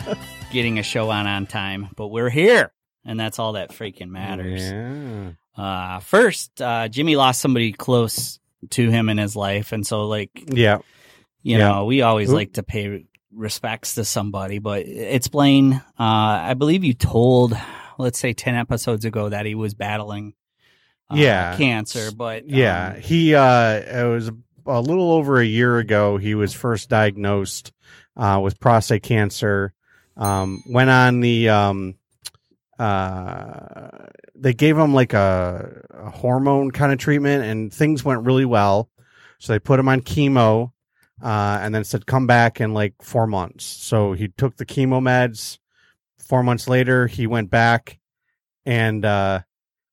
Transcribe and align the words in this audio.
getting 0.51 0.79
a 0.79 0.83
show 0.83 1.11
on 1.11 1.27
on 1.27 1.45
time, 1.45 1.89
but 1.95 2.07
we're 2.07 2.29
here, 2.31 2.71
and 3.05 3.19
that's 3.19 3.37
all 3.37 3.53
that 3.53 3.69
freaking 3.71 4.09
matters. 4.09 4.63
Yeah. 4.71 5.31
Uh, 5.55 5.99
first, 5.99 6.61
uh, 6.61 6.87
Jimmy 6.87 7.15
lost 7.15 7.41
somebody 7.41 7.71
close 7.73 8.39
to 8.71 8.89
him 8.89 9.09
in 9.09 9.17
his 9.17 9.35
life, 9.35 9.71
and 9.71 9.85
so 9.85 10.07
like 10.07 10.31
Yeah. 10.47 10.79
you 11.41 11.57
Yeah. 11.57 11.69
know, 11.69 11.85
we 11.85 12.01
always 12.01 12.29
Oop. 12.29 12.35
like 12.35 12.53
to 12.53 12.63
pay 12.63 13.05
respects 13.31 13.95
to 13.95 14.05
somebody, 14.05 14.59
but 14.59 14.83
it's 14.87 15.27
Blaine. 15.27 15.73
Uh, 15.73 15.81
I 15.99 16.53
believe 16.53 16.83
you 16.83 16.93
told, 16.93 17.57
let's 17.97 18.19
say, 18.19 18.33
ten 18.33 18.55
episodes 18.55 19.05
ago 19.05 19.29
that 19.29 19.45
he 19.45 19.55
was 19.55 19.73
battling. 19.73 20.33
Uh, 21.09 21.15
Yeah. 21.17 21.57
cancer, 21.57 22.11
but 22.11 22.47
Yeah. 22.49 22.93
um, 22.95 23.01
He, 23.01 23.35
uh, 23.35 23.73
it 23.73 24.07
was 24.09 24.31
a 24.65 24.81
little 24.81 25.11
over 25.11 25.39
a 25.39 25.45
year 25.45 25.77
ago, 25.77 26.17
he 26.17 26.33
was 26.35 26.53
first 26.53 26.89
diagnosed, 26.89 27.71
uh, 28.15 28.39
with 28.41 28.59
prostate 28.59 29.03
cancer. 29.03 29.73
Um, 30.15 30.63
went 30.69 30.89
on 30.89 31.19
the, 31.19 31.49
um, 31.49 31.95
uh, 32.83 34.07
they 34.35 34.53
gave 34.53 34.77
him 34.77 34.93
like 34.93 35.13
a, 35.13 35.83
a 35.91 36.09
hormone 36.09 36.71
kind 36.71 36.91
of 36.91 36.97
treatment 36.97 37.43
and 37.43 37.73
things 37.73 38.03
went 38.03 38.25
really 38.25 38.43
well. 38.43 38.89
So 39.39 39.53
they 39.53 39.59
put 39.59 39.79
him 39.79 39.87
on 39.87 40.01
chemo, 40.01 40.71
uh, 41.21 41.59
and 41.61 41.73
then 41.73 41.83
said, 41.85 42.05
come 42.05 42.27
back 42.27 42.59
in 42.59 42.73
like 42.73 42.95
four 43.01 43.27
months. 43.27 43.63
So 43.63 44.13
he 44.13 44.27
took 44.27 44.57
the 44.57 44.65
chemo 44.65 45.01
meds. 45.01 45.59
Four 46.19 46.43
months 46.43 46.67
later, 46.67 47.07
he 47.07 47.27
went 47.27 47.49
back 47.49 47.99
and, 48.65 49.05
uh, 49.05 49.41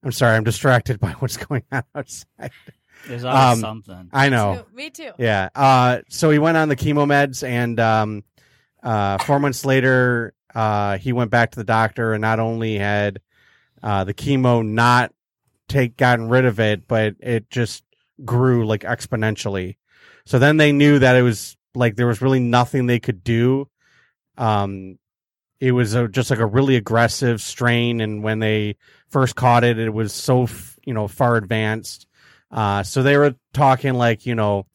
I'm 0.02 0.12
sorry, 0.12 0.36
I'm 0.36 0.44
distracted 0.44 0.98
by 0.98 1.10
what's 1.20 1.36
going 1.36 1.62
on 1.70 1.84
outside. 1.94 2.50
there's 3.06 3.24
always 3.24 3.58
um, 3.58 3.60
something. 3.60 4.10
I 4.12 4.28
know. 4.30 4.66
Too. 4.68 4.76
Me 4.76 4.90
too. 4.90 5.12
Yeah. 5.18 5.50
Uh, 5.54 5.98
so 6.08 6.30
he 6.30 6.38
went 6.38 6.56
on 6.56 6.68
the 6.68 6.76
chemo 6.76 7.06
meds, 7.06 7.46
and 7.46 7.78
um, 7.78 8.24
uh, 8.82 9.18
four 9.18 9.38
months 9.38 9.64
later, 9.64 10.34
uh, 10.54 10.98
he 10.98 11.12
went 11.12 11.30
back 11.30 11.52
to 11.52 11.58
the 11.58 11.64
doctor, 11.64 12.12
and 12.12 12.22
not 12.22 12.40
only 12.40 12.78
had 12.78 13.20
uh, 13.82 14.04
the 14.04 14.14
chemo 14.14 14.66
not 14.66 15.12
take 15.68 15.96
gotten 15.96 16.28
rid 16.28 16.44
of 16.44 16.60
it, 16.60 16.86
but 16.88 17.14
it 17.20 17.50
just 17.50 17.84
grew 18.24 18.66
like 18.66 18.82
exponentially. 18.82 19.76
So 20.24 20.38
then 20.38 20.56
they 20.56 20.72
knew 20.72 20.98
that 20.98 21.16
it 21.16 21.22
was 21.22 21.56
like 21.74 21.96
there 21.96 22.06
was 22.06 22.22
really 22.22 22.40
nothing 22.40 22.86
they 22.86 23.00
could 23.00 23.22
do. 23.24 23.68
Um, 24.36 24.98
it 25.60 25.72
was 25.72 25.94
a, 25.94 26.08
just 26.08 26.30
like 26.30 26.38
a 26.38 26.46
really 26.46 26.76
aggressive 26.76 27.40
strain, 27.40 28.00
and 28.00 28.22
when 28.22 28.38
they 28.38 28.76
first 29.08 29.36
caught 29.36 29.64
it, 29.64 29.78
it 29.78 29.90
was 29.90 30.12
so 30.12 30.44
f- 30.44 30.78
you 30.84 30.94
know 30.94 31.08
far 31.08 31.36
advanced. 31.36 32.06
Uh, 32.50 32.82
so 32.82 33.02
they 33.02 33.16
were 33.16 33.34
talking 33.52 33.94
like, 33.94 34.26
you 34.26 34.34
know, 34.34 34.66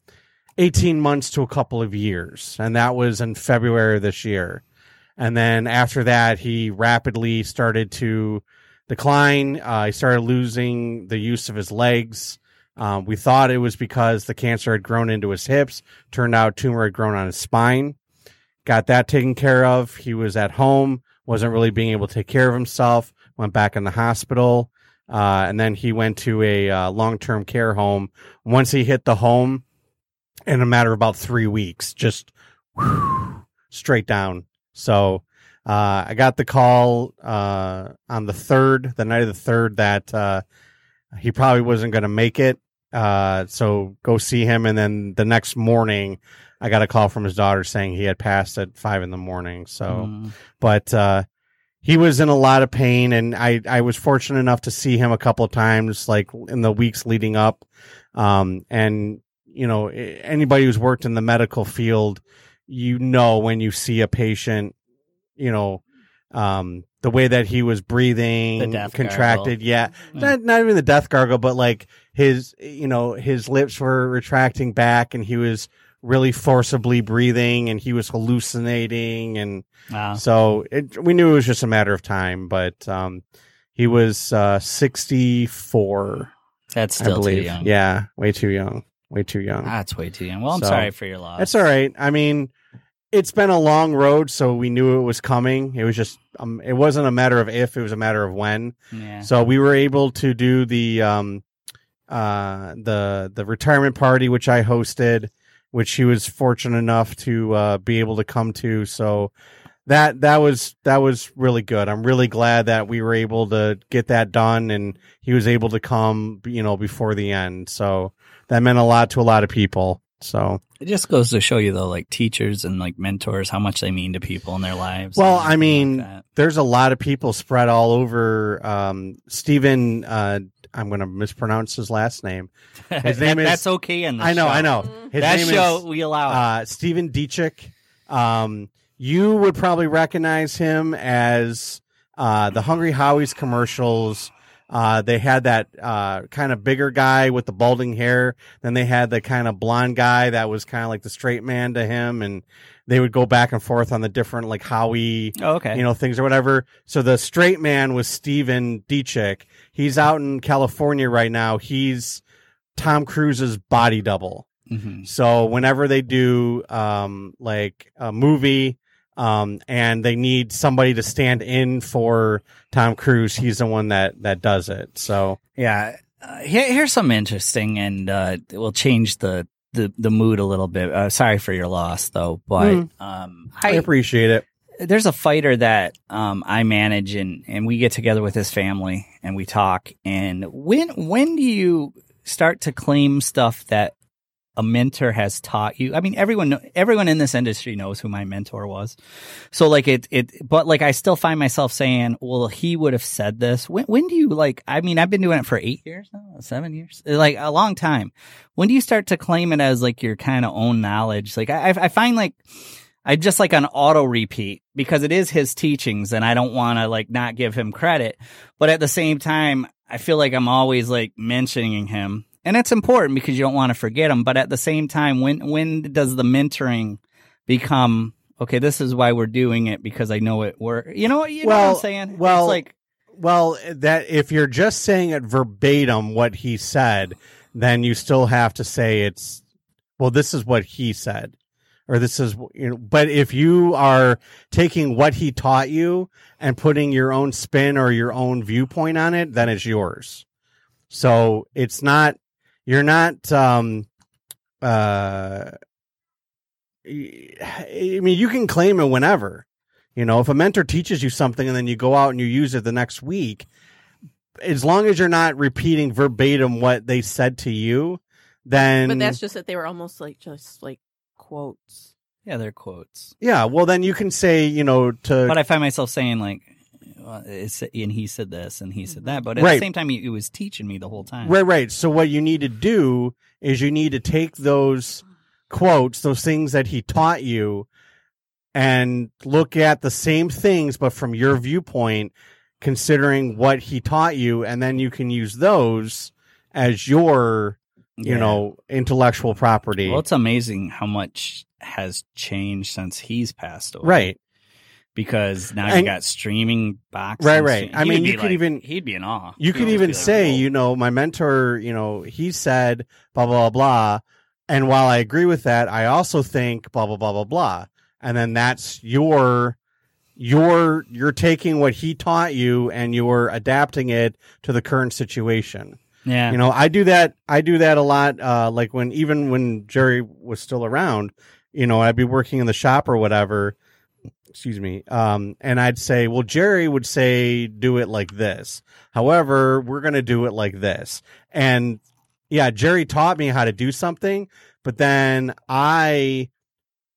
18 0.58 1.00
months 1.00 1.30
to 1.30 1.42
a 1.42 1.46
couple 1.46 1.82
of 1.82 1.94
years. 1.94 2.56
And 2.58 2.76
that 2.76 2.96
was 2.96 3.20
in 3.20 3.34
February 3.34 3.98
this 3.98 4.24
year. 4.24 4.62
And 5.16 5.36
then 5.36 5.66
after 5.66 6.04
that, 6.04 6.38
he 6.38 6.70
rapidly 6.70 7.42
started 7.42 7.90
to 7.92 8.42
decline. 8.88 9.60
Uh, 9.60 9.86
he 9.86 9.92
started 9.92 10.20
losing 10.20 11.08
the 11.08 11.18
use 11.18 11.48
of 11.48 11.56
his 11.56 11.72
legs. 11.72 12.38
Um, 12.76 13.06
we 13.06 13.16
thought 13.16 13.50
it 13.50 13.58
was 13.58 13.76
because 13.76 14.24
the 14.24 14.34
cancer 14.34 14.72
had 14.72 14.82
grown 14.82 15.08
into 15.08 15.30
his 15.30 15.46
hips. 15.46 15.82
Turned 16.10 16.34
out 16.34 16.56
tumor 16.56 16.84
had 16.84 16.92
grown 16.92 17.14
on 17.14 17.26
his 17.26 17.36
spine. 17.36 17.94
Got 18.66 18.88
that 18.88 19.08
taken 19.08 19.34
care 19.34 19.64
of. 19.64 19.96
He 19.96 20.12
was 20.12 20.36
at 20.36 20.50
home, 20.50 21.02
wasn't 21.24 21.52
really 21.52 21.70
being 21.70 21.90
able 21.92 22.08
to 22.08 22.14
take 22.14 22.26
care 22.26 22.48
of 22.48 22.54
himself. 22.54 23.14
Went 23.36 23.52
back 23.52 23.76
in 23.76 23.84
the 23.84 23.90
hospital. 23.90 24.70
Uh, 25.08 25.46
and 25.48 25.58
then 25.58 25.74
he 25.74 25.92
went 25.92 26.18
to 26.18 26.42
a 26.42 26.68
uh, 26.68 26.90
long-term 26.90 27.44
care 27.44 27.74
home. 27.74 28.10
Once 28.44 28.72
he 28.72 28.84
hit 28.84 29.04
the 29.04 29.14
home, 29.14 29.62
in 30.46 30.60
a 30.60 30.66
matter 30.66 30.92
of 30.92 30.96
about 30.96 31.16
three 31.16 31.46
weeks, 31.46 31.94
just 31.94 32.32
straight 33.70 34.06
down. 34.06 34.44
So 34.76 35.22
uh, 35.64 36.04
I 36.08 36.14
got 36.14 36.36
the 36.36 36.44
call 36.44 37.14
uh, 37.22 37.88
on 38.08 38.26
the 38.26 38.32
third, 38.32 38.94
the 38.96 39.04
night 39.04 39.22
of 39.22 39.28
the 39.28 39.34
third, 39.34 39.78
that 39.78 40.12
uh, 40.14 40.42
he 41.18 41.32
probably 41.32 41.62
wasn't 41.62 41.92
going 41.92 42.02
to 42.02 42.08
make 42.08 42.38
it. 42.38 42.58
Uh, 42.92 43.46
so 43.46 43.96
go 44.02 44.16
see 44.18 44.44
him, 44.44 44.64
and 44.66 44.78
then 44.78 45.14
the 45.14 45.24
next 45.24 45.56
morning, 45.56 46.18
I 46.60 46.68
got 46.68 46.82
a 46.82 46.86
call 46.86 47.08
from 47.08 47.24
his 47.24 47.34
daughter 47.34 47.64
saying 47.64 47.94
he 47.94 48.04
had 48.04 48.18
passed 48.18 48.58
at 48.58 48.76
five 48.78 49.02
in 49.02 49.10
the 49.10 49.16
morning. 49.16 49.66
So 49.66 49.84
Mm. 50.08 50.32
but 50.60 50.94
uh, 50.94 51.24
he 51.80 51.96
was 51.96 52.20
in 52.20 52.28
a 52.28 52.36
lot 52.36 52.62
of 52.62 52.70
pain, 52.70 53.12
and 53.12 53.34
I 53.34 53.60
I 53.68 53.80
was 53.80 53.96
fortunate 53.96 54.38
enough 54.40 54.62
to 54.62 54.70
see 54.70 54.96
him 54.98 55.10
a 55.12 55.18
couple 55.18 55.44
of 55.44 55.50
times, 55.50 56.08
like 56.08 56.30
in 56.48 56.60
the 56.62 56.72
weeks 56.72 57.06
leading 57.06 57.36
up. 57.36 57.64
Um, 58.14 58.64
and 58.70 59.20
you 59.46 59.66
know, 59.66 59.88
anybody 59.88 60.64
who's 60.64 60.78
worked 60.78 61.04
in 61.04 61.14
the 61.14 61.20
medical 61.22 61.64
field, 61.64 62.20
you 62.66 62.98
know 62.98 63.38
when 63.38 63.60
you 63.60 63.70
see 63.70 64.00
a 64.00 64.08
patient, 64.08 64.74
you 65.34 65.50
know, 65.52 65.82
um, 66.32 66.84
the 67.02 67.10
way 67.10 67.28
that 67.28 67.46
he 67.46 67.62
was 67.62 67.80
breathing, 67.80 68.58
The 68.58 68.66
death 68.66 68.92
contracted, 68.94 69.60
gargle. 69.60 69.66
yeah, 69.66 69.88
Yeah. 70.14 70.20
not 70.20 70.42
not 70.42 70.60
even 70.60 70.74
the 70.74 70.82
death 70.82 71.08
gargle, 71.08 71.38
but 71.38 71.54
like 71.56 71.86
his, 72.12 72.54
you 72.58 72.88
know, 72.88 73.12
his 73.12 73.48
lips 73.48 73.78
were 73.80 74.08
retracting 74.08 74.72
back, 74.72 75.14
and 75.14 75.24
he 75.24 75.36
was 75.36 75.68
really 76.02 76.32
forcibly 76.32 77.00
breathing, 77.00 77.68
and 77.68 77.78
he 77.80 77.92
was 77.92 78.08
hallucinating, 78.08 79.38
and 79.38 79.64
Wow. 79.90 80.14
so 80.14 80.64
it, 80.72 81.02
we 81.02 81.14
knew 81.14 81.30
it 81.30 81.34
was 81.34 81.46
just 81.46 81.62
a 81.62 81.66
matter 81.68 81.92
of 81.92 82.02
time, 82.02 82.48
but 82.48 82.88
um, 82.88 83.22
he 83.72 83.86
was 83.86 84.32
uh, 84.32 84.58
64, 84.58 86.32
That's 86.74 87.00
I 87.00 87.04
still 87.04 87.22
too 87.22 87.30
young. 87.40 87.64
Yeah, 87.66 88.04
way 88.16 88.32
too 88.32 88.48
young. 88.48 88.84
Way 89.08 89.22
too 89.22 89.40
young. 89.40 89.64
That's 89.64 89.96
way 89.96 90.10
too 90.10 90.24
young. 90.26 90.42
Well, 90.42 90.54
I'm 90.54 90.60
So- 90.60 90.66
sorry 90.68 90.90
for 90.90 91.06
your 91.06 91.18
loss. 91.18 91.38
That's 91.38 91.54
all 91.54 91.62
right. 91.62 91.92
I 91.98 92.10
mean, 92.10 92.48
it's 93.12 93.30
been 93.30 93.50
a 93.50 93.58
long 93.58 93.94
road, 93.94 94.30
so 94.30 94.54
we 94.54 94.70
knew 94.70 94.98
it 94.98 95.02
was 95.02 95.20
coming. 95.20 95.74
It 95.74 95.84
was 95.84 95.96
just, 95.96 96.18
um, 96.38 96.60
it 96.64 96.72
wasn't 96.72 97.06
a 97.06 97.10
matter 97.10 97.40
of 97.40 97.48
if, 97.48 97.76
it 97.76 97.82
was 97.82 97.92
a 97.92 97.96
matter 97.96 98.24
of 98.24 98.34
when. 98.34 98.74
Yeah. 98.92 99.20
So 99.22 99.42
we 99.42 99.58
were 99.58 99.74
able 99.74 100.10
to 100.12 100.34
do 100.34 100.66
the 100.66 101.02
um 101.02 101.42
uh 102.08 102.74
the 102.74 103.32
the 103.34 103.44
retirement 103.44 103.96
party 103.96 104.28
which 104.28 104.48
I 104.48 104.62
hosted, 104.62 105.28
which 105.72 105.92
he 105.92 106.04
was 106.04 106.26
fortunate 106.26 106.78
enough 106.78 107.16
to 107.16 107.52
uh 107.54 107.78
be 107.78 108.00
able 108.00 108.16
to 108.16 108.24
come 108.24 108.52
to. 108.54 108.84
So 108.86 109.32
that 109.86 110.20
that 110.20 110.38
was 110.38 110.74
that 110.84 110.98
was 110.98 111.32
really 111.36 111.62
good. 111.62 111.88
I'm 111.88 112.02
really 112.02 112.28
glad 112.28 112.66
that 112.66 112.88
we 112.88 113.02
were 113.02 113.14
able 113.14 113.48
to 113.50 113.78
get 113.90 114.08
that 114.08 114.32
done 114.32 114.70
and 114.70 114.98
he 115.20 115.32
was 115.32 115.46
able 115.46 115.68
to 115.70 115.80
come, 115.80 116.40
you 116.44 116.62
know, 116.62 116.76
before 116.76 117.14
the 117.14 117.32
end. 117.32 117.68
So 117.68 118.12
that 118.48 118.62
meant 118.62 118.78
a 118.78 118.82
lot 118.82 119.10
to 119.10 119.20
a 119.20 119.22
lot 119.22 119.44
of 119.44 119.50
people. 119.50 120.02
So 120.22 120.60
It 120.80 120.86
just 120.86 121.08
goes 121.08 121.30
to 121.30 121.40
show 121.40 121.58
you 121.58 121.72
though, 121.72 121.88
like 121.88 122.08
teachers 122.10 122.64
and 122.64 122.78
like 122.78 122.98
mentors, 122.98 123.50
how 123.50 123.58
much 123.58 123.80
they 123.80 123.90
mean 123.90 124.14
to 124.14 124.20
people 124.20 124.54
in 124.56 124.62
their 124.62 124.74
lives. 124.74 125.16
Well, 125.16 125.38
I 125.38 125.56
mean, 125.56 125.98
like 125.98 126.22
there's 126.36 126.56
a 126.56 126.62
lot 126.62 126.92
of 126.92 126.98
people 126.98 127.32
spread 127.32 127.68
all 127.68 127.92
over. 127.92 128.64
Um, 128.66 129.16
Stephen, 129.28 130.04
uh, 130.04 130.40
I'm 130.72 130.88
going 130.88 131.00
to 131.00 131.06
mispronounce 131.06 131.76
his 131.76 131.90
last 131.90 132.24
name. 132.24 132.50
his 132.90 133.18
name 133.20 133.36
That- 133.36 133.38
is- 133.38 133.44
that's 133.48 133.66
okay 133.66 134.04
in 134.04 134.20
I 134.20 134.32
know, 134.32 134.46
show. 134.46 134.52
I 134.52 134.60
know. 134.62 134.82
His 135.12 135.20
that 135.22 135.36
name 135.36 135.48
show 135.48 135.78
is 135.78 135.84
we 135.84 136.00
allow. 136.00 136.30
uh, 136.30 136.64
Stephen 136.64 137.08
Dietrich. 137.08 137.70
Um, 138.08 138.70
you 138.98 139.34
would 139.36 139.54
probably 139.54 139.86
recognize 139.86 140.56
him 140.56 140.94
as 140.94 141.80
uh, 142.16 142.48
the 142.50 142.62
Hungry 142.62 142.92
Howie's 142.92 143.34
commercials. 143.34 144.30
Uh, 144.68 145.00
they 145.00 145.18
had 145.18 145.44
that 145.44 145.68
uh, 145.80 146.22
kind 146.22 146.50
of 146.50 146.64
bigger 146.64 146.90
guy 146.90 147.30
with 147.30 147.46
the 147.46 147.52
balding 147.52 147.94
hair. 147.94 148.34
Then 148.62 148.74
they 148.74 148.84
had 148.84 149.10
the 149.10 149.20
kind 149.20 149.46
of 149.46 149.60
blonde 149.60 149.94
guy 149.94 150.30
that 150.30 150.48
was 150.48 150.64
kind 150.64 150.82
of 150.82 150.88
like 150.88 151.02
the 151.02 151.10
straight 151.10 151.44
man 151.44 151.74
to 151.74 151.86
him, 151.86 152.20
and 152.20 152.42
they 152.88 152.98
would 152.98 153.12
go 153.12 153.26
back 153.26 153.52
and 153.52 153.62
forth 153.62 153.92
on 153.92 154.00
the 154.00 154.08
different 154.08 154.48
like 154.48 154.62
Howie 154.62 155.32
oh, 155.40 155.54
okay. 155.56 155.76
you 155.76 155.82
know, 155.82 155.94
things 155.94 156.18
or 156.18 156.24
whatever. 156.24 156.66
So 156.84 157.02
the 157.02 157.16
straight 157.16 157.60
man 157.60 157.94
was 157.94 158.08
Steven 158.08 158.82
Dietrich. 158.88 159.46
He's 159.72 159.98
out 159.98 160.20
in 160.20 160.40
California 160.40 161.08
right 161.08 161.30
now. 161.30 161.58
He's 161.58 162.22
Tom 162.76 163.04
Cruise's 163.04 163.58
body 163.58 164.02
double. 164.02 164.48
Mhm. 164.70 165.06
So 165.06 165.46
whenever 165.46 165.86
they 165.86 166.02
do 166.02 166.64
um, 166.68 167.34
like 167.38 167.92
a 167.96 168.10
movie 168.10 168.78
um, 169.16 169.60
and 169.68 170.04
they 170.04 170.16
need 170.16 170.52
somebody 170.52 170.94
to 170.94 171.02
stand 171.02 171.42
in 171.42 171.80
for 171.80 172.42
Tom 172.72 172.94
Cruise, 172.96 173.34
he's 173.36 173.58
the 173.58 173.66
one 173.66 173.88
that 173.88 174.22
that 174.22 174.40
does 174.40 174.68
it. 174.68 174.98
So 174.98 175.38
Yeah. 175.56 175.96
Uh, 176.22 176.38
here, 176.40 176.72
here's 176.72 176.92
something 176.92 177.16
interesting, 177.16 177.78
and 177.78 178.08
uh, 178.10 178.36
it 178.50 178.56
will 178.56 178.72
change 178.72 179.18
the, 179.18 179.46
the, 179.74 179.92
the 179.98 180.10
mood 180.10 180.38
a 180.40 180.44
little 180.44 180.66
bit. 180.66 180.90
Uh, 180.90 181.08
sorry 181.10 181.38
for 181.38 181.52
your 181.52 181.68
loss, 181.68 182.08
though, 182.08 182.40
but 182.48 182.72
Mm. 182.74 182.90
um, 182.98 183.52
I 183.62 183.72
appreciate 183.72 184.30
it. 184.30 184.44
there's 184.80 185.06
a 185.06 185.12
fighter 185.12 185.56
that 185.56 185.96
um, 186.10 186.42
I 186.46 186.62
manage, 186.64 187.14
and, 187.14 187.44
and 187.46 187.66
we 187.66 187.78
get 187.78 187.92
together 187.92 188.22
with 188.22 188.34
his 188.34 188.50
family 188.50 189.06
and 189.22 189.36
we 189.36 189.44
talk. 189.44 189.92
And 190.04 190.44
when 190.52 190.88
when 191.08 191.36
do 191.36 191.42
you 191.42 191.92
start 192.24 192.62
to 192.62 192.72
claim 192.72 193.20
stuff 193.20 193.64
that 193.66 193.94
a 194.56 194.62
mentor 194.62 195.12
has 195.12 195.40
taught 195.40 195.78
you? 195.78 195.94
I 195.94 196.00
mean, 196.00 196.14
everyone 196.16 196.58
everyone 196.74 197.08
in 197.08 197.18
this 197.18 197.34
industry 197.34 197.76
knows 197.76 198.00
who 198.00 198.08
my 198.08 198.24
mentor 198.24 198.66
was. 198.66 198.96
So 199.50 199.68
like 199.68 199.88
it 199.88 200.08
it, 200.10 200.32
but 200.46 200.66
like 200.66 200.82
I 200.82 200.92
still 200.92 201.16
find 201.16 201.38
myself 201.38 201.72
saying, 201.72 202.16
well, 202.20 202.48
he 202.48 202.76
would 202.76 202.92
have 202.92 203.04
said 203.04 203.40
this. 203.40 203.68
When 203.68 203.84
when 203.84 204.06
do 204.06 204.14
you 204.14 204.28
like? 204.28 204.62
I 204.66 204.80
mean, 204.80 204.98
I've 204.98 205.10
been 205.10 205.22
doing 205.22 205.38
it 205.38 205.46
for 205.46 205.58
eight 205.58 205.82
years 205.84 206.08
now, 206.12 206.36
seven 206.40 206.74
years, 206.74 207.02
like 207.04 207.36
a 207.38 207.50
long 207.50 207.74
time. 207.74 208.12
When 208.54 208.68
do 208.68 208.74
you 208.74 208.80
start 208.80 209.08
to 209.08 209.16
claim 209.16 209.52
it 209.52 209.60
as 209.60 209.82
like 209.82 210.02
your 210.02 210.16
kind 210.16 210.44
of 210.44 210.54
own 210.54 210.80
knowledge? 210.80 211.36
Like 211.36 211.50
I 211.50 211.70
I 211.70 211.88
find 211.88 212.16
like. 212.16 212.34
I 213.08 213.14
just 213.14 213.38
like 213.38 213.52
an 213.52 213.66
auto 213.66 214.02
repeat 214.02 214.64
because 214.74 215.04
it 215.04 215.12
is 215.12 215.30
his 215.30 215.54
teachings 215.54 216.12
and 216.12 216.24
I 216.24 216.34
don't 216.34 216.52
want 216.52 216.80
to 216.80 216.88
like 216.88 217.08
not 217.08 217.36
give 217.36 217.54
him 217.54 217.70
credit. 217.70 218.18
But 218.58 218.68
at 218.68 218.80
the 218.80 218.88
same 218.88 219.20
time, 219.20 219.68
I 219.88 219.98
feel 219.98 220.16
like 220.16 220.34
I'm 220.34 220.48
always 220.48 220.88
like 220.88 221.12
mentioning 221.16 221.86
him 221.86 222.24
and 222.46 222.56
it's 222.56 222.70
important 222.70 223.16
because 223.16 223.36
you 223.36 223.44
don't 223.44 223.54
want 223.54 223.70
to 223.70 223.74
forget 223.74 224.08
them. 224.08 224.22
But 224.22 224.36
at 224.36 224.48
the 224.48 224.56
same 224.56 224.86
time, 224.86 225.20
when, 225.20 225.50
when 225.50 225.82
does 225.92 226.14
the 226.14 226.22
mentoring 226.22 226.98
become, 227.44 228.14
okay, 228.40 228.60
this 228.60 228.80
is 228.80 228.94
why 228.94 229.10
we're 229.12 229.26
doing 229.26 229.66
it 229.66 229.82
because 229.82 230.12
I 230.12 230.20
know 230.20 230.42
it 230.42 230.60
works. 230.60 230.92
You 230.94 231.08
know 231.08 231.18
what, 231.18 231.32
you 231.32 231.44
know 231.44 231.48
what 231.48 231.76
I'm 231.76 231.76
saying? 231.76 232.18
well, 232.18 232.44
it's 232.44 232.48
like, 232.48 232.74
Well, 233.12 233.58
that 233.68 234.08
if 234.08 234.30
you're 234.30 234.46
just 234.46 234.82
saying 234.82 235.10
it 235.10 235.24
verbatim 235.24 236.14
what 236.14 236.36
he 236.36 236.56
said, 236.56 237.14
then 237.52 237.82
you 237.82 237.94
still 237.94 238.26
have 238.26 238.54
to 238.54 238.64
say 238.64 239.02
it's 239.02 239.42
well. 239.98 240.12
This 240.12 240.32
is 240.32 240.44
what 240.44 240.62
he 240.62 240.92
said, 240.92 241.34
or 241.88 241.98
this 241.98 242.20
is 242.20 242.36
you 242.54 242.70
know. 242.70 242.76
But 242.76 243.08
if 243.08 243.34
you 243.34 243.74
are 243.74 244.20
taking 244.52 244.94
what 244.94 245.14
he 245.14 245.32
taught 245.32 245.70
you 245.70 246.10
and 246.38 246.56
putting 246.56 246.92
your 246.92 247.12
own 247.12 247.32
spin 247.32 247.76
or 247.76 247.90
your 247.90 248.12
own 248.12 248.44
viewpoint 248.44 248.98
on 248.98 249.14
it, 249.14 249.32
then 249.32 249.48
it's 249.48 249.66
yours. 249.66 250.26
So 250.88 251.48
it's 251.54 251.82
not. 251.82 252.18
You're 252.66 252.82
not. 252.82 253.30
Um. 253.32 253.86
Uh. 254.60 255.52
I 256.86 258.00
mean, 258.02 258.18
you 258.18 258.28
can 258.28 258.46
claim 258.46 258.78
it 258.80 258.86
whenever. 258.86 259.46
You 259.94 260.04
know, 260.04 260.20
if 260.20 260.28
a 260.28 260.34
mentor 260.34 260.62
teaches 260.64 261.02
you 261.02 261.10
something 261.10 261.46
and 261.48 261.56
then 261.56 261.66
you 261.66 261.74
go 261.74 261.94
out 261.94 262.10
and 262.10 262.20
you 262.20 262.26
use 262.26 262.54
it 262.54 262.64
the 262.64 262.72
next 262.72 263.02
week, 263.02 263.46
as 264.42 264.64
long 264.64 264.86
as 264.86 264.98
you're 264.98 265.08
not 265.08 265.36
repeating 265.36 265.92
verbatim 265.92 266.60
what 266.60 266.86
they 266.86 267.00
said 267.00 267.38
to 267.38 267.50
you, 267.50 267.98
then 268.44 268.88
But 268.88 268.98
that's 268.98 269.18
just 269.18 269.34
that 269.34 269.46
they 269.46 269.56
were 269.56 269.66
almost 269.66 270.00
like 270.00 270.18
just 270.18 270.62
like 270.62 270.78
quotes. 271.16 271.94
yeah, 272.24 272.36
they're 272.36 272.52
quotes. 272.52 273.14
yeah. 273.20 273.46
Well, 273.46 273.66
then 273.66 273.82
you 273.82 273.94
can 273.94 274.10
say, 274.10 274.46
you 274.46 274.62
know, 274.64 274.92
to 274.92 275.26
But 275.26 275.38
I 275.38 275.42
find 275.42 275.60
myself 275.60 275.90
saying 275.90 276.18
like, 276.20 276.42
Uh, 277.06 277.10
well, 277.10 277.22
it's, 277.26 277.62
and 277.62 277.92
he 277.92 278.06
said 278.06 278.30
this 278.30 278.60
and 278.60 278.72
he 278.74 278.84
said 278.86 279.04
that. 279.04 279.18
Mm-hmm. 279.18 279.24
But 279.24 279.38
at 279.38 279.44
Right. 279.44 279.54
the 279.54 279.60
same 279.60 279.72
time, 279.72 279.88
he, 279.88 280.00
he 280.00 280.08
was 280.08 280.28
teaching 280.28 280.66
me 280.66 280.78
the 280.78 280.88
whole 280.88 281.04
time. 281.04 281.28
right, 281.28 281.46
right. 281.46 281.70
So 281.70 281.88
what 281.88 282.08
you 282.08 282.20
need 282.20 282.40
to 282.40 282.48
do 282.48 283.14
is 283.40 283.60
you 283.60 283.70
need 283.70 283.92
to 283.92 284.00
take 284.00 284.36
those 284.36 285.04
quotes, 285.48 286.00
those 286.00 286.22
things 286.22 286.52
that 286.52 286.66
he 286.68 286.82
taught 286.82 287.22
you, 287.22 287.68
and 288.54 289.10
look 289.24 289.56
at 289.56 289.82
the 289.82 289.90
same 289.90 290.28
things, 290.30 290.76
but 290.76 290.92
from 290.92 291.14
your 291.14 291.36
viewpoint, 291.36 292.12
considering 292.60 293.36
what 293.36 293.60
he 293.60 293.80
taught 293.80 294.16
you, 294.16 294.44
and 294.44 294.62
then 294.62 294.78
you 294.78 294.90
can 294.90 295.10
use 295.10 295.34
those 295.36 296.10
as 296.54 296.88
your, 296.88 297.58
you 297.98 298.12
Yeah. 298.14 298.18
know, 298.18 298.56
intellectual 298.68 299.34
property. 299.34 299.90
Well, 299.90 300.00
it's 300.00 300.12
amazing 300.12 300.70
how 300.70 300.86
much 300.86 301.44
has 301.60 302.02
changed 302.14 302.72
since 302.72 302.98
he's 302.98 303.32
passed 303.32 303.74
away. 303.74 303.86
right. 303.86 304.20
Because 304.96 305.54
now 305.54 305.66
And- 305.66 305.76
you 305.80 305.84
got 305.84 306.02
streaming 306.02 306.78
boxes. 306.90 307.24
Right, 307.26 307.40
right. 307.42 307.70
I 307.72 307.84
mean, 307.84 308.04
you 308.04 308.14
could 308.14 308.22
like- 308.22 308.30
even- 308.32 308.60
he'd 308.60 308.84
be 308.84 308.94
in 308.96 309.04
awe. 309.04 309.34
You 309.38 309.52
could 309.52 309.68
even 309.68 309.90
be 309.90 309.94
like, 309.94 310.02
say, 310.02 310.32
you 310.32 310.50
know, 310.50 310.74
my 310.74 310.90
mentor, 310.90 311.58
you 311.58 311.72
know, 311.72 312.02
he 312.02 312.32
said 312.32 312.86
blah 313.14 313.26
blah 313.26 313.48
blah 313.48 313.50
blah, 313.50 313.98
and 314.48 314.66
while 314.66 314.86
I 314.88 314.96
agree 314.96 315.26
with 315.26 315.42
that, 315.44 315.70
I 315.70 315.84
also 315.86 316.22
think 316.22 316.72
blah 316.72 316.86
blah 316.86 316.96
blah 316.96 317.12
blah 317.12 317.24
blah, 317.24 317.66
and 318.00 318.16
then 318.16 318.32
that's 318.32 318.82
your 318.82 319.56
your 320.16 320.84
you're 320.90 321.12
taking 321.12 321.60
what 321.60 321.74
he 321.74 321.94
taught 321.94 322.34
you 322.34 322.70
and 322.70 322.94
you're 322.94 323.28
adapting 323.28 323.90
it 323.90 324.16
to 324.42 324.52
the 324.52 324.62
current 324.62 324.92
situation. 324.94 325.78
yeah, 326.06 326.30
You 326.30 326.38
know, 326.38 326.50
I 326.50 326.68
do 326.68 326.84
that. 326.84 327.14
I 327.28 327.42
do 327.42 327.58
that 327.58 327.76
a 327.76 327.82
lot. 327.82 328.18
Uh, 328.18 328.50
like 328.50 328.72
when 328.72 328.92
even 328.92 329.30
when 329.30 329.66
Jerry 329.66 330.00
was 330.00 330.40
still 330.40 330.64
around, 330.64 331.10
you 331.52 331.66
know, 331.66 331.82
I'd 331.82 331.96
be 331.96 332.04
working 332.04 332.38
in 332.38 332.46
the 332.46 332.54
shop 332.54 332.88
or 332.88 332.96
whatever. 332.96 333.56
Excuse 334.36 334.60
me. 334.60 334.82
Um, 334.88 335.34
and 335.40 335.58
I'd 335.58 335.78
say, 335.78 336.08
well, 336.08 336.22
Jerry 336.22 336.68
would 336.68 336.84
say, 336.84 337.46
do 337.46 337.78
it 337.78 337.88
like 337.88 338.10
this. 338.10 338.60
However, 338.90 339.62
we're 339.62 339.80
going 339.80 339.94
to 339.94 340.02
do 340.02 340.26
it 340.26 340.34
like 340.34 340.60
this. 340.60 341.00
And 341.30 341.80
yeah, 342.28 342.50
Jerry 342.50 342.84
taught 342.84 343.16
me 343.16 343.28
how 343.28 343.46
to 343.46 343.52
do 343.52 343.72
something, 343.72 344.28
but 344.62 344.76
then 344.76 345.34
I 345.48 346.28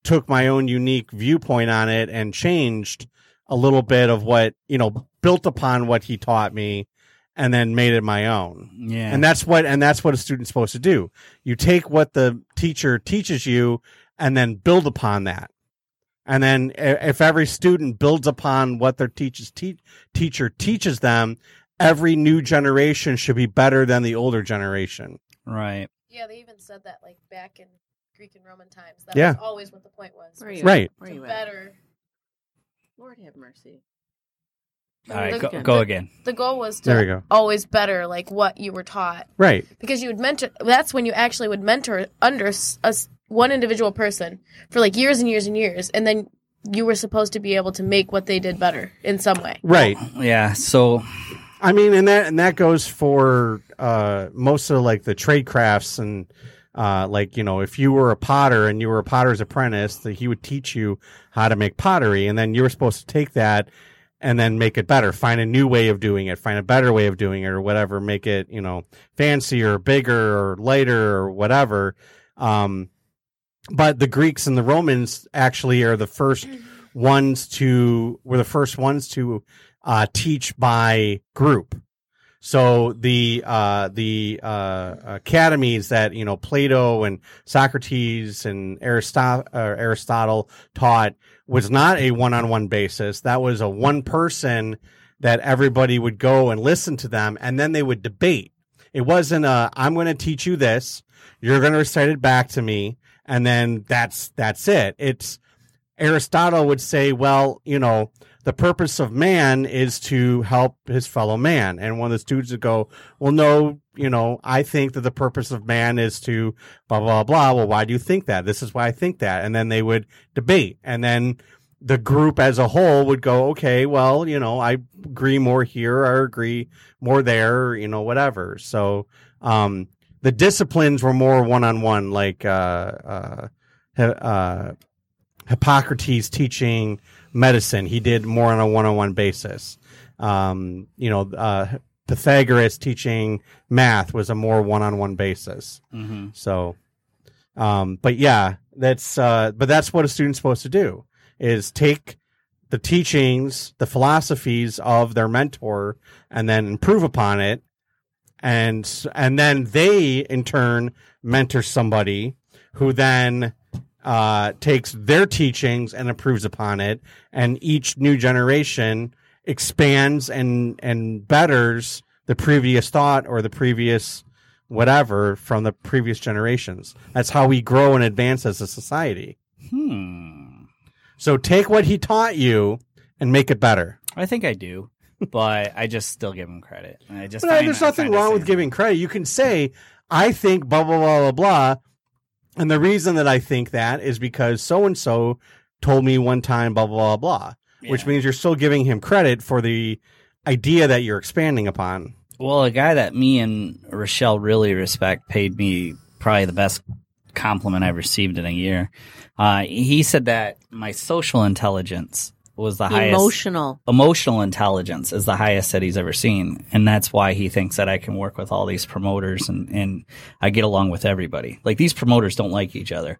took 0.04 0.28
my 0.28 0.48
own 0.48 0.68
unique 0.68 1.12
viewpoint 1.12 1.70
on 1.70 1.88
it 1.88 2.10
and 2.10 2.34
changed 2.34 3.08
a 3.46 3.56
little 3.56 3.80
bit 3.80 4.10
of 4.10 4.22
what, 4.22 4.54
you 4.68 4.76
know, 4.76 5.06
built 5.22 5.46
upon 5.46 5.86
what 5.86 6.04
he 6.04 6.18
taught 6.18 6.52
me 6.52 6.88
and 7.36 7.54
then 7.54 7.74
made 7.74 7.94
it 7.94 8.04
my 8.04 8.26
own. 8.26 8.68
yeah, 8.90 9.14
And 9.14 9.24
that's 9.24 9.46
what 9.46 9.64
and 9.64 9.80
that's 9.80 10.04
what 10.04 10.12
a 10.12 10.18
student's 10.18 10.48
supposed 10.48 10.72
to 10.72 10.78
do. 10.78 11.10
You 11.42 11.56
take 11.56 11.88
what 11.88 12.12
the 12.12 12.42
teacher 12.54 12.98
teaches 12.98 13.46
you 13.46 13.80
and 14.18 14.36
then 14.36 14.56
build 14.56 14.86
upon 14.86 15.24
that. 15.24 15.50
And 16.30 16.40
then 16.40 16.72
if 16.78 17.20
every 17.20 17.44
student 17.46 17.98
builds 17.98 18.28
upon 18.28 18.78
what 18.78 18.98
their 18.98 19.08
teacher's 19.08 19.50
te- 19.50 19.80
teacher 20.14 20.48
teaches 20.48 21.00
them, 21.00 21.38
every 21.80 22.14
new 22.14 22.40
generation 22.40 23.16
should 23.16 23.34
be 23.34 23.46
better 23.46 23.84
than 23.84 24.04
the 24.04 24.14
older 24.14 24.40
generation. 24.42 25.18
right. 25.44 25.88
Yeah, 26.08 26.26
they 26.28 26.38
even 26.38 26.58
said 26.58 26.82
that 26.84 26.98
like 27.02 27.16
back 27.30 27.58
in 27.58 27.66
Greek 28.16 28.34
and 28.36 28.44
Roman 28.44 28.68
times. 28.68 29.04
That 29.06 29.16
Yeah. 29.16 29.32
was 29.32 29.40
always 29.42 29.72
what 29.72 29.82
the 29.82 29.88
point 29.88 30.12
was. 30.14 30.38
Where 30.40 30.50
are 30.50 30.52
you 30.52 30.62
Right. 30.62 30.92
Where 30.98 31.10
to 31.14 31.20
better. 31.20 31.72
Lord 32.98 33.18
have 33.24 33.34
mercy. 33.36 33.82
All 35.08 35.16
right, 35.16 35.32
the, 35.32 35.38
go, 35.40 35.48
Again. 35.48 35.62
go 35.62 35.74
the- 35.76 35.80
again. 35.80 36.10
the 36.24 36.32
goal 36.32 36.58
was 36.58 36.80
to 36.80 36.90
There 36.90 37.00
we 37.00 37.06
go. 37.06 37.22
always 37.30 37.64
better 37.66 38.06
like 38.06 38.30
what 38.30 38.58
you 38.58 38.72
were 38.72 38.82
taught 38.84 39.28
Right. 39.38 39.66
because 39.80 40.02
you 40.02 40.08
would 40.10 40.20
mentor. 40.20 40.50
That's 40.60 40.92
when 40.94 41.06
you 41.06 41.12
actually 41.12 41.48
would 41.48 41.62
mentor 41.62 42.06
under 42.22 42.48
s- 42.48 42.78
a 42.84 42.88
s- 42.88 43.08
one 43.30 43.52
individual 43.52 43.92
person 43.92 44.40
for 44.70 44.80
like 44.80 44.96
years 44.96 45.20
and 45.20 45.28
years 45.28 45.46
and 45.46 45.56
years, 45.56 45.88
and 45.90 46.06
then 46.06 46.28
you 46.70 46.84
were 46.84 46.94
supposed 46.94 47.32
to 47.32 47.40
be 47.40 47.56
able 47.56 47.72
to 47.72 47.82
make 47.82 48.12
what 48.12 48.26
they 48.26 48.38
did 48.38 48.58
better 48.58 48.92
in 49.02 49.18
some 49.18 49.40
way. 49.42 49.58
Right. 49.62 49.96
Yeah. 50.16 50.52
So 50.52 51.02
I 51.62 51.72
mean, 51.72 51.94
and 51.94 52.08
that 52.08 52.26
and 52.26 52.38
that 52.38 52.56
goes 52.56 52.86
for 52.86 53.62
uh, 53.78 54.28
most 54.32 54.70
of 54.70 54.82
like 54.82 55.04
the 55.04 55.14
trade 55.14 55.46
crafts 55.46 55.98
and 55.98 56.26
uh, 56.74 57.06
like 57.08 57.36
you 57.36 57.44
know, 57.44 57.60
if 57.60 57.78
you 57.78 57.92
were 57.92 58.10
a 58.10 58.16
potter 58.16 58.66
and 58.66 58.80
you 58.80 58.88
were 58.88 58.98
a 58.98 59.04
potter's 59.04 59.40
apprentice, 59.40 59.96
that 59.98 60.14
he 60.14 60.28
would 60.28 60.42
teach 60.42 60.74
you 60.74 60.98
how 61.30 61.48
to 61.48 61.56
make 61.56 61.76
pottery, 61.76 62.26
and 62.26 62.38
then 62.38 62.54
you 62.54 62.62
were 62.62 62.68
supposed 62.68 63.00
to 63.00 63.06
take 63.06 63.32
that 63.32 63.68
and 64.22 64.38
then 64.38 64.58
make 64.58 64.76
it 64.76 64.86
better, 64.86 65.12
find 65.12 65.40
a 65.40 65.46
new 65.46 65.66
way 65.66 65.88
of 65.88 65.98
doing 65.98 66.26
it, 66.26 66.38
find 66.38 66.58
a 66.58 66.62
better 66.62 66.92
way 66.92 67.06
of 67.06 67.16
doing 67.16 67.42
it, 67.42 67.48
or 67.48 67.60
whatever, 67.60 68.00
make 68.00 68.26
it 68.26 68.48
you 68.50 68.60
know 68.60 68.84
fancier, 69.16 69.78
bigger, 69.78 70.38
or 70.38 70.56
lighter, 70.56 71.16
or 71.16 71.30
whatever. 71.30 71.94
Um, 72.36 72.88
but 73.68 73.98
the 73.98 74.06
Greeks 74.06 74.46
and 74.46 74.56
the 74.56 74.62
Romans 74.62 75.28
actually 75.34 75.82
are 75.82 75.96
the 75.96 76.06
first 76.06 76.48
ones 76.94 77.48
to 77.48 78.18
were 78.24 78.38
the 78.38 78.44
first 78.44 78.78
ones 78.78 79.08
to 79.10 79.42
uh, 79.84 80.06
teach 80.12 80.56
by 80.56 81.20
group. 81.34 81.80
So 82.40 82.94
the 82.94 83.44
uh, 83.46 83.90
the 83.92 84.40
uh, 84.42 84.96
academies 85.04 85.90
that 85.90 86.14
you 86.14 86.24
know 86.24 86.38
Plato 86.38 87.04
and 87.04 87.20
Socrates 87.44 88.46
and 88.46 88.78
Aristotle, 88.80 89.46
uh, 89.52 89.58
Aristotle 89.58 90.48
taught 90.74 91.14
was 91.46 91.70
not 91.70 91.98
a 91.98 92.12
one-on-one 92.12 92.68
basis. 92.68 93.20
That 93.22 93.42
was 93.42 93.60
a 93.60 93.68
one 93.68 94.02
person 94.02 94.78
that 95.20 95.40
everybody 95.40 95.98
would 95.98 96.18
go 96.18 96.50
and 96.50 96.60
listen 96.60 96.96
to 96.98 97.08
them, 97.08 97.36
and 97.42 97.60
then 97.60 97.72
they 97.72 97.82
would 97.82 98.02
debate. 98.02 98.52
It 98.94 99.02
wasn't 99.02 99.44
a 99.44 99.70
I'm 99.74 99.92
going 99.92 100.06
to 100.06 100.14
teach 100.14 100.46
you 100.46 100.56
this, 100.56 101.02
you're 101.40 101.60
going 101.60 101.72
to 101.72 101.78
recite 101.78 102.08
it 102.08 102.22
back 102.22 102.48
to 102.50 102.62
me, 102.62 102.96
and 103.30 103.46
then 103.46 103.84
that's 103.86 104.32
that's 104.34 104.66
it. 104.66 104.96
It's 104.98 105.38
Aristotle 105.96 106.66
would 106.66 106.80
say, 106.80 107.12
well, 107.12 107.62
you 107.64 107.78
know, 107.78 108.10
the 108.42 108.52
purpose 108.52 108.98
of 108.98 109.12
man 109.12 109.66
is 109.66 110.00
to 110.00 110.42
help 110.42 110.76
his 110.86 111.06
fellow 111.06 111.36
man. 111.36 111.78
And 111.78 111.98
one 111.98 112.08
of 112.08 112.12
the 112.12 112.18
students 112.18 112.50
would 112.50 112.60
go, 112.60 112.88
well, 113.20 113.30
no, 113.30 113.80
you 113.94 114.10
know, 114.10 114.40
I 114.42 114.64
think 114.64 114.94
that 114.94 115.02
the 115.02 115.12
purpose 115.12 115.52
of 115.52 115.64
man 115.64 115.98
is 115.98 116.18
to 116.22 116.56
blah, 116.88 116.98
blah, 116.98 117.22
blah. 117.22 117.52
Well, 117.52 117.68
why 117.68 117.84
do 117.84 117.92
you 117.92 118.00
think 118.00 118.26
that? 118.26 118.46
This 118.46 118.64
is 118.64 118.74
why 118.74 118.88
I 118.88 118.92
think 118.92 119.20
that. 119.20 119.44
And 119.44 119.54
then 119.54 119.68
they 119.68 119.82
would 119.82 120.06
debate. 120.34 120.78
And 120.82 121.04
then 121.04 121.36
the 121.80 121.98
group 121.98 122.40
as 122.40 122.58
a 122.58 122.68
whole 122.68 123.06
would 123.06 123.22
go, 123.22 123.50
okay, 123.50 123.86
well, 123.86 124.26
you 124.26 124.40
know, 124.40 124.58
I 124.58 124.78
agree 125.04 125.38
more 125.38 125.62
here 125.62 125.98
or 125.98 126.22
agree 126.22 126.68
more 127.00 127.22
there, 127.22 127.76
you 127.76 127.86
know, 127.86 128.00
whatever. 128.00 128.58
So, 128.58 129.06
um, 129.40 129.86
the 130.22 130.32
disciplines 130.32 131.02
were 131.02 131.12
more 131.12 131.42
one 131.42 131.64
on 131.64 131.80
one, 131.82 132.10
like, 132.10 132.44
uh, 132.44 132.48
uh, 133.98 134.02
uh, 134.02 134.72
Hippocrates 135.48 136.30
teaching 136.30 137.00
medicine. 137.32 137.86
He 137.86 138.00
did 138.00 138.24
more 138.24 138.52
on 138.52 138.60
a 138.60 138.66
one 138.66 138.86
on 138.86 138.96
one 138.96 139.12
basis. 139.12 139.78
Um, 140.18 140.86
you 140.96 141.10
know, 141.10 141.30
uh, 141.36 141.78
Pythagoras 142.06 142.78
teaching 142.78 143.42
math 143.68 144.12
was 144.12 144.30
a 144.30 144.34
more 144.34 144.62
one 144.62 144.82
on 144.82 144.98
one 144.98 145.14
basis. 145.16 145.80
hmm 145.90 146.28
So, 146.32 146.76
um, 147.56 147.98
but 148.00 148.16
yeah, 148.16 148.56
that's, 148.76 149.18
uh, 149.18 149.52
but 149.56 149.68
that's 149.68 149.92
what 149.92 150.04
a 150.04 150.08
student's 150.08 150.38
supposed 150.38 150.62
to 150.62 150.68
do 150.68 151.04
is 151.38 151.70
take 151.70 152.16
the 152.68 152.78
teachings, 152.78 153.74
the 153.78 153.86
philosophies 153.86 154.78
of 154.80 155.14
their 155.14 155.28
mentor 155.28 155.96
and 156.30 156.48
then 156.48 156.66
improve 156.66 157.02
upon 157.02 157.40
it. 157.40 157.62
And, 158.40 158.90
and 159.14 159.38
then 159.38 159.64
they 159.64 160.18
in 160.20 160.44
turn 160.44 160.92
mentor 161.22 161.62
somebody 161.62 162.34
who 162.74 162.92
then, 162.92 163.52
uh, 164.04 164.52
takes 164.60 164.92
their 164.92 165.26
teachings 165.26 165.92
and 165.92 166.08
improves 166.08 166.44
upon 166.44 166.80
it. 166.80 167.00
And 167.32 167.58
each 167.62 167.98
new 167.98 168.16
generation 168.16 169.14
expands 169.44 170.30
and, 170.30 170.80
and 170.82 171.26
betters 171.26 172.02
the 172.26 172.36
previous 172.36 172.90
thought 172.90 173.26
or 173.26 173.42
the 173.42 173.50
previous, 173.50 174.24
whatever 174.68 175.36
from 175.36 175.64
the 175.64 175.72
previous 175.72 176.18
generations. 176.18 176.94
That's 177.12 177.30
how 177.30 177.46
we 177.46 177.60
grow 177.60 177.94
and 177.94 178.04
advance 178.04 178.46
as 178.46 178.60
a 178.60 178.66
society. 178.66 179.36
Hmm. 179.68 180.64
So 181.16 181.36
take 181.36 181.68
what 181.68 181.84
he 181.84 181.98
taught 181.98 182.36
you 182.36 182.78
and 183.18 183.32
make 183.32 183.50
it 183.50 183.60
better. 183.60 184.00
I 184.16 184.26
think 184.26 184.44
I 184.44 184.54
do, 184.54 184.90
but 185.30 185.72
I 185.76 185.86
just 185.86 186.10
still 186.10 186.32
give 186.32 186.48
him 186.48 186.60
credit. 186.60 187.02
And 187.08 187.18
I 187.18 187.26
just 187.26 187.44
But 187.44 187.58
uh, 187.58 187.62
there's 187.62 187.80
nothing 187.80 188.10
wrong 188.12 188.32
with 188.32 188.46
giving 188.46 188.70
credit. 188.70 188.96
You 188.96 189.08
can 189.08 189.24
say, 189.24 189.72
I 190.10 190.32
think 190.32 190.66
blah, 190.66 190.84
blah, 190.84 190.98
blah, 190.98 191.18
blah, 191.20 191.32
blah. 191.32 191.74
And 192.56 192.70
the 192.70 192.80
reason 192.80 193.14
that 193.16 193.28
I 193.28 193.38
think 193.38 193.70
that 193.70 194.00
is 194.00 194.18
because 194.18 194.62
so 194.62 194.84
and 194.84 194.96
so 194.96 195.38
told 195.80 196.04
me 196.04 196.18
one 196.18 196.42
time, 196.42 196.74
blah, 196.74 196.86
blah, 196.86 197.16
blah, 197.16 197.16
blah, 197.16 197.54
which 197.90 198.06
means 198.06 198.24
you're 198.24 198.32
still 198.32 198.54
giving 198.54 198.84
him 198.84 199.00
credit 199.00 199.42
for 199.42 199.60
the 199.62 199.98
idea 200.46 200.88
that 200.88 201.02
you're 201.02 201.18
expanding 201.18 201.68
upon. 201.68 202.14
Well, 202.38 202.64
a 202.64 202.70
guy 202.70 202.94
that 202.94 203.14
me 203.14 203.38
and 203.38 203.78
Rochelle 203.90 204.38
really 204.38 204.74
respect 204.74 205.28
paid 205.28 205.56
me 205.56 205.94
probably 206.18 206.46
the 206.46 206.52
best 206.52 206.82
compliment 207.34 207.84
I've 207.84 207.96
received 207.96 208.38
in 208.38 208.46
a 208.46 208.50
year. 208.50 208.90
Uh, 209.38 209.62
he 209.62 210.02
said 210.02 210.24
that 210.24 210.58
my 210.70 210.90
social 210.92 211.44
intelligence 211.44 212.32
was 212.60 212.78
the 212.78 212.88
highest. 212.88 213.14
Emotional. 213.18 213.80
Emotional 213.88 214.40
intelligence 214.42 215.12
is 215.12 215.24
the 215.24 215.36
highest 215.36 215.72
that 215.72 215.82
he's 215.82 215.96
ever 215.96 216.12
seen, 216.12 216.64
and 216.72 216.86
that's 216.86 217.12
why 217.12 217.32
he 217.32 217.48
thinks 217.48 217.76
that 217.76 217.88
I 217.88 217.98
can 217.98 218.16
work 218.16 218.38
with 218.38 218.52
all 218.52 218.66
these 218.66 218.86
promoters 218.86 219.48
and 219.48 219.68
and 219.70 220.04
I 220.40 220.50
get 220.50 220.64
along 220.64 220.90
with 220.90 221.04
everybody. 221.04 221.58
Like 221.64 221.78
these 221.78 221.92
promoters 221.92 222.36
don't 222.36 222.50
like 222.52 222.76
each 222.76 222.92
other, 222.92 223.18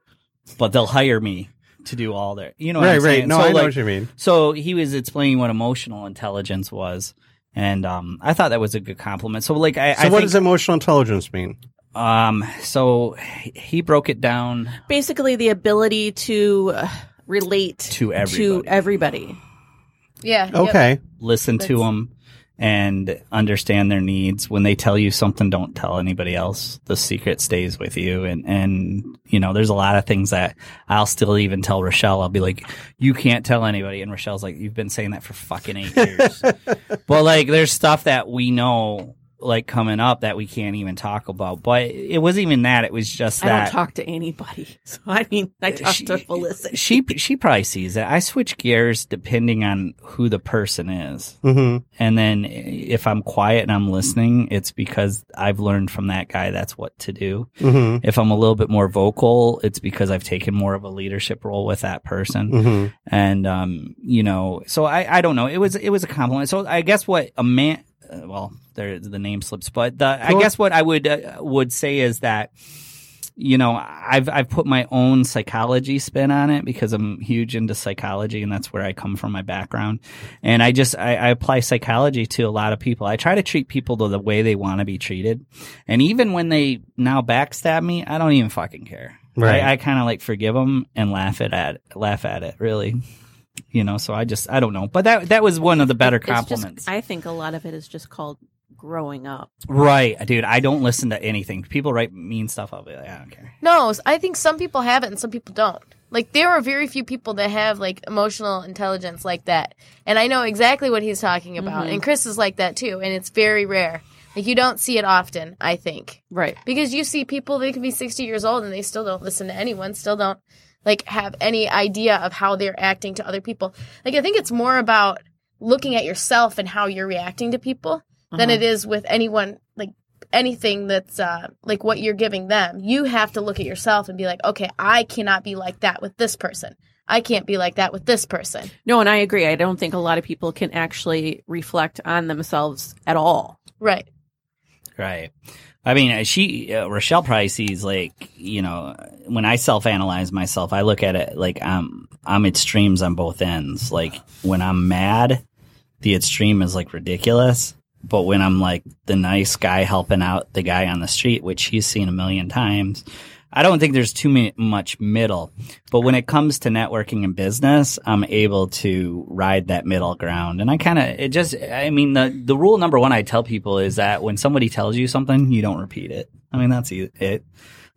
but 0.59 0.73
they'll 0.73 0.87
hire 0.87 1.21
me 1.21 1.49
to 1.87 1.97
do 1.97 2.13
all 2.13 2.35
their. 2.35 2.53
You 2.59 2.73
know, 2.73 2.81
what 2.81 2.87
right, 2.87 2.97
I'm 2.97 3.03
right. 3.03 3.11
saying? 3.19 3.29
No, 3.29 3.37
So, 3.39 3.43
I 3.43 3.49
know 3.49 3.55
like, 3.55 3.65
what 3.65 3.77
you 3.77 3.85
mean. 3.85 4.09
so 4.17 4.53
he 4.53 4.75
was 4.75 4.93
explaining 4.95 5.39
what 5.39 5.51
emotional 5.51 6.07
intelligence 6.07 6.71
was, 6.71 7.15
and 7.55 7.87
um, 7.87 8.19
I 8.21 8.35
thought 8.35 8.51
that 8.51 8.61
was 8.61 8.75
a 8.75 8.81
good 8.81 8.99
compliment. 8.99 9.45
So 9.45 9.55
like 9.55 9.77
I, 9.79 9.95
So 9.95 10.03
I 10.03 10.05
what 10.05 10.11
think, 10.19 10.23
does 10.23 10.35
emotional 10.35 10.75
intelligence 10.75 11.33
mean? 11.33 11.57
um, 11.95 12.45
so 12.61 13.17
he 13.55 13.81
broke 13.81 14.09
it 14.09 14.21
down 14.21 14.71
Basically, 14.89 15.35
the 15.37 15.49
ability 15.49 16.13
to 16.13 16.73
uh, 16.77 16.89
relate 17.31 17.79
to 17.79 18.13
everybody, 18.13 18.63
to 18.63 18.69
everybody. 18.69 19.39
Yeah. 20.23 20.47
yep. 20.47 20.55
Okay. 20.55 20.99
listen 21.19 21.59
to 21.59 21.67
That's- 21.69 21.87
them, 21.87 22.17
and 22.59 23.23
understand 23.33 23.91
their 23.91 24.03
needs. 24.03 24.51
When 24.51 24.63
they 24.65 24.75
tell 24.75 24.99
you 24.99 25.11
something, 25.11 25.49
don't 25.49 25.75
tell 25.75 25.99
anybody 25.99 26.35
else. 26.37 26.79
The 26.85 26.97
secret 26.97 27.41
stays 27.41 27.79
with 27.79 27.97
you, 27.97 28.25
and 28.25 28.45
and 28.47 29.19
you 29.25 29.41
know, 29.41 29.55
there's 29.55 29.71
a 29.71 29.75
lot 29.75 29.97
of 29.97 30.05
things 30.05 30.31
that 30.31 30.57
I'll 30.87 31.07
still 31.07 31.39
even 31.39 31.63
tell 31.63 31.83
Rochelle. 31.83 32.21
I'll 32.21 32.29
be 32.29 32.41
like, 32.41 32.69
you 32.99 33.15
can't 33.15 33.47
tell 33.47 33.65
anybody, 33.65 34.03
and 34.03 34.11
Rochelle's 34.11 34.43
like, 34.43 34.59
you've 34.59 34.75
been 34.75 34.91
saying 34.91 35.13
that 35.13 35.23
for 35.23 35.33
fucking 35.33 35.77
eight 35.79 35.97
years. 35.97 36.43
but 37.07 37.23
like, 37.23 37.47
there's 37.47 37.73
stuff 37.73 38.05
that 38.05 38.29
we 38.29 38.51
know. 38.51 39.17
Like 39.43 39.67
coming 39.67 40.01
up 40.01 40.21
that 40.21 40.37
we 40.37 40.47
can't 40.47 40.77
even 40.77 40.97
talk 40.97 41.29
about, 41.29 41.63
but 41.63 41.83
it 41.85 42.19
wasn't 42.19 42.43
even 42.49 42.63
that. 42.63 42.85
It 42.85 42.93
was 42.93 43.11
just 43.11 43.43
that 43.43 43.51
I 43.53 43.65
don't 43.65 43.73
talk 43.73 43.95
to 43.95 44.05
anybody. 44.05 44.67
So 44.85 44.99
I 45.07 45.27
mean, 45.31 45.53
I 45.63 45.71
talk 45.71 45.95
She- 45.95 46.05
to 46.07 46.19
Felicity. 46.19 46.77
she 46.77 47.03
she 47.17 47.37
probably 47.37 47.65
sees 47.65 47.97
it. 47.97 48.05
I 48.05 48.19
switch 48.19 48.57
gears 48.59 49.07
depending 49.07 49.65
on 49.65 49.95
who 50.03 50.29
the 50.29 50.39
person 50.39 50.91
is, 50.91 51.39
hmm 51.43 51.79
and 51.99 52.19
then 52.19 52.45
if 52.45 53.07
I'm 53.07 53.23
quiet 53.23 53.63
and 53.63 53.73
I'm 53.73 53.89
listening, 53.91 54.49
it's 54.51 54.73
because 54.73 55.25
I've 55.37 55.61
learned 55.61 55.91
from 55.91 56.09
that 56.09 56.29
guy 56.29 56.51
that's 56.51 56.77
what 56.77 56.99
to 57.01 57.13
do. 57.13 57.49
hmm 57.59 57.99
If 58.03 58.19
I'm 58.19 58.31
a 58.31 58.37
little 58.37 58.57
bit 58.57 58.69
more 58.69 58.89
vocal, 58.89 59.61
it's 59.63 59.79
because 59.79 60.11
I've 60.11 60.25
taken 60.25 60.55
more 60.55 60.75
of 60.75 60.85
a 60.85 60.89
leadership 60.91 61.45
role 61.45 61.65
with 61.67 61.81
that 61.81 62.05
person, 62.05 62.51
hmm 62.51 62.87
and 63.07 63.47
um, 63.47 63.95
you 64.03 64.23
know, 64.23 64.63
so 64.67 64.85
I 64.85 65.19
I 65.19 65.21
don't 65.21 65.37
know. 65.37 65.47
It 65.47 65.59
was 65.59 65.77
it 65.77 65.91
was 65.91 66.05
a 66.05 66.09
compliment. 66.09 66.49
So 66.49 66.67
I 66.67 66.83
guess 66.83 67.07
what 67.07 67.31
a 67.37 67.43
man, 67.45 67.83
uh, 68.11 68.26
well, 68.26 68.52
there 68.75 68.99
the 68.99 69.19
name 69.19 69.43
slips, 69.43 69.71
but 69.71 69.99
the 69.99 70.07
I 70.07 70.38
guess 70.38 70.59
what 70.59 70.73
I 70.73 70.83
would 70.83 71.07
uh, 71.07 71.38
would 71.40 71.73
say 71.73 72.00
is 72.00 72.21
that 72.21 72.52
you 73.43 73.57
know, 73.57 73.73
I've 73.73 74.29
I've 74.29 74.50
put 74.50 74.67
my 74.67 74.87
own 74.90 75.25
psychology 75.25 75.99
spin 75.99 76.31
on 76.31 76.50
it 76.50 76.62
because 76.62 76.93
I'm 76.93 77.19
huge 77.21 77.57
into 77.57 77.75
psychology 77.75 78.43
and 78.43 78.52
that's 78.52 78.71
where 78.71 78.83
I 78.83 78.93
come 78.93 79.17
from 79.17 79.33
my 79.33 79.40
background. 79.40 80.00
And 80.43 80.62
I 80.62 80.73
just 80.73 80.97
I, 80.99 81.17
I 81.17 81.29
apply 81.29 81.61
psychology 81.61 82.26
to 82.26 82.43
a 82.43 82.50
lot 82.50 82.75
of 82.75 82.81
people. 82.81 83.07
I 83.07 83.17
try 83.17 83.35
to 83.37 83.43
treat 83.43 83.69
people 83.69 83.97
to 83.97 84.09
the 84.09 84.19
way 84.19 84.43
they 84.43 84.57
want 84.57 84.81
to 84.81 84.85
be 84.85 84.99
treated. 84.99 85.47
And 85.88 86.02
even 86.02 86.35
when 86.35 86.50
they 86.50 86.83
now 86.99 87.23
backstab 87.23 87.83
me, 87.83 88.05
I 88.05 88.19
don't 88.19 88.33
even 88.33 88.50
fucking 88.50 88.85
care. 88.85 89.19
Right. 89.37 89.62
I, 89.62 89.73
I 89.73 89.76
kind 89.79 89.99
of 89.99 90.05
like 90.05 90.21
forgive 90.21 90.55
them 90.55 90.87
and 90.95 91.11
laugh 91.11 91.40
it 91.40 91.55
at 91.55 91.81
laugh 91.95 92.26
at 92.26 92.43
it. 92.43 92.57
Really, 92.59 93.00
you 93.71 93.85
know. 93.85 93.99
So 93.99 94.14
I 94.14 94.25
just 94.25 94.50
I 94.50 94.61
don't 94.61 94.73
know. 94.73 94.87
But 94.87 95.04
that 95.04 95.28
that 95.30 95.42
was 95.42 95.59
one 95.61 95.80
of 95.80 95.88
the 95.88 95.95
better 95.95 96.16
It's 96.16 96.26
just- 96.26 96.49
compliments. 96.49 96.88
I 96.88 97.00
think 97.00 97.25
a 97.25 97.30
lot 97.30 97.54
of 97.54 97.64
it 97.66 97.75
is 97.75 97.87
just 97.88 98.09
called 98.11 98.38
growing 98.76 99.26
up. 99.26 99.50
right, 99.69 100.16
dude. 100.26 100.45
I 100.45 100.61
don't 100.61 100.83
listen 100.83 101.11
to 101.11 101.23
anything. 101.23 101.62
People 101.64 101.92
write 101.92 102.12
mean 102.14 102.49
stuff. 102.49 102.73
I'll 102.73 102.83
be 102.83 102.95
like, 102.97 103.09
I 103.09 103.19
don't 103.19 103.30
care. 103.30 103.52
No, 103.61 103.92
I 104.07 104.16
think 104.19 104.37
some 104.37 104.57
people 104.59 104.80
have 104.80 105.04
it 105.04 105.09
and 105.09 105.19
some 105.19 105.30
people 105.30 105.54
don't. 105.54 105.83
Like 106.11 106.33
there 106.33 106.49
are 106.49 106.61
very 106.61 106.87
few 106.88 107.04
people 107.04 107.35
that 107.35 107.50
have 107.50 107.78
like 107.78 108.02
emotional 108.07 108.62
intelligence 108.62 109.25
like 109.25 109.45
that. 109.45 109.75
And 110.07 110.19
I 110.19 110.26
know 110.28 110.42
exactly 110.42 110.90
what 110.90 111.02
he's 111.02 111.21
talking 111.21 111.59
about. 111.59 111.87
Mhm. 111.87 111.92
And 111.92 112.02
Chris 112.02 112.25
is 112.26 112.38
like 112.38 112.57
that 112.57 112.75
too, 112.76 113.00
and 113.02 113.12
it's 113.12 113.28
very 113.30 113.66
rare. 113.66 114.02
Like 114.35 114.47
you 114.47 114.54
don't 114.54 114.80
see 114.80 114.97
it 114.97 115.04
often, 115.04 115.57
I 115.61 115.76
think. 115.76 116.23
Right. 116.30 116.57
Because 116.64 116.95
you 116.95 117.04
see 117.04 117.25
people 117.25 117.59
they 117.59 117.73
can 117.73 117.83
be 117.83 117.90
60 117.90 118.25
years 118.25 118.45
old 118.45 118.64
and 118.64 118.73
they 118.73 118.83
still 118.83 119.04
don't 119.04 119.23
listen 119.23 119.49
to 119.49 119.54
anyone, 119.54 119.92
still 119.95 120.16
don't 120.16 120.38
like 120.85 121.03
have 121.07 121.35
any 121.41 121.69
idea 121.69 122.17
of 122.17 122.33
how 122.33 122.57
they're 122.57 122.79
acting 122.79 123.15
to 123.15 123.27
other 123.27 123.41
people. 123.41 123.75
Like 124.05 124.15
I 124.15 124.23
think 124.23 124.39
it's 124.39 124.51
more 124.51 124.79
about 124.79 125.19
looking 125.61 125.95
at 125.95 126.05
yourself 126.05 126.59
and 126.59 126.69
how 126.69 126.87
you're 126.87 127.07
reacting 127.07 127.51
to 127.53 127.59
people 127.59 128.03
than 128.33 128.49
Uh-huh. 128.51 128.57
it 128.57 128.63
is 128.63 128.87
with 128.87 129.05
anyone 129.09 129.59
like 129.77 129.91
anything 130.33 130.87
that's 130.87 131.19
uh 131.21 131.49
like 131.65 131.83
what 131.85 131.99
you're 132.01 132.15
giving 132.15 132.49
them. 132.49 132.79
You 132.81 133.05
have 133.05 133.33
to 133.33 133.41
look 133.41 133.59
at 133.61 133.67
yourself 133.67 134.09
and 134.09 134.17
be 134.17 134.25
like, 134.27 134.41
"Okay, 134.45 134.69
I 134.79 135.05
cannot 135.05 135.45
be 135.45 135.55
like 135.57 135.81
that 135.81 136.01
with 136.01 136.17
this 136.17 136.37
person. 136.37 136.77
I 137.09 137.21
can't 137.21 137.47
be 137.47 137.59
like 137.59 137.75
that 137.77 137.93
with 137.93 138.07
this 138.07 138.25
person." 138.27 138.71
No, 138.87 139.01
and 139.01 139.09
I 139.09 139.17
agree. 139.17 139.47
I 139.47 139.57
don't 139.57 139.79
think 139.79 139.93
a 139.95 139.99
lot 139.99 140.19
of 140.19 140.25
people 140.25 140.53
can 140.53 140.71
actually 140.73 141.43
reflect 141.47 142.01
on 142.05 142.29
themselves 142.29 142.95
at 143.07 143.17
all. 143.17 143.59
Right. 143.81 144.09
Right. 144.97 145.31
I 145.85 145.95
mean, 145.95 146.13
uh, 146.13 146.25
she 146.25 146.75
uh, 146.75 146.87
Rochelle 146.89 147.23
probably 147.23 147.49
sees 147.49 147.83
like 147.83 148.13
you 148.37 148.63
know 148.63 148.95
when 149.27 149.45
I 149.45 149.57
self 149.57 149.87
analyze 149.87 150.31
myself, 150.33 150.73
I 150.73 150.83
look 150.83 151.03
at 151.03 151.17
it 151.17 151.37
like 151.37 151.63
I'm 151.63 152.09
I'm 152.25 152.47
extremes 152.47 153.03
on 153.03 153.15
both 153.15 153.41
ends. 153.41 153.91
Like 153.91 154.21
when 154.43 154.61
I'm 154.61 154.89
mad, 154.89 155.45
the 156.01 156.15
extreme 156.15 156.63
is 156.63 156.75
like 156.75 156.93
ridiculous. 156.93 157.75
But 158.03 158.23
when 158.23 158.41
I'm 158.41 158.61
like 158.61 158.83
the 159.07 159.17
nice 159.17 159.57
guy 159.57 159.83
helping 159.85 160.23
out 160.23 160.53
the 160.53 160.63
guy 160.63 160.87
on 160.87 161.01
the 161.01 161.09
street, 161.09 161.43
which 161.43 161.65
he's 161.65 161.87
seen 161.87 162.09
a 162.09 162.13
million 162.13 162.49
times, 162.49 163.05
I 163.52 163.62
don't 163.62 163.78
think 163.80 163.95
there's 163.95 164.12
too 164.12 164.28
mi- 164.28 164.52
much 164.57 165.00
middle. 165.00 165.52
But 165.90 166.00
when 166.00 166.14
it 166.14 166.26
comes 166.26 166.61
to 166.61 166.69
networking 166.69 167.25
and 167.25 167.35
business, 167.35 167.99
I'm 168.04 168.25
able 168.25 168.69
to 168.69 169.25
ride 169.28 169.69
that 169.69 169.87
middle 169.87 170.14
ground. 170.14 170.61
And 170.61 170.71
I 170.71 170.76
kind 170.76 170.99
of, 170.99 171.07
it 171.19 171.30
just, 171.30 171.54
I 171.57 171.90
mean, 171.90 172.12
the, 172.12 172.33
the 172.45 172.57
rule 172.57 172.78
number 172.78 172.99
one 172.99 173.12
I 173.12 173.23
tell 173.23 173.42
people 173.42 173.78
is 173.78 173.97
that 173.97 174.23
when 174.23 174.37
somebody 174.37 174.69
tells 174.69 174.97
you 174.97 175.09
something, 175.09 175.50
you 175.50 175.62
don't 175.62 175.80
repeat 175.80 176.12
it. 176.12 176.30
I 176.52 176.59
mean, 176.59 176.71
that's 176.71 176.92
it. 176.92 177.45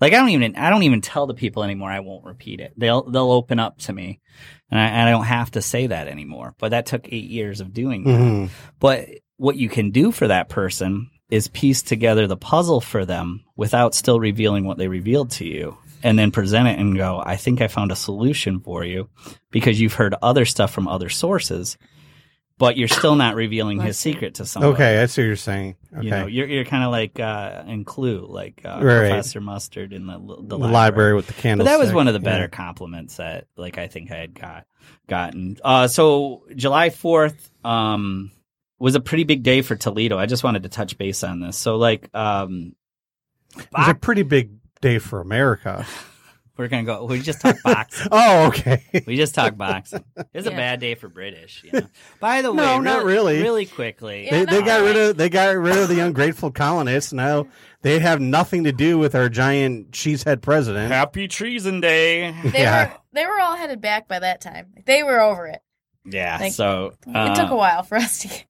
Like 0.02 0.14
I 0.14 0.18
don't 0.18 0.30
even, 0.30 0.56
I 0.56 0.70
don't 0.70 0.84
even 0.84 1.02
tell 1.02 1.28
the 1.28 1.34
people 1.34 1.64
anymore. 1.64 1.92
I 1.92 2.00
won't 2.00 2.26
repeat 2.26 2.60
it. 2.60 2.74
They'll, 2.76 3.04
they'll 3.04 3.32
open 3.32 3.60
up 3.60 3.78
to 3.82 3.94
me 3.94 4.22
and 4.72 4.80
I, 4.80 4.86
and 4.86 5.08
I 5.08 5.12
don't 5.12 5.26
have 5.26 5.52
to 5.52 5.62
say 5.62 5.88
that 5.88 6.08
anymore. 6.08 6.56
But 6.58 6.70
that 6.70 6.88
took 6.88 7.08
eight 7.12 7.30
years 7.30 7.62
of 7.62 7.74
doing 7.74 8.04
that. 8.06 8.18
hmm 8.18 8.46
But 8.80 9.10
what 9.38 9.56
you 9.56 9.70
can 9.70 9.92
do 9.92 10.12
for 10.12 10.28
that 10.28 10.50
person 10.50 11.10
is 11.30 11.48
piece 11.48 11.82
together 11.82 12.28
the 12.28 12.38
puzzle 12.38 12.82
for 12.82 13.06
them 13.06 13.44
without 13.56 13.96
still 13.96 14.20
revealing 14.20 14.66
what 14.66 14.78
they 14.78 14.88
revealed 14.88 15.32
to 15.32 15.46
you 15.46 15.78
and 16.04 16.20
then 16.20 16.32
present 16.32 16.68
it 16.68 16.78
and 16.78 16.98
go, 16.98 17.24
I 17.26 17.38
think 17.38 17.62
I 17.62 17.68
found 17.68 17.92
a 17.92 17.96
solution 17.96 18.60
for 18.60 18.84
you 18.84 19.10
because 19.52 19.80
you've 19.80 19.94
heard 19.94 20.14
other 20.22 20.46
stuff 20.46 20.72
from 20.72 20.88
other 20.88 21.08
sources, 21.10 21.78
but 22.58 22.78
you're 22.78 22.90
still 22.90 23.16
not 23.16 23.36
revealing 23.36 23.80
his 23.80 23.98
secret 23.98 24.36
to 24.36 24.46
someone. 24.46 24.74
Okay, 24.74 24.96
that's 24.96 25.18
what 25.18 25.24
you're 25.24 25.36
saying. 25.38 25.76
Okay. 25.96 26.04
You 26.04 26.12
know, 26.12 26.26
you're, 26.28 26.48
you're 26.48 26.66
kind 26.66 26.84
of 26.84 26.92
like 26.92 27.20
uh, 27.20 27.64
in 27.68 27.86
Clue, 27.86 28.28
like 28.30 28.62
uh, 28.66 28.80
Right. 28.84 29.08
Professor 29.10 29.40
Mustard 29.40 29.94
in 29.94 30.06
the, 30.08 30.20
the, 30.20 30.58
the 30.58 30.68
library 30.68 31.16
with 31.16 31.28
the 31.28 31.56
but 31.56 31.64
that 31.64 31.80
was 31.80 31.94
one 31.94 32.08
of 32.08 32.14
the 32.14 32.20
better 32.20 32.50
compliments 32.50 33.16
that 33.16 33.48
like 33.56 33.78
I 33.78 33.88
think 33.88 34.12
I 34.12 34.18
had 34.18 34.34
got 34.34 34.66
gotten. 35.08 35.58
Uh 35.64 35.88
so 35.88 36.44
July 36.54 36.90
4th 36.90 37.50
um 37.66 38.32
was 38.84 38.96
a 38.96 39.00
pretty 39.00 39.24
big 39.24 39.44
day 39.44 39.62
for 39.62 39.78
Toledo. 39.78 40.20
I 40.20 40.26
just 40.26 40.44
wanted 40.44 40.64
to 40.64 40.70
touch 40.70 40.98
base 40.98 41.24
on 41.24 41.40
this. 41.40 41.58
So 41.58 41.78
like 41.78 42.14
um 42.14 42.76
It 43.58 43.68
was 43.72 43.88
a 43.88 43.96
pretty 43.96 44.24
big 44.24 44.52
day 44.82 45.00
for 45.00 45.22
America. 45.22 45.86
we're 46.58 46.68
going 46.68 46.86
to 46.86 46.92
go 46.92 47.06
we 47.06 47.22
just 47.22 47.40
talk 47.40 47.56
boxing. 47.64 48.08
oh, 48.12 48.48
okay. 48.48 48.84
We 49.08 49.16
just 49.16 49.34
talk 49.36 49.56
boxing. 49.56 50.04
It's 50.34 50.48
a 50.48 50.52
bad 50.52 50.82
day 50.82 50.96
for 50.96 51.08
British, 51.08 51.64
you 51.64 51.72
know. 51.80 51.88
By 52.20 52.42
the 52.42 52.52
way, 52.52 52.58
No, 52.58 52.82
not 52.82 53.06
really. 53.06 53.42
Really 53.42 53.66
quickly. 53.66 54.26
Yeah, 54.26 54.32
they 54.32 54.46
they 54.46 54.60
no, 54.60 54.66
got 54.66 54.82
rid 54.82 54.98
of 54.98 55.16
they 55.18 55.30
got 55.30 55.56
rid 55.56 55.78
of 55.78 55.88
the 55.88 56.02
ungrateful 56.02 56.52
colonists. 56.52 57.14
Now 57.14 57.48
they 57.84 58.00
have 58.00 58.20
nothing 58.20 58.66
to 58.66 58.74
do 58.74 58.98
with 58.98 59.16
our 59.16 59.30
giant 59.30 59.92
cheesehead 59.92 60.42
president. 60.42 60.92
Happy 60.92 61.30
Treason 61.30 61.80
Day. 61.80 62.32
They 62.44 62.60
Yeah. 62.64 62.90
were 62.90 62.98
they 63.14 63.26
were 63.26 63.40
all 63.40 63.56
headed 63.56 63.80
back 63.80 64.10
by 64.10 64.20
that 64.20 64.42
time. 64.42 64.74
They 64.86 65.04
were 65.04 65.22
over 65.22 65.48
it. 65.48 65.62
Yeah, 66.06 66.38
Like, 66.40 66.54
so 66.54 66.94
it 67.08 67.16
uh, 67.16 67.36
took 67.36 67.52
a 67.52 67.56
while 67.56 67.84
for 67.84 67.96
us 67.96 68.20
to 68.20 68.28
get, 68.28 68.46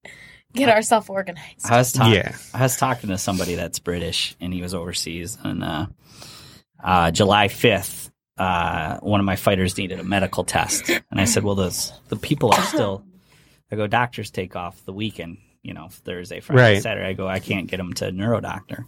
get 0.54 0.70
ourselves 0.70 1.10
organized. 1.10 1.66
I 1.66 1.78
was 1.78 1.92
talking. 1.92 2.14
Yeah. 2.14 2.36
I 2.54 2.62
was 2.64 2.78
talking 2.78 3.10
to 3.10 3.18
somebody 3.18 3.56
that's 3.56 3.80
British, 3.80 4.36
and 4.42 4.54
he 4.54 4.62
was 4.62 4.74
overseas. 4.74 5.38
And 5.44 5.64
uh, 5.64 5.86
uh, 6.84 7.12
July 7.12 7.48
fifth, 7.50 8.12
uh, 8.38 8.98
one 9.02 9.20
of 9.20 9.26
my 9.26 9.36
fighters 9.36 9.78
needed 9.78 10.00
a 10.00 10.04
medical 10.04 10.44
test, 10.44 10.90
and 10.90 11.04
I 11.22 11.26
said, 11.26 11.44
"Well, 11.44 11.56
those 11.56 11.94
the 12.10 12.16
people 12.16 12.54
are 12.54 12.62
still." 12.64 13.04
I 13.72 13.76
go, 13.76 13.88
doctors 13.88 14.30
take 14.30 14.56
off 14.56 14.86
the 14.86 14.94
weekend, 14.94 15.40
you 15.64 15.74
know, 15.74 15.88
Thursday, 15.90 16.42
Friday, 16.42 16.62
Right. 16.62 16.82
Saturday. 16.84 17.08
I 17.08 17.14
go, 17.14 17.28
I 17.28 17.40
can't 17.40 17.66
get 17.66 17.78
them 17.78 17.94
to 17.94 18.08
a 18.08 18.12
neuro 18.12 18.40
doctor. 18.40 18.86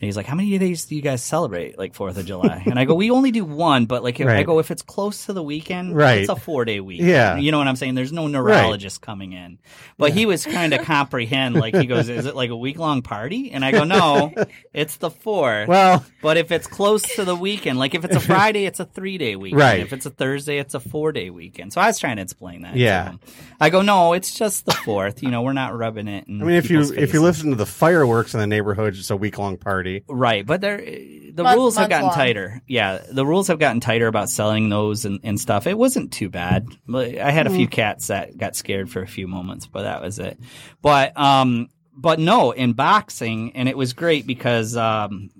And 0.00 0.06
he's 0.06 0.16
like, 0.16 0.26
"How 0.26 0.36
many 0.36 0.56
days 0.58 0.84
do 0.84 0.94
you 0.94 1.02
guys 1.02 1.24
celebrate, 1.24 1.76
like 1.76 1.92
Fourth 1.92 2.16
of 2.18 2.24
July?" 2.24 2.62
And 2.66 2.78
I 2.78 2.84
go, 2.84 2.94
"We 2.94 3.10
only 3.10 3.32
do 3.32 3.44
one, 3.44 3.86
but 3.86 4.04
like, 4.04 4.20
if, 4.20 4.28
I 4.28 4.44
go 4.44 4.60
if 4.60 4.70
it's 4.70 4.82
close 4.82 5.26
to 5.26 5.32
the 5.32 5.42
weekend, 5.42 5.96
Right. 5.96 6.20
it's 6.20 6.28
a 6.28 6.36
four 6.36 6.64
day 6.64 6.78
week. 6.78 7.00
Yeah. 7.02 7.36
you 7.36 7.50
know 7.50 7.58
what 7.58 7.66
I'm 7.66 7.74
saying? 7.74 7.96
There's 7.96 8.12
no 8.12 8.28
neurologist 8.28 9.00
coming 9.02 9.32
in, 9.32 9.58
but 9.96 10.12
he 10.12 10.24
was 10.24 10.44
trying 10.44 10.70
to 10.70 10.78
comprehend. 10.78 11.56
Like 11.56 11.74
he 11.74 11.86
goes, 11.86 12.08
"Is 12.08 12.26
it 12.26 12.36
like 12.36 12.50
a 12.50 12.56
week 12.56 12.78
long 12.78 13.02
party?" 13.02 13.50
And 13.50 13.64
I 13.64 13.72
go, 13.72 13.82
"No, 13.82 14.32
it's 14.72 14.98
the 14.98 15.10
fourth. 15.10 15.66
Well, 15.66 16.04
but 16.22 16.36
if 16.36 16.52
it's 16.52 16.68
close 16.68 17.02
to 17.16 17.24
the 17.24 17.34
weekend, 17.34 17.80
like 17.80 17.96
if 17.96 18.04
it's 18.04 18.14
a 18.14 18.20
Friday, 18.20 18.66
it's 18.66 18.78
a 18.78 18.84
three 18.84 19.18
day 19.18 19.34
weekend. 19.34 19.60
Right. 19.60 19.80
If 19.80 19.92
it's 19.92 20.06
a 20.06 20.10
Thursday, 20.10 20.58
it's 20.58 20.74
a 20.74 20.80
four 20.80 21.10
day 21.10 21.30
weekend. 21.30 21.72
So 21.72 21.80
I 21.80 21.88
was 21.88 21.98
trying 21.98 22.16
to 22.16 22.22
explain 22.22 22.62
that. 22.62 22.74
to 22.74 22.78
Yeah. 22.78 23.10
him. 23.10 23.20
I 23.60 23.68
go, 23.70 23.82
"No, 23.82 24.12
it's 24.12 24.32
just 24.32 24.64
the 24.64 24.72
fourth. 24.74 25.24
You 25.24 25.30
know, 25.32 25.42
we're 25.42 25.54
not 25.54 25.76
rubbing 25.76 26.06
it." 26.06 26.26
I 26.28 26.30
mean, 26.30 26.50
if 26.50 26.70
you 26.70 26.78
people's 26.78 26.92
if 26.96 27.12
you 27.12 27.20
listen 27.20 27.50
to 27.50 27.56
the 27.56 27.66
fireworks 27.66 28.32
in 28.34 28.38
the 28.38 28.46
neighborhood, 28.46 28.94
it's 28.94 29.10
a 29.10 29.16
week 29.16 29.38
long 29.38 29.56
party. 29.56 29.87
Right, 30.08 30.44
but 30.46 30.60
they're, 30.60 30.78
the 30.78 31.42
Month- 31.42 31.56
rules 31.56 31.76
have 31.76 31.88
gotten 31.88 32.06
long. 32.06 32.14
tighter. 32.14 32.62
Yeah, 32.66 33.02
the 33.10 33.24
rules 33.26 33.48
have 33.48 33.58
gotten 33.58 33.80
tighter 33.80 34.06
about 34.06 34.28
selling 34.28 34.68
those 34.68 35.04
and, 35.04 35.20
and 35.22 35.38
stuff. 35.40 35.66
It 35.66 35.76
wasn't 35.78 36.12
too 36.12 36.28
bad. 36.28 36.66
I 36.92 37.30
had 37.30 37.46
a 37.46 37.50
few 37.50 37.68
cats 37.68 38.08
that 38.08 38.36
got 38.36 38.56
scared 38.56 38.90
for 38.90 39.02
a 39.02 39.06
few 39.06 39.26
moments, 39.28 39.66
but 39.66 39.82
that 39.82 40.02
was 40.02 40.18
it. 40.18 40.38
But 40.82 41.18
um, 41.18 41.68
but 41.96 42.18
no, 42.18 42.52
in 42.52 42.72
boxing, 42.74 43.52
and 43.56 43.68
it 43.68 43.76
was 43.76 43.92
great 43.92 44.26
because 44.26 44.76
um, 44.76 45.30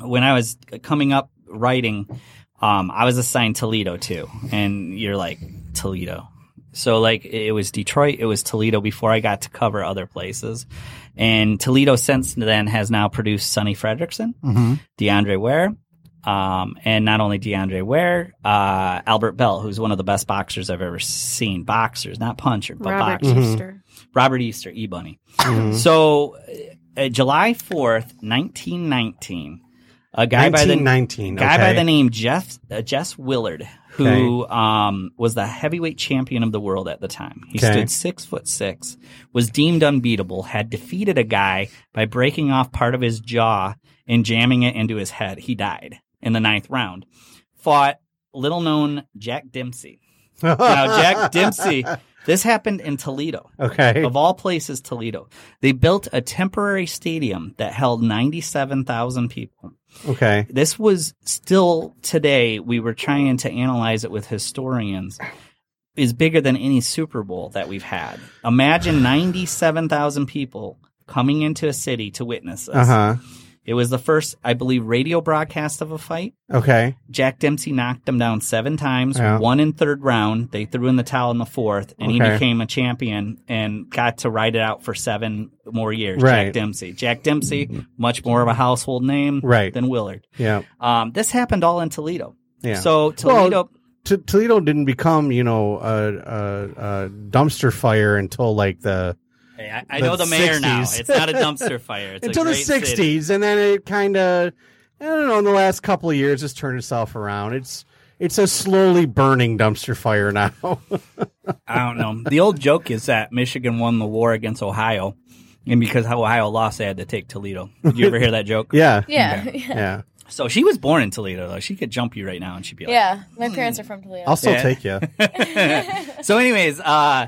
when 0.00 0.22
I 0.22 0.34
was 0.34 0.56
coming 0.82 1.12
up 1.12 1.30
writing, 1.48 2.06
um, 2.60 2.90
I 2.90 3.04
was 3.04 3.18
assigned 3.18 3.56
Toledo 3.56 3.96
too, 3.96 4.28
and 4.52 4.98
you're 4.98 5.16
like 5.16 5.38
Toledo. 5.74 6.28
So 6.72 7.00
like 7.00 7.24
it 7.24 7.52
was 7.52 7.72
Detroit, 7.72 8.18
it 8.20 8.26
was 8.26 8.42
Toledo 8.44 8.80
before 8.80 9.10
I 9.10 9.20
got 9.20 9.42
to 9.42 9.50
cover 9.50 9.82
other 9.82 10.06
places, 10.06 10.66
and 11.20 11.60
Toledo 11.60 11.94
since 11.96 12.34
then 12.34 12.66
has 12.66 12.90
now 12.90 13.08
produced 13.08 13.52
Sonny 13.52 13.74
Fredrickson, 13.76 14.32
DeAndre 14.98 15.38
Ware, 15.38 15.74
um, 16.24 16.74
and 16.84 17.04
not 17.04 17.20
only 17.20 17.38
DeAndre 17.38 17.82
Ware, 17.82 18.32
uh, 18.44 19.00
Albert 19.06 19.32
Bell, 19.32 19.60
who's 19.60 19.78
one 19.78 19.92
of 19.92 19.98
the 19.98 20.04
best 20.04 20.26
boxers 20.26 20.68
I've 20.70 20.82
ever 20.82 20.98
seen. 20.98 21.64
Boxers, 21.64 22.18
not 22.18 22.36
puncher, 22.38 22.74
but 22.74 22.90
Robert 22.90 23.22
boxers. 23.22 23.52
Easter. 23.52 23.82
Robert 24.14 24.40
Easter, 24.40 24.70
E 24.70 24.86
Bunny. 24.86 25.18
Mhm. 25.38 25.74
So, 25.74 26.36
uh, 26.96 27.08
July 27.08 27.54
4th, 27.54 28.14
1919, 28.22 29.60
a 30.14 30.26
guy 30.26 30.50
by 30.50 30.64
the 30.64 30.76
1919. 30.76 31.36
guy 31.36 31.56
by 31.58 31.72
the 31.72 31.84
name 31.84 32.10
Jeff 32.10 32.58
uh, 32.70 32.82
Jess 32.82 33.16
Willard, 33.16 33.68
who 33.90 34.46
um, 34.48 35.10
was 35.16 35.34
the 35.34 35.46
heavyweight 35.46 35.98
champion 35.98 36.42
of 36.42 36.52
the 36.52 36.60
world 36.60 36.88
at 36.88 37.00
the 37.00 37.08
time. 37.08 37.42
He 37.48 37.58
Okay. 37.58 37.72
stood 37.72 37.90
six 37.90 38.24
foot 38.24 38.46
six, 38.48 38.96
was 39.32 39.50
deemed 39.50 39.82
unbeatable, 39.82 40.44
had 40.44 40.70
defeated 40.70 41.18
a 41.18 41.24
guy 41.24 41.68
by 41.92 42.04
breaking 42.06 42.50
off 42.50 42.72
part 42.72 42.94
of 42.94 43.00
his 43.00 43.20
jaw 43.20 43.74
and 44.06 44.24
jamming 44.24 44.62
it 44.62 44.74
into 44.76 44.96
his 44.96 45.10
head. 45.10 45.38
He 45.38 45.54
died 45.54 45.98
in 46.22 46.32
the 46.32 46.40
ninth 46.40 46.70
round. 46.70 47.04
Fought 47.56 47.98
little 48.32 48.60
known 48.60 49.04
Jack 49.18 49.50
Dempsey. 49.50 50.00
Now, 50.42 50.56
Jack 50.56 51.30
Dempsey, 51.32 51.84
this 52.26 52.42
happened 52.42 52.80
in 52.80 52.96
Toledo 52.96 53.50
okay. 53.58 54.02
of 54.04 54.16
all 54.16 54.34
places, 54.34 54.80
Toledo. 54.80 55.28
They 55.60 55.72
built 55.72 56.08
a 56.12 56.20
temporary 56.20 56.86
stadium 56.86 57.54
that 57.58 57.72
held 57.72 58.02
97,000 58.02 59.28
people. 59.28 59.72
Okay. 60.06 60.46
This 60.48 60.78
was 60.78 61.14
still 61.24 61.94
today, 62.02 62.58
we 62.58 62.80
were 62.80 62.94
trying 62.94 63.36
to 63.38 63.50
analyze 63.50 64.04
it 64.04 64.10
with 64.10 64.26
historians, 64.26 65.18
is 65.96 66.12
bigger 66.12 66.40
than 66.40 66.56
any 66.56 66.80
Super 66.80 67.22
Bowl 67.22 67.50
that 67.50 67.68
we've 67.68 67.82
had. 67.82 68.18
Imagine 68.44 69.02
97,000 69.02 70.26
people 70.26 70.78
coming 71.06 71.42
into 71.42 71.68
a 71.68 71.72
city 71.72 72.10
to 72.12 72.24
witness 72.24 72.66
this. 72.66 72.74
Uh 72.74 72.84
huh. 72.84 73.16
It 73.70 73.74
was 73.74 73.88
the 73.88 73.98
first, 73.98 74.34
I 74.42 74.54
believe, 74.54 74.84
radio 74.84 75.20
broadcast 75.20 75.80
of 75.80 75.92
a 75.92 75.98
fight. 75.98 76.34
Okay. 76.52 76.96
Jack 77.08 77.38
Dempsey 77.38 77.70
knocked 77.70 78.08
him 78.08 78.18
down 78.18 78.40
seven 78.40 78.76
times, 78.76 79.16
Yeah. 79.16 79.38
one 79.38 79.60
in 79.60 79.74
third 79.74 80.02
round. 80.02 80.50
They 80.50 80.64
threw 80.64 80.88
in 80.88 80.96
the 80.96 81.04
towel 81.04 81.30
in 81.30 81.38
the 81.38 81.46
fourth, 81.46 81.94
and 82.00 82.10
he 82.10 82.18
became 82.18 82.60
a 82.60 82.66
champion 82.66 83.38
and 83.46 83.88
got 83.88 84.18
to 84.18 84.28
ride 84.30 84.56
it 84.56 84.60
out 84.60 84.82
for 84.82 84.92
seven 84.92 85.50
more 85.70 85.92
years. 85.92 86.20
Right. 86.20 86.46
Jack 86.46 86.54
Dempsey. 86.54 86.92
Jack 86.92 87.22
Dempsey, 87.22 87.84
much 87.96 88.24
more 88.24 88.42
of 88.42 88.48
a 88.48 88.54
household 88.54 89.04
name 89.04 89.40
Right. 89.44 89.72
than 89.72 89.88
Willard. 89.88 90.26
Yeah. 90.36 90.62
Um, 90.80 91.12
this 91.12 91.30
happened 91.30 91.62
all 91.62 91.78
in 91.80 91.90
Toledo. 91.90 92.34
Yeah. 92.62 92.74
So 92.80 93.12
Toledo, 93.12 93.70
T- 94.02 94.16
Toledo 94.16 94.58
didn't 94.58 94.86
become, 94.86 95.30
you 95.30 95.44
know, 95.44 95.78
a, 95.78 96.16
a, 96.16 97.04
a 97.04 97.08
dumpster 97.08 97.72
fire 97.72 98.16
until 98.16 98.54
like 98.56 98.80
the 98.80 99.16
Hey, 99.60 99.70
I, 99.70 99.84
I 99.96 100.00
the 100.00 100.06
know 100.06 100.16
the 100.16 100.26
mayor 100.26 100.58
now. 100.60 100.82
It's 100.82 101.08
not 101.08 101.28
a 101.28 101.32
dumpster 101.34 101.80
fire. 101.80 102.14
It's 102.14 102.26
until 102.26 102.42
a 102.42 102.46
the 102.46 102.52
great 102.52 102.64
city. 102.66 103.18
'60s, 103.18 103.30
and 103.30 103.42
then 103.42 103.58
it 103.58 103.84
kind 103.86 104.16
of, 104.16 104.52
I 105.00 105.04
don't 105.04 105.26
know, 105.28 105.38
in 105.38 105.44
the 105.44 105.50
last 105.50 105.80
couple 105.80 106.10
of 106.10 106.16
years, 106.16 106.42
it's 106.42 106.54
turned 106.54 106.78
itself 106.78 107.14
around. 107.14 107.54
It's 107.54 107.84
it's 108.18 108.38
a 108.38 108.46
slowly 108.46 109.06
burning 109.06 109.58
dumpster 109.58 109.96
fire 109.96 110.32
now. 110.32 110.52
I 111.66 111.78
don't 111.78 111.98
know. 111.98 112.22
The 112.28 112.40
old 112.40 112.58
joke 112.60 112.90
is 112.90 113.06
that 113.06 113.32
Michigan 113.32 113.78
won 113.78 113.98
the 113.98 114.06
war 114.06 114.32
against 114.32 114.62
Ohio, 114.62 115.16
and 115.66 115.80
because 115.80 116.06
Ohio 116.06 116.48
lost, 116.48 116.78
they 116.78 116.84
had 116.86 116.96
to 116.98 117.04
take 117.04 117.28
Toledo. 117.28 117.70
Did 117.82 117.98
you 117.98 118.06
ever 118.06 118.18
hear 118.18 118.30
that 118.32 118.46
joke? 118.46 118.70
yeah, 118.72 119.02
Yeah, 119.08 119.44
yeah. 119.52 120.02
So 120.28 120.46
she 120.46 120.62
was 120.62 120.78
born 120.78 121.02
in 121.02 121.10
Toledo, 121.10 121.48
though. 121.48 121.58
She 121.58 121.74
could 121.74 121.90
jump 121.90 122.14
you 122.16 122.24
right 122.24 122.38
now, 122.40 122.54
and 122.54 122.64
she'd 122.64 122.76
be 122.76 122.84
like, 122.86 122.92
yeah. 122.92 123.24
My 123.36 123.48
parents 123.48 123.80
are 123.80 123.84
from 123.84 124.00
Toledo. 124.02 124.24
I'll 124.28 124.36
still 124.36 124.52
Yeah. 124.52 124.62
take 124.62 124.84
you. 124.84 125.00
so 126.22 126.38
anyways 126.38 126.78
uh 126.80 127.26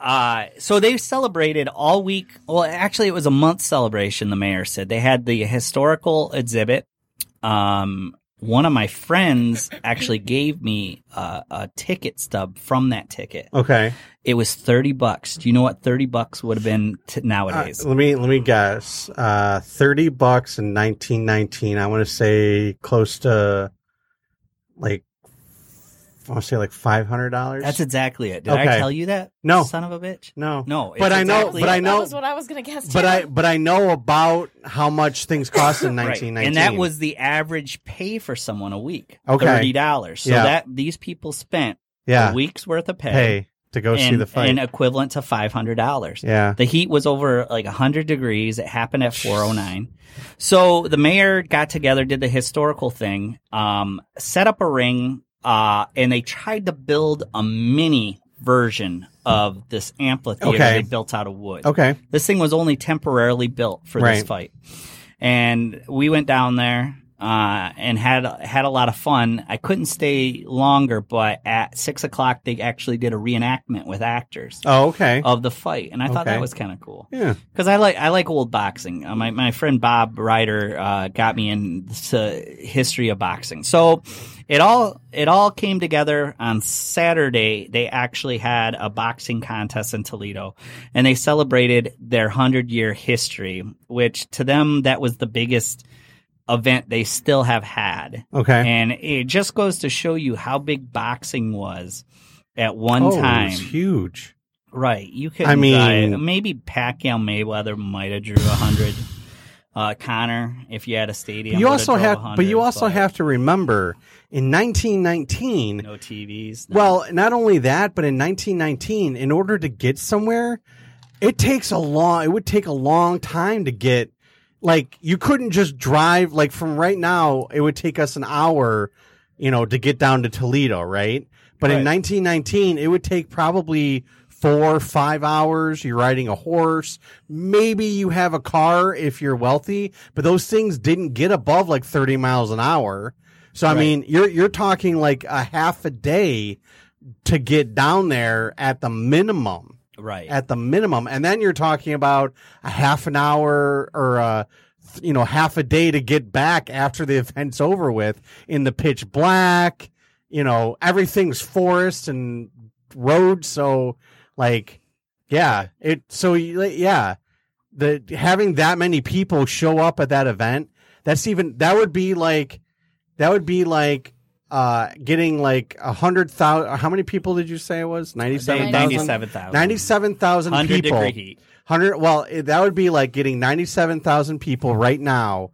uh 0.00 0.46
so 0.58 0.80
they 0.80 0.96
celebrated 0.96 1.68
all 1.68 2.02
week 2.02 2.26
well 2.46 2.64
actually 2.64 3.08
it 3.08 3.14
was 3.14 3.26
a 3.26 3.30
month 3.30 3.60
celebration 3.60 4.28
the 4.30 4.36
mayor 4.36 4.64
said 4.64 4.88
they 4.88 5.00
had 5.00 5.24
the 5.24 5.44
historical 5.44 6.32
exhibit 6.32 6.86
um 7.42 8.14
one 8.40 8.66
of 8.66 8.72
my 8.72 8.86
friends 8.88 9.70
actually 9.84 10.18
gave 10.18 10.60
me 10.60 11.02
a, 11.16 11.42
a 11.50 11.70
ticket 11.76 12.18
stub 12.20 12.58
from 12.58 12.90
that 12.90 13.08
ticket 13.08 13.48
Okay. 13.54 13.94
it 14.24 14.34
was 14.34 14.54
30 14.54 14.92
bucks 14.92 15.36
do 15.36 15.48
you 15.48 15.52
know 15.52 15.62
what 15.62 15.80
30 15.82 16.06
bucks 16.06 16.42
would 16.42 16.56
have 16.58 16.64
been 16.64 16.96
t- 17.06 17.20
Uh, 17.20 17.24
nowadays 17.24 17.84
let 17.84 17.96
me 17.96 18.16
let 18.16 18.28
me 18.28 18.40
guess. 18.40 19.08
Uh, 19.10 19.60
Thirty 19.64 20.08
bucks 20.08 20.58
in 20.58 20.74
1919. 20.74 21.78
I 21.78 21.86
want 21.86 22.06
to 22.06 22.12
say 22.12 22.76
close 22.82 23.20
to 23.20 23.70
like 24.76 25.04
I 26.28 26.32
want 26.32 26.42
to 26.42 26.48
say 26.48 26.56
like 26.56 26.72
five 26.72 27.06
hundred 27.06 27.30
dollars. 27.30 27.62
that's 27.62 27.80
exactly 27.80 28.30
it 28.30 28.44
did 28.44 28.52
i 28.52 28.78
tell 28.78 28.90
you 28.90 29.06
that 29.06 29.32
No. 29.42 29.62
son 29.64 29.84
of 29.84 29.92
a 29.92 30.00
bitch 30.00 30.32
no, 30.36 30.64
no 30.66 30.94
But 30.98 31.12
it's 31.12 31.14
I 31.20 31.22
know- 31.24 31.38
exactly 31.40 31.60
but 31.62 31.68
I 31.70 31.80
know- 31.80 31.92
that 31.96 32.00
was 32.00 32.14
what 32.14 32.24
I 32.24 32.34
was 32.34 32.46
gonna 32.46 32.62
guess. 32.62 32.92
But 32.92 33.02
too. 33.02 33.06
I 33.06 33.24
but 33.24 33.44
I 33.44 33.56
know 33.56 33.90
about 33.90 34.50
how 34.64 34.90
much 34.90 35.26
things 35.26 35.50
cost 35.50 35.82
in 35.82 35.96
Right. 36.04 36.20
And 36.22 36.56
that 36.56 36.74
was 36.74 36.98
the 36.98 37.16
average 37.18 37.82
pay 37.84 38.18
for 38.18 38.36
someone 38.36 38.72
a 38.72 38.78
week. 38.78 39.18
Okay. 39.28 39.44
Thirty 39.46 39.72
dollars. 39.72 40.22
So 40.22 40.30
Yeah. 40.30 40.42
that 40.44 40.64
these 40.68 40.96
people 40.96 41.32
spent 41.32 41.78
yeah 42.06 42.30
a 42.30 42.34
week's 42.34 42.66
worth 42.66 42.88
of 42.88 42.98
pay, 42.98 43.10
pay 43.12 43.48
to 43.72 43.80
go 43.80 43.96
see 43.96 44.14
the 44.16 44.26
fight. 44.26 44.50
and 44.50 44.58
equivalent 44.60 45.12
to 45.12 45.22
five 45.22 45.52
hundred 45.52 45.76
dollars. 45.76 46.22
yeah. 46.22 46.52
The 46.52 46.64
heat 46.64 46.88
was 46.88 47.06
over 47.06 47.46
like 47.50 47.64
100 47.64 48.06
degrees. 48.06 48.58
It 48.60 48.66
happened 48.66 49.02
at 49.02 49.14
409. 49.14 49.88
So 50.38 50.86
the 50.86 50.96
mayor 50.96 51.42
got 51.42 51.70
together, 51.70 52.04
did 52.04 52.20
the 52.20 52.28
historical 52.28 52.90
thing, 52.90 53.38
um, 53.52 54.00
set 54.18 54.46
up 54.46 54.60
a 54.60 54.68
ring, 54.68 55.22
uh, 55.44 55.86
and 55.94 56.10
they 56.10 56.20
tried 56.22 56.66
to 56.66 56.72
build 56.72 57.24
a 57.34 57.42
mini 57.42 58.20
version 58.40 59.06
of 59.24 59.68
this 59.68 59.92
amphitheater 60.00 60.54
Okay. 60.56 60.82
they 60.82 60.88
built 60.88 61.14
out 61.14 61.26
of 61.26 61.34
wood. 61.34 61.64
Okay. 61.64 61.96
This 62.10 62.26
thing 62.26 62.38
was 62.38 62.52
only 62.52 62.76
temporarily 62.76 63.46
built 63.48 63.86
for 63.86 64.00
this 64.00 64.22
fight. 64.24 64.52
And 65.20 65.82
we 65.88 66.08
went 66.10 66.26
down 66.26 66.56
there 66.56 66.96
uh, 67.20 67.70
and 67.76 67.98
had 67.98 68.24
had 68.42 68.64
a 68.64 68.68
lot 68.68 68.88
of 68.88 68.96
fun. 68.96 69.44
I 69.48 69.56
couldn't 69.56 69.86
stay 69.86 70.44
longer, 70.46 71.00
but 71.00 71.40
at 71.46 71.78
six 71.78 72.04
o'clock 72.04 72.40
they 72.44 72.60
actually 72.60 72.96
did 72.98 73.12
a 73.12 73.16
reenactment 73.16 73.86
with 73.86 74.02
actors 74.02 74.60
Oh, 74.66 74.88
okay. 74.88 75.22
of 75.24 75.42
the 75.42 75.50
fight, 75.50 75.90
and 75.92 76.02
I 76.02 76.08
thought 76.08 76.26
Okay. 76.26 76.30
that 76.34 76.40
was 76.40 76.54
kind 76.54 76.72
of 76.72 76.80
cool 76.80 77.08
yeah. 77.12 77.34
because 77.52 77.68
I 77.68 77.76
like 77.76 77.96
I 77.96 78.08
like 78.08 78.28
old 78.30 78.50
boxing. 78.50 79.06
Uh, 79.06 79.14
my 79.14 79.30
my 79.30 79.50
friend 79.52 79.80
Bob 79.80 80.18
Ryder 80.18 80.78
uh, 80.78 81.08
got 81.08 81.36
me 81.36 81.50
into 81.50 82.44
history 82.58 83.08
of 83.10 83.18
boxing, 83.18 83.62
so 83.62 84.02
it 84.48 84.60
all 84.60 85.00
it 85.12 85.28
all 85.28 85.50
came 85.50 85.80
together 85.80 86.34
on 86.38 86.60
Saturday. 86.60 87.68
They 87.68 87.88
actually 87.88 88.38
had 88.38 88.74
a 88.78 88.90
boxing 88.90 89.40
contest 89.40 89.94
in 89.94 90.02
Toledo, 90.02 90.54
and 90.94 91.06
they 91.06 91.14
celebrated 91.14 91.94
their 92.00 92.28
hundred 92.28 92.70
year 92.70 92.92
history, 92.92 93.62
which 93.86 94.28
to 94.32 94.44
them 94.44 94.82
that 94.82 95.00
was 95.00 95.16
the 95.16 95.26
biggest 95.26 95.86
event 96.48 96.88
they 96.88 97.04
still 97.04 97.42
have 97.42 97.64
had. 97.64 98.24
Okay. 98.32 98.68
And 98.68 98.92
it 98.92 99.24
just 99.24 99.54
goes 99.54 99.78
to 99.80 99.88
show 99.88 100.14
you 100.14 100.36
how 100.36 100.58
big 100.58 100.92
boxing 100.92 101.52
was 101.52 102.04
at 102.56 102.76
one 102.76 103.02
oh, 103.02 103.20
time. 103.20 103.50
Huge. 103.50 104.34
Right. 104.72 105.08
You 105.08 105.30
could. 105.30 105.46
I 105.46 105.54
mean- 105.54 106.14
uh, 106.14 106.18
maybe 106.18 106.54
Pacquiao 106.54 107.18
Mayweather 107.18 107.76
might 107.76 108.12
have 108.12 108.22
drew 108.22 108.36
a 108.36 108.40
hundred. 108.40 108.94
Uh, 109.76 109.92
Connor, 109.98 110.56
if 110.70 110.86
you 110.86 110.96
had 110.96 111.10
a 111.10 111.14
stadium, 111.14 111.58
you 111.58 111.66
also 111.66 111.96
have, 111.96 112.36
but 112.36 112.44
you 112.44 112.60
also 112.60 112.86
but 112.86 112.92
have 112.92 113.14
to 113.14 113.24
remember 113.24 113.96
in 114.30 114.52
1919. 114.52 115.78
no 115.78 115.94
TVs. 115.94 116.68
no- 116.70 116.76
Well, 116.76 117.06
not 117.12 117.32
only 117.32 117.58
that, 117.58 117.96
but 117.96 118.04
in 118.04 118.16
1919, 118.16 119.16
in 119.16 119.32
order 119.32 119.58
to 119.58 119.68
get 119.68 119.98
somewhere, 119.98 120.60
it 121.20 121.38
takes 121.38 121.72
a 121.72 121.78
long. 121.78 122.22
It 122.22 122.28
would 122.28 122.46
take 122.46 122.66
a 122.66 122.72
long 122.72 123.18
time 123.18 123.64
to 123.64 123.72
get. 123.72 124.12
Like 124.64 124.96
you 125.00 125.18
couldn't 125.18 125.50
just 125.50 125.76
drive. 125.76 126.32
Like 126.32 126.50
from 126.50 126.76
right 126.76 126.98
now, 126.98 127.46
it 127.52 127.60
would 127.60 127.76
take 127.76 127.98
us 127.98 128.16
an 128.16 128.24
hour, 128.24 128.90
you 129.36 129.50
know, 129.50 129.66
to 129.66 129.78
get 129.78 129.98
down 129.98 130.22
to 130.24 130.28
Toledo, 130.30 130.80
right? 130.82 131.28
But 131.60 131.70
in 131.70 131.84
1919, 131.84 132.78
it 132.78 132.86
would 132.88 133.04
take 133.04 133.28
probably 133.30 134.04
four, 134.28 134.80
five 134.80 135.22
hours. 135.22 135.84
You're 135.84 135.96
riding 135.98 136.28
a 136.28 136.34
horse. 136.34 136.98
Maybe 137.28 137.84
you 137.86 138.08
have 138.08 138.34
a 138.34 138.40
car 138.40 138.94
if 138.94 139.22
you're 139.22 139.36
wealthy, 139.36 139.92
but 140.14 140.24
those 140.24 140.46
things 140.46 140.78
didn't 140.78 141.14
get 141.14 141.30
above 141.30 141.68
like 141.68 141.84
30 141.84 142.16
miles 142.16 142.50
an 142.50 142.60
hour. 142.60 143.14
So 143.52 143.66
I 143.66 143.72
Right. 143.74 143.80
mean, 143.80 144.04
you're 144.08 144.28
you're 144.28 144.48
talking 144.48 144.96
like 144.96 145.24
a 145.24 145.44
half 145.44 145.84
a 145.84 145.90
day 145.90 146.58
to 147.24 147.38
get 147.38 147.74
down 147.74 148.08
there 148.08 148.52
at 148.58 148.80
the 148.80 148.88
minimum 148.90 149.73
right. 149.98 150.28
at 150.28 150.48
the 150.48 150.56
minimum 150.56 151.06
and 151.06 151.24
then 151.24 151.40
you're 151.40 151.52
talking 151.52 151.92
about 151.92 152.32
a 152.62 152.70
half 152.70 153.06
an 153.06 153.16
hour 153.16 153.90
or 153.94 154.16
a 154.16 154.46
you 155.02 155.12
know 155.12 155.24
half 155.24 155.56
a 155.56 155.62
day 155.62 155.90
to 155.90 156.00
get 156.00 156.30
back 156.32 156.70
after 156.70 157.04
the 157.06 157.16
event's 157.18 157.60
over 157.60 157.90
with 157.90 158.20
in 158.48 158.64
the 158.64 158.72
pitch 158.72 159.10
black 159.10 159.90
you 160.28 160.44
know 160.44 160.76
everything's 160.82 161.40
forest 161.40 162.08
and 162.08 162.50
road 162.94 163.44
so 163.44 163.96
like 164.36 164.80
yeah 165.28 165.68
it 165.80 166.02
so 166.08 166.34
yeah 166.34 167.16
the 167.72 168.02
having 168.10 168.54
that 168.54 168.78
many 168.78 169.00
people 169.00 169.46
show 169.46 169.78
up 169.78 169.98
at 169.98 170.10
that 170.10 170.26
event 170.26 170.70
that's 171.02 171.26
even 171.26 171.56
that 171.58 171.74
would 171.76 171.92
be 171.92 172.14
like 172.14 172.60
that 173.16 173.30
would 173.30 173.46
be 173.46 173.64
like 173.64 174.13
uh 174.54 174.88
getting 175.02 175.42
like 175.42 175.76
a 175.80 175.92
hundred 175.92 176.30
thousand 176.30 176.78
how 176.78 176.88
many 176.88 177.02
people 177.02 177.34
did 177.34 177.48
you 177.50 177.58
say 177.58 177.80
it 177.80 177.84
was 177.86 178.14
97,000 178.14 178.70
Ninety-seven 178.72 179.28
thousand. 179.28 179.52
97,000 179.52 180.52
Hundred 180.52 180.82
people 180.84 180.98
degree 181.00 181.12
heat. 181.12 181.38
100 181.66 181.96
well 181.98 182.22
it- 182.30 182.46
that 182.46 182.60
would 182.60 182.74
be 182.74 182.88
like 182.88 183.10
getting 183.12 183.40
97,000 183.40 184.38
people 184.38 184.76
right 184.76 185.00
now 185.00 185.50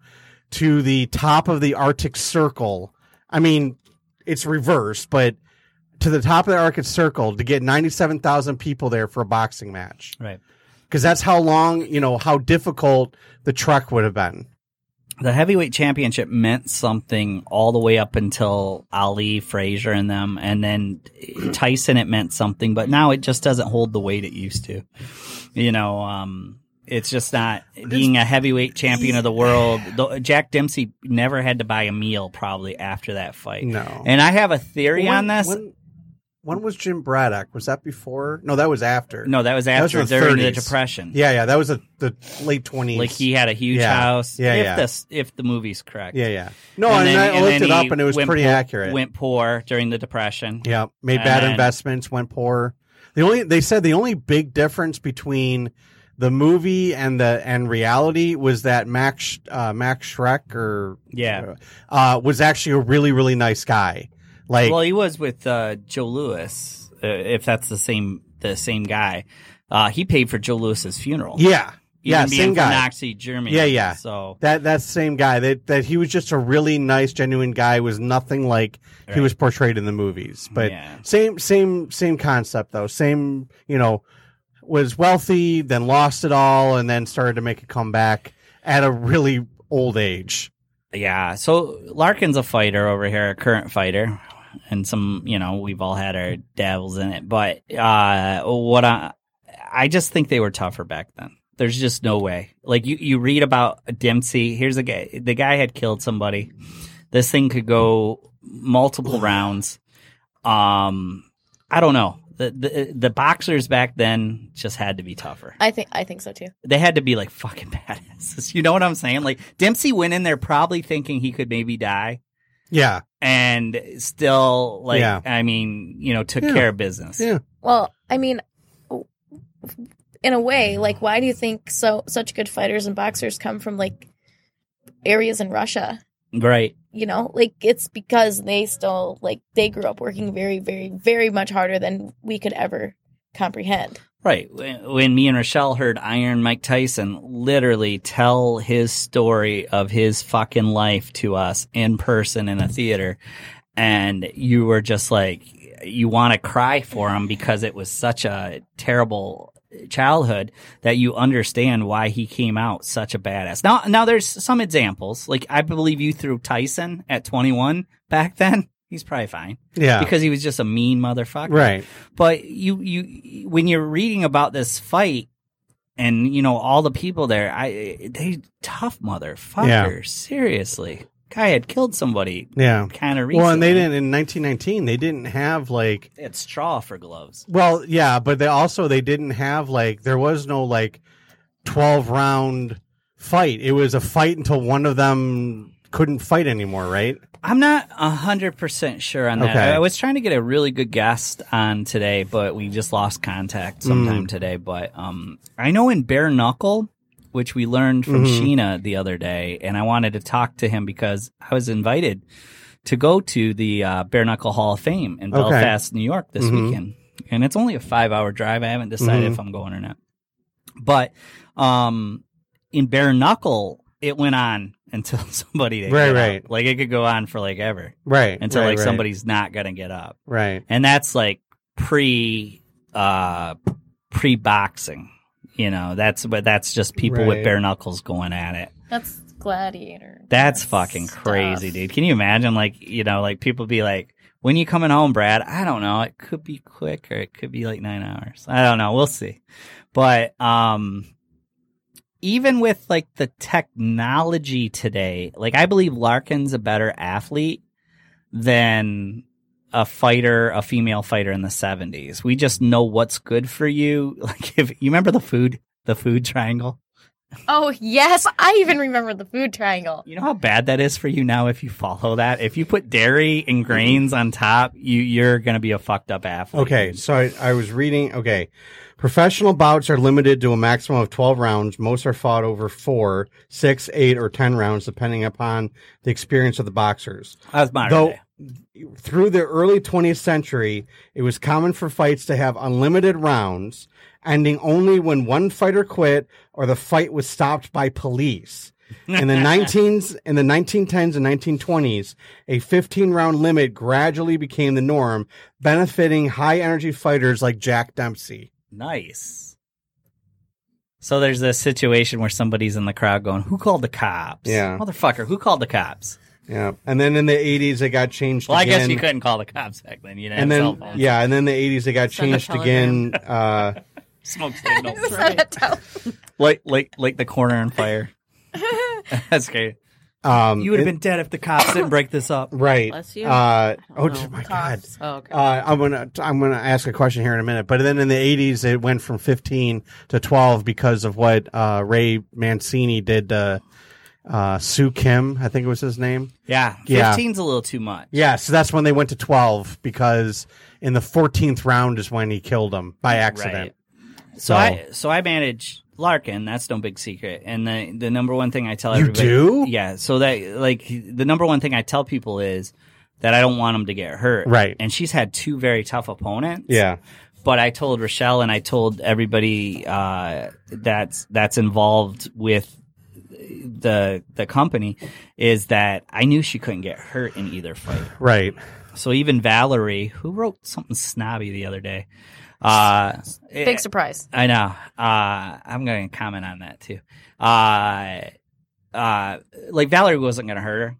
to 0.50 0.82
the 0.82 1.06
top 1.06 1.48
of 1.48 1.60
the 1.62 1.74
arctic 1.74 2.14
circle 2.16 2.94
i 3.30 3.38
mean 3.40 3.76
it's 4.26 4.44
reversed 4.44 5.08
but 5.08 5.34
to 6.00 6.10
the 6.10 6.20
top 6.20 6.46
of 6.46 6.52
the 6.52 6.58
arctic 6.58 6.84
circle 6.84 7.36
to 7.36 7.44
get 7.44 7.62
97,000 7.62 8.56
people 8.58 8.90
there 8.90 9.06
for 9.08 9.22
a 9.22 9.26
boxing 9.26 9.72
match 9.72 10.14
Right. 10.20 10.40
because 10.84 11.00
that's 11.02 11.22
how 11.22 11.38
long 11.38 11.86
you 11.86 12.00
know 12.00 12.18
how 12.18 12.36
difficult 12.36 13.16
the 13.44 13.52
trek 13.54 13.90
would 13.92 14.04
have 14.04 14.14
been 14.14 14.46
The 15.20 15.32
heavyweight 15.32 15.72
championship 15.72 16.28
meant 16.28 16.70
something 16.70 17.42
all 17.46 17.72
the 17.72 17.78
way 17.78 17.98
up 17.98 18.16
until 18.16 18.86
Ali, 18.92 19.40
Frazier, 19.40 19.92
and 19.92 20.10
them, 20.10 20.38
and 20.40 20.64
then 20.64 21.00
Tyson. 21.52 21.96
It 21.96 22.08
meant 22.08 22.32
something, 22.32 22.74
but 22.74 22.88
now 22.88 23.10
it 23.10 23.18
just 23.20 23.42
doesn't 23.42 23.68
hold 23.68 23.92
the 23.92 24.00
weight 24.00 24.24
it 24.24 24.32
used 24.32 24.64
to. 24.66 24.82
You 25.52 25.72
know, 25.72 26.00
um, 26.00 26.60
it's 26.86 27.10
just 27.10 27.32
not 27.32 27.64
being 27.88 28.16
a 28.16 28.24
heavyweight 28.24 28.74
champion 28.74 29.14
of 29.16 29.22
the 29.22 29.32
world. 29.32 29.80
Jack 30.22 30.50
Dempsey 30.50 30.92
never 31.04 31.42
had 31.42 31.58
to 31.58 31.64
buy 31.64 31.84
a 31.84 31.92
meal 31.92 32.30
probably 32.30 32.76
after 32.78 33.14
that 33.14 33.34
fight. 33.34 33.64
no 33.64 34.02
And 34.06 34.20
I 34.20 34.30
have 34.32 34.50
a 34.52 34.58
theory 34.58 35.04
When- 35.04 35.14
on 35.14 35.26
this. 35.26 35.46
when, 35.48 35.72
when 36.42 36.62
was 36.62 36.74
jim 36.76 37.02
braddock 37.02 37.48
was 37.52 37.66
that 37.66 37.82
before 37.84 38.40
no 38.42 38.56
that 38.56 38.68
was 38.68 38.82
after 38.82 39.26
no, 39.26 39.42
that 39.42 39.54
was 39.54 39.66
That 39.66 39.82
was 39.82 39.94
after 39.94 40.04
the 40.06 40.20
during 40.20 40.36
the 40.38 40.50
depression. 40.52 41.12
yeah 41.14 41.32
yeah 41.32 41.46
that 41.46 41.56
was 41.56 41.68
a, 41.70 41.80
the 41.98 42.16
late 42.42 42.64
20s 42.64 42.96
Like 42.98 43.10
he 43.10 43.32
had 43.32 43.48
a 43.48 43.52
huge 43.52 43.78
Yeah. 43.80 44.00
house. 44.00 44.38
Yeah, 44.38 44.54
if 44.54 44.64
yeah. 44.64 44.76
this 44.76 45.06
if 45.10 45.36
the 45.36 45.42
movie's 45.42 45.82
correct. 45.82 46.16
yeah 46.16 46.28
yeah 46.28 46.50
no 46.76 46.88
and, 46.90 47.06
then- 47.06 47.34
i 47.34 47.40
looked 47.40 47.62
it 47.62 47.70
up 47.70 47.90
and 47.90 48.00
it 48.00 48.04
was 48.04 48.16
pretty 48.16 48.42
poor- 48.44 48.52
accurate 48.52 48.92
Went 48.92 49.12
poor 49.12 49.62
during 49.66 49.90
the 49.90 49.98
depression. 49.98 50.62
Yeah, 50.64 50.86
made 51.02 51.16
And 51.16 51.24
bad 51.24 51.42
then- 51.42 51.50
investments, 51.52 52.10
went 52.10 52.30
poor. 52.30 52.74
The 53.14 53.22
only 53.22 53.42
they 53.42 53.60
said 53.60 53.82
the 53.82 53.92
only 53.94 54.14
big 54.14 54.54
difference 54.54 54.98
between 54.98 55.72
the 56.16 56.30
movie 56.30 56.94
and 56.94 57.18
the 57.18 57.42
and 57.44 57.68
reality 57.68 58.34
was 58.34 58.62
that 58.62 58.86
Max 58.86 59.38
uh, 59.50 59.72
Max 59.72 60.06
Shrek 60.14 60.54
or 60.54 60.96
Yeah. 61.10 61.54
uh, 61.88 62.20
was 62.22 62.40
actually 62.40 62.72
a 62.72 62.78
really 62.78 63.12
really 63.12 63.34
nice 63.34 63.64
guy. 63.64 64.08
Like 64.50 64.70
Well, 64.72 64.80
he 64.80 64.92
was 64.92 65.18
with 65.18 65.46
uh, 65.46 65.76
Joe 65.86 66.06
Louis, 66.08 66.90
uh, 67.02 67.06
if 67.06 67.44
that's 67.44 67.68
the 67.68 67.78
same 67.78 68.22
the 68.40 68.56
same 68.56 68.82
guy. 68.82 69.24
Uh, 69.70 69.88
he 69.90 70.04
paid 70.04 70.28
for 70.28 70.38
Joe 70.38 70.56
Louis's 70.56 70.98
funeral. 70.98 71.36
yeah, 71.38 71.72
yeah, 72.02 72.26
same 72.26 72.54
guy. 72.54 72.70
Nazi 72.70 73.14
Germany. 73.14 73.54
Yeah, 73.54 73.64
yeah. 73.64 73.92
So 73.94 74.36
That 74.40 74.64
that 74.64 74.82
same 74.82 75.16
guy 75.16 75.38
that 75.40 75.66
that 75.68 75.84
he 75.84 75.96
was 75.96 76.08
just 76.08 76.32
a 76.32 76.38
really 76.38 76.78
nice, 76.78 77.12
genuine 77.12 77.52
guy. 77.52 77.78
Was 77.80 78.00
nothing 78.00 78.48
like 78.48 78.80
he 79.14 79.20
was 79.20 79.34
portrayed 79.34 79.78
in 79.78 79.84
the 79.84 79.92
movies. 79.92 80.48
But 80.52 80.72
Yeah. 80.72 80.98
same 81.02 81.38
same 81.38 81.90
same 81.92 82.16
concept 82.18 82.72
though. 82.72 82.86
Same 82.88 83.48
you 83.68 83.78
know 83.78 84.02
was 84.62 84.96
wealthy, 84.98 85.62
then 85.62 85.86
lost 85.86 86.24
it 86.24 86.32
all, 86.32 86.76
and 86.76 86.88
then 86.90 87.06
started 87.06 87.34
to 87.36 87.40
make 87.40 87.62
a 87.62 87.66
comeback 87.66 88.32
at 88.64 88.82
a 88.84 88.90
really 88.90 89.46
old 89.70 89.96
age. 89.96 90.50
yeah. 90.92 91.34
So 91.36 91.78
Larkin's 91.86 92.36
a 92.36 92.42
fighter 92.42 92.88
over 92.88 93.04
here, 93.08 93.30
a 93.30 93.34
current 93.36 93.70
fighter, 93.70 94.20
and 94.70 94.86
some 94.86 95.22
you 95.26 95.38
know 95.38 95.56
we've 95.56 95.80
all 95.80 95.94
had 95.94 96.16
our 96.16 96.36
dabbles 96.56 96.98
in 96.98 97.12
it. 97.12 97.28
But 97.28 97.62
uh, 97.72 98.42
what 98.44 98.84
I 98.84 99.12
I 99.72 99.88
just 99.88 100.12
think 100.12 100.28
they 100.28 100.40
were 100.40 100.50
tougher 100.50 100.84
back 100.84 101.08
then. 101.16 101.36
There's 101.56 101.78
just 101.78 102.02
no 102.02 102.18
way. 102.18 102.54
Like 102.64 102.86
you, 102.86 102.96
you 102.96 103.18
read 103.18 103.42
about 103.42 103.80
Dempsey. 103.98 104.56
Here's 104.56 104.78
a 104.78 104.82
guy. 104.82 105.10
The 105.12 105.34
guy 105.34 105.56
had 105.56 105.74
killed 105.74 106.00
somebody. 106.00 106.52
This 107.10 107.30
thing 107.30 107.50
could 107.50 107.66
go 107.66 108.30
multiple 108.42 109.20
rounds. 109.20 109.78
Um, 110.42 111.30
I 111.70 111.80
don't 111.80 111.94
know. 111.94 112.18
The, 112.36 112.50
the 112.50 112.92
the 112.96 113.10
boxers 113.10 113.68
back 113.68 113.96
then 113.96 114.52
just 114.54 114.76
had 114.76 114.96
to 114.96 115.02
be 115.02 115.14
tougher. 115.14 115.54
I 115.60 115.72
think 115.72 115.88
I 115.92 116.04
think 116.04 116.22
so 116.22 116.32
too. 116.32 116.46
They 116.66 116.78
had 116.78 116.94
to 116.94 117.02
be 117.02 117.14
like 117.14 117.28
fucking 117.28 117.70
badasses. 117.88 118.54
You 118.54 118.62
know 118.62 118.72
what 118.72 118.82
I'm 118.82 118.94
saying? 118.94 119.22
Like 119.22 119.40
Dempsey 119.58 119.92
went 119.92 120.14
in 120.14 120.22
there 120.22 120.38
probably 120.38 120.80
thinking 120.80 121.20
he 121.20 121.32
could 121.32 121.50
maybe 121.50 121.76
die, 121.76 122.20
Yeah, 122.70 123.00
and 123.20 123.80
still 123.98 124.82
like 124.84 125.00
Yeah. 125.00 125.20
I 125.24 125.42
mean, 125.42 125.96
you 125.98 126.14
know, 126.14 126.22
took 126.24 126.42
Yeah. 126.44 126.52
care 126.54 126.68
of 126.70 126.76
business. 126.76 127.20
Yeah. 127.20 127.38
Well, 127.62 127.92
I 128.08 128.18
mean, 128.18 128.40
in 130.22 130.32
a 130.32 130.40
way, 130.40 130.78
like, 130.78 131.00
why 131.00 131.20
do 131.20 131.26
you 131.26 131.32
think 131.34 131.70
so 131.70 132.04
such 132.08 132.34
good 132.34 132.48
fighters 132.48 132.86
and 132.86 132.96
boxers 132.96 133.38
come 133.38 133.58
from 133.58 133.76
like 133.76 134.06
areas 135.04 135.40
in 135.40 135.50
Russia? 135.50 136.00
Right. 136.32 136.76
You 136.92 137.06
know, 137.06 137.30
like 137.34 137.54
it's 137.62 137.88
because 137.88 138.42
they 138.42 138.66
still 138.66 139.18
like 139.20 139.40
they 139.54 139.68
grew 139.68 139.84
up 139.84 140.00
working 140.00 140.34
very, 140.34 140.58
very, 140.58 140.88
very 140.90 141.30
much 141.30 141.50
harder 141.50 141.78
than 141.78 142.12
we 142.22 142.38
could 142.38 142.52
ever 142.52 142.94
comprehend. 143.34 144.00
Right. 144.22 144.50
When 144.52 145.14
me 145.14 145.28
and 145.28 145.36
Rochelle 145.36 145.74
heard 145.74 145.96
Iron 145.98 146.42
Mike 146.42 146.60
Tyson 146.60 147.20
literally 147.22 147.98
tell 147.98 148.58
his 148.58 148.92
story 148.92 149.66
of 149.68 149.90
his 149.90 150.20
fucking 150.22 150.66
life 150.66 151.10
to 151.14 151.36
us 151.36 151.66
in 151.72 151.96
person 151.96 152.48
in 152.48 152.60
a 152.60 152.68
theater, 152.68 153.16
and 153.76 154.30
you 154.34 154.66
were 154.66 154.82
just 154.82 155.10
like, 155.10 155.42
you 155.82 156.08
want 156.10 156.34
to 156.34 156.38
cry 156.38 156.82
for 156.82 157.08
him 157.08 157.28
because 157.28 157.62
it 157.62 157.74
was 157.74 157.90
such 157.90 158.26
a 158.26 158.60
terrible 158.76 159.54
childhood 159.88 160.52
that 160.82 160.98
you 160.98 161.14
understand 161.14 161.86
why 161.86 162.08
he 162.08 162.26
came 162.26 162.58
out 162.58 162.84
such 162.84 163.14
a 163.14 163.18
badass. 163.18 163.64
Now, 163.64 163.82
now 163.86 164.04
there's 164.04 164.26
some 164.26 164.60
examples. 164.60 165.28
Like 165.28 165.46
I 165.48 165.62
believe 165.62 166.00
you 166.00 166.12
threw 166.12 166.38
Tyson 166.38 167.04
at 167.08 167.24
21 167.24 167.86
back 168.10 168.36
then. 168.36 168.68
He's 168.90 169.02
probably 169.04 169.28
fine 169.28 169.56
Yeah. 169.76 170.00
because 170.00 170.20
he 170.20 170.28
was 170.30 170.42
just 170.42 170.58
a 170.60 170.64
mean 170.64 171.00
motherfucker. 171.00 171.50
right. 171.52 171.84
But 172.16 172.44
you, 172.44 172.80
you, 172.80 173.48
when 173.48 173.66
you're 173.68 173.86
reading 173.86 174.24
about 174.24 174.52
this 174.52 174.78
fight 174.78 175.28
and, 175.96 176.34
you 176.34 176.42
know, 176.42 176.56
all 176.56 176.82
the 176.82 176.90
people 176.90 177.26
there, 177.28 177.52
I, 177.52 177.96
they 178.10 178.40
tough 178.62 178.98
motherfuckers. 179.00 180.08
Seriously. 180.08 181.06
Guy 181.30 181.50
had 181.50 181.68
killed 181.68 181.94
somebody 181.94 182.48
Yeah. 182.56 182.88
kind 182.92 183.16
of 183.20 183.28
recently. 183.28 183.44
Well, 183.44 183.52
and 183.52 183.62
they 183.62 183.72
didn't 183.72 183.92
in 183.92 184.10
1919. 184.10 184.84
They 184.86 184.96
didn't 184.96 185.26
have 185.26 185.70
like 185.70 186.10
They 186.16 186.24
had 186.24 186.34
straw 186.34 186.80
for 186.80 186.98
gloves. 186.98 187.46
Well, 187.48 187.84
yeah, 187.84 188.18
but 188.18 188.40
they 188.40 188.48
also 188.48 188.88
they 188.88 189.00
didn't 189.00 189.30
have 189.30 189.68
like 189.68 190.02
there 190.02 190.18
was 190.18 190.48
no 190.48 190.64
like 190.64 191.00
12 191.66 192.10
round 192.10 192.80
fight. 193.16 193.60
It 193.60 193.70
was 193.72 193.94
a 193.94 194.00
fight 194.00 194.36
until 194.38 194.60
one 194.60 194.84
of 194.86 194.96
them 194.96 195.69
couldn't 195.90 196.20
fight 196.20 196.46
anymore, 196.46 196.86
right? 196.86 197.16
I'm 197.42 197.58
not 197.58 197.88
a 197.98 198.10
hundred 198.10 198.56
percent 198.58 199.00
sure 199.02 199.28
on 199.28 199.38
that. 199.38 199.50
Okay. 199.50 199.58
I 199.72 199.78
was 199.78 199.96
trying 199.96 200.14
to 200.14 200.20
get 200.20 200.32
a 200.34 200.42
really 200.42 200.70
good 200.70 200.90
guest 200.90 201.40
on 201.50 201.84
today, 201.84 202.24
but 202.24 202.54
we 202.54 202.68
just 202.68 202.92
lost 202.92 203.22
contact 203.22 203.82
sometime 203.82 204.26
today. 204.26 204.56
But 204.56 204.92
um, 204.94 205.38
I 205.56 205.70
know 205.70 205.88
in 205.88 206.02
bare 206.02 206.28
knuckle, 206.30 206.90
which 207.32 207.54
we 207.54 207.64
learned 207.64 208.04
from 208.04 208.24
Sheena 208.24 208.82
the 208.82 208.96
other 208.96 209.16
day, 209.16 209.58
and 209.62 209.76
I 209.76 209.82
wanted 209.82 210.12
to 210.14 210.20
talk 210.20 210.56
to 210.58 210.68
him 210.68 210.84
because 210.84 211.30
I 211.40 211.54
was 211.54 211.68
invited 211.70 212.22
to 212.84 212.96
go 212.96 213.20
to 213.20 213.54
the 213.54 213.84
uh, 213.84 214.04
bare 214.04 214.24
knuckle 214.26 214.52
Hall 214.52 214.74
of 214.74 214.80
Fame 214.80 215.18
in 215.20 215.32
Okay. 215.34 215.40
Belfast, 215.50 215.94
New 215.94 216.02
York 216.02 216.32
this 216.32 216.44
Mhm. 216.44 216.64
weekend, 216.66 216.94
and 217.30 217.42
it's 217.42 217.56
only 217.56 217.74
a 217.74 217.80
five 217.80 218.12
hour 218.12 218.32
drive. 218.32 218.62
I 218.62 218.66
haven't 218.68 218.88
decided 218.90 219.28
Mhm. 219.30 219.32
if 219.32 219.40
I'm 219.40 219.52
going 219.52 219.72
or 219.72 219.80
not. 219.80 219.96
But 220.80 221.12
um, 221.56 222.24
in 222.70 222.86
bare 222.86 223.12
knuckle, 223.14 223.82
it 224.00 224.16
went 224.16 224.34
on 224.34 224.74
until 224.92 225.18
somebody 225.30 225.80
didn't 225.80 225.92
Right, 225.94 226.06
get 226.06 226.16
up. 226.16 226.28
right. 226.28 226.50
Like 226.50 226.66
it 226.66 226.76
could 226.76 226.90
go 226.90 227.04
on 227.04 227.26
for 227.26 227.40
like 227.40 227.58
ever 227.58 227.94
Right. 228.04 228.38
until 228.40 228.62
right, 228.62 228.68
like 228.68 228.78
right, 228.78 228.84
somebody's 228.84 229.24
not 229.24 229.52
gonna 229.52 229.72
get 229.72 229.90
up, 229.90 230.16
Right. 230.26 230.64
and 230.68 230.84
that's 230.84 231.14
like 231.14 231.40
pre 231.76 232.62
uh 232.94 233.54
pre 234.10 234.36
boxing. 234.36 235.10
You 235.54 235.70
know, 235.70 235.94
that's 235.94 236.24
but 236.24 236.44
that's 236.44 236.72
just 236.72 236.96
people 236.96 237.26
with 237.26 237.44
bare 237.44 237.60
knuckles 237.60 238.00
going 238.00 238.32
at 238.32 238.54
it. 238.54 238.70
That's 238.88 239.18
gladiator. 239.38 240.22
That's 240.28 240.64
fucking 240.64 241.08
stuff. 241.08 241.22
crazy, 241.22 241.70
dude. 241.70 241.92
Can 241.92 242.04
you 242.04 242.12
imagine? 242.12 242.54
Like, 242.54 242.80
you 242.80 243.04
know, 243.04 243.20
like 243.20 243.40
people 243.40 243.66
be 243.66 243.82
like, 243.82 244.14
"When 244.40 244.56
you 244.56 244.64
coming 244.64 244.90
home, 244.90 245.12
Brad?" 245.12 245.42
I 245.42 245.64
don't 245.64 245.82
know. 245.82 246.00
It 246.02 246.16
could 246.16 246.42
be 246.44 246.58
quick, 246.58 247.08
or 247.10 247.14
it 247.16 247.34
could 247.34 247.50
be 247.52 247.66
like 247.66 247.80
nine 247.82 248.02
hours. 248.02 248.46
I 248.48 248.62
don't 248.64 248.78
know. 248.78 248.94
We'll 248.94 249.06
see. 249.06 249.42
But 249.92 250.40
um, 250.40 251.04
even 252.22 252.60
with 252.60 252.84
like 252.88 253.06
the 253.16 253.28
technology 253.38 254.68
today, 254.68 255.32
like 255.36 255.54
I 255.54 255.66
believe 255.66 255.94
Larkin's 255.94 256.52
a 256.52 256.58
better 256.58 256.92
athlete 256.96 257.62
than 258.32 259.24
a 259.72 259.84
fighter, 259.86 260.50
a 260.50 260.62
female 260.62 261.02
fighter 261.02 261.32
in 261.32 261.42
the 261.42 261.50
seventies. 261.50 262.24
We 262.24 262.36
just 262.36 262.60
know 262.60 262.84
what's 262.84 263.18
good 263.18 263.48
for 263.48 263.66
you. 263.66 264.16
Like, 264.20 264.58
if 264.58 264.70
you 264.82 264.90
remember 264.90 265.10
the 265.10 265.20
food, 265.20 265.60
the 265.84 265.94
food 265.94 266.24
triangle. 266.24 266.78
Oh 267.46 267.72
yes, 267.80 268.26
I 268.38 268.58
even 268.60 268.78
remember 268.78 269.14
the 269.14 269.24
food 269.24 269.52
triangle. 269.52 270.02
You 270.04 270.16
know 270.16 270.22
how 270.22 270.34
bad 270.34 270.66
that 270.66 270.80
is 270.80 270.96
for 270.96 271.06
you 271.06 271.22
now 271.22 271.46
if 271.46 271.62
you 271.62 271.70
follow 271.70 272.16
that? 272.16 272.40
If 272.40 272.56
you 272.56 272.66
put 272.66 272.90
dairy 272.90 273.44
and 273.46 273.64
grains 273.64 274.12
on 274.12 274.32
top, 274.32 274.72
you 274.74 275.00
you're 275.00 275.38
gonna 275.38 275.60
be 275.60 275.70
a 275.70 275.78
fucked 275.78 276.10
up 276.10 276.26
athlete. 276.26 276.62
Okay, 276.62 276.92
so 276.92 277.14
I, 277.14 277.32
I 277.40 277.52
was 277.52 277.70
reading. 277.70 278.14
Okay, 278.14 278.48
professional 279.00 279.54
bouts 279.54 279.88
are 279.88 279.96
limited 279.98 280.42
to 280.42 280.52
a 280.52 280.56
maximum 280.56 281.00
of 281.00 281.08
12 281.08 281.38
rounds. 281.38 281.78
Most 281.78 282.04
are 282.04 282.12
fought 282.12 282.44
over 282.44 282.68
four, 282.68 283.28
six, 283.48 283.88
eight, 283.94 284.18
or 284.18 284.28
10 284.28 284.56
rounds, 284.56 284.84
depending 284.84 285.24
upon 285.24 285.70
the 286.02 286.10
experience 286.10 286.58
of 286.58 286.66
the 286.66 286.70
boxers. 286.70 287.38
That's 287.50 287.72
modern 287.72 287.90
Though 287.90 288.08
day. 288.08 288.86
through 288.98 289.30
the 289.30 289.42
early 289.42 289.80
20th 289.80 290.18
century, 290.18 290.86
it 291.14 291.22
was 291.22 291.38
common 291.38 291.72
for 291.72 291.88
fights 291.88 292.26
to 292.26 292.36
have 292.36 292.56
unlimited 292.58 293.16
rounds, 293.16 293.88
ending 294.24 294.58
only 294.58 295.00
when 295.00 295.24
one 295.24 295.48
fighter 295.48 295.82
quit 295.82 296.28
or 296.52 296.66
the 296.66 296.76
fight 296.76 297.10
was 297.10 297.26
stopped 297.26 297.72
by 297.72 297.88
police. 297.88 298.72
In 299.06 299.28
the 299.28 299.34
19s, 299.34 300.14
in 300.26 300.34
the 300.34 300.42
1910s 300.42 301.16
and 301.16 301.24
1920s, 301.24 302.14
a 302.48 302.58
15 302.58 303.12
round 303.12 303.38
limit 303.38 303.72
gradually 303.72 304.36
became 304.36 304.74
the 304.74 304.82
norm, 304.82 305.26
benefiting 305.58 306.28
high 306.28 306.60
energy 306.60 306.92
fighters 306.92 307.40
like 307.40 307.58
Jack 307.58 307.94
Dempsey. 307.94 308.52
Nice. 308.72 309.56
So 311.00 311.18
there's 311.18 311.40
this 311.40 311.58
situation 311.58 312.20
where 312.20 312.28
somebody's 312.28 312.76
in 312.76 312.84
the 312.84 312.92
crowd 312.92 313.22
going, 313.24 313.42
"Who 313.42 313.56
called 313.58 313.82
the 313.82 313.88
cops?" 313.88 314.48
Yeah. 314.50 314.76
motherfucker, 314.78 315.26
who 315.26 315.38
called 315.38 315.60
the 315.60 315.66
cops? 315.66 316.18
Yeah. 316.48 316.72
And 316.84 317.00
then 317.00 317.16
in 317.16 317.26
the 317.26 317.32
80s, 317.36 317.80
it 317.80 317.90
got 317.90 318.10
changed 318.10 318.48
Well, 318.48 318.58
I 318.58 318.64
guess 318.64 318.88
you 318.88 318.96
couldn't 318.96 319.20
call 319.20 319.38
the 319.38 319.44
cops 319.46 319.82
back 319.82 320.00
then. 320.02 320.18
You 320.18 320.28
didn't 320.30 320.42
And 320.42 320.52
have 320.52 320.60
cell 320.60 320.72
then, 320.74 320.80
phones. 320.80 321.00
yeah, 321.00 321.20
and 321.22 321.32
then 321.32 321.44
the 321.44 321.52
80s, 321.52 321.86
it 321.86 321.92
got 321.92 322.10
Send 322.12 322.32
changed 322.32 322.50
again. 322.54 323.12
Uh, 323.26 323.74
smoke 324.24 324.54
signals, 324.56 324.98
Right. 325.12 325.56
like 326.38 326.60
like 326.64 326.92
like 326.98 327.16
the 327.16 327.24
corner 327.24 327.56
on 327.56 327.70
fire. 327.70 328.10
That's 329.30 329.48
great. 329.48 329.76
Um, 330.22 330.60
You 330.60 330.72
would 330.72 330.80
have 330.80 330.86
been 330.86 330.98
dead 330.98 331.20
if 331.20 331.30
the 331.30 331.38
cops 331.38 331.72
didn't 331.72 331.88
break 331.88 332.10
this 332.10 332.30
up. 332.30 332.50
right. 332.52 332.90
Bless 332.90 333.16
you. 333.16 333.26
Uh, 333.26 333.76
oh 333.96 334.08
know. 334.08 334.28
my 334.28 334.42
God. 334.42 334.82
Oh, 335.00 335.14
okay. 335.16 335.32
Uh, 335.32 335.62
I'm 335.64 335.78
gonna 335.78 336.10
I'm 336.18 336.40
gonna 336.40 336.56
ask 336.56 336.86
a 336.86 336.92
question 336.92 337.22
here 337.22 337.34
in 337.34 337.40
a 337.40 337.44
minute, 337.44 337.66
but 337.66 337.80
then 337.80 337.98
in 337.98 338.08
the 338.08 338.14
80s 338.14 338.64
it 338.64 338.82
went 338.82 339.02
from 339.02 339.18
15 339.18 339.82
to 340.08 340.20
12 340.20 340.64
because 340.64 341.04
of 341.04 341.16
what 341.16 341.48
uh, 341.54 341.82
Ray 341.84 342.22
Mancini 342.34 343.00
did 343.00 343.30
to 343.30 343.62
uh, 344.28 344.58
Sue 344.58 344.90
Kim, 344.90 345.38
I 345.40 345.48
think 345.48 345.64
it 345.64 345.68
was 345.68 345.80
his 345.80 345.98
name. 345.98 346.30
Yeah, 346.46 346.76
Yeah. 346.86 347.16
15's 347.16 347.38
a 347.38 347.42
little 347.42 347.62
too 347.62 347.80
much. 347.80 348.08
Yeah, 348.10 348.36
so 348.36 348.52
that's 348.52 348.72
when 348.72 348.84
they 348.84 348.92
went 348.92 349.08
to 349.08 349.16
12 349.16 349.78
because 349.82 350.46
in 350.80 350.92
the 350.92 351.00
14th 351.00 351.64
round 351.64 351.98
is 351.98 352.10
when 352.10 352.30
he 352.30 352.40
killed 352.40 352.74
him 352.74 352.96
by 353.00 353.16
accident. 353.16 353.54
Right. 353.54 353.74
So 354.36 354.54
I 354.54 354.86
so 354.92 355.10
I 355.10 355.20
manage 355.20 355.82
Larkin. 356.00 356.44
That's 356.44 356.68
no 356.70 356.78
big 356.78 356.98
secret. 356.98 357.42
And 357.44 357.66
the 357.66 357.92
the 357.96 358.10
number 358.10 358.34
one 358.34 358.50
thing 358.50 358.66
I 358.66 358.74
tell 358.74 358.94
You 358.96 359.02
everybody, 359.02 359.28
do? 359.28 359.64
yeah. 359.68 359.96
So 359.96 360.18
that 360.20 360.40
like 360.56 360.86
the 360.88 361.24
number 361.24 361.46
one 361.46 361.60
thing 361.60 361.74
I 361.74 361.82
tell 361.82 362.04
people 362.04 362.40
is 362.40 362.72
that 363.20 363.34
I 363.34 363.40
don't 363.40 363.58
want 363.58 363.74
them 363.74 363.86
to 363.86 363.94
get 363.94 364.14
hurt. 364.18 364.46
Right. 364.48 364.74
And 364.80 364.92
she's 364.92 365.12
had 365.12 365.32
two 365.32 365.58
very 365.58 365.84
tough 365.84 366.08
opponents. 366.08 366.66
Yeah. 366.68 366.96
But 367.44 367.58
I 367.58 367.70
told 367.70 368.00
Rochelle 368.00 368.42
and 368.42 368.50
I 368.52 368.60
told 368.60 369.00
everybody 369.00 369.86
uh, 369.86 370.50
that's 370.70 371.26
that's 371.30 371.56
involved 371.58 372.30
with 372.34 372.74
the 373.28 374.22
the 374.34 374.46
company 374.46 374.96
is 375.36 375.66
that 375.66 376.04
I 376.10 376.24
knew 376.24 376.42
she 376.42 376.58
couldn't 376.58 376.82
get 376.82 376.98
hurt 376.98 377.36
in 377.36 377.48
either 377.52 377.74
fight. 377.74 378.02
Right. 378.18 378.54
So 378.94 379.12
even 379.12 379.40
Valerie, 379.40 380.08
who 380.08 380.32
wrote 380.32 380.66
something 380.66 380.94
snobby 380.96 381.50
the 381.50 381.66
other 381.66 381.80
day, 381.80 382.06
uh, 382.62 383.12
Big 383.52 383.80
surprise. 383.80 384.28
I 384.32 384.46
know. 384.46 384.74
Uh, 384.98 385.58
I'm 385.64 385.84
going 385.84 386.08
to 386.08 386.16
comment 386.16 386.44
on 386.44 386.60
that 386.60 386.80
too. 386.80 387.00
Uh, 387.38 388.22
uh, 388.92 389.38
like 389.70 389.88
Valerie 389.88 390.18
wasn't 390.18 390.48
going 390.48 390.56
to 390.56 390.62
hurt 390.62 390.80
her. 390.80 390.96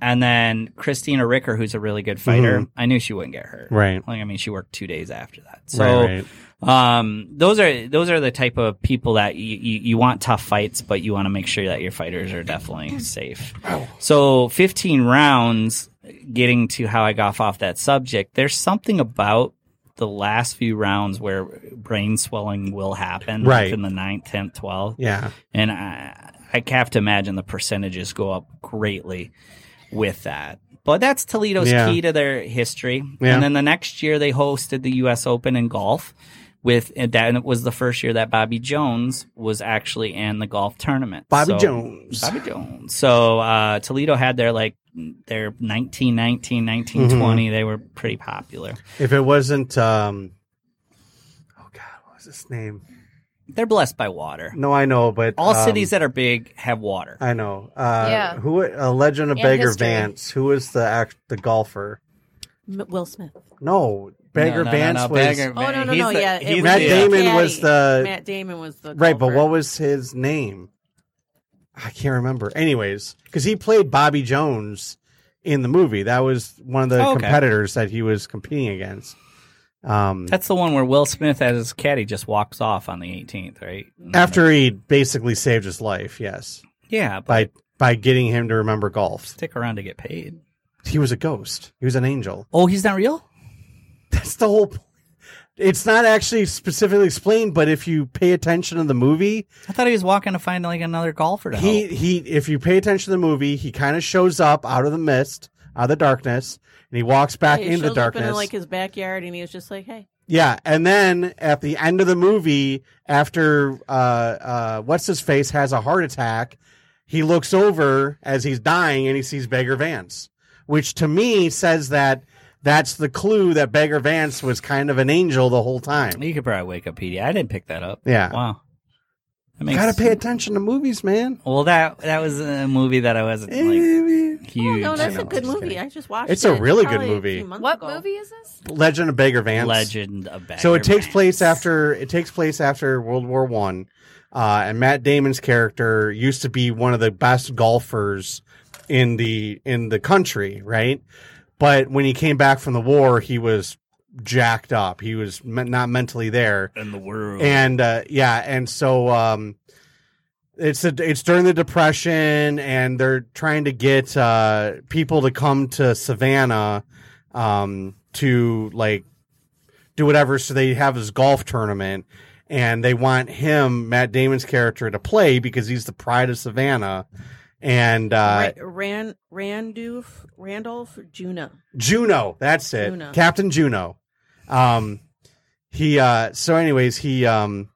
And 0.00 0.20
then 0.20 0.72
Christina 0.74 1.24
Ricker, 1.24 1.56
who's 1.56 1.74
a 1.74 1.80
really 1.80 2.02
good 2.02 2.20
fighter, 2.20 2.66
I 2.76 2.86
knew 2.86 2.98
she 2.98 3.12
wouldn't 3.12 3.34
get 3.34 3.46
hurt. 3.46 3.66
Mm-hmm. 3.66 3.74
Right. 3.74 4.08
Like, 4.08 4.20
I 4.20 4.24
mean, 4.24 4.36
she 4.36 4.50
worked 4.50 4.72
two 4.72 4.88
days 4.88 5.12
after 5.12 5.42
that. 5.42 5.62
So, 5.66 5.84
right, 5.84 6.24
right. 6.60 6.98
um, 6.98 7.28
those 7.30 7.60
are, 7.60 7.86
those 7.86 8.10
are 8.10 8.18
the 8.18 8.32
type 8.32 8.58
of 8.58 8.82
people 8.82 9.14
that 9.14 9.36
you, 9.36 9.56
you, 9.56 9.78
you 9.78 9.98
want 9.98 10.20
tough 10.20 10.42
fights, 10.42 10.82
but 10.82 11.02
you 11.02 11.12
want 11.12 11.26
to 11.26 11.30
make 11.30 11.46
sure 11.46 11.66
that 11.66 11.82
your 11.82 11.92
fighters 11.92 12.32
are 12.32 12.42
definitely 12.42 12.98
safe. 12.98 13.54
So 14.00 14.48
15 14.48 15.02
rounds, 15.02 15.88
getting 16.32 16.66
to 16.68 16.88
how 16.88 17.04
I 17.04 17.12
got 17.12 17.38
off 17.38 17.58
that 17.58 17.78
subject, 17.78 18.34
there's 18.34 18.56
something 18.56 18.98
about 18.98 19.54
the 19.96 20.06
last 20.06 20.56
few 20.56 20.76
rounds 20.76 21.20
where 21.20 21.44
brain 21.76 22.16
swelling 22.16 22.72
will 22.72 22.94
happen, 22.94 23.44
like 23.44 23.48
Right. 23.50 23.72
in 23.72 23.82
the 23.82 23.88
9th, 23.90 24.24
10th, 24.26 24.54
12th. 24.54 24.94
Yeah. 24.98 25.30
And 25.52 25.70
I, 25.70 26.32
I 26.52 26.62
have 26.68 26.90
to 26.90 26.98
imagine 26.98 27.34
the 27.36 27.42
percentages 27.42 28.12
go 28.12 28.30
up 28.32 28.46
greatly 28.62 29.32
with 29.90 30.22
that. 30.24 30.58
But 30.84 31.00
that's 31.00 31.24
Toledo's 31.24 31.70
Yeah. 31.70 31.88
key 31.88 32.00
to 32.00 32.12
their 32.12 32.42
history. 32.42 33.04
Yeah. 33.20 33.34
And 33.34 33.42
then 33.42 33.52
the 33.52 33.62
next 33.62 34.02
year 34.02 34.18
they 34.18 34.32
hosted 34.32 34.82
the 34.82 34.96
U.S. 34.96 35.26
Open 35.26 35.56
in 35.56 35.68
golf. 35.68 36.14
With 36.64 36.92
and 36.94 37.10
that 37.10 37.26
and 37.26 37.36
it 37.36 37.42
was 37.44 37.64
the 37.64 37.72
first 37.72 38.04
year 38.04 38.12
that 38.12 38.30
Bobby 38.30 38.60
Jones 38.60 39.26
was 39.34 39.60
actually 39.60 40.14
in 40.14 40.38
the 40.38 40.46
golf 40.46 40.78
tournament. 40.78 41.26
Bobby 41.28 41.54
So- 41.54 41.58
Jones. 41.58 42.20
Bobby 42.20 42.38
Jones. 42.38 42.94
So 42.94 43.40
uh, 43.40 43.80
Toledo 43.80 44.14
had 44.14 44.36
their 44.36 44.52
like 44.52 44.76
their 44.94 45.46
1919, 45.50 46.66
1920. 46.66 47.46
Mm-hmm. 47.46 47.52
They 47.52 47.64
were 47.64 47.78
pretty 47.78 48.16
popular. 48.16 48.74
If 48.98 49.12
it 49.12 49.20
wasn't, 49.20 49.76
um, 49.78 50.32
oh 51.58 51.68
God, 51.72 51.82
what 52.04 52.16
was 52.16 52.24
his 52.26 52.48
name? 52.50 52.82
They're 53.48 53.66
blessed 53.66 53.96
by 53.96 54.08
water. 54.08 54.52
No, 54.56 54.72
I 54.72 54.86
know, 54.86 55.12
but 55.12 55.34
All 55.36 55.54
um, 55.54 55.64
cities 55.66 55.90
that 55.90 56.02
are 56.02 56.08
big 56.08 56.56
have 56.56 56.78
water. 56.78 57.18
I 57.20 57.32
know. 57.34 57.70
Uh, 57.76 58.06
Yeah. 58.10 58.36
Who? 58.38 58.62
A 58.62 58.90
Legend 58.92 59.30
of 59.30 59.36
And 59.38 59.42
Bagger 59.42 59.68
history. 59.68 59.86
Vance. 59.88 60.30
Who 60.30 60.44
was 60.44 60.70
the 60.72 60.84
act, 60.86 61.16
the 61.28 61.36
golfer? 61.36 62.00
M- 62.68 62.86
Will 62.88 63.04
Smith. 63.04 63.32
No, 63.60 64.12
Bagger 64.32 64.64
No, 64.64 64.70
no, 64.70 64.70
no, 64.70 64.70
Vance 64.70 64.96
no, 64.98 65.08
was 65.08 65.20
Bagger- 65.20 65.52
Oh 65.56 65.70
no 65.70 65.82
no 65.84 65.92
no 65.94 66.12
the- 66.12 66.20
yeah. 66.20 66.38
it 66.40 66.54
was 66.54 66.62
Matt 66.64 66.78
the- 66.78 66.88
Damon 66.88 67.34
was 67.34 67.60
the 67.60 68.00
Matt 68.04 68.24
Damon 68.24 68.58
was 68.58 68.76
the 68.76 68.94
right, 68.94 69.18
but 69.18 69.34
what 69.34 69.50
was 69.50 69.76
his 69.76 70.14
name? 70.14 70.70
I 71.76 71.90
can't 71.90 72.14
remember. 72.16 72.52
Anyways, 72.54 73.16
because 73.24 73.44
he 73.44 73.56
played 73.56 73.90
Bobby 73.90 74.22
Jones 74.22 74.98
in 75.42 75.62
the 75.62 75.68
movie. 75.68 76.04
That 76.04 76.20
was 76.20 76.54
one 76.64 76.82
of 76.84 76.88
the 76.90 76.98
Oh, 77.04 77.10
okay. 77.12 77.20
competitors 77.20 77.74
that 77.74 77.90
he 77.90 78.02
was 78.02 78.26
competing 78.26 78.68
against. 78.68 79.16
Um, 79.84 80.26
That's 80.28 80.46
the 80.46 80.54
one 80.54 80.74
where 80.74 80.84
Will 80.84 81.06
Smith 81.06 81.42
as 81.42 81.56
his 81.56 81.72
caddy 81.72 82.04
just 82.04 82.28
walks 82.28 82.60
off 82.60 82.88
on 82.88 83.00
the 83.00 83.08
18th, 83.08 83.60
right? 83.62 83.86
after 84.14 84.48
he 84.50 84.70
basically 84.70 85.34
saved 85.34 85.64
his 85.64 85.80
life. 85.80 86.20
Yes, 86.20 86.62
yeah, 86.88 87.18
by 87.20 87.50
by 87.78 87.96
getting 87.96 88.26
him 88.26 88.46
to 88.48 88.54
remember 88.56 88.90
golf. 88.90 89.26
stick 89.26 89.56
around 89.56 89.76
to 89.76 89.82
get 89.82 89.96
paid. 89.96 90.38
He 90.84 90.98
was 90.98 91.10
a 91.10 91.16
ghost. 91.16 91.72
He 91.80 91.84
was 91.84 91.96
an 91.96 92.04
angel. 92.04 92.46
Oh, 92.52 92.66
he's 92.66 92.84
not 92.84 92.94
real. 92.96 93.24
That's 94.10 94.36
the 94.36 94.46
whole. 94.46 94.66
point. 94.68 94.82
It's 95.56 95.84
not 95.84 96.04
actually 96.06 96.46
specifically 96.46 97.06
explained, 97.06 97.52
but 97.52 97.68
if 97.68 97.86
you 97.86 98.06
pay 98.06 98.32
attention 98.32 98.78
to 98.78 98.84
the 98.84 98.94
movie, 98.94 99.46
I 99.68 99.72
thought 99.72 99.86
he 99.86 99.92
was 99.92 100.02
walking 100.02 100.32
to 100.32 100.38
find 100.38 100.64
like 100.64 100.80
another 100.80 101.12
golfer 101.12 101.50
to 101.50 101.58
he 101.58 101.80
help. 101.82 101.90
he 101.92 102.16
if 102.18 102.48
you 102.48 102.58
pay 102.58 102.78
attention 102.78 103.06
to 103.06 103.10
the 103.10 103.18
movie, 103.18 103.56
he 103.56 103.70
kind 103.70 103.96
of 103.96 104.02
shows 104.02 104.40
up 104.40 104.64
out 104.64 104.86
of 104.86 104.92
the 104.92 104.98
mist, 104.98 105.50
out 105.76 105.84
of 105.84 105.88
the 105.90 105.96
darkness, 105.96 106.58
and 106.90 106.96
he 106.96 107.02
walks 107.02 107.36
back 107.36 107.60
Yeah, 107.60 107.66
he 107.66 107.72
into 107.74 107.88
shows 107.88 107.96
darkness. 107.96 108.24
Up 108.24 108.28
in, 108.30 108.34
like 108.34 108.50
his 108.50 108.66
backyard, 108.66 109.24
and 109.24 109.34
he 109.34 109.42
was 109.42 109.52
just 109.52 109.70
like, 109.70 109.84
"Hey, 109.84 110.08
yeah, 110.26 110.58
and 110.64 110.86
then 110.86 111.34
at 111.36 111.60
the 111.60 111.76
end 111.76 112.00
of 112.00 112.06
the 112.06 112.16
movie, 112.16 112.82
after 113.06 113.78
uh 113.88 113.92
uh 113.92 114.82
what's 114.82 115.06
his 115.06 115.20
face 115.20 115.50
has 115.50 115.72
a 115.72 115.82
heart 115.82 116.02
attack, 116.04 116.56
he 117.04 117.22
looks 117.22 117.52
over 117.52 118.18
as 118.22 118.42
he's 118.42 118.58
dying 118.58 119.06
and 119.06 119.16
he 119.16 119.22
sees 119.22 119.46
Bagger 119.46 119.76
Vance, 119.76 120.30
which 120.64 120.94
to 120.94 121.06
me 121.06 121.50
says 121.50 121.90
that 121.90 122.24
that's 122.62 122.94
the 122.94 123.08
clue 123.08 123.54
that 123.54 123.72
Bagger 123.72 124.00
Vance 124.00 124.42
was 124.42 124.60
kind 124.60 124.90
of 124.90 124.98
an 124.98 125.10
angel 125.10 125.50
the 125.50 125.62
whole 125.62 125.80
time. 125.80 126.22
You 126.22 126.32
could 126.34 126.44
probably 126.44 126.80
Wikipedia. 126.80 127.22
I 127.24 127.32
didn't 127.32 127.50
pick 127.50 127.66
that 127.66 127.82
up. 127.82 128.00
Yeah. 128.04 128.32
Wow. 128.32 128.60
That 129.58 129.70
You 129.70 129.76
gotta 129.76 129.94
pay 129.94 130.08
attention 130.08 130.54
to 130.54 130.60
movies, 130.60 131.04
man. 131.04 131.40
Well, 131.44 131.64
that 131.64 131.98
that 131.98 132.20
was 132.20 132.40
a 132.40 132.66
movie 132.66 133.00
that 133.00 133.16
I 133.16 133.22
wasn't 133.22 133.52
like 133.52 133.60
oh 133.62 134.38
huge. 134.46 134.82
no, 134.82 134.96
that's 134.96 135.14
I 135.16 135.20
a 135.20 135.22
know, 135.22 135.24
good 135.24 135.44
movie. 135.44 135.60
kidding. 135.68 135.78
I 135.78 135.88
just 135.88 136.08
watched. 136.08 136.30
It. 136.30 136.32
It's 136.34 136.44
it 136.44 136.58
a 136.58 136.60
really 136.60 136.84
good 136.84 136.90
probably 136.96 137.08
a 137.08 137.14
movie. 137.14 137.38
few 137.40 137.46
months 137.46 137.62
What 137.62 137.76
ago. 137.76 137.94
movie 137.94 138.08
is 138.10 138.30
this? 138.30 138.62
Legend 138.68 139.10
of 139.10 139.16
Bagger 139.16 139.42
Vance. 139.42 139.68
Legend 139.68 140.28
of 140.28 140.46
Bagger 140.46 140.60
So 140.60 140.74
it 140.74 140.82
takes 140.82 141.04
Vance. 141.04 141.12
place 141.12 141.42
after 141.42 141.94
it 141.94 142.08
takes 142.08 142.30
place 142.30 142.60
after 142.60 143.00
World 143.00 143.26
War 143.26 143.44
One, 143.44 143.86
uh, 144.32 144.62
and 144.64 144.80
Matt 144.80 145.02
Damon's 145.02 145.38
character 145.40 146.10
used 146.10 146.42
to 146.42 146.48
be 146.48 146.70
one 146.70 146.94
of 146.94 147.00
the 147.00 147.10
best 147.10 147.54
golfers 147.54 148.40
in 148.88 149.16
the 149.16 149.60
in 149.64 149.90
the 149.90 150.00
country, 150.00 150.62
right? 150.64 151.02
But 151.62 151.88
when 151.88 152.04
he 152.04 152.12
came 152.12 152.36
back 152.36 152.58
from 152.58 152.72
the 152.72 152.80
war, 152.80 153.20
he 153.20 153.38
was 153.38 153.76
jacked 154.24 154.72
up. 154.72 155.00
He 155.00 155.14
was 155.14 155.44
me- 155.44 155.62
not 155.62 155.88
mentally 155.88 156.28
there, 156.28 156.72
in 156.74 156.90
the 156.90 156.98
world. 156.98 157.40
and 157.40 157.80
uh, 157.80 158.02
yeah, 158.10 158.42
and 158.44 158.68
so 158.68 159.08
um, 159.10 159.54
it's 160.56 160.84
a, 160.84 160.92
it's 160.98 161.22
during 161.22 161.44
the 161.44 161.54
depression, 161.54 162.58
and 162.58 162.98
they're 162.98 163.20
trying 163.32 163.66
to 163.66 163.72
get 163.72 164.16
uh, 164.16 164.72
people 164.88 165.22
to 165.22 165.30
come 165.30 165.68
to 165.68 165.94
Savannah 165.94 166.82
um, 167.30 167.94
to 168.14 168.68
like 168.74 169.04
do 169.94 170.04
whatever. 170.04 170.40
So 170.40 170.54
they 170.54 170.74
have 170.74 170.96
this 170.96 171.12
golf 171.12 171.44
tournament, 171.44 172.06
and 172.48 172.82
they 172.82 172.92
want 172.92 173.30
him, 173.30 173.88
Matt 173.88 174.10
Damon's 174.10 174.44
character, 174.44 174.90
to 174.90 174.98
play 174.98 175.38
because 175.38 175.68
he's 175.68 175.84
the 175.84 175.92
pride 175.92 176.28
of 176.28 176.38
Savannah. 176.38 177.06
And 177.62 178.12
uh, 178.12 178.52
Ran 178.60 179.14
Randolph 179.30 180.26
Randolph 180.36 180.98
Juna. 181.12 181.52
Juno, 181.76 182.36
that's 182.38 182.74
it. 182.74 182.90
Juno. 182.90 183.12
Captain 183.12 183.50
Juno. 183.50 183.98
Um 184.48 185.00
he 185.70 185.98
uh 185.98 186.32
so 186.32 186.56
anyways, 186.56 186.96
he 186.96 187.24
um 187.24 187.70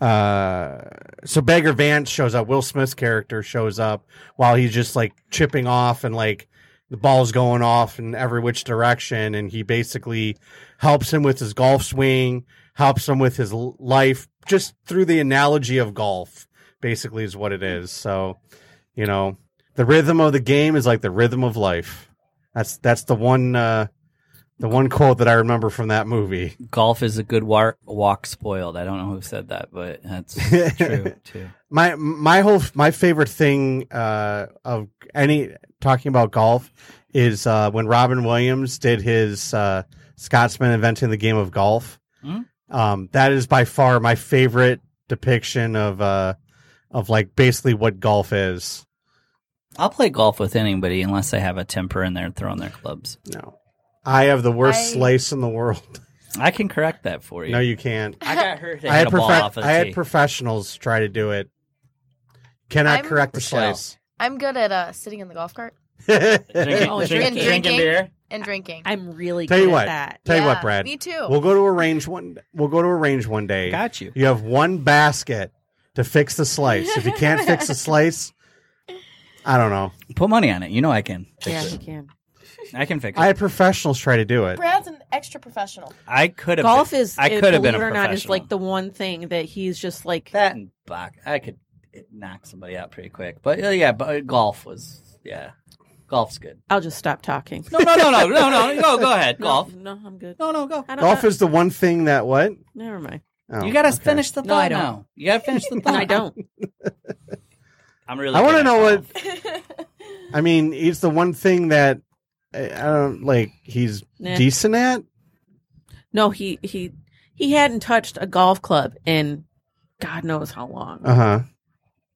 uh 0.00 0.78
so 1.24 1.40
Bagger 1.40 1.72
Vance 1.72 2.08
shows 2.08 2.34
up, 2.34 2.46
Will 2.46 2.62
Smith's 2.62 2.94
character 2.94 3.42
shows 3.42 3.78
up 3.80 4.06
while 4.36 4.54
he's 4.54 4.72
just 4.72 4.94
like 4.94 5.12
chipping 5.30 5.66
off 5.66 6.04
and 6.04 6.14
like 6.14 6.48
the 6.88 6.96
ball's 6.96 7.32
going 7.32 7.62
off 7.62 7.98
in 7.98 8.14
every 8.14 8.40
which 8.40 8.62
direction 8.62 9.34
and 9.34 9.50
he 9.50 9.64
basically 9.64 10.36
helps 10.78 11.12
him 11.12 11.24
with 11.24 11.40
his 11.40 11.52
golf 11.52 11.82
swing, 11.82 12.44
helps 12.74 13.08
him 13.08 13.18
with 13.18 13.36
his 13.36 13.52
life 13.52 14.28
just 14.46 14.74
through 14.86 15.04
the 15.04 15.18
analogy 15.18 15.78
of 15.78 15.94
golf 15.94 16.46
basically 16.80 17.24
is 17.24 17.36
what 17.36 17.52
it 17.52 17.62
is. 17.62 17.90
So, 17.90 18.38
you 18.96 19.06
know, 19.06 19.36
the 19.74 19.84
rhythm 19.84 20.20
of 20.20 20.32
the 20.32 20.40
game 20.40 20.74
is 20.74 20.86
like 20.86 21.02
the 21.02 21.10
rhythm 21.10 21.44
of 21.44 21.56
life. 21.56 22.10
That's 22.54 22.78
that's 22.78 23.04
the 23.04 23.14
one 23.14 23.54
uh 23.54 23.86
the 24.58 24.68
one 24.68 24.88
quote 24.88 25.18
that 25.18 25.28
I 25.28 25.34
remember 25.34 25.68
from 25.68 25.88
that 25.88 26.06
movie. 26.06 26.56
Golf 26.70 27.02
is 27.02 27.18
a 27.18 27.22
good 27.22 27.44
walk, 27.44 27.76
walk 27.84 28.24
spoiled. 28.24 28.74
I 28.76 28.84
don't 28.84 28.96
know 28.96 29.14
who 29.14 29.20
said 29.20 29.48
that, 29.48 29.68
but 29.70 30.02
that's 30.02 30.34
true 30.78 31.14
too. 31.24 31.50
My 31.68 31.94
my 31.94 32.40
whole 32.40 32.62
my 32.74 32.90
favorite 32.90 33.28
thing 33.28 33.86
uh 33.92 34.46
of 34.64 34.88
any 35.14 35.50
talking 35.80 36.08
about 36.08 36.32
golf 36.32 36.72
is 37.12 37.46
uh 37.46 37.70
when 37.70 37.86
Robin 37.86 38.24
Williams 38.24 38.78
did 38.78 39.02
his 39.02 39.52
uh 39.52 39.82
Scotsman 40.16 40.72
inventing 40.72 41.10
the 41.10 41.18
game 41.18 41.36
of 41.36 41.50
golf. 41.50 42.00
Hmm? 42.22 42.40
Um 42.70 43.10
that 43.12 43.32
is 43.32 43.46
by 43.46 43.66
far 43.66 44.00
my 44.00 44.14
favorite 44.14 44.80
depiction 45.08 45.76
of 45.76 46.00
uh 46.00 46.34
of 46.90 47.10
like 47.10 47.36
basically 47.36 47.74
what 47.74 48.00
golf 48.00 48.32
is. 48.32 48.85
I'll 49.78 49.90
play 49.90 50.08
golf 50.10 50.38
with 50.40 50.56
anybody 50.56 51.02
unless 51.02 51.30
they 51.30 51.40
have 51.40 51.58
a 51.58 51.64
temper 51.64 52.02
and 52.02 52.16
they're 52.16 52.30
throwing 52.30 52.58
their 52.58 52.70
clubs. 52.70 53.18
No. 53.26 53.58
I 54.04 54.24
have 54.24 54.42
the 54.42 54.52
worst 54.52 54.78
I- 54.78 54.92
slice 54.94 55.32
in 55.32 55.40
the 55.40 55.48
world. 55.48 56.00
I 56.38 56.50
can 56.50 56.68
correct 56.68 57.04
that 57.04 57.22
for 57.22 57.44
you. 57.46 57.52
No, 57.52 57.60
you 57.60 57.76
can't. 57.78 58.14
I 58.20 58.34
got 58.34 58.58
hurt. 58.58 58.84
I 58.84 58.94
had, 58.94 59.06
a 59.06 59.10
ball 59.10 59.28
profe- 59.30 59.40
off 59.42 59.56
of 59.56 59.62
the 59.64 59.68
I 59.70 59.72
had 59.72 59.86
tee. 59.88 59.92
professionals 59.94 60.74
try 60.76 61.00
to 61.00 61.08
do 61.08 61.30
it. 61.30 61.48
Cannot 62.68 62.96
I'm- 62.98 63.04
correct 63.06 63.32
the 63.34 63.38
Michelle. 63.38 63.74
slice. 63.74 63.96
I'm 64.18 64.38
good 64.38 64.56
at 64.56 64.72
uh, 64.72 64.92
sitting 64.92 65.20
in 65.20 65.28
the 65.28 65.34
golf 65.34 65.52
cart 65.54 65.74
drinking, 66.06 66.88
Oh, 66.88 67.04
drink- 67.06 67.24
and 67.24 67.34
drinking 67.34 67.44
drinking. 67.44 67.76
beer. 67.78 68.10
and 68.30 68.42
drinking. 68.42 68.82
I'm 68.86 69.12
really 69.14 69.46
Tell 69.46 69.58
good 69.58 69.64
you 69.64 69.70
what. 69.70 69.82
at 69.88 70.10
that. 70.10 70.20
Tell 70.24 70.36
you 70.36 70.42
Yeah, 70.42 70.48
what, 70.48 70.62
Brad. 70.62 70.84
Me 70.84 70.96
too. 70.96 71.26
We'll 71.28 71.40
go 71.40 71.54
to 71.54 71.60
a 71.60 71.72
range 71.72 72.06
one. 72.08 72.38
We'll 72.54 72.68
go 72.68 72.80
to 72.82 72.88
a 72.88 72.94
range 72.96 73.26
one 73.26 73.46
day. 73.46 73.70
Got 73.70 74.00
you. 74.00 74.12
You 74.14 74.26
have 74.26 74.42
one 74.42 74.78
basket 74.78 75.52
to 75.94 76.04
fix 76.04 76.36
the 76.36 76.44
slice. 76.46 76.96
If 76.96 77.04
you 77.06 77.12
can't 77.12 77.40
fix 77.42 77.68
the 77.68 77.74
slice, 77.86 78.32
I 79.46 79.56
don't 79.58 79.70
know. 79.70 79.92
Put 80.14 80.28
money 80.28 80.50
on 80.50 80.62
it. 80.62 80.70
You 80.70 80.82
know 80.82 80.90
I 80.90 81.02
can. 81.02 81.26
Fix 81.40 81.46
Yeah, 81.46 81.62
it. 81.64 81.72
you 81.72 81.78
can. 81.78 82.08
I 82.74 82.84
can 82.84 82.98
fix 83.00 83.16
it. 83.16 83.20
I 83.20 83.26
had 83.26 83.38
professionals 83.38 83.98
try 83.98 84.16
to 84.16 84.24
do 84.24 84.46
it. 84.46 84.56
Brad's 84.56 84.88
an 84.88 84.98
extra 85.12 85.40
professional. 85.40 85.92
I 86.06 86.28
could 86.28 86.58
have. 86.58 86.64
Golf 86.64 86.90
been, 86.90 87.00
is, 87.00 87.16
I 87.16 87.28
could 87.28 87.54
have 87.54 87.62
been 87.62 87.72
believe 87.74 87.82
a 87.82 87.86
it 87.86 87.90
or 87.90 87.94
not, 87.94 88.12
is 88.12 88.28
like 88.28 88.48
the 88.48 88.58
one 88.58 88.90
thing 88.90 89.28
that 89.28 89.44
he's 89.44 89.78
just 89.78 90.04
like. 90.04 90.30
that 90.32 90.54
and 90.56 90.70
Bach. 90.86 91.12
I 91.24 91.38
could 91.38 91.58
knock 92.12 92.44
somebody 92.46 92.76
out 92.76 92.90
pretty 92.90 93.08
quick. 93.08 93.36
But 93.42 93.62
uh, 93.62 93.68
yeah, 93.68 93.92
but 93.92 94.08
uh, 94.08 94.20
golf 94.20 94.66
was 94.66 95.18
yeah. 95.24 95.50
Golf's 96.08 96.38
good. 96.38 96.60
I'll 96.70 96.80
just 96.80 96.98
stop 96.98 97.20
talking. 97.22 97.64
No, 97.72 97.78
no, 97.80 97.96
no, 97.96 98.10
no, 98.10 98.26
no, 98.28 98.48
no. 98.50 98.74
Go, 98.82 98.98
go 98.98 99.12
ahead. 99.12 99.38
Golf. 99.40 99.74
No, 99.74 99.98
I'm 100.04 100.18
good. 100.18 100.36
No, 100.38 100.52
no, 100.52 100.66
go. 100.68 100.84
I 100.88 100.94
don't, 100.94 101.04
Golf 101.04 101.24
uh, 101.24 101.26
is 101.26 101.38
the 101.38 101.48
one 101.48 101.70
thing 101.70 102.04
that 102.04 102.26
what? 102.26 102.52
Never 102.76 103.00
mind. 103.00 103.22
Oh, 103.50 103.64
You 103.64 103.72
got 103.72 103.82
to 103.82 103.88
okay. 103.88 103.98
finish 104.04 104.30
the 104.30 104.42
thought 104.42 104.46
No, 104.48 104.54
I 104.54 104.68
don't. 104.68 104.78
now. 104.78 105.06
You 105.16 105.26
got 105.26 105.38
to 105.38 105.44
finish 105.44 105.66
the 105.66 105.80
thought. 105.84 105.94
I 105.96 106.04
don't. 106.04 106.36
I'm 108.08 108.18
really. 108.20 108.34
I 108.34 108.40
want 108.42 108.54
wanna 108.54 108.64
know 108.64 108.80
what- 108.82 109.04
I 110.34 110.40
mean, 110.40 110.72
it's 110.72 111.00
the 111.00 111.10
one 111.10 111.32
thing 111.32 111.68
that 111.68 112.00
I 112.54 112.64
I 112.66 112.82
don't 112.82 113.22
like. 113.24 113.50
He's 113.62 114.02
Nah. 114.18 114.36
decent 114.36 114.74
at. 114.74 115.02
No, 116.12 116.30
he 116.30 116.58
he 116.62 116.92
he 117.34 117.52
hadn't 117.52 117.80
touched 117.80 118.18
a 118.20 118.26
golf 118.26 118.62
club 118.62 118.94
in 119.04 119.44
God 120.00 120.24
knows 120.24 120.50
how 120.50 120.66
long. 120.66 121.00
Uh 121.04 121.14
huh. 121.14 121.40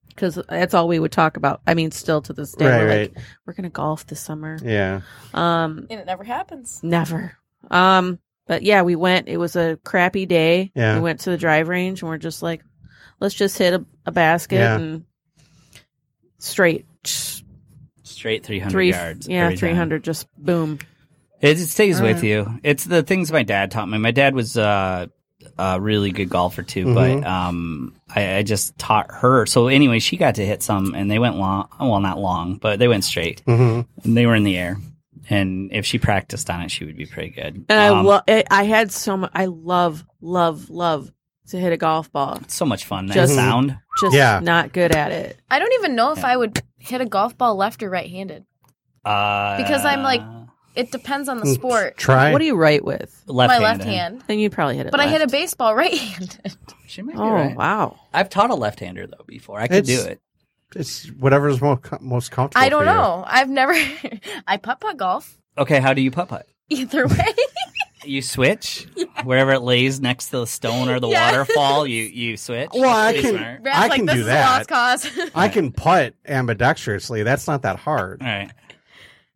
Because 0.09 0.38
that's 0.48 0.74
all 0.74 0.88
we 0.88 0.98
would 0.98 1.12
talk 1.12 1.37
about. 1.37 1.62
I 1.66 1.74
mean, 1.74 1.90
still 1.92 2.20
to 2.22 2.33
this 2.33 2.53
day, 2.53 2.66
Right, 2.66 2.79
we're 2.81 2.88
right. 2.88 3.14
like, 3.16 3.24
we're 3.46 3.53
gonna 3.55 3.70
golf 3.70 4.07
this 4.07 4.20
summer. 4.20 4.59
Yeah. 4.62 5.00
Um, 5.33 5.87
And 5.88 6.00
it 6.00 6.07
never 6.07 6.24
happens. 6.24 6.81
never. 6.83 7.37
Um, 7.70 8.18
but 8.46 8.62
yeah, 8.62 8.83
we 8.83 8.96
went. 8.96 9.29
It 9.29 9.37
was 9.38 9.57
a 9.57 9.79
crappy 9.85 10.26
day. 10.26 10.72
Yeah. 10.74 10.96
We 10.96 11.00
went 11.03 11.20
to 11.20 11.31
the 11.31 11.37
drive 11.38 11.68
range, 11.68 12.03
and 12.03 12.09
we're 12.11 12.18
just 12.18 12.42
like, 12.42 12.62
let's 13.20 13.35
just 13.35 13.57
hit 13.57 13.72
a, 13.74 13.85
a 14.07 14.12
basket 14.12 14.57
Yeah. 14.57 14.76
and 14.76 15.05
straight 16.40 16.84
straight 18.02 18.44
300 18.44 18.70
three. 18.72 18.90
yards. 18.90 19.28
yeah, 19.28 19.44
every 19.44 19.54
time. 19.54 19.58
three 19.58 19.74
hundred. 19.74 20.04
Just 20.04 20.26
boom. 20.36 20.78
It, 21.40 21.58
it 21.58 21.66
stays 21.66 22.00
with 22.00 22.16
Alright. 22.16 22.24
you. 22.24 22.60
It's 22.62 22.84
the 22.84 23.02
things 23.02 23.32
my 23.32 23.42
dad 23.44 23.70
taught 23.70 23.88
me. 23.88 23.96
My 23.98 24.10
dad 24.10 24.34
was 24.34 24.58
uh, 24.58 25.06
a 25.58 25.80
really 25.80 26.10
good 26.10 26.28
golfer 26.28 26.62
too, 26.62 26.84
Mhm. 26.86 26.94
but 27.22 27.26
um, 27.26 27.94
I, 28.14 28.36
I 28.38 28.42
just 28.42 28.76
taught 28.78 29.10
her. 29.10 29.46
So 29.46 29.68
anyway, 29.68 30.00
she 30.00 30.18
got 30.18 30.34
to 30.34 30.44
hit 30.44 30.62
some, 30.62 30.94
and 30.94 31.10
they 31.10 31.18
went 31.18 31.36
long. 31.36 31.68
Well, 31.80 32.00
not 32.00 32.18
long, 32.18 32.56
but 32.56 32.78
they 32.78 32.88
went 32.88 33.04
straight, 33.04 33.40
hmm 33.46 33.80
and 34.04 34.16
they 34.16 34.26
were 34.26 34.34
in 34.34 34.44
the 34.44 34.58
air. 34.58 34.76
And 35.30 35.72
if 35.72 35.86
she 35.86 35.98
practiced 35.98 36.50
on 36.50 36.60
it, 36.62 36.70
she 36.72 36.84
would 36.84 36.96
be 36.96 37.06
pretty 37.06 37.30
good. 37.30 37.64
And 37.68 37.78
I 37.80 37.88
Um, 37.88 38.04
lo- 38.04 38.20
I 38.28 38.44
I 38.50 38.64
had 38.64 38.90
so 38.92 39.16
much. 39.16 39.30
I 39.32 39.46
love, 39.46 40.04
love, 40.20 40.68
love 40.68 41.10
to 41.50 41.56
hit 41.58 41.72
a 41.72 41.76
golf 41.76 42.10
ball. 42.12 42.38
it's 42.42 42.54
so 42.54 42.66
much 42.66 42.84
fun. 42.84 43.06
That 43.06 43.14
Just- 43.14 43.34
sound. 43.34 43.78
Just 44.01 44.15
Yeah. 44.17 44.40
not 44.42 44.73
good 44.73 44.94
at 44.94 45.13
it. 45.13 45.38
I 45.51 45.59
don't 45.59 45.73
even 45.75 45.94
know 45.94 46.13
if 46.13 46.19
Yeah. 46.19 46.29
I 46.29 46.37
would 46.37 46.63
hit 46.79 47.01
a 47.01 47.07
golf 47.07 47.37
ball 47.38 47.57
left 47.57 47.83
or 47.83 47.90
right 47.90 48.09
handed. 48.11 48.44
Uh, 49.05 49.57
Because 49.57 49.85
I'm 49.85 50.03
like- 50.03 50.23
it 50.75 50.90
depends 50.92 51.29
on 51.29 51.38
the 51.40 51.46
sport. 51.46 51.96
Try. 51.96 52.33
What 52.33 52.38
do 52.38 52.44
you 52.44 52.55
write 52.57 52.85
with? 52.85 53.23
Left 53.27 53.48
My 53.51 53.59
left 53.59 53.83
hand. 53.85 54.23
Then 54.27 54.38
you 54.38 54.51
probably 54.51 54.77
hit 54.77 54.87
it. 54.87 54.92
But 54.92 55.01
I 55.01 55.07
hit 55.09 55.21
a 55.23 55.27
baseball 55.27 55.75
right-handed. 55.75 56.57
She 56.87 57.03
might 57.03 57.15
be 57.15 57.21
Oh 57.23 57.31
right. 57.31 57.57
wow! 57.57 58.01
I've 58.13 58.29
taught 58.31 58.51
a 58.51 58.57
left-hander 58.57 59.07
though 59.07 59.23
before. 59.25 59.61
I 59.61 59.69
could 59.69 59.88
It's- 59.88 60.03
do 60.05 60.11
it. 60.11 60.21
It's 60.75 61.07
whatever's 61.07 61.61
most 61.61 61.83
most 62.01 62.33
comfortable. 62.33 62.65
I 62.65 62.69
don't 62.69 62.83
for 62.85 62.90
you. 62.90 62.94
know. 62.96 63.23
I've 63.27 63.48
never. 63.48 63.73
I 64.48 64.57
putt 64.57 64.81
putt 64.81 64.96
golf. 64.96 65.38
Okay, 65.57 65.79
how 65.79 65.94
do 65.94 66.03
you 66.03 66.11
putt 66.11 66.29
putt? 66.29 66.46
Either 66.69 67.07
way. 67.07 67.35
You 68.05 68.23
switch 68.23 68.87
wherever 69.25 69.53
it 69.53 69.61
lays 69.61 70.01
next 70.01 70.27
to 70.31 70.38
the 70.40 70.46
stone 70.46 70.88
or 70.88 71.01
the 71.01 71.09
Yeah. 71.09 71.31
waterfall. 71.33 71.87
You 71.87 72.03
you 72.05 72.37
switch. 72.37 72.71
Well, 72.73 72.88
I 72.88 73.13
can- 73.21 73.37
smart. 73.37 73.61
I 73.67 73.88
like, 73.88 73.92
can 73.96 74.07
this 74.07 74.15
do 74.15 74.21
is 74.23 74.27
that. 74.27 74.69
lost 74.69 74.69
cause. 74.69 75.31
I 75.35 75.48
can 75.48 75.73
putt 75.73 76.15
ambidextrously. 76.27 77.25
That's 77.25 77.46
not 77.46 77.63
that 77.63 77.79
hard. 77.79 78.23
All 78.23 78.29
right. 78.29 78.51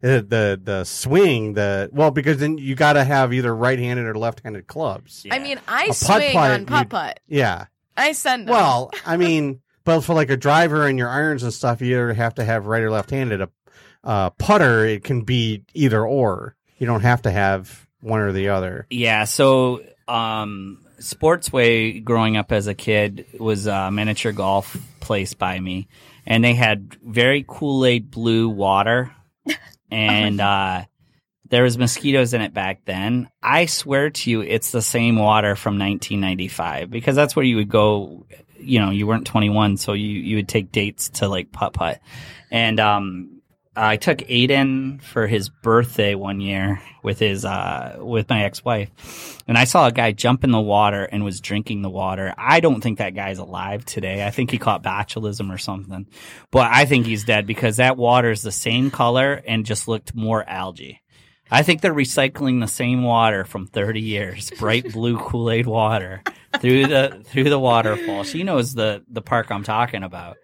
The 0.01 0.25
the, 0.29 0.61
the 0.63 0.85
swing, 0.85 1.55
the 1.55 1.89
well, 1.93 2.11
because 2.11 2.39
then 2.39 2.59
you 2.59 2.75
got 2.75 2.95
to 2.95 3.05
have 3.05 3.33
either 3.33 3.55
right-handed 3.55 4.05
or 4.05 4.15
left-handed 4.17 4.67
clubs. 4.67 5.25
I 5.31 5.39
mean, 5.39 5.59
I 5.67 5.85
A 5.85 5.87
putt 5.89 5.97
swing 5.97 6.33
putt, 6.33 6.51
on 6.51 6.61
you- 6.61 6.67
putt 6.67 6.89
putt. 6.91 7.21
Yeah. 7.27 7.67
I 7.97 8.13
send 8.13 8.47
them. 8.49 8.53
Well, 8.55 8.91
I 9.07 9.17
mean, 9.17 9.61
but 9.85 10.01
for 10.03 10.15
like 10.15 10.31
a 10.31 10.37
driver 10.37 10.87
and 10.87 10.99
your 10.99 11.09
irons 11.09 11.43
and 11.43 11.53
stuff, 11.55 11.81
you 11.81 11.93
either 11.95 12.13
have 12.13 12.35
to 12.35 12.45
have 12.45 12.67
right 12.67 12.83
or 12.83 12.91
left-handed. 12.91 13.41
A 13.41 13.49
uh, 14.03 14.31
putter, 14.31 14.85
it 14.85 15.05
can 15.05 15.23
be 15.23 15.63
either 15.73 16.05
or. 16.07 16.55
You 16.77 16.87
don't 16.87 17.01
have 17.03 17.23
to 17.23 17.31
have 17.31 17.84
one 18.05 18.21
or 18.21 18.33
the 18.33 18.51
other. 18.51 18.87
Yeah, 18.91 19.25
so 19.25 19.83
um, 20.07 20.85
Sportsway, 20.99 22.05
growing 22.05 22.37
up 22.37 22.53
as 22.53 22.67
a 22.67 22.75
kid, 22.75 23.27
was 23.39 23.67
a 23.67 23.91
miniature 23.91 24.33
golf 24.33 24.77
place 25.01 25.35
by 25.35 25.59
me, 25.59 25.89
and 26.27 26.45
they 26.45 26.55
had 26.55 26.97
very 27.03 27.45
Kool 27.47 27.85
Aid 27.85 28.11
blue 28.11 28.49
water, 28.49 29.15
and 29.91 30.41
uh, 30.41 30.85
there 31.49 31.63
was 31.63 31.79
mosquitoes 31.79 32.35
in 32.35 32.43
it 32.43 32.53
back 32.53 32.85
then. 32.85 33.29
I 33.43 33.67
swear 33.67 34.11
to 34.11 34.31
you, 34.31 34.43
it's 34.43 34.71
the 34.71 34.83
same 34.83 35.17
water 35.17 35.57
from 35.57 35.79
1995 35.79 36.91
because 36.91 37.17
that's 37.17 37.35
where 37.35 37.45
you 37.45 37.57
would 37.57 37.71
go. 37.71 38.27
You 38.59 38.81
know, 38.81 38.91
you 38.91 39.07
weren't 39.07 39.27
21, 39.27 39.79
so 39.79 39.95
you 39.95 40.09
you 40.09 40.37
would 40.37 40.49
take 40.49 40.73
dates 40.73 41.09
to 41.11 41.29
like 41.29 41.53
putt 41.53 41.73
putt, 41.73 42.01
and 42.51 42.79
um, 42.81 43.34
I 43.77 43.97
took 43.97 44.19
Aiden 44.19 45.03
for 45.03 45.27
his 45.27 45.49
birthday 45.49 46.15
one 46.15 46.41
year 46.41 46.81
with 47.03 47.19
his 47.19 47.45
uh 47.45 47.97
with 47.99 48.29
my 48.29 48.45
ex-wife. 48.45 49.43
And 49.49 49.59
I 49.59 49.65
saw 49.65 49.87
a 49.87 49.93
guy 49.93 50.13
jump 50.13 50.45
in 50.45 50.53
the 50.53 50.61
water 50.61 51.05
and 51.05 51.25
was 51.25 51.41
drinking 51.41 51.83
the 51.83 51.91
water. 51.91 52.33
I 52.39 52.61
don't 52.61 52.81
think 52.81 52.99
that 52.99 53.15
guy's 53.15 53.39
alive 53.39 53.85
today. 53.85 54.25
I 54.25 54.31
think 54.31 54.51
he 54.51 54.59
caught 54.59 54.85
botulism 54.85 55.53
or 55.53 55.59
something. 55.59 56.07
But 56.51 56.71
I 56.73 56.85
think 56.85 57.07
he's 57.07 57.25
dead 57.25 57.47
because 57.47 57.79
that 57.79 57.97
water 57.97 58.31
is 58.31 58.43
the 58.43 58.53
same 58.53 58.91
color 58.91 59.43
and 59.47 59.67
just 59.67 59.89
looked 59.89 60.15
more 60.15 60.49
algae. 60.49 61.01
I 61.51 61.63
think 61.63 61.81
they're 61.81 61.95
recycling 61.95 62.61
the 62.61 62.69
same 62.69 63.03
water 63.03 63.45
from 63.45 63.67
30 63.67 64.01
years, 64.01 64.51
bright 64.53 64.93
blue 64.93 65.19
Kool-Aid 65.29 65.67
water 65.67 66.23
through 66.61 66.87
the 66.87 67.23
through 67.25 67.51
the 67.51 67.59
waterfall. 67.59 68.25
She 68.25 68.45
knows 68.45 68.75
the 68.75 69.03
the 69.09 69.23
park 69.23 69.51
I'm 69.51 69.65
talking 69.65 70.05
about. 70.05 70.37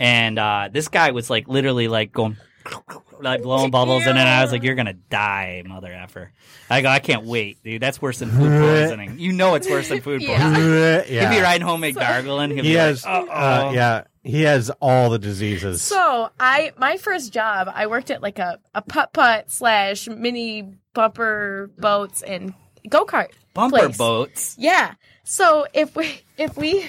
And 0.00 0.38
uh, 0.38 0.68
this 0.72 0.88
guy 0.88 1.10
was 1.10 1.30
like 1.30 1.48
literally 1.48 1.86
like 1.86 2.12
going 2.12 2.36
like 3.20 3.42
blowing 3.42 3.70
bubbles 3.70 4.02
in 4.04 4.16
it. 4.16 4.20
And 4.20 4.28
I 4.28 4.42
was 4.42 4.52
like, 4.52 4.62
"You're 4.62 4.74
gonna 4.74 4.92
die, 4.94 5.62
mother 5.66 5.92
effer." 5.92 6.32
I 6.70 6.80
go, 6.82 6.88
"I 6.88 6.98
can't 6.98 7.24
wait, 7.24 7.62
dude. 7.62 7.80
That's 7.82 8.00
worse 8.02 8.18
than 8.18 8.30
food 8.30 8.50
poisoning. 8.60 9.18
You 9.18 9.32
know 9.32 9.54
it's 9.54 9.68
worse 9.68 9.88
than 9.88 10.00
food 10.00 10.22
poisoning." 10.26 10.62
yeah. 11.08 11.30
He'd 11.30 11.36
be 11.36 11.42
riding 11.42 11.66
home, 11.66 11.80
make 11.80 11.94
gargling. 11.94 12.50
He'll 12.50 12.64
He 12.64 12.70
be 12.70 12.76
has, 12.76 13.04
like, 13.04 13.28
uh, 13.28 13.32
"Uh-oh." 13.32 13.72
yeah, 13.72 14.04
he 14.22 14.42
has 14.42 14.70
all 14.80 15.10
the 15.10 15.18
diseases. 15.18 15.82
So 15.82 16.30
I 16.40 16.72
my 16.78 16.96
first 16.96 17.32
job, 17.32 17.70
I 17.72 17.86
worked 17.86 18.10
at 18.10 18.22
like 18.22 18.38
a, 18.38 18.58
a 18.74 18.82
putt 18.82 19.12
putt 19.12 19.50
slash 19.50 20.08
mini 20.08 20.74
bumper 20.94 21.70
boats 21.78 22.22
and 22.22 22.54
go 22.88 23.04
kart. 23.04 23.30
bumper 23.54 23.78
place. 23.78 23.96
boats. 23.96 24.56
Yeah. 24.58 24.94
So 25.24 25.66
if 25.72 25.94
we 25.96 26.20
if 26.36 26.56
we 26.56 26.86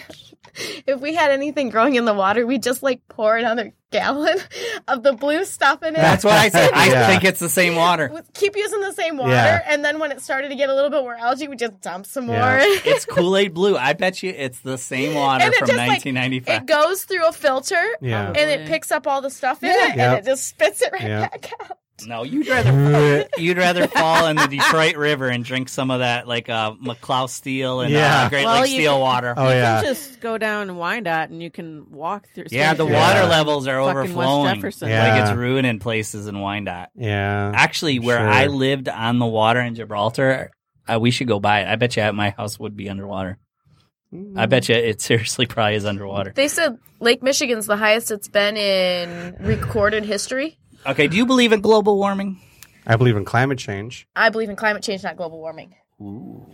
if 0.88 1.00
we 1.02 1.14
had 1.14 1.32
anything 1.32 1.70
growing 1.70 1.96
in 1.96 2.06
the 2.06 2.14
water, 2.14 2.46
we 2.46 2.58
just 2.58 2.84
like 2.84 3.02
pour 3.08 3.36
another 3.38 3.74
gallon 3.92 4.38
of 4.88 5.04
the 5.04 5.14
blue 5.14 5.46
stuff 5.46 5.84
in 5.84 5.90
it. 5.96 6.00
That's 6.00 6.24
what 6.24 6.34
I 6.34 6.50
said. 6.50 6.72
I 6.74 6.88
Yeah. 6.90 7.08
think 7.08 7.24
it's 7.24 7.40
the 7.40 7.50
same 7.50 7.76
water. 7.76 8.12
Keep 8.34 8.56
using 8.56 8.82
the 8.82 8.92
same 8.94 9.18
water, 9.18 9.32
Yeah. 9.34 9.62
and 9.68 9.86
then 9.86 10.00
when 10.00 10.12
it 10.12 10.22
started 10.22 10.50
to 10.50 10.56
get 10.56 10.70
a 10.70 10.74
little 10.76 10.90
bit 10.90 11.02
more 11.02 11.16
algae, 11.16 11.48
we 11.48 11.56
just 11.56 11.80
dump 11.82 12.06
some 12.06 12.26
more. 12.28 12.36
Yeah. 12.36 12.64
It's 12.86 13.06
Kool 13.06 13.38
Aid 13.38 13.54
blue. 13.54 13.78
I 13.78 13.94
bet 13.94 14.24
you 14.24 14.32
it's 14.36 14.60
the 14.62 14.78
same 14.78 15.14
water 15.16 15.46
And 15.46 15.54
from 15.56 15.68
just, 15.68 15.78
like, 15.78 15.90
1995. 16.06 16.62
it 16.62 16.66
goes 16.66 17.04
through 17.04 17.28
a 17.28 17.32
filter, 17.32 17.84
Yeah. 18.02 18.28
and 18.28 18.38
it 18.50 18.68
picks 18.68 18.92
up 18.92 19.06
all 19.08 19.22
the 19.22 19.30
stuff 19.30 19.62
in 19.64 19.70
Yeah. 19.70 19.76
it, 19.92 19.96
Yep. 19.96 19.98
and 19.98 20.18
it 20.20 20.30
just 20.30 20.48
spits 20.48 20.82
it 20.82 20.92
right 20.92 21.02
Yep. 21.02 21.32
back 21.32 21.52
out. 21.62 21.78
no, 22.08 22.24
you'd 22.24 22.48
rather 22.48 23.28
you'd 23.38 23.58
rather 23.58 23.88
fall 23.88 24.28
in 24.28 24.36
the 24.36 24.48
Detroit 24.48 24.96
River 24.96 25.28
and 25.30 25.44
drink 25.44 25.70
some 25.70 25.92
of 25.92 26.00
that 26.00 26.28
like 26.28 26.50
uh, 26.50 26.74
McLouth 26.76 27.30
Steel 27.30 27.82
and 27.82 27.92
Yeah. 27.92 28.24
uh, 28.26 28.30
Great 28.30 28.46
Well, 28.46 28.62
Lake 28.62 28.72
you 28.72 28.78
Steel 28.78 28.94
can- 28.94 29.02
water. 29.02 29.34
oh 29.38 29.50
You 29.50 29.56
yeah, 29.56 29.82
can 29.82 29.94
just 29.94 30.20
go 30.20 30.38
down 30.38 30.68
to 30.68 30.74
Wyandotte 30.74 31.30
and 31.30 31.42
you 31.42 31.50
can 31.52 31.90
walk 31.92 32.28
through. 32.34 32.46
yeah, 32.52 32.74
the 32.74 32.84
swim 32.84 32.94
Yeah. 32.94 33.00
water 33.08 33.20
through 33.22 33.30
levels 33.30 33.68
are 33.68 33.82
fucking 33.84 33.96
West 34.16 34.28
overflowing. 34.30 34.56
Jefferson. 34.56 34.90
Like 34.90 34.98
Yeah. 34.98 35.30
it's 35.30 35.38
ruining 35.38 35.80
places 35.80 36.28
in 36.28 36.40
Wyandotte. 36.40 36.90
yeah. 36.96 37.52
Actually, 37.54 38.00
where 38.00 38.18
Sure. 38.20 38.30
I 38.30 38.48
lived 38.48 38.90
on 38.90 39.20
the 39.20 39.26
water 39.26 39.60
in 39.62 39.76
Gibraltar, 39.76 40.52
uh, 40.88 41.00
we 41.00 41.12
should 41.12 41.28
go 41.28 41.40
by 41.40 41.62
it. 41.62 41.68
I 41.68 41.76
bet 41.76 41.96
you 41.96 42.12
my 42.14 42.32
house 42.32 42.60
would 42.60 42.76
be 42.76 42.90
underwater. 42.90 43.38
I 44.36 44.46
bet 44.46 44.70
you 44.70 44.76
it 44.76 45.02
seriously 45.02 45.48
probably 45.48 45.74
is 45.74 45.86
underwater. 45.86 46.34
They 46.36 46.48
said 46.48 46.78
Lake 47.00 47.24
Michigan's 47.24 47.66
the 47.66 47.78
highest 47.78 48.12
it's 48.12 48.28
been 48.28 48.56
in 48.58 49.36
recorded 49.40 50.06
history. 50.06 50.60
Okay, 50.86 51.08
do 51.08 51.18
you 51.18 51.26
believe 51.26 51.52
in 51.52 51.62
global 51.62 51.98
warming? 51.98 52.40
I 52.86 52.96
believe 52.98 53.16
in 53.16 53.26
climate 53.26 53.58
change. 53.60 54.08
I 54.16 54.30
believe 54.30 54.50
in 54.50 54.56
climate 54.56 54.84
change, 54.84 55.04
not 55.04 55.16
global 55.18 55.40
warming. 55.40 55.74
Ooh. 56.02 56.46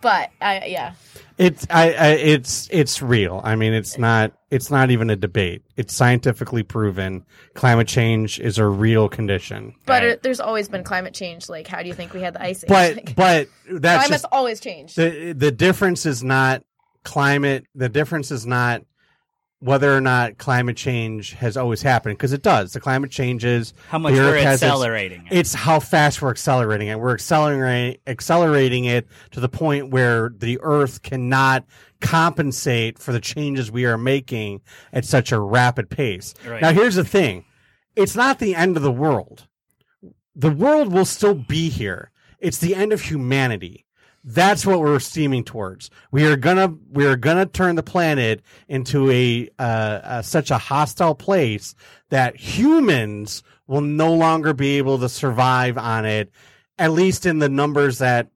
But 0.00 0.30
I, 0.40 0.66
yeah, 0.66 0.92
It's 1.38 1.66
I, 1.70 1.92
I 1.92 2.06
it's 2.10 2.68
it's 2.70 3.02
real. 3.02 3.40
I 3.42 3.56
mean, 3.56 3.72
it's 3.72 3.98
not 3.98 4.32
it's 4.50 4.70
not 4.70 4.90
even 4.90 5.10
a 5.10 5.16
debate. 5.16 5.62
It's 5.76 5.92
scientifically 5.94 6.62
proven. 6.62 7.24
Climate 7.54 7.88
change 7.88 8.38
is 8.38 8.58
a 8.58 8.66
real 8.66 9.08
condition. 9.08 9.74
but 9.86 10.02
Right. 10.02 10.04
it, 10.04 10.22
there's 10.22 10.38
always 10.38 10.68
been 10.68 10.84
climate 10.84 11.14
change. 11.14 11.48
Like, 11.48 11.66
how 11.66 11.82
do 11.82 11.88
you 11.88 11.94
think 11.94 12.12
we 12.14 12.20
had 12.20 12.34
the 12.34 12.42
ice 12.42 12.62
age? 12.62 12.68
But 12.68 12.94
Like, 12.96 13.16
but 13.16 13.48
that's 13.70 14.04
climate's 14.04 14.22
just 14.22 14.26
always 14.32 14.60
changed. 14.60 14.96
the 14.96 15.32
the 15.36 15.50
difference 15.50 16.06
is 16.06 16.22
not 16.22 16.62
climate. 17.02 17.66
The 17.74 17.88
difference 17.88 18.30
is 18.30 18.46
not 18.46 18.82
whether 19.60 19.96
or 19.96 20.00
not 20.00 20.36
climate 20.36 20.76
change 20.76 21.32
has 21.32 21.56
always 21.56 21.80
happened 21.80 22.16
because 22.16 22.32
it 22.32 22.42
does. 22.42 22.72
The 22.72 22.80
climate 22.80 23.10
changes. 23.10 23.72
How 23.88 23.98
much 23.98 24.12
we're 24.12 24.36
has 24.36 24.56
its- 24.56 24.62
accelerating 24.62 25.26
it. 25.26 25.32
It's 25.32 25.54
how 25.54 25.80
fast 25.80 26.20
we're 26.20 26.30
accelerating 26.30 26.88
it. 26.88 27.00
We're 27.00 27.14
accelerating 27.14 27.98
accelerating 28.06 28.84
it 28.84 29.06
to 29.30 29.40
the 29.40 29.48
point 29.48 29.90
where 29.90 30.30
the 30.36 30.58
Earth 30.62 31.02
cannot 31.02 31.64
compensate 32.00 32.98
for 32.98 33.12
the 33.12 33.20
changes 33.20 33.70
we 33.70 33.86
are 33.86 33.96
making 33.96 34.60
at 34.92 35.04
such 35.04 35.32
a 35.32 35.40
rapid 35.40 35.88
pace. 35.88 36.34
Right. 36.46 36.60
Now, 36.60 36.72
here's 36.72 36.96
the 36.96 37.04
thing: 37.04 37.44
it's 37.94 38.14
not 38.14 38.38
the 38.38 38.54
end 38.54 38.76
of 38.76 38.82
the 38.82 38.92
world. 38.92 39.46
The 40.34 40.50
world 40.50 40.92
will 40.92 41.06
still 41.06 41.34
be 41.34 41.70
here. 41.70 42.10
It's 42.38 42.58
the 42.58 42.74
end 42.74 42.92
of 42.92 43.00
humanity. 43.00 43.85
That's 44.28 44.66
what 44.66 44.80
we're 44.80 44.98
steaming 44.98 45.44
towards. 45.44 45.88
We 46.10 46.26
are 46.26 46.36
gonna 46.36 46.74
we 46.90 47.06
are 47.06 47.14
gonna 47.14 47.46
turn 47.46 47.76
the 47.76 47.82
planet 47.84 48.42
into 48.66 49.08
a, 49.08 49.48
uh, 49.56 49.62
uh, 49.62 50.22
such 50.22 50.50
a 50.50 50.58
hostile 50.58 51.14
place 51.14 51.76
that 52.10 52.34
humans 52.34 53.44
will 53.68 53.82
no 53.82 54.12
longer 54.12 54.52
be 54.52 54.78
able 54.78 54.98
to 54.98 55.08
survive 55.08 55.78
on 55.78 56.04
it, 56.04 56.32
at 56.76 56.90
least 56.90 57.24
in 57.24 57.38
the 57.38 57.48
numbers 57.48 57.98
that 57.98 58.26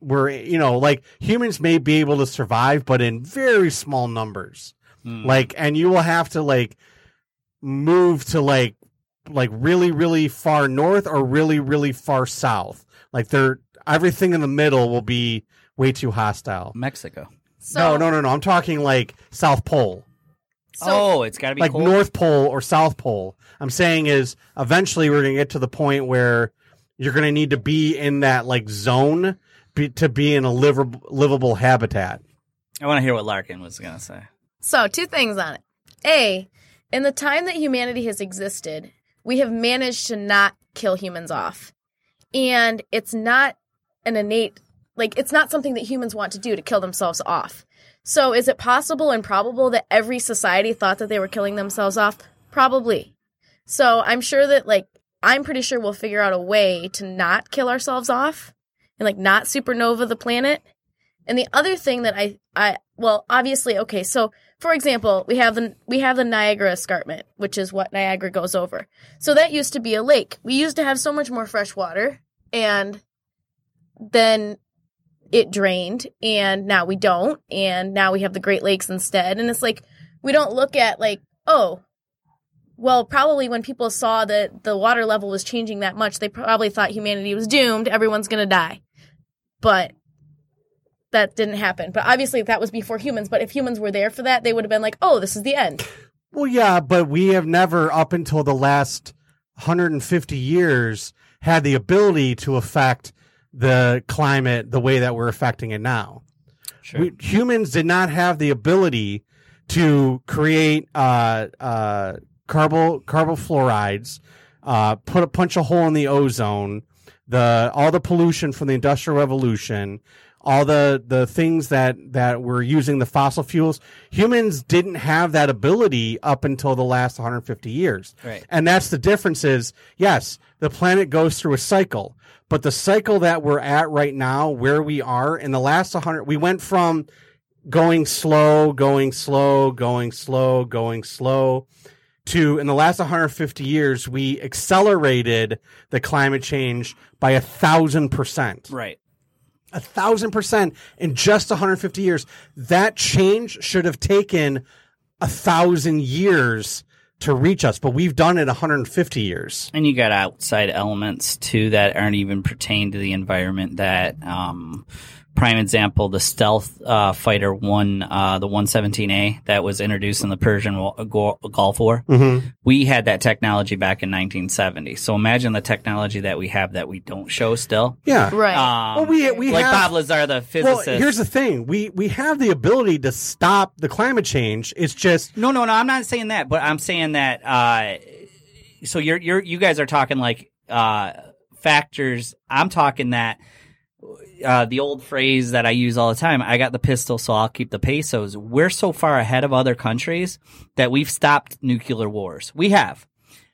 we're 0.00 0.30
you 0.30 0.58
know 0.58 0.78
like 0.78 1.02
humans 1.18 1.58
may 1.58 1.78
be 1.78 1.94
able 1.94 2.18
to 2.18 2.26
survive, 2.26 2.84
but 2.84 3.02
in 3.02 3.24
very 3.24 3.70
small 3.70 4.06
numbers. 4.06 4.74
Hmm. 5.02 5.26
Like, 5.26 5.54
and 5.58 5.76
you 5.76 5.90
will 5.90 6.02
have 6.02 6.28
to 6.30 6.42
like 6.42 6.76
move 7.60 8.24
to 8.26 8.40
like 8.40 8.76
like 9.28 9.50
really 9.52 9.90
really 9.90 10.28
far 10.28 10.68
north 10.68 11.08
or 11.08 11.24
really 11.24 11.58
really 11.58 11.90
far 11.90 12.26
south. 12.26 12.86
Like 13.12 13.26
they're 13.26 13.58
everything 13.86 14.32
in 14.32 14.40
the 14.40 14.48
middle 14.48 14.90
will 14.90 15.02
be 15.02 15.44
way 15.76 15.92
too 15.92 16.10
hostile. 16.10 16.72
Mexico. 16.74 17.28
So, 17.58 17.78
no, 17.78 17.96
no, 17.96 18.10
no, 18.10 18.20
no. 18.22 18.28
I'm 18.28 18.40
talking 18.40 18.80
like 18.80 19.14
South 19.30 19.64
Pole, 19.64 20.04
So, 20.74 20.86
oh, 20.88 21.22
it's 21.22 21.38
got 21.38 21.50
to 21.50 21.54
be 21.54 21.60
like 21.60 21.72
cold. 21.72 21.84
North 21.84 22.12
Pole 22.12 22.46
or 22.46 22.60
South 22.60 22.96
Pole. 22.96 23.36
I'm 23.60 23.70
saying 23.70 24.06
is 24.06 24.36
eventually 24.56 25.10
we're 25.10 25.22
gonna 25.22 25.34
get 25.34 25.50
to 25.50 25.58
the 25.60 25.68
point 25.68 26.06
where 26.06 26.52
you're 26.98 27.12
gonna 27.12 27.30
need 27.30 27.50
to 27.50 27.56
be 27.56 27.96
in 27.96 28.20
that 28.20 28.46
like 28.46 28.68
zone 28.68 29.38
be, 29.74 29.88
to 29.90 30.08
be 30.08 30.34
in 30.34 30.44
a 30.44 30.52
livable, 30.52 31.02
livable 31.10 31.54
habitat. 31.54 32.20
I 32.80 32.86
want 32.86 32.98
to 32.98 33.02
hear 33.02 33.14
what 33.14 33.24
Larkin 33.24 33.60
was 33.60 33.78
going 33.78 33.94
to 33.94 34.00
say. 34.00 34.22
So, 34.60 34.88
two 34.88 35.06
things 35.06 35.38
on 35.38 35.54
it. 35.54 35.60
A, 36.04 36.48
in 36.92 37.02
the 37.02 37.12
time 37.12 37.44
that 37.46 37.54
humanity 37.54 38.06
has 38.06 38.20
existed, 38.20 38.92
we 39.24 39.38
have 39.38 39.52
managed 39.52 40.08
to 40.08 40.16
not 40.16 40.54
kill 40.74 40.94
humans 40.94 41.30
off. 41.30 41.72
And 42.34 42.82
it's 42.90 43.14
not 43.14 43.56
an 44.04 44.16
innate, 44.16 44.60
like, 44.96 45.18
it's 45.18 45.32
not 45.32 45.50
something 45.50 45.74
that 45.74 45.84
humans 45.84 46.14
want 46.14 46.32
to 46.32 46.38
do 46.38 46.56
to 46.56 46.62
kill 46.62 46.80
themselves 46.80 47.22
off. 47.24 47.64
So, 48.04 48.34
is 48.34 48.48
it 48.48 48.58
possible 48.58 49.10
and 49.10 49.22
probable 49.22 49.70
that 49.70 49.86
every 49.90 50.18
society 50.18 50.72
thought 50.72 50.98
that 50.98 51.08
they 51.08 51.18
were 51.18 51.28
killing 51.28 51.54
themselves 51.54 51.96
off? 51.96 52.18
Probably. 52.50 53.14
So, 53.64 54.02
I'm 54.04 54.20
sure 54.20 54.46
that, 54.46 54.66
like, 54.66 54.86
I'm 55.22 55.44
pretty 55.44 55.62
sure 55.62 55.78
we'll 55.78 55.92
figure 55.92 56.20
out 56.20 56.32
a 56.32 56.38
way 56.38 56.88
to 56.94 57.06
not 57.06 57.50
kill 57.50 57.68
ourselves 57.68 58.10
off 58.10 58.52
and 58.98 59.04
like 59.04 59.16
not 59.16 59.44
supernova 59.44 60.08
the 60.08 60.16
planet. 60.16 60.62
And 61.26 61.38
the 61.38 61.46
other 61.52 61.76
thing 61.76 62.02
that 62.02 62.16
I 62.16 62.38
I 62.56 62.78
well, 62.96 63.24
obviously, 63.30 63.78
okay, 63.78 64.02
so 64.02 64.32
for 64.58 64.72
example, 64.72 65.24
we 65.28 65.36
have 65.36 65.54
the 65.54 65.76
we 65.86 66.00
have 66.00 66.16
the 66.16 66.24
Niagara 66.24 66.72
Escarpment, 66.72 67.24
which 67.36 67.56
is 67.56 67.72
what 67.72 67.92
Niagara 67.92 68.30
goes 68.30 68.54
over. 68.54 68.88
So 69.20 69.34
that 69.34 69.52
used 69.52 69.72
to 69.74 69.80
be 69.80 69.94
a 69.94 70.02
lake. 70.02 70.38
We 70.42 70.54
used 70.54 70.76
to 70.76 70.84
have 70.84 70.98
so 70.98 71.12
much 71.12 71.30
more 71.30 71.46
fresh 71.46 71.76
water 71.76 72.20
and 72.52 73.00
then 74.10 74.56
it 75.30 75.50
drained 75.50 76.06
and 76.22 76.66
now 76.66 76.84
we 76.84 76.96
don't 76.96 77.40
and 77.50 77.94
now 77.94 78.12
we 78.12 78.20
have 78.20 78.32
the 78.32 78.40
Great 78.40 78.62
Lakes 78.62 78.90
instead 78.90 79.38
and 79.38 79.48
it's 79.48 79.62
like 79.62 79.82
we 80.22 80.32
don't 80.32 80.52
look 80.52 80.76
at 80.76 81.00
like, 81.00 81.20
oh, 81.46 81.80
well, 82.76 83.04
probably 83.04 83.48
when 83.48 83.62
people 83.62 83.90
saw 83.90 84.24
that 84.24 84.64
the 84.64 84.76
water 84.76 85.04
level 85.04 85.28
was 85.28 85.44
changing 85.44 85.80
that 85.80 85.96
much, 85.96 86.18
they 86.18 86.28
probably 86.28 86.70
thought 86.70 86.90
humanity 86.90 87.34
was 87.34 87.46
doomed, 87.46 87.88
everyone's 87.88 88.28
going 88.28 88.42
to 88.42 88.46
die. 88.46 88.82
But 89.60 89.92
that 91.12 91.36
didn't 91.36 91.56
happen. 91.56 91.92
But 91.92 92.04
obviously, 92.06 92.42
that 92.42 92.60
was 92.60 92.70
before 92.70 92.98
humans. 92.98 93.28
But 93.28 93.42
if 93.42 93.50
humans 93.50 93.78
were 93.78 93.92
there 93.92 94.10
for 94.10 94.22
that, 94.22 94.42
they 94.42 94.52
would 94.52 94.64
have 94.64 94.70
been 94.70 94.82
like, 94.82 94.96
oh, 95.00 95.20
this 95.20 95.36
is 95.36 95.42
the 95.42 95.54
end. 95.54 95.86
Well, 96.32 96.46
yeah, 96.46 96.80
but 96.80 97.08
we 97.08 97.28
have 97.28 97.46
never, 97.46 97.92
up 97.92 98.12
until 98.12 98.42
the 98.42 98.54
last 98.54 99.12
150 99.56 100.36
years, 100.36 101.12
had 101.42 101.62
the 101.62 101.74
ability 101.74 102.34
to 102.36 102.56
affect 102.56 103.12
the 103.52 104.02
climate 104.08 104.70
the 104.70 104.80
way 104.80 105.00
that 105.00 105.14
we're 105.14 105.28
affecting 105.28 105.70
it 105.70 105.80
now. 105.80 106.22
Sure. 106.80 107.00
We, 107.00 107.12
humans 107.20 107.70
did 107.70 107.86
not 107.86 108.10
have 108.10 108.38
the 108.38 108.50
ability 108.50 109.24
to 109.68 110.22
create 110.26 110.88
uh, 110.94 111.48
uh, 111.60 112.14
carbo 112.46 113.00
carbofluorides, 113.00 114.20
uh, 114.62 114.96
put 114.96 115.22
a 115.22 115.26
punch 115.26 115.56
a 115.56 115.62
hole 115.62 115.86
in 115.86 115.94
the 115.94 116.08
ozone, 116.08 116.82
the 117.28 117.70
all 117.74 117.90
the 117.90 118.00
pollution 118.00 118.52
from 118.52 118.68
the 118.68 118.74
industrial 118.74 119.18
revolution, 119.18 120.00
all 120.40 120.64
the 120.64 121.02
the 121.06 121.26
things 121.26 121.68
that 121.68 121.96
that 122.12 122.42
were 122.42 122.62
using 122.62 122.98
the 122.98 123.06
fossil 123.06 123.42
fuels. 123.42 123.80
Humans 124.10 124.62
didn't 124.64 124.96
have 124.96 125.32
that 125.32 125.48
ability 125.48 126.20
up 126.22 126.44
until 126.44 126.74
the 126.74 126.84
last 126.84 127.18
150 127.18 127.70
years. 127.70 128.14
Right. 128.24 128.44
And 128.50 128.66
that's 128.66 128.90
the 128.90 128.98
difference 128.98 129.44
is, 129.44 129.72
yes, 129.96 130.38
the 130.58 130.70
planet 130.70 131.10
goes 131.10 131.38
through 131.38 131.54
a 131.54 131.58
cycle, 131.58 132.16
but 132.52 132.60
the 132.60 132.70
cycle 132.70 133.20
that 133.20 133.42
we're 133.42 133.58
at 133.58 133.88
right 133.88 134.14
now, 134.14 134.50
where 134.50 134.82
we 134.82 135.00
are 135.00 135.38
in 135.38 135.52
the 135.52 135.58
last 135.58 135.94
100, 135.94 136.24
we 136.24 136.36
went 136.36 136.60
from 136.60 137.06
going 137.70 138.04
slow, 138.04 138.74
going 138.74 139.10
slow, 139.10 139.70
going 139.70 140.12
slow, 140.12 140.66
going 140.66 141.02
slow 141.02 141.66
to 142.26 142.58
in 142.58 142.66
the 142.66 142.74
last 142.74 142.98
150 142.98 143.64
years, 143.64 144.06
we 144.06 144.38
accelerated 144.42 145.60
the 145.88 145.98
climate 145.98 146.42
change 146.42 146.94
by 147.18 147.30
a 147.30 147.40
thousand 147.40 148.10
percent 148.10 148.68
Right. 148.70 148.98
a 149.72 149.80
thousand 149.80 150.32
percent 150.32 150.74
in 150.98 151.14
just 151.14 151.48
150 151.48 152.02
years. 152.02 152.26
That 152.54 152.96
change 152.96 153.64
should 153.64 153.86
have 153.86 153.98
taken 153.98 154.66
a 155.22 155.26
thousand 155.26 156.02
years 156.02 156.84
to 157.22 157.34
reach 157.34 157.64
us, 157.64 157.78
but 157.78 157.90
we've 157.90 158.14
done 158.14 158.38
it 158.38 158.46
150 158.46 159.20
years. 159.20 159.70
And 159.74 159.86
you 159.86 159.94
got 159.94 160.12
outside 160.12 160.70
elements 160.70 161.36
too 161.36 161.70
that 161.70 161.96
aren't 161.96 162.16
even 162.16 162.42
pertain 162.42 162.92
to 162.92 162.98
the 162.98 163.12
environment. 163.12 163.76
That 163.78 164.22
um, 164.22 164.86
prime 165.34 165.56
example, 165.58 166.08
the 166.08 166.20
stealth 166.20 166.80
uh, 166.82 167.12
fighter 167.12 167.52
one, 167.54 168.02
uh, 168.02 168.38
the 168.38 168.48
117A 168.48 169.44
that 169.46 169.64
was 169.64 169.80
introduced 169.80 170.22
in 170.22 170.30
the 170.30 170.36
Persian 170.36 170.74
Gulf 171.10 171.80
War. 171.80 172.04
Mm-hmm. 172.08 172.48
We 172.64 172.84
had 172.84 173.06
that 173.06 173.20
technology 173.20 173.76
back 173.76 174.02
in 174.02 174.10
1970. 174.10 174.96
So 174.96 175.14
imagine 175.14 175.52
the 175.52 175.60
technology 175.60 176.20
that 176.20 176.38
we 176.38 176.48
have 176.48 176.72
that 176.74 176.88
we 176.88 177.00
don't 177.00 177.28
show 177.28 177.54
still. 177.54 177.98
Yeah. 178.04 178.30
Right. 178.34 178.56
Um, 178.56 178.96
Well, 178.96 179.06
we 179.06 179.30
we 179.32 179.52
like 179.52 179.64
have. 179.64 179.72
Bob 179.72 179.92
Lazar, 179.92 180.26
the 180.26 180.34
well, 180.34 180.40
physicist. 180.42 181.00
here's 181.00 181.16
the 181.16 181.24
thing: 181.24 181.66
we 181.66 181.88
we 181.90 182.08
have 182.08 182.38
the 182.38 182.50
ability 182.50 182.98
to 183.00 183.12
stop 183.12 183.74
the 183.78 183.88
climate 183.88 184.24
change. 184.24 184.72
It's 184.76 184.94
just 184.94 185.36
No, 185.36 185.50
no, 185.50 185.64
no. 185.64 185.72
I'm 185.72 185.86
not 185.86 186.04
saying 186.06 186.28
that, 186.28 186.48
but 186.48 186.62
I'm 186.62 186.78
saying 186.78 187.12
that. 187.12 187.44
Uh, 187.44 187.98
so 188.84 188.98
you're 188.98 189.18
you're 189.18 189.40
you 189.42 189.58
guys 189.58 189.80
are 189.80 189.86
talking 189.86 190.18
like 190.18 190.50
uh, 190.68 191.12
factors. 191.56 192.34
I'm 192.50 192.68
talking 192.68 193.10
that. 193.10 193.38
Uh, 194.44 194.64
the 194.64 194.80
old 194.80 195.02
phrase 195.02 195.52
that 195.52 195.66
I 195.66 195.70
use 195.70 195.96
all 195.98 196.08
the 196.10 196.20
time, 196.20 196.42
I 196.42 196.58
got 196.58 196.72
the 196.72 196.78
pistol, 196.78 197.18
so 197.18 197.32
I'll 197.32 197.48
keep 197.48 197.70
the 197.70 197.78
pesos. 197.78 198.36
We're 198.36 198.70
so 198.70 198.92
far 198.92 199.18
ahead 199.18 199.44
of 199.44 199.52
other 199.52 199.74
countries 199.74 200.38
that 200.76 200.90
we've 200.90 201.10
stopped 201.10 201.58
nuclear 201.62 202.08
wars. 202.08 202.52
We 202.54 202.70
have. 202.70 203.06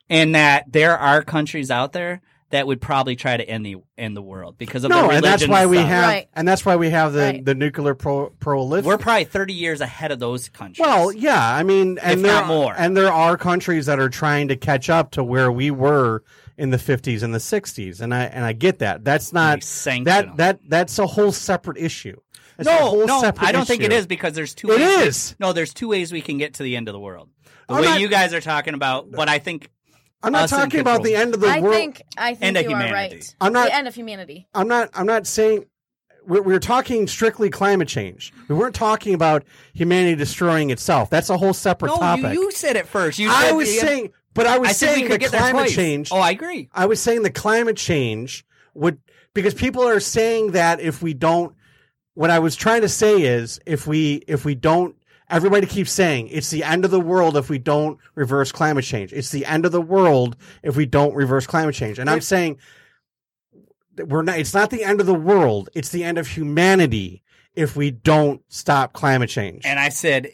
And 0.09 0.33
that 0.35 0.71
there 0.71 0.97
are 0.97 1.21
countries 1.23 1.69
out 1.69 1.93
there 1.93 2.21
that 2.51 2.65
would 2.65 2.81
probably 2.81 3.15
try 3.15 3.37
to 3.37 3.47
end 3.47 3.63
the 3.63 3.75
end 3.95 4.17
the 4.17 4.23
world 4.23 4.57
because 4.57 4.83
of 4.83 4.89
the 4.89 4.95
no, 4.95 5.01
religion 5.03 5.17
and 5.17 5.23
that's 5.23 5.47
why 5.47 5.67
we 5.67 5.77
stuff. 5.77 5.87
have, 5.89 6.03
Right. 6.05 6.27
and 6.33 6.47
that's 6.47 6.65
why 6.65 6.77
we 6.77 6.89
have 6.89 7.13
the 7.13 7.19
Right. 7.19 7.45
the 7.45 7.53
nuclear 7.53 7.93
pro 7.93 8.31
proliferation. 8.39 8.87
We're 8.87 8.97
probably 8.97 9.25
30 9.25 9.53
years 9.53 9.81
ahead 9.81 10.11
of 10.11 10.17
those 10.17 10.49
countries. 10.49 10.83
Well, 10.83 11.11
yeah, 11.11 11.39
I 11.39 11.61
mean, 11.61 11.99
and 12.01 12.13
If 12.17 12.23
there 12.23 12.31
not 12.33 12.47
more. 12.47 12.73
and 12.75 12.97
there 12.97 13.13
are 13.13 13.37
countries 13.37 13.85
that 13.85 13.99
are 13.99 14.09
trying 14.09 14.47
to 14.47 14.55
catch 14.55 14.89
up 14.89 15.11
to 15.11 15.23
where 15.23 15.51
we 15.51 15.69
were 15.69 16.23
in 16.59 16.69
the 16.69 16.77
50s 16.77 17.23
and 17.23 17.33
the 17.33 17.39
60s, 17.39 18.01
and 18.01 18.13
I 18.13 18.23
and 18.25 18.43
I 18.45 18.53
get 18.53 18.79
that. 18.79 19.03
That's 19.03 19.33
not 19.33 19.61
that 19.61 20.03
them. 20.05 20.33
that 20.37 20.59
that's 20.67 20.99
a 20.99 21.07
whole 21.07 21.31
separate 21.31 21.77
issue. 21.77 22.17
It's 22.57 22.67
a 22.67 22.71
No, 22.71 22.77
whole 22.77 23.05
no, 23.07 23.21
separate 23.21 23.47
I 23.47 23.51
don't 23.53 23.65
think 23.65 23.81
it 23.83 23.93
is 23.93 24.05
because 24.05 24.33
there's 24.33 24.53
two. 24.53 24.69
It 24.71 24.79
ways 24.79 25.07
is. 25.07 25.35
No, 25.39 25.53
there's 25.53 25.73
two 25.73 25.87
ways 25.87 26.11
we 26.11 26.21
can 26.21 26.37
get 26.37 26.55
to 26.55 26.63
the 26.63 26.75
end 26.75 26.87
of 26.89 26.93
the 26.93 26.99
world. 26.99 27.29
The 27.67 27.75
I'm 27.75 27.81
way 27.81 27.87
not- 27.87 27.99
you 28.01 28.09
guys 28.09 28.33
are 28.33 28.41
talking 28.41 28.73
about, 28.73 29.09
but 29.11 29.29
I 29.29 29.39
think 29.39 29.69
I'm 30.21 30.33
not 30.33 30.49
talking 30.49 30.81
about 30.81 31.01
the 31.03 31.15
end 31.15 31.33
of 31.33 31.39
the 31.39 31.47
I 31.47 31.61
world. 31.61 31.73
think 31.73 32.01
I 32.17 32.33
think 32.33 32.43
End 32.43 32.57
of 32.57 32.63
you 32.63 32.69
are 32.75 32.81
humanity. 32.81 33.15
right. 33.15 33.35
I'm 33.39 33.53
not- 33.53 33.67
the 33.67 33.75
end 33.75 33.87
of 33.87 33.95
humanity. 33.95 34.47
I'm 34.53 34.67
not. 34.67 34.89
I'm 34.93 35.05
not 35.05 35.25
saying. 35.25 35.65
We're, 36.27 36.41
we're 36.41 36.59
talking 36.59 37.07
strictly 37.07 37.49
climate 37.49 37.87
change. 37.87 38.33
We 38.49 38.55
weren't 38.55 38.75
talking 38.75 39.13
about 39.15 39.45
humanity 39.73 40.15
destroying 40.15 40.69
itself. 40.69 41.09
That's 41.09 41.29
a 41.29 41.37
whole 41.37 41.53
separate 41.53 41.89
no, 41.89 41.95
topic. 41.97 42.33
you, 42.33 42.41
you 42.43 42.51
said 42.51 42.75
it 42.75 42.85
first. 42.87 43.17
You 43.17 43.29
I 43.31 43.53
was 43.53 43.67
the- 43.69 43.77
saying, 43.79 44.11
but 44.33 44.47
I 44.47 44.57
was 44.57 44.69
I 44.69 44.73
saying 44.73 45.09
the 45.09 45.19
climate 45.19 45.69
change. 45.69 46.11
Oh, 46.11 46.19
I 46.19 46.31
agree. 46.31 46.69
I 46.73 46.85
was 46.85 46.99
saying 46.99 47.23
the 47.23 47.31
climate 47.31 47.77
change 47.77 48.45
would 48.73 48.99
because 49.33 49.53
people 49.53 49.87
are 49.87 49.99
saying 49.99 50.51
that 50.51 50.79
if 50.79 51.01
we 51.01 51.13
don't 51.13 51.55
what 52.13 52.29
I 52.29 52.39
was 52.39 52.55
trying 52.55 52.81
to 52.81 52.89
say 52.89 53.21
is 53.21 53.59
if 53.65 53.87
we 53.87 54.23
if 54.27 54.45
we 54.45 54.55
don't 54.55 54.95
everybody 55.29 55.67
keeps 55.67 55.91
saying 55.91 56.27
it's 56.29 56.49
the 56.49 56.63
end 56.63 56.85
of 56.85 56.91
the 56.91 56.99
world 56.99 57.37
if 57.37 57.49
we 57.49 57.59
don't 57.59 57.99
reverse 58.15 58.51
climate 58.51 58.85
change. 58.85 59.13
It's 59.13 59.29
the 59.29 59.45
end 59.45 59.65
of 59.65 59.71
the 59.71 59.81
world 59.81 60.35
if 60.63 60.75
we 60.75 60.85
don't 60.85 61.15
reverse 61.15 61.47
climate 61.47 61.75
change. 61.75 61.99
And 61.99 62.09
I'm 62.09 62.21
saying 62.21 62.57
we're 63.97 64.21
not 64.21 64.39
it's 64.39 64.53
not 64.53 64.69
the 64.69 64.83
end 64.83 64.99
of 65.01 65.07
the 65.07 65.13
world, 65.13 65.69
it's 65.73 65.89
the 65.89 66.03
end 66.03 66.17
of 66.17 66.27
humanity 66.27 67.23
if 67.55 67.75
we 67.75 67.91
don't 67.91 68.41
stop 68.47 68.93
climate 68.93 69.29
change. 69.29 69.65
And 69.65 69.79
I 69.79 69.89
said 69.89 70.29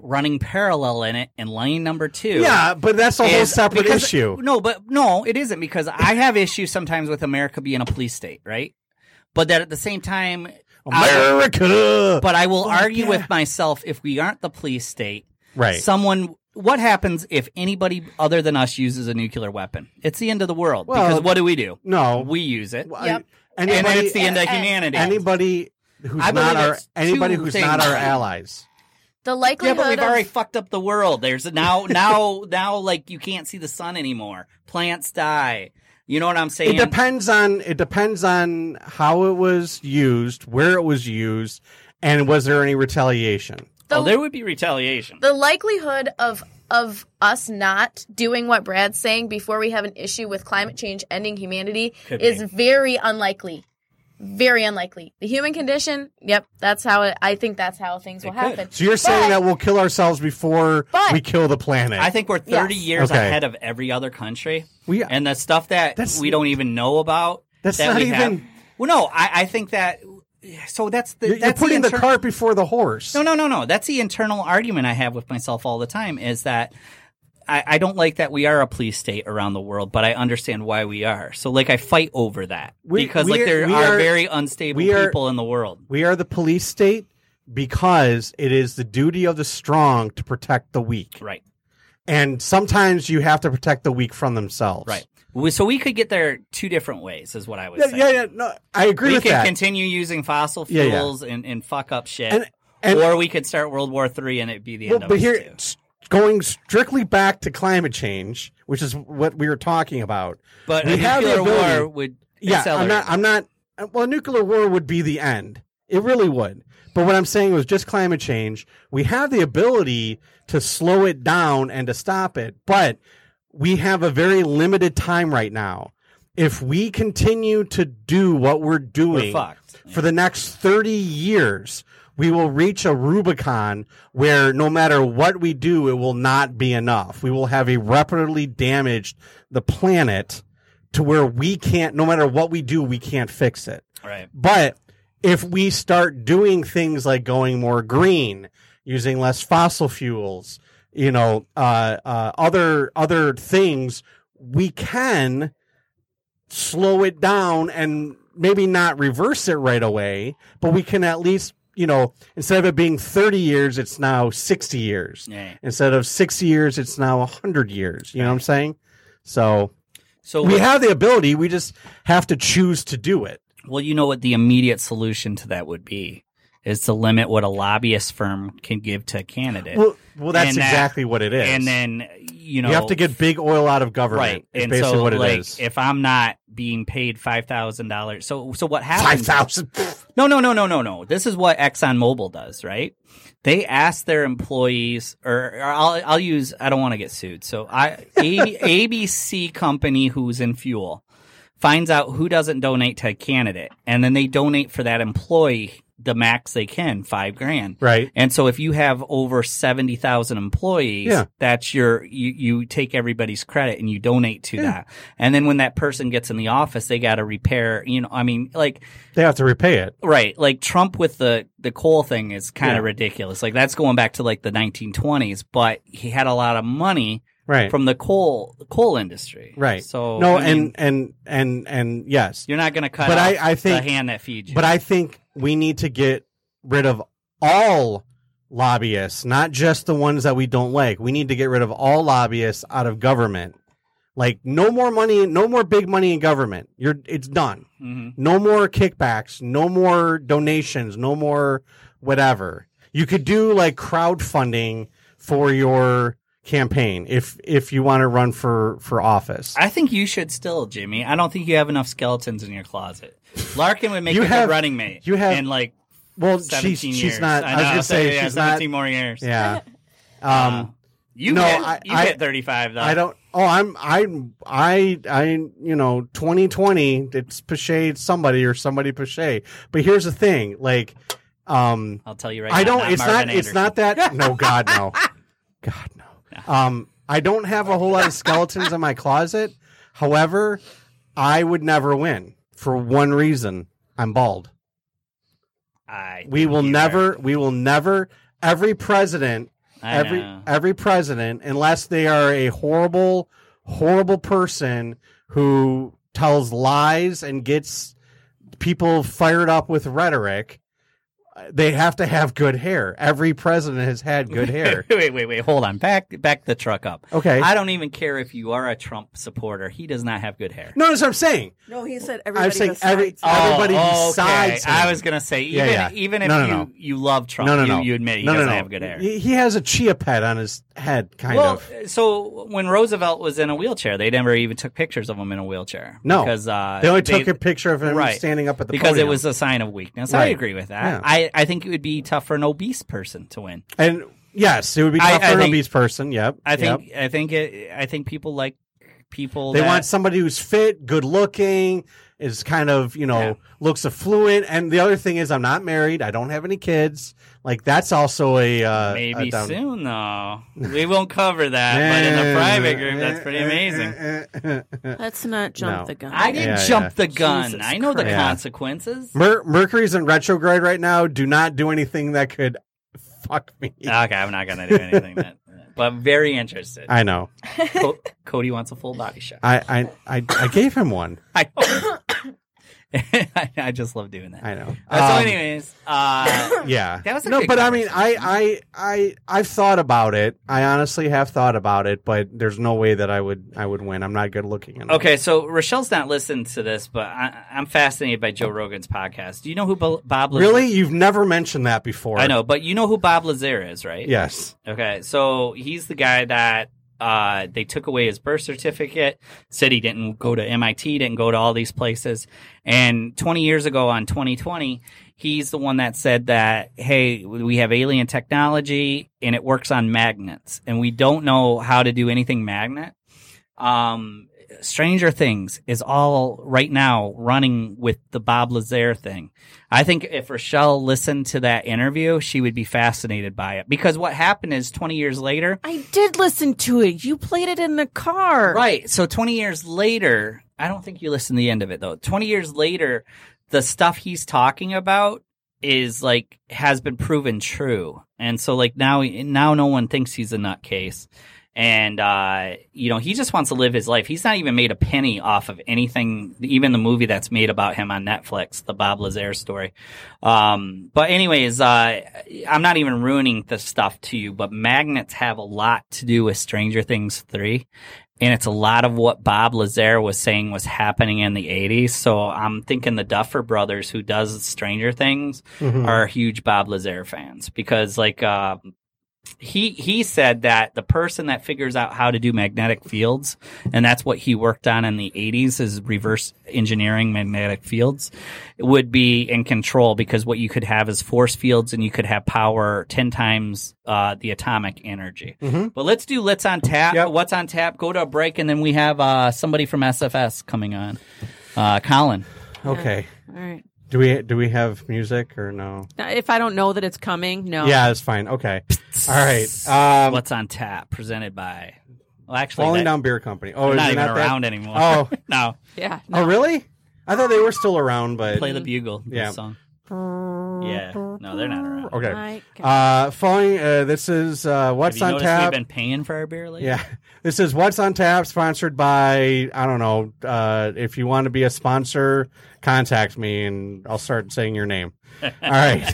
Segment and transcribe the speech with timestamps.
[0.00, 2.40] running parallel in it in lane number two.
[2.40, 4.36] yeah, but that's a whole separate because- issue.
[4.40, 8.14] No, but no, it isn't because I have issues sometimes with America being a police
[8.14, 8.74] state, right?
[9.34, 10.48] But that at the same time,
[10.90, 12.20] I- America.
[12.22, 13.10] but I will Oh, argue yeah.
[13.10, 15.82] with myself if we aren't the police state, right.
[15.82, 20.40] someone what happens if anybody other than us uses a nuclear weapon it's the end
[20.40, 22.20] of the world Well, because what do we do no.
[22.20, 23.26] we use it Well, Yep.
[23.58, 25.70] and it's the end of humanity anybody
[26.00, 27.66] who's not our anybody who's things.
[27.66, 28.65] not our allies.
[29.26, 29.76] The likelihood.
[29.76, 33.18] yeah but we've of already fucked up the world there's now now now like you
[33.18, 35.70] can't see the sun anymore plants die
[36.06, 40.44] you know what i'm saying It depends on it depends on how it was used,
[40.44, 41.60] where it was used,
[42.00, 43.58] and was there any retaliation.
[43.88, 48.98] the, oh there would be retaliation the likelihood of of us not doing what Brad's
[48.98, 52.46] saying before we have an issue with climate change ending humanity Could is be.
[52.46, 53.64] very unlikely.
[54.18, 55.12] Very unlikely.
[55.20, 58.70] The human condition, yep, that's how it, I think that's how things will happen.
[58.70, 62.00] So you're saying that we'll kill ourselves before But- we kill the planet.
[62.00, 62.84] i think we're 30 Yes.
[62.84, 63.18] years Okay.
[63.26, 66.98] ahead of every other country we and the stuff that That's- we don't even know
[66.98, 68.40] about That's that not we even- have.
[68.78, 70.00] well no i, I think that
[70.68, 73.14] so that's the you're, you're that's putting the, inter- cart before the horse.
[73.16, 73.66] No, no, no, no.
[73.66, 76.72] That's the internal argument I have with myself all the time is that
[77.48, 80.14] I, I don't like that we are a police state around the world, but I
[80.14, 81.32] understand why we are.
[81.32, 84.82] So like I fight over that We- because we like there are, are- very unstable
[84.90, 85.80] are- people in the world.
[85.88, 87.06] We are the police state
[87.52, 91.18] because it is the duty of the strong to protect the weak.
[91.20, 91.42] Right.
[92.08, 94.86] And sometimes you have to protect the weak from themselves.
[94.88, 95.06] Right.
[95.52, 97.98] So we could get there two different ways, is what I was Yeah, saying.
[98.14, 98.26] yeah, yeah.
[98.32, 99.44] No, I agree we with could that.
[99.44, 100.90] continue using fossil Yeah, yeah.
[100.92, 102.46] fuels And, and fuck up shit, And-
[102.82, 105.08] and- or we could start World War Three and it'd be the Well, end of
[105.10, 105.54] but here, too.
[106.08, 110.38] Going strictly back to climate change, which is what we were talking about.
[110.66, 113.04] But we a have the nuclear ability- war would Yeah, I'm not.
[113.08, 113.46] I'm not.
[113.92, 115.62] Well, a nuclear war would be the end.
[115.88, 116.62] It really would.
[116.94, 118.66] But what I'm saying was just climate change.
[118.90, 122.98] We have the ability to slow it down and to stop it, but
[123.52, 125.92] we have a very limited time right now.
[126.36, 129.82] If we continue to do what we're We're doing fucked.
[129.90, 131.84] for the next 30 years,
[132.16, 136.72] we will reach a Rubicon where no matter what we do, it will not be
[136.72, 137.22] enough.
[137.22, 139.16] We will have irreparably damaged
[139.50, 140.42] the planet
[140.92, 143.84] to where we can't, no matter what we do, we can't fix it.
[144.02, 144.28] Right.
[144.32, 144.78] But
[145.22, 148.48] if we start doing things like going more green,
[148.84, 150.58] using less fossil fuels,
[150.92, 154.02] you know, uh, uh, other other things,
[154.38, 155.52] we can
[156.48, 161.52] slow it down and maybe not reverse it right away, but we can at least,
[161.76, 165.28] you know, instead of it being 30 years, it's now 60 years.
[165.30, 165.54] Yeah.
[165.62, 168.14] Instead of 60 years, it's now 100 years.
[168.14, 168.76] You know what I'm saying?
[169.22, 169.70] So
[170.22, 173.40] So we have the ability, we just have to choose to do it.
[173.68, 176.24] Well, you know what the immediate solution to that would be
[176.66, 179.78] is to limit what a lobbyist firm can give to a candidate.
[179.78, 181.48] Well, well, that's And that- exactly what it is.
[181.48, 184.20] and then you know you have to get big oil out of government.
[184.20, 184.44] right.
[184.52, 185.58] Is And basically so what it like is.
[185.60, 189.08] if I'm not being paid five thousand dollars, so so what happens?
[189.26, 189.70] Five thousand.
[190.16, 191.04] No, no, no, no, no, no.
[191.04, 192.94] This is what ExxonMobil does, right?
[193.44, 196.52] They ask their employees, or, or I'll I'll use.
[196.58, 197.44] I don't want to get sued.
[197.44, 198.36] So I A,
[198.88, 201.04] ABC company who's in fuel
[201.58, 205.80] finds out who doesn't donate to a candidate, and then they donate for that employee
[206.06, 207.76] the max they can, five grand.
[207.80, 208.10] Right.
[208.16, 211.26] And so if you have over 70,000 employees, Yeah.
[211.38, 214.86] that's your, you, you take everybody's credit and you donate to that.
[215.18, 218.08] And then when that person gets in the office, they got to repair, you know,
[218.10, 218.80] I mean, like,
[219.14, 219.94] They have to repay it.
[220.02, 220.36] right.
[220.38, 222.86] Like Trump with the, the coal thing is kind of Yeah.
[222.86, 223.42] ridiculous.
[223.42, 227.22] Like that's going back to like the 1920s, but he had a lot of money
[227.46, 227.70] Right.
[227.70, 229.54] from the coal, coal industry.
[229.56, 229.82] right.
[229.84, 233.18] So, no, I mean, and and and and yes, you're not going to cut But
[233.18, 234.54] I- I think- the hand that feeds you.
[234.54, 236.26] but I think we need to get
[236.64, 237.02] rid of
[237.40, 238.04] all
[238.50, 240.98] lobbyists, not just the ones that we don't like.
[240.98, 243.54] We need to get rid of all lobbyists out of government.
[244.16, 246.70] Like no more money, no more big money in government.
[246.78, 247.66] You're it's done.
[247.82, 248.14] Mhm.
[248.16, 251.62] No more kickbacks, no more donations, no more
[252.00, 252.66] whatever.
[252.92, 254.88] You could do like crowdfunding
[255.18, 256.16] for your
[256.46, 259.54] campaign if if you want to run for for office.
[259.58, 261.04] I think you should still, Jimmy.
[261.04, 263.18] I don't think you have enough skeletons in your closet.
[263.56, 265.06] Larkin would make You a have- good running mate.
[265.06, 265.74] you have- and like
[266.16, 266.96] well, 17 she's years.
[267.14, 267.44] she's not.
[267.44, 268.76] I, I, was gonna so, say yeah, she's 17 not.
[268.78, 269.20] more years.
[269.20, 269.60] Yeah.
[270.22, 270.28] Uh,
[270.62, 270.74] Um.
[271.14, 272.80] you no, hit, I- you I- hit 35 though.
[272.80, 273.16] I don't.
[273.34, 273.76] Oh, I'm.
[273.78, 274.06] I.
[274.46, 274.98] I.
[275.08, 275.22] I.
[275.62, 277.10] You know, 2020.
[277.12, 277.94] It's Pache.
[277.96, 279.42] Somebody or somebody Pache.
[279.72, 280.56] But here's the thing.
[280.58, 280.94] Like,
[281.46, 282.78] um, I'll tell you right I now.
[282.78, 282.92] don't.
[282.92, 283.36] it's Marvin not.
[283.36, 284.14] It's not that.
[284.14, 284.92] No, God, no.
[285.62, 285.95] God, no.
[286.46, 289.52] Um, I don't have a whole lot of skeletons in my closet.
[289.94, 290.60] However,
[291.16, 293.68] I would never win for one reason.
[293.96, 294.50] I'm bald.
[295.88, 297.16] I We will you never.
[297.18, 298.08] We will never.
[298.42, 299.50] Every president
[299.82, 300.42] I every know.
[300.46, 303.28] every president, unless they are a horrible,
[303.64, 304.96] horrible person
[305.28, 307.94] who tells lies and gets
[308.58, 310.60] people fired up with rhetoric,
[311.52, 312.94] they have to have good hair.
[312.98, 314.84] Every president has had good hair.
[314.90, 315.40] wait, wait, wait.
[315.40, 315.78] Hold on.
[315.78, 317.06] Back, back the truck up.
[317.12, 317.40] Okay.
[317.40, 319.68] I don't even care if you are a Trump supporter.
[319.68, 320.72] He does not have good hair.
[320.76, 321.52] no, that's what I'm saying.
[321.68, 322.44] No, he said everybody.
[322.46, 324.72] I'm everybody saying besides every everybody oh, besides okay.
[324.72, 324.86] him.
[324.86, 325.90] I was gonna say even Yeah, yeah.
[325.92, 326.70] even if No, no, you no.
[326.74, 327.80] you love Trump, no, no, no.
[327.82, 328.56] you admit he no, no, doesn't no.
[328.56, 328.98] have good hair.
[328.98, 331.90] He, he has a chia pet on his head, kind well, of.
[331.90, 335.38] so when Roosevelt was in a wheelchair, they never even took pictures of him in
[335.38, 336.00] a wheelchair.
[336.04, 336.24] No.
[336.24, 338.16] because uh, They only took a picture of him right.
[338.18, 339.06] standing up at the because podium.
[339.06, 340.14] it was a sign of weakness.
[340.14, 340.84] I agree with that.
[340.84, 341.00] Yeah.
[341.02, 343.62] I, I think it would be tough for an obese person to win.
[343.78, 346.12] and yes, it would be tough I for an think- obese person.
[346.12, 346.36] Yep.
[346.44, 346.58] I yep.
[346.58, 348.56] think I think it, I think people like
[349.10, 349.52] people.
[349.52, 351.84] They that, want somebody who's fit, good looking,
[352.18, 353.34] is kind of, you know, Yeah.
[353.60, 354.46] looks affluent.
[354.48, 356.00] And the other thing is, I'm not married.
[356.00, 357.14] I don't have any kids.
[357.44, 358.64] Like, that's also a.
[358.64, 360.40] Uh, Maybe a down- soon though.
[360.56, 364.64] We won't cover that, but in the private group, that's pretty amazing.
[364.98, 365.86] Let's not jump No.
[365.86, 366.12] the gun.
[366.14, 366.88] I didn't Yeah, jump yeah.
[366.96, 367.50] the gun.
[367.52, 369.14] Jesus I know the consequences.
[369.14, 371.06] Mer- Mercury's in retrograde right now.
[371.06, 372.56] Do not do anything that could
[373.28, 373.74] fuck me.
[373.86, 375.36] Okay, I'm not gonna do anything that.
[375.76, 376.86] but I'm very interested.
[376.88, 377.28] I know.
[377.74, 379.38] Co- Cody wants a full body shot.
[379.42, 381.18] I I I, I gave him one.
[381.34, 381.98] I know.
[383.36, 384.44] I, I just love doing that.
[384.44, 384.76] I know.
[384.88, 387.00] Uh, so, Um, anyways, uh, yeah.
[387.04, 388.16] That was a no, good but I mean, I.
[388.20, 390.38] I, I, I've thought about it.
[390.48, 393.82] I honestly have thought about it, but there's no way that I would, I would
[393.82, 394.02] win.
[394.02, 394.96] I'm not good looking enough.
[394.96, 399.42] okay, so Rochelle's not listened to this, but I, I'm fascinated by Joe Rogan's podcast.
[399.42, 400.32] Do you know who Bo- Bob?
[400.32, 402.18] Lazar- Really, you've never mentioned that before.
[402.18, 404.06] I know, but you know who Bob Lazar is, right?
[404.08, 404.56] Yes.
[404.66, 406.70] Okay, so he's the guy that
[407.00, 409.20] uh, they took away his birth certificate,
[409.50, 412.26] said he didn't go to MIT, didn't go to all these places.
[412.64, 414.82] And 20 years ago on 2020,
[415.14, 419.90] he's the one that said that, hey, we have alien technology and it works on
[419.90, 422.92] magnets, and we don't know how to do anything magnet.
[423.58, 424.28] Um,
[424.60, 429.30] Stranger Things is all right now running with the Bob Lazar thing.
[429.70, 433.98] I think if Rochelle listened to that interview, she would be fascinated by it because
[433.98, 437.04] what happened is 20 years later, I did listen to it.
[437.04, 438.54] You played it in the car.
[438.54, 438.88] right?
[438.88, 441.96] So 20 years later, I don't think you listened to the end of it though.
[441.96, 443.04] 20 years later,
[443.50, 445.22] the stuff he's talking about
[445.62, 448.02] is like has been proven true.
[448.18, 451.08] And so like now now no one thinks he's a nutcase.
[451.58, 454.06] And uh you know, he just wants to live his life.
[454.06, 457.74] He's not even made a penny off of anything, even the movie that's made about
[457.76, 459.72] him on Netflix, the Bob Lazar story.
[460.22, 462.02] Um but anyways, uh
[462.46, 466.24] I'm not even ruining the stuff to you, but magnets have a lot to do
[466.24, 467.66] with Stranger Things 3
[468.20, 471.90] and it's a lot of what Bob Lazar was saying was happening in the 80s.
[471.90, 475.86] So I'm thinking the Duffer Brothers, who does Stranger Things, Mhm.
[475.86, 478.56] are huge Bob Lazar fans because, like, uh,
[479.38, 483.36] he he said that the person that figures out how to do magnetic fields,
[483.72, 488.10] and that's what he worked on in the 80s, is reverse engineering magnetic fields,
[488.58, 492.06] would be in control because what you could have is force fields, and you could
[492.06, 495.36] have power 10 times uh, the atomic energy.
[495.42, 495.72] Mhm.
[495.74, 496.94] But let's do let's on tap.
[496.94, 497.08] Yep.
[497.08, 497.76] What's on tap?
[497.76, 500.98] Go to a break, and then we have uh, somebody from SFS coming on.
[501.56, 502.24] Uh, Colin.
[502.64, 503.06] Okay.
[503.28, 503.64] All right.
[503.96, 505.86] Do we do we have music or no?
[505.98, 507.64] If I don't know that it's coming, no.
[507.64, 508.28] Yeah, it's fine.
[508.28, 508.60] Okay.
[509.08, 509.48] All right.
[509.66, 510.90] Um, What's on tap?
[510.90, 511.76] Presented by.
[512.26, 513.54] Well, actually, Falling that- Down Beer Company.
[513.54, 514.14] Oh, they're is not even that?
[514.16, 514.74] around anymore.
[514.78, 515.08] Oh.
[515.30, 515.56] no.
[515.78, 516.00] Yeah.
[516.12, 516.66] Oh, really?
[517.06, 519.02] I thought they were still around, but Play the bugle.
[519.08, 519.30] Yeah.
[519.30, 519.56] Song.
[520.62, 520.92] Yeah.
[521.20, 521.92] No, they're not around.
[521.94, 522.12] okay.
[522.12, 523.58] My Uh, falling.
[523.58, 525.42] Uh, this is uh, Have what's you on noticed tap.
[525.44, 526.66] we've been paying for our beer lately?
[526.66, 526.82] Yeah,
[527.22, 530.12] this is what's on tap, sponsored by I don't know.
[530.22, 532.28] Uh, if you want to be a sponsor,
[532.62, 534.92] contact me and I'll start saying your name.
[535.22, 535.92] All right,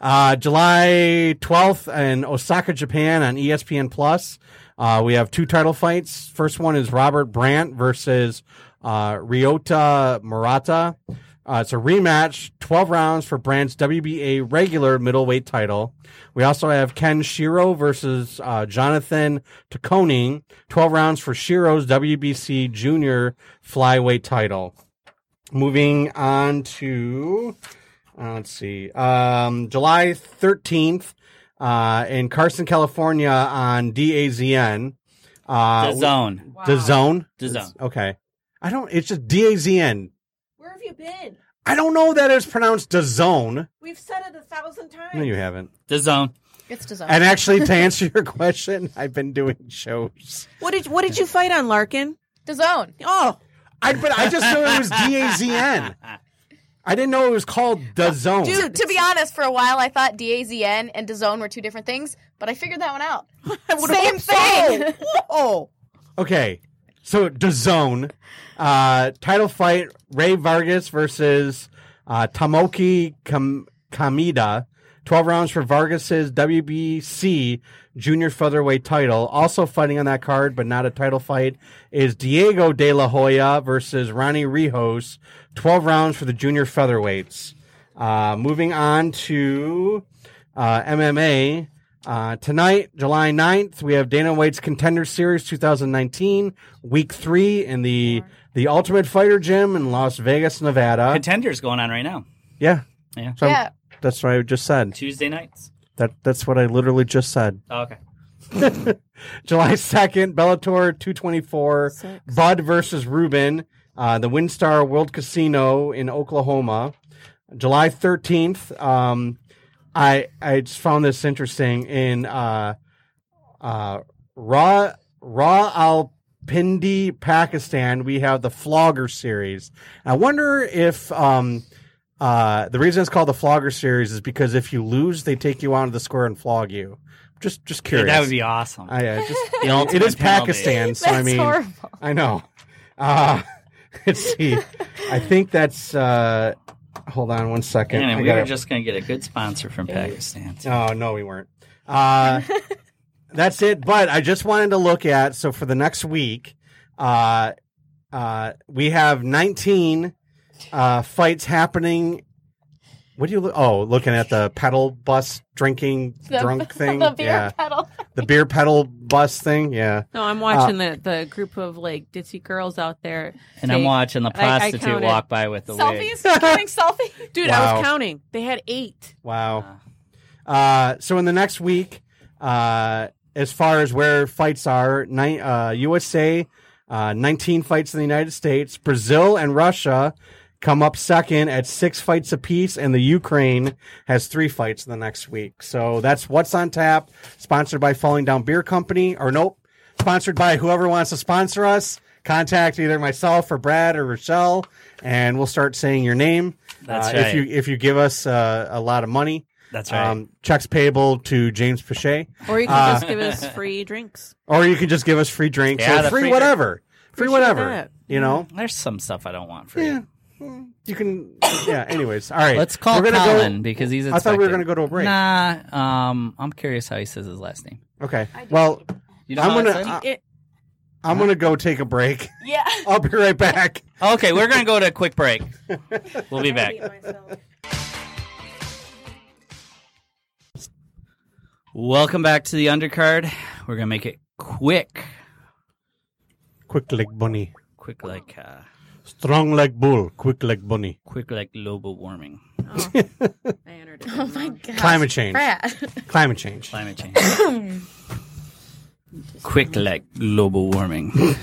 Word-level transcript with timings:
uh, 0.00 0.36
July 0.36 1.34
twelfth 1.40 1.88
in 1.88 2.24
Osaka, 2.24 2.72
Japan, 2.74 3.22
on 3.22 3.36
ESPN 3.36 3.90
Plus. 3.90 4.38
Uh, 4.76 5.02
we 5.04 5.14
have 5.14 5.30
two 5.30 5.46
title 5.46 5.72
fights. 5.72 6.28
First 6.28 6.60
one 6.60 6.76
is 6.76 6.92
Robert 6.92 7.26
Brant 7.26 7.74
versus 7.74 8.42
uh, 8.82 9.14
Ryota 9.14 10.22
Murata. 10.22 10.96
Uh, 11.48 11.62
it's 11.62 11.72
a 11.72 11.76
rematch, 11.76 12.50
12 12.60 12.90
rounds 12.90 13.24
for 13.24 13.38
Brant's 13.38 13.74
WBA 13.74 14.46
regular 14.52 14.98
middleweight 14.98 15.46
title. 15.46 15.94
We 16.34 16.44
also 16.44 16.68
have 16.68 16.94
Ken 16.94 17.22
Shiro 17.22 17.72
versus 17.72 18.38
uh, 18.44 18.66
Jonathan 18.66 19.40
Taconing, 19.70 20.42
12 20.68 20.92
rounds 20.92 21.20
for 21.20 21.32
Shiro's 21.32 21.86
WBC 21.86 22.70
junior 22.70 23.34
flyweight 23.66 24.24
title. 24.24 24.74
Moving 25.50 26.10
on 26.10 26.64
to, 26.64 27.56
uh, 28.20 28.34
let's 28.34 28.50
see, 28.50 28.90
um, 28.90 29.70
July 29.70 30.08
13th 30.08 31.14
uh, 31.58 32.04
in 32.10 32.28
Carson, 32.28 32.66
California 32.66 33.30
on 33.30 33.92
DAZN. 33.92 34.96
Uh, 35.48 35.92
The 35.92 35.96
zone. 35.96 36.54
The 36.66 36.78
zone. 36.78 37.26
The 37.38 37.48
zone. 37.48 37.72
Okay. 37.80 38.16
I 38.60 38.68
don't, 38.68 38.92
it's 38.92 39.08
just 39.08 39.26
DAZN. 39.26 40.10
Where 40.98 41.10
have 41.12 41.24
you 41.24 41.30
been? 41.30 41.36
I 41.66 41.74
don't 41.74 41.92
know 41.94 42.14
that 42.14 42.30
it's 42.30 42.46
pronounced 42.46 42.90
DAZN. 42.90 43.68
We've 43.80 43.98
said 43.98 44.22
it 44.28 44.34
a 44.36 44.40
thousand 44.40 44.88
times. 44.90 45.14
No, 45.14 45.22
you 45.22 45.34
haven't. 45.34 45.70
The 45.88 45.98
zone. 45.98 46.30
It's 46.68 46.84
designed. 46.86 47.10
And 47.10 47.24
actually, 47.24 47.60
to 47.64 47.72
answer 47.72 48.10
your 48.14 48.24
question, 48.24 48.90
I've 48.96 49.12
been 49.12 49.32
doing 49.32 49.56
shows. 49.68 50.48
What 50.60 50.72
did 50.72 50.86
What 50.86 51.02
did 51.02 51.18
you 51.18 51.26
fight 51.26 51.50
on, 51.50 51.68
Larkin? 51.68 52.16
the 52.46 52.54
zone. 52.54 52.94
Oh, 53.04 53.38
I 53.82 53.92
but 53.92 54.18
I 54.18 54.28
just 54.30 54.44
knew 54.54 54.64
it 54.64 54.78
was 54.78 54.90
D 54.90 55.16
A 55.20 55.30
Z 55.32 55.50
N. 55.50 55.94
I 56.84 56.94
didn't 56.94 57.10
know 57.10 57.26
it 57.26 57.30
was 57.30 57.44
called 57.44 57.82
the 57.96 58.12
Zone. 58.12 58.44
To, 58.46 58.70
to 58.70 58.86
be 58.86 58.98
honest, 58.98 59.34
for 59.34 59.44
a 59.44 59.52
while 59.52 59.76
I 59.78 59.90
thought 59.90 60.16
DAZN 60.16 60.90
and 60.94 61.06
DAZN 61.06 61.38
were 61.38 61.48
two 61.50 61.60
different 61.60 61.84
things, 61.84 62.16
but 62.38 62.48
I 62.48 62.54
figured 62.54 62.80
that 62.80 62.92
one 62.92 63.02
out. 63.02 63.26
Same 63.86 64.18
thing. 64.18 64.94
So. 65.02 65.20
oh, 65.28 65.70
Okay, 66.16 66.60
so 67.08 67.30
the 67.30 67.50
Zone 67.50 68.10
uh, 68.58 69.12
title 69.22 69.48
fight: 69.48 69.88
Rey 70.12 70.34
Vargas 70.34 70.90
versus 70.90 71.70
uh, 72.06 72.26
Tomoki 72.26 73.14
Kam- 73.24 73.66
Kameda. 73.90 74.66
Twelve 75.06 75.26
rounds 75.26 75.50
for 75.50 75.62
Vargas's 75.62 76.30
WBC 76.32 77.60
junior 77.96 78.28
featherweight 78.28 78.84
title. 78.84 79.26
Also 79.28 79.64
fighting 79.64 79.98
on 79.98 80.04
that 80.04 80.20
card, 80.20 80.54
but 80.54 80.66
not 80.66 80.84
a 80.84 80.90
title 80.90 81.18
fight, 81.18 81.56
is 81.90 82.14
Diego 82.14 82.74
De 82.74 82.92
La 82.92 83.08
Hoya 83.08 83.62
versus 83.64 84.12
Ronnie 84.12 84.44
Rios. 84.44 85.18
Twelve 85.54 85.86
rounds 85.86 86.18
for 86.18 86.26
the 86.26 86.34
junior 86.34 86.66
featherweights. 86.66 87.54
Uh, 87.96 88.36
moving 88.36 88.74
on 88.74 89.12
to 89.12 90.04
uh, 90.54 90.82
MMA. 90.82 91.68
Uh, 92.06 92.36
tonight, 92.36 92.90
July 92.96 93.30
9th, 93.32 93.82
we 93.82 93.94
have 93.94 94.08
Dana 94.08 94.32
White's 94.32 94.60
Contender 94.60 95.04
Series 95.04 95.44
2019, 95.44 96.54
week 96.82 97.12
three 97.12 97.64
in 97.64 97.82
the, 97.82 98.22
the 98.54 98.68
Ultimate 98.68 99.06
Fighter 99.06 99.38
Gym 99.38 99.74
in 99.76 99.90
Las 99.90 100.16
Vegas, 100.16 100.62
Nevada. 100.62 101.12
Contenders 101.12 101.60
going 101.60 101.80
on 101.80 101.90
right 101.90 102.02
now. 102.02 102.24
Yeah. 102.58 102.82
Yeah. 103.16 103.32
So 103.36 103.46
Yeah. 103.46 103.70
that's 104.00 104.22
what 104.22 104.32
I 104.32 104.42
just 104.42 104.64
said. 104.64 104.94
Tuesday 104.94 105.28
nights. 105.28 105.72
That 105.96 106.12
That's 106.22 106.46
what 106.46 106.56
I 106.56 106.66
literally 106.66 107.04
just 107.04 107.32
said. 107.32 107.60
Oh, 107.68 107.82
okay. 107.82 107.96
July 109.44 109.72
2nd, 109.72 110.32
Bellator 110.34 110.96
224, 110.96 111.90
Six. 111.90 112.34
Budd 112.34 112.60
versus 112.60 113.06
Rubin, 113.06 113.64
uh, 113.96 114.18
the 114.20 114.30
WinStar 114.30 114.88
World 114.88 115.12
Casino 115.12 115.90
in 115.90 116.08
Oklahoma. 116.08 116.92
July 117.56 117.88
13th, 117.88 118.80
um, 118.80 119.38
I 119.98 120.28
I 120.40 120.60
just 120.60 120.78
found 120.78 121.04
this 121.04 121.24
interesting 121.24 121.84
in 121.86 122.24
uh, 122.24 122.74
uh, 123.60 123.98
Raw 124.36 124.92
Raw 125.20 126.08
Alpindi, 126.46 127.18
Pakistan. 127.18 128.04
We 128.04 128.20
have 128.20 128.40
the 128.42 128.50
Flogger 128.50 129.08
series. 129.08 129.72
I 130.04 130.14
wonder 130.14 130.62
if 130.62 131.10
um, 131.10 131.64
uh, 132.20 132.68
the 132.68 132.78
reason 132.78 133.00
it's 133.00 133.10
called 133.10 133.28
the 133.28 133.34
Flogger 133.34 133.72
series 133.72 134.12
is 134.12 134.20
because 134.20 134.54
if 134.54 134.72
you 134.72 134.84
lose, 134.84 135.24
they 135.24 135.34
take 135.34 135.64
you 135.64 135.74
onto 135.74 135.90
the 135.90 136.00
square 136.00 136.26
and 136.26 136.38
flog 136.38 136.70
you. 136.70 136.96
just 137.40 137.64
just 137.66 137.82
Dude, 137.82 137.88
curious. 137.88 138.06
that 138.06 138.20
would 138.20 138.30
be 138.30 138.42
awesome. 138.42 138.88
I 138.88 139.04
uh, 139.04 139.20
just 139.26 139.94
it 139.94 140.02
is 140.02 140.14
penalty. 140.14 140.16
Pakistan, 140.52 140.94
so 140.94 141.10
I 141.10 141.22
mean, 141.24 141.38
horrible. 141.38 141.72
I 142.00 142.12
know. 142.12 142.44
Uh, 142.96 143.42
let's 144.06 144.20
see. 144.20 144.56
I 145.10 145.18
think 145.18 145.50
that's. 145.50 145.92
Uh, 145.92 146.54
hold 147.08 147.30
on 147.30 147.50
one 147.50 147.62
second. 147.62 148.02
And 148.02 148.10
I 148.10 148.16
we 148.16 148.24
gotta- 148.24 148.42
were 148.42 148.46
just 148.46 148.68
going 148.68 148.82
to 148.82 148.84
get 148.92 149.02
a 149.02 149.06
good 149.06 149.24
sponsor 149.24 149.70
from 149.70 149.86
Pakistan. 149.86 150.56
Oh 150.66 150.92
no, 150.92 151.12
we 151.14 151.22
weren't. 151.22 151.48
Uh, 151.86 152.40
that's 153.32 153.62
it. 153.62 153.80
But 153.84 154.08
I 154.08 154.20
just 154.20 154.44
wanted 154.44 154.70
to 154.70 154.76
look 154.78 155.06
at 155.06 155.34
so 155.34 155.52
for 155.52 155.66
the 155.66 155.74
next 155.74 156.04
week, 156.04 156.54
uh, 156.98 157.52
uh, 158.12 158.52
we 158.68 158.90
have 158.90 159.22
19 159.22 160.12
uh, 160.72 161.02
fights 161.02 161.44
happening. 161.44 162.24
What 163.16 163.28
do 163.28 163.32
you? 163.32 163.40
look 163.40 163.52
Oh, 163.56 163.82
looking 163.82 164.12
at 164.14 164.28
the 164.28 164.50
pedal 164.50 164.90
bus 164.92 165.42
drinking 165.54 166.14
The- 166.28 166.38
drunk 166.40 166.72
thing. 166.74 167.00
the 167.00 167.10
beer 167.10 167.26
yeah, 167.26 167.50
pedal. 167.50 167.87
The 168.18 168.26
beer 168.26 168.44
pedal 168.44 168.82
bus 168.82 169.40
thing. 169.40 169.72
Yeah. 169.72 170.02
No, 170.12 170.24
I'm 170.24 170.38
Uh, 170.38 170.40
watching 170.40 170.78
the, 170.78 170.98
the 171.00 171.24
group 171.30 171.56
of 171.56 171.78
like 171.78 172.10
ditzy 172.10 172.42
girls 172.42 172.76
out 172.76 173.00
there. 173.00 173.32
And 173.62 173.70
I'm 173.70 173.84
watching 173.84 174.24
the 174.24 174.32
I- 174.34 174.56
I 174.56 174.58
prostitute 174.70 175.02
walk 175.02 175.28
by 175.28 175.46
with 175.46 175.66
the 175.66 175.76
wig. 175.76 175.80
Selfies? 175.82 176.40
Getting 176.40 176.66
selfie? 176.66 177.32
Dude, 177.32 177.48
I 177.48 177.74
was 177.74 177.84
counting. 177.84 178.20
They 178.32 178.42
had 178.42 178.60
eight. 178.66 179.14
Wow. 179.22 179.78
Uh, 180.44 180.96
so 180.98 181.16
in 181.18 181.26
the 181.26 181.32
next 181.32 181.60
week, 181.60 182.02
uh, 182.40 183.06
as 183.36 183.52
far 183.52 183.78
as 183.82 183.92
where 183.92 184.26
fights 184.26 184.66
are, 184.66 185.06
ni- 185.06 185.38
uh, 185.38 185.70
USA, 185.70 186.44
uh, 186.88 187.12
19 187.12 187.62
fights 187.62 187.94
in 187.94 187.98
the 187.98 188.04
United 188.04 188.32
States, 188.32 188.78
Brazil 188.78 189.36
and 189.36 189.54
Russia 189.54 190.12
come 190.60 190.82
up 190.82 190.96
second 190.96 191.48
at 191.48 191.66
six 191.66 192.00
fights 192.00 192.32
apiece, 192.32 192.76
and 192.76 192.94
the 192.94 193.00
Ukraine 193.00 193.74
has 194.06 194.26
three 194.26 194.48
fights 194.48 194.86
in 194.86 194.90
the 194.90 194.96
next 194.96 195.28
week. 195.28 195.62
So 195.62 196.00
that's 196.00 196.28
what's 196.28 196.54
on 196.54 196.70
tap. 196.70 197.10
Sponsored 197.36 197.80
by 197.80 197.94
Falling 197.94 198.24
Down 198.24 198.42
Beer 198.42 198.62
Company, 198.62 199.16
or 199.16 199.30
nope, 199.30 199.58
sponsored 200.00 200.36
by 200.36 200.56
whoever 200.56 200.88
wants 200.88 201.10
to 201.10 201.16
sponsor 201.16 201.64
us. 201.64 202.00
Contact 202.24 202.78
either 202.78 202.98
myself 202.98 203.50
or 203.50 203.56
Brad 203.58 203.96
or 203.96 204.04
Rochelle, 204.04 204.66
and 205.02 205.38
we'll 205.38 205.46
start 205.46 205.74
saying 205.76 206.04
your 206.04 206.16
name. 206.16 206.54
That's 206.82 207.08
uh, 207.08 207.12
right. 207.12 207.26
If 207.28 207.34
you 207.34 207.42
if 207.44 207.68
you 207.68 207.76
give 207.78 207.96
us 207.96 208.26
uh, 208.26 208.66
a 208.70 208.80
lot 208.80 209.02
of 209.02 209.08
money, 209.08 209.46
That's 209.72 209.90
right. 209.92 210.08
um, 210.08 210.28
checks 210.42 210.66
payable 210.66 211.20
to 211.20 211.50
James 211.52 211.80
Pichet, 211.80 212.28
Or 212.48 212.60
you 212.60 212.66
can 212.66 212.74
Uh, 212.76 212.92
just 212.94 213.06
give 213.08 213.20
us 213.20 213.48
free 213.54 213.84
drinks. 213.84 214.34
or 214.46 214.66
you 214.66 214.76
can 214.76 214.88
just 214.90 215.06
give 215.06 215.16
us 215.16 215.30
free 215.30 215.48
drinks 215.48 215.82
Yeah, 215.84 216.00
or 216.06 216.10
free, 216.10 216.22
free 216.22 216.30
whatever, 216.30 216.82
free 217.12 217.28
whatever. 217.28 217.64
that. 217.66 217.92
You 218.08 218.20
know, 218.20 218.46
There's 218.54 218.74
some 218.74 218.98
stuff 218.98 219.24
I 219.24 219.32
don't 219.32 219.48
want 219.48 219.70
for 219.70 219.80
yeah, 219.80 220.00
you. 220.40 220.68
you 220.86 220.94
can. 220.94 221.34
Yeah. 221.66 221.84
Anyways, 221.88 222.30
all 222.30 222.38
right. 222.38 222.56
Let's 222.56 222.76
call 222.76 223.00
We're 223.02 223.10
gonna 223.10 223.24
Colin 223.24 223.56
Go, 223.56 223.62
because 223.62 223.90
he's. 223.90 224.06
I 224.06 224.18
thought 224.18 224.38
we 224.38 224.44
were 224.44 224.48
going 224.48 224.60
to 224.60 224.66
go 224.66 224.74
to 224.74 224.82
a 224.82 224.88
break. 224.88 225.04
Nah, 225.04 225.58
um, 225.72 226.34
I'm 226.38 226.52
curious 226.52 226.88
how 226.88 226.96
he 226.98 227.04
says 227.04 227.26
his 227.26 227.38
last 227.38 227.64
name. 227.64 227.80
Okay. 228.00 228.28
Well, 228.50 228.82
You 229.26 229.36
know 229.36 229.42
I'm 229.42 229.64
gonna- 229.64 229.82
I- 229.86 230.00
It, 230.06 230.22
I'm 231.04 231.16
going 231.16 231.28
to 231.30 231.36
go 231.36 231.54
take 231.56 231.78
a 231.80 231.84
break. 231.84 232.28
Yeah. 232.44 232.64
I'll 232.86 233.00
be 233.00 233.08
right 233.10 233.36
back. 233.36 233.82
Okay, 234.02 234.32
we're 234.32 234.48
gonna 234.48 234.64
go 234.64 234.78
to 234.80 234.86
a 234.86 234.90
quick 234.90 235.14
break. 235.16 235.42
We'll 236.30 236.42
be 236.42 236.52
back. 236.52 236.74
Welcome 241.74 242.22
back 242.22 242.44
to 242.44 242.56
the 242.56 242.66
undercard. 242.66 243.30
We're 243.66 243.76
gonna 243.76 243.86
make 243.86 244.06
it 244.06 244.18
quick, 244.38 245.04
Quick 246.66 246.90
like 246.92 247.06
bunny, 247.12 247.52
quick 247.76 248.02
like 248.04 248.36
uh, 248.38 248.58
strong 249.08 249.52
like 249.52 249.74
bull, 249.74 250.10
quick 250.16 250.42
like 250.42 250.66
bunny. 250.66 250.98
quick 251.04 251.30
like 251.30 251.52
global 251.52 251.96
warming, 251.96 252.40
oh, 252.68 252.90
I 253.66 253.72
entered 253.72 254.02
it. 254.02 254.08
Oh 254.18 254.26
my 254.26 254.48
god. 254.48 254.76
Climate 254.76 255.10
change. 255.10 255.32
Brad. 255.32 255.72
Climate 256.08 256.38
change. 256.38 256.70
climate 256.70 256.96
change. 256.96 257.16
quick 259.42 259.76
like 259.76 260.04
global 260.14 260.70
warming. 260.70 261.12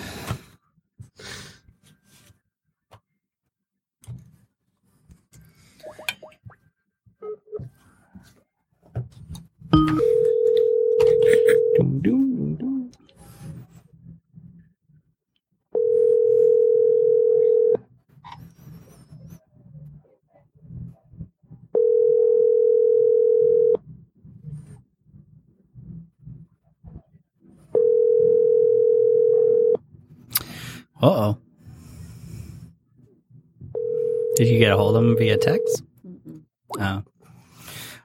Dum, 11.78 12.00
dum, 12.02 12.25
Uh 31.02 31.08
oh. 31.08 31.38
Did 34.36 34.48
you 34.48 34.60
get 34.60 34.72
a 34.72 34.78
hold 34.78 34.96
of 34.96 35.04
him 35.04 35.18
via 35.18 35.38
text? 35.38 35.84
Oh. 36.78 37.04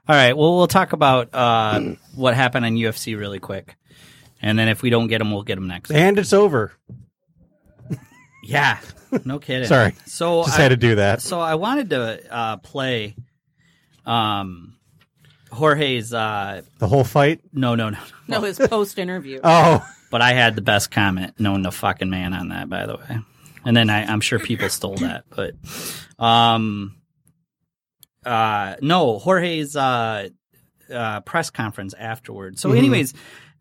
All 0.07 0.15
right. 0.15 0.35
Well, 0.35 0.55
we'll 0.57 0.67
talk 0.67 0.93
about 0.93 1.33
uh, 1.33 1.81
what 2.15 2.35
happened 2.35 2.65
on 2.65 2.73
UFC 2.75 3.17
really 3.17 3.39
quick, 3.39 3.75
and 4.41 4.57
then 4.57 4.67
if 4.69 4.81
we 4.81 4.89
don't 4.89 5.07
get 5.07 5.21
him, 5.21 5.31
we'll 5.31 5.43
get 5.43 5.57
him 5.57 5.67
next. 5.67 5.91
And 5.91 6.17
it's 6.17 6.33
over. 6.33 6.71
Yeah. 8.43 8.79
No 9.23 9.37
kidding. 9.37 9.67
Sorry. 9.67 9.93
So 10.07 10.43
Just 10.45 10.57
I, 10.57 10.63
had 10.63 10.69
to 10.69 10.75
do 10.75 10.95
that. 10.95 11.21
so 11.21 11.39
I 11.39 11.53
wanted 11.55 11.91
to 11.91 12.33
uh, 12.35 12.57
play 12.57 13.15
um, 14.03 14.77
Jorge's. 15.51 16.11
Uh, 16.11 16.63
The 16.79 16.87
whole 16.87 17.03
fight. 17.03 17.41
no, 17.53 17.75
no, 17.75 17.91
no. 17.91 17.99
No, 18.27 18.41
his 18.41 18.57
post 18.67 18.97
interview. 18.97 19.39
Oh, 19.43 19.85
But 20.11 20.21
I 20.21 20.33
had 20.33 20.55
the 20.55 20.61
best 20.61 20.91
comment 20.91 21.39
known 21.39 21.63
to 21.63 21.71
fucking 21.71 22.09
man 22.11 22.33
on 22.33 22.49
that, 22.49 22.69
by 22.69 22.85
the 22.85 22.97
way. 22.97 23.19
And 23.65 23.75
then 23.75 23.89
I, 23.89 24.03
I'm 24.03 24.21
sure 24.21 24.37
people 24.39 24.69
stole 24.69 24.97
that, 24.97 25.23
but 25.29 25.53
um, 26.23 26.95
uh, 28.25 28.75
no, 28.81 29.19
Jorge's 29.19 29.75
uh, 29.75 30.29
uh, 30.93 31.21
press 31.21 31.49
conference 31.49 31.93
afterwards. 31.97 32.61
So, 32.61 32.69
Mhm. 32.69 32.77
anyways, 32.77 33.13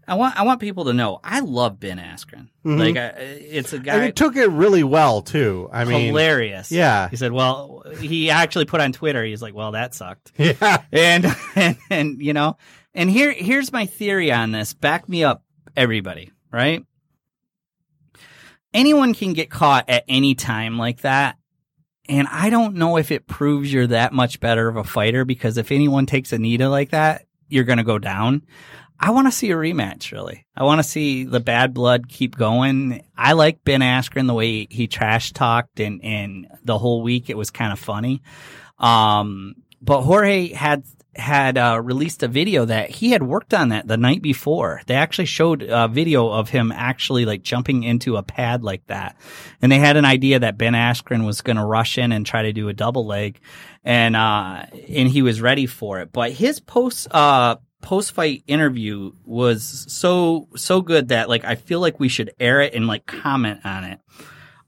I 0.09 0.15
want 0.15 0.39
I 0.39 0.43
want 0.43 0.61
people 0.61 0.87
to 0.87 0.93
know 0.93 1.21
I 1.23 1.41
love 1.41 1.79
Ben 1.79 1.99
Askren. 1.99 2.49
Mhm. 2.65 2.79
Like, 2.79 2.97
I, 2.97 3.09
it's 3.21 3.73
a 3.73 3.77
and 3.77 3.85
guy 3.85 4.07
he 4.07 4.13
took 4.13 4.37
it 4.37 4.49
really 4.49 4.83
well 4.83 5.23
too. 5.23 5.69
I 5.73 5.85
mean, 5.85 6.09
hilarious. 6.09 6.73
yeah. 6.73 7.09
he 7.09 7.17
said, 7.17 7.33
"Well, 7.33 7.85
he 8.01 8.31
actually 8.31 8.65
put 8.65 8.81
on 8.81 8.93
Twitter. 8.93 9.23
He's 9.25 9.41
like, 9.43 9.55
well, 9.55 9.73
that 9.73 9.95
sucked." 9.95 10.33
yeah. 10.39 10.83
and, 10.91 11.27
and 11.55 11.77
and 11.91 12.21
you 12.23 12.33
know 12.33 12.57
and 12.95 13.09
here 13.09 13.33
here's 13.33 13.73
my 13.73 13.87
theory 13.87 14.33
on 14.33 14.51
this 14.51 14.73
back 14.75 15.09
me 15.09 15.23
up 15.25 15.45
everybody 15.77 16.33
right? 16.53 16.85
Anyone 18.73 19.15
can 19.15 19.33
get 19.33 19.51
caught 19.51 19.89
at 19.89 20.05
any 20.09 20.35
time 20.35 20.79
like 20.79 21.01
that 21.01 21.37
and 22.09 22.27
i 22.31 22.49
don't 22.49 22.77
know 22.77 22.97
if 22.97 23.11
it 23.11 23.27
proves 23.27 23.71
you're 23.71 23.87
that 23.87 24.13
much 24.13 24.41
better 24.41 24.69
of 24.69 24.77
a 24.77 24.85
fighter 24.85 25.25
because 25.25 25.59
if 25.59 25.71
anyone 25.71 26.07
takes 26.07 26.33
Anita 26.33 26.69
like 26.69 26.91
that 26.91 27.27
you're 27.51 27.65
going 27.65 27.79
to 27.79 27.85
go 27.85 27.99
down. 27.99 28.43
I 28.99 29.11
want 29.11 29.27
to 29.27 29.33
see 29.33 29.51
a 29.51 29.57
rematch 29.57 30.13
really. 30.13 30.47
I 30.55 30.65
want 30.65 30.79
to 30.79 30.89
see 30.89 31.25
the 31.25 31.41
bad 31.41 31.75
blood 31.75 32.09
keep 32.09 32.37
going. 32.37 33.03
I 33.17 33.33
like 33.33 33.65
ben 33.65 33.81
askren 33.81 34.27
the 34.27 34.35
way 34.35 34.67
he 34.71 34.87
trash 34.87 35.33
talked 35.33 35.81
and 35.81 36.03
and 36.05 36.47
the 36.65 36.79
whole 36.79 37.03
week 37.03 37.29
it 37.29 37.37
was 37.37 37.51
kind 37.51 37.73
of 37.73 37.79
funny. 37.79 38.23
Um 38.79 39.57
but 39.83 40.03
Jorge 40.03 40.53
had 40.53 40.85
had 41.17 41.59
uh, 41.59 41.81
released 41.83 42.23
a 42.23 42.29
video 42.29 42.65
that 42.65 42.89
he 42.89 43.11
had 43.11 43.23
worked 43.23 43.53
on 43.53 43.71
that 43.71 43.89
the 43.89 43.97
night 43.97 44.23
before. 44.23 44.81
They 44.87 44.95
actually 44.95 45.25
showed 45.27 45.63
a 45.63 45.89
video 45.89 46.29
of 46.29 46.51
him 46.51 46.71
actually 46.73 47.25
like 47.25 47.43
jumping 47.43 47.83
into 47.83 48.17
a 48.17 48.23
pad 48.23 48.63
like 48.63 48.87
that, 48.87 49.17
and 49.61 49.73
they 49.73 49.79
had 49.79 49.97
an 49.97 50.05
idea 50.05 50.39
that 50.39 50.57
Ben 50.57 50.75
Askren 50.75 51.27
was 51.27 51.41
going 51.41 51.57
to 51.57 51.65
rush 51.65 51.99
in 51.99 52.13
and 52.13 52.25
try 52.25 52.43
to 52.43 52.53
do 52.53 52.69
a 52.69 52.73
double 52.73 53.07
leg, 53.07 53.41
and 53.85 54.15
uh, 54.15 54.65
and 54.89 55.09
he 55.09 55.23
was 55.23 55.41
ready 55.41 55.67
for 55.67 56.01
it. 56.01 56.13
But 56.13 56.33
his 56.33 56.61
post 56.61 57.09
uh 57.11 57.57
post 57.81 58.13
fight 58.13 58.45
interview 58.47 59.13
was 59.25 59.87
so 59.89 60.49
so 60.55 60.81
good 60.81 61.09
that 61.09 61.29
like 61.29 61.45
I 61.45 61.57
feel 61.57 61.81
like 61.81 61.99
we 61.99 62.09
should 62.09 62.33
air 62.39 62.61
it 62.61 62.75
and 62.75 62.87
like 62.87 63.07
comment 63.07 63.61
on 63.65 63.85
it, 63.85 64.01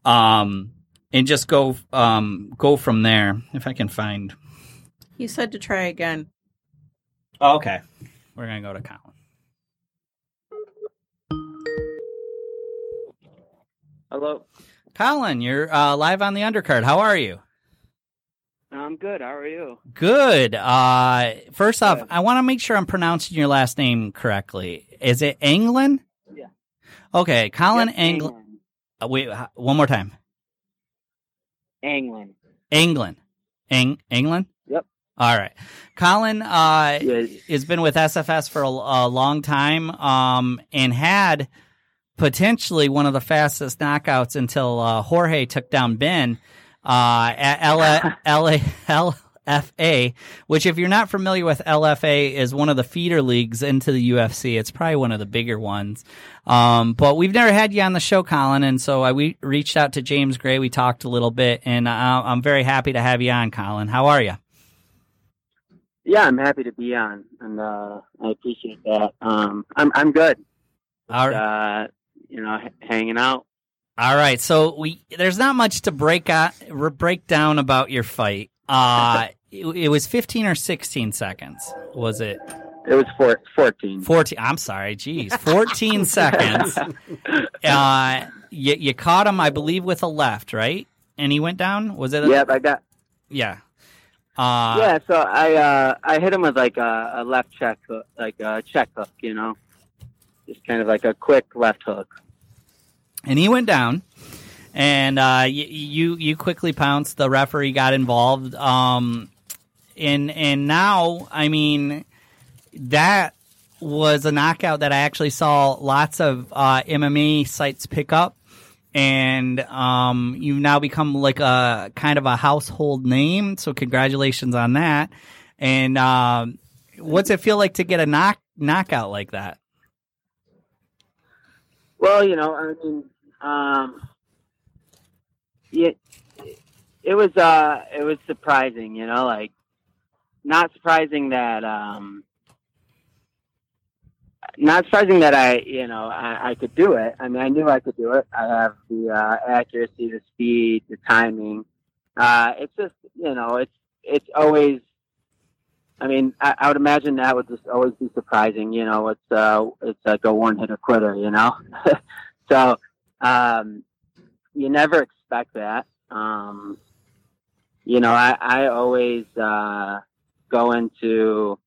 um, 0.04 0.72
and 1.12 1.24
just 1.24 1.46
go 1.46 1.76
um 1.92 2.52
go 2.58 2.76
from 2.76 3.02
there 3.02 3.40
if 3.52 3.68
I 3.68 3.74
can 3.74 3.88
find. 3.88 4.34
He 5.16 5.28
said 5.28 5.52
to 5.52 5.58
try 5.60 5.82
again. 5.82 6.31
Oh, 7.44 7.56
okay. 7.56 7.80
We're 8.36 8.46
gonna 8.46 8.60
go 8.62 8.72
to 8.72 8.80
Colin. 8.80 9.00
Hello. 14.12 14.44
Colin, 14.94 15.40
you're 15.40 15.72
uh, 15.74 15.96
live 15.96 16.22
on 16.22 16.34
the 16.34 16.42
undercard. 16.42 16.84
How 16.84 17.00
are 17.00 17.16
you? 17.16 17.40
I'm 18.70 18.94
good. 18.96 19.20
How 19.20 19.34
are 19.34 19.46
you? 19.46 19.78
Good. 19.92 20.54
Uh, 20.54 21.34
first 21.50 21.82
off, 21.82 22.04
I 22.10 22.20
want 22.20 22.38
to 22.38 22.44
make 22.44 22.60
sure 22.60 22.76
I'm 22.76 22.86
pronouncing 22.86 23.36
your 23.36 23.48
last 23.48 23.76
name 23.76 24.12
correctly. 24.12 24.86
Is 25.00 25.20
it 25.20 25.36
Anglin? 25.42 25.98
Yeah. 26.32 26.46
Okay, 27.12 27.50
Colin 27.50 27.88
Yep, 27.88 27.98
Anglin. 27.98 28.58
Uh, 29.02 29.08
wait, 29.08 29.28
one 29.54 29.76
more 29.76 29.88
time. 29.88 30.12
Anglin. 31.82 32.34
Anglin. 32.70 33.16
Ang 33.68 33.98
Anglin. 34.12 34.46
All 35.22 35.38
right. 35.38 35.52
Colin 35.94 36.42
uh, 36.42 36.98
Yeah. 37.00 37.26
has 37.48 37.64
been 37.64 37.80
with 37.80 37.94
SFS 37.94 38.50
for 38.50 38.62
a, 38.62 38.68
a 38.68 39.06
long 39.08 39.40
time 39.42 39.88
um, 39.92 40.60
and 40.72 40.92
had 40.92 41.46
potentially 42.16 42.88
one 42.88 43.06
of 43.06 43.12
the 43.12 43.20
fastest 43.20 43.78
knockouts 43.78 44.34
until 44.34 44.80
uh, 44.80 45.02
Jorge 45.02 45.46
took 45.46 45.70
down 45.70 45.94
Ben 45.94 46.38
uh, 46.84 47.32
at 47.36 47.72
LA, 47.72 48.00
LA, 48.26 48.56
LFA, 49.46 50.14
which, 50.48 50.66
if 50.66 50.76
you're 50.76 50.88
not 50.88 51.08
familiar 51.08 51.44
with 51.44 51.62
LFA, 51.64 52.32
is 52.32 52.52
one 52.52 52.68
of 52.68 52.76
the 52.76 52.82
feeder 52.82 53.22
leagues 53.22 53.62
into 53.62 53.92
the 53.92 54.10
UFC. 54.10 54.58
It's 54.58 54.72
probably 54.72 54.96
one 54.96 55.12
of 55.12 55.20
the 55.20 55.26
bigger 55.26 55.56
ones. 55.56 56.04
Um, 56.48 56.94
but 56.94 57.16
we've 57.16 57.32
never 57.32 57.52
had 57.52 57.72
you 57.72 57.82
on 57.82 57.92
the 57.92 58.00
show, 58.00 58.24
Colin, 58.24 58.64
and 58.64 58.80
so 58.80 59.02
I 59.02 59.12
we 59.12 59.36
reached 59.40 59.76
out 59.76 59.92
to 59.92 60.02
James 60.02 60.36
Gray. 60.36 60.58
We 60.58 60.68
talked 60.68 61.04
a 61.04 61.08
little 61.08 61.30
bit, 61.30 61.62
and 61.64 61.86
uh, 61.86 62.22
I'm 62.24 62.42
very 62.42 62.64
happy 62.64 62.94
to 62.94 63.00
have 63.00 63.22
you 63.22 63.30
on, 63.30 63.52
Colin. 63.52 63.86
How 63.86 64.06
are 64.06 64.20
you? 64.20 64.36
Yeah, 66.12 66.26
I'm 66.26 66.36
happy 66.36 66.62
to 66.64 66.72
be 66.72 66.94
on, 66.94 67.24
and 67.40 67.58
uh, 67.58 68.00
I 68.22 68.30
appreciate 68.30 68.84
that. 68.84 69.12
Um, 69.22 69.64
I'm 69.74 69.90
I'm 69.94 70.12
good. 70.12 70.36
All 71.08 71.30
right. 71.30 71.84
Uh, 71.84 71.86
you 72.28 72.42
know, 72.42 72.58
h- 72.62 72.72
hanging 72.80 73.16
out. 73.16 73.46
All 73.96 74.14
right, 74.14 74.38
so 74.38 74.78
we 74.78 75.02
there's 75.16 75.38
not 75.38 75.56
much 75.56 75.80
to 75.82 75.90
break 75.92 76.28
out 76.28 76.52
re- 76.68 76.90
break 76.90 77.26
down 77.26 77.58
about 77.58 77.90
your 77.90 78.02
fight. 78.02 78.50
Uh 78.68 79.28
it, 79.50 79.64
it 79.66 79.88
was 79.88 80.06
15 80.06 80.44
or 80.44 80.54
16 80.54 81.12
seconds. 81.12 81.72
Was 81.94 82.20
it 82.20 82.38
It 82.86 82.94
was 82.94 83.06
four, 83.16 83.40
14. 83.56 84.02
14? 84.02 84.38
I'm 84.38 84.58
sorry, 84.58 84.96
geez, 84.96 85.34
14 85.36 86.04
seconds. 86.18 86.78
Uh, 87.64 88.26
you, 88.50 88.74
you 88.78 88.92
caught 88.92 89.26
him, 89.26 89.40
I 89.40 89.48
believe, 89.50 89.82
with 89.84 90.02
a 90.02 90.06
left, 90.06 90.52
right? 90.52 90.86
And 91.16 91.30
he 91.32 91.40
went 91.40 91.56
down. 91.56 91.96
Was 91.96 92.12
it? 92.12 92.24
A, 92.24 92.28
Yep, 92.28 92.50
I 92.50 92.58
got. 92.58 92.82
Yeah. 93.30 93.58
Uh, 94.38 94.76
yeah, 94.80 94.98
so 95.06 95.14
I 95.14 95.54
uh, 95.54 95.94
I 96.02 96.18
hit 96.18 96.32
him 96.32 96.40
with 96.42 96.56
like 96.56 96.76
a, 96.78 97.12
a 97.16 97.24
left 97.24 97.52
check 97.52 97.78
hook, 97.86 98.06
like 98.18 98.38
a 98.40 98.62
check 98.62 98.88
hook, 98.96 99.10
you 99.20 99.34
know, 99.34 99.56
just 100.46 100.66
kind 100.66 100.80
of 100.80 100.86
like 100.88 101.04
a 101.04 101.12
quick 101.14 101.46
left 101.54 101.82
hook. 101.82 102.08
and 103.24 103.38
he 103.38 103.48
went 103.48 103.66
down. 103.66 104.02
And 104.74 105.18
uh, 105.18 105.44
y- 105.44 105.48
you 105.48 106.16
you 106.16 106.34
quickly 106.34 106.72
pounced. 106.72 107.18
The 107.18 107.28
referee 107.28 107.72
got 107.72 107.92
involved. 107.92 108.54
Um, 108.54 109.28
and 109.98 110.30
and 110.30 110.66
now, 110.66 111.28
I 111.30 111.48
mean, 111.48 112.06
that 112.72 113.34
was 113.80 114.24
a 114.24 114.32
knockout 114.32 114.80
that 114.80 114.90
I 114.92 114.98
actually 114.98 115.28
saw 115.28 115.72
lots 115.72 116.20
of 116.20 116.50
uh, 116.52 116.82
MMA 116.84 117.46
sites 117.46 117.84
pick 117.84 118.14
up. 118.14 118.34
And 118.94 119.60
um, 119.60 120.36
you've 120.38 120.60
now 120.60 120.78
become 120.78 121.14
like 121.14 121.40
a 121.40 121.90
kind 121.94 122.18
of 122.18 122.26
a 122.26 122.36
household 122.36 123.06
name. 123.06 123.56
So 123.56 123.72
congratulations 123.72 124.54
on 124.54 124.74
that. 124.74 125.10
And 125.58 125.96
um, 125.96 126.58
what's 126.98 127.30
it 127.30 127.40
feel 127.40 127.56
like 127.56 127.74
to 127.74 127.84
get 127.84 128.00
a 128.00 128.06
knock 128.06 128.38
knockout 128.56 129.10
like 129.10 129.30
that? 129.30 129.58
Well, 131.98 132.24
you 132.26 132.36
know, 132.36 132.54
I 132.54 132.74
mean, 132.84 133.04
um, 133.40 134.08
it, 135.70 135.98
it 137.02 137.14
was 137.14 137.36
uh, 137.36 137.84
it 137.96 138.04
was 138.04 138.18
surprising, 138.26 138.94
you 138.94 139.06
know, 139.06 139.24
like 139.24 139.52
not 140.44 140.72
surprising 140.72 141.30
that 141.30 141.64
um, 141.64 142.24
not 144.58 144.84
surprising 144.84 145.20
that 145.20 145.34
I, 145.34 145.58
you 145.58 145.86
know, 145.86 146.06
I, 146.06 146.50
I 146.50 146.54
could 146.54 146.74
do 146.74 146.94
it. 146.94 147.14
I 147.18 147.28
mean, 147.28 147.42
I 147.42 147.48
knew 147.48 147.68
I 147.68 147.80
could 147.80 147.96
do 147.96 148.12
it. 148.12 148.26
I 148.36 148.46
have 148.46 148.76
the 148.90 149.10
uh, 149.10 149.36
accuracy, 149.48 150.10
the 150.10 150.20
speed, 150.34 150.84
the 150.88 150.98
timing. 151.08 151.64
Uh, 152.16 152.52
it's 152.58 152.72
just, 152.76 152.94
you 153.14 153.34
know, 153.34 153.56
it's 153.56 153.72
it's 154.02 154.28
always. 154.34 154.80
I 156.00 156.08
mean, 156.08 156.34
I, 156.40 156.54
I 156.58 156.68
would 156.68 156.76
imagine 156.76 157.16
that 157.16 157.34
would 157.34 157.48
just 157.48 157.66
always 157.68 157.94
be 157.94 158.10
surprising. 158.14 158.72
You 158.72 158.84
know, 158.84 159.08
it's 159.08 159.30
uh, 159.30 159.66
it's 159.82 160.04
like 160.04 160.24
a 160.24 160.32
one 160.32 160.58
hitter 160.58 160.76
quitter. 160.76 161.14
You 161.14 161.30
know, 161.30 161.56
so 162.50 162.76
um, 163.20 163.84
you 164.54 164.68
never 164.68 165.02
expect 165.02 165.54
that. 165.54 165.86
Um, 166.10 166.76
you 167.84 168.00
know, 168.00 168.12
I, 168.12 168.36
I 168.38 168.66
always 168.66 169.24
uh, 169.36 170.00
go 170.50 170.72
into. 170.72 171.58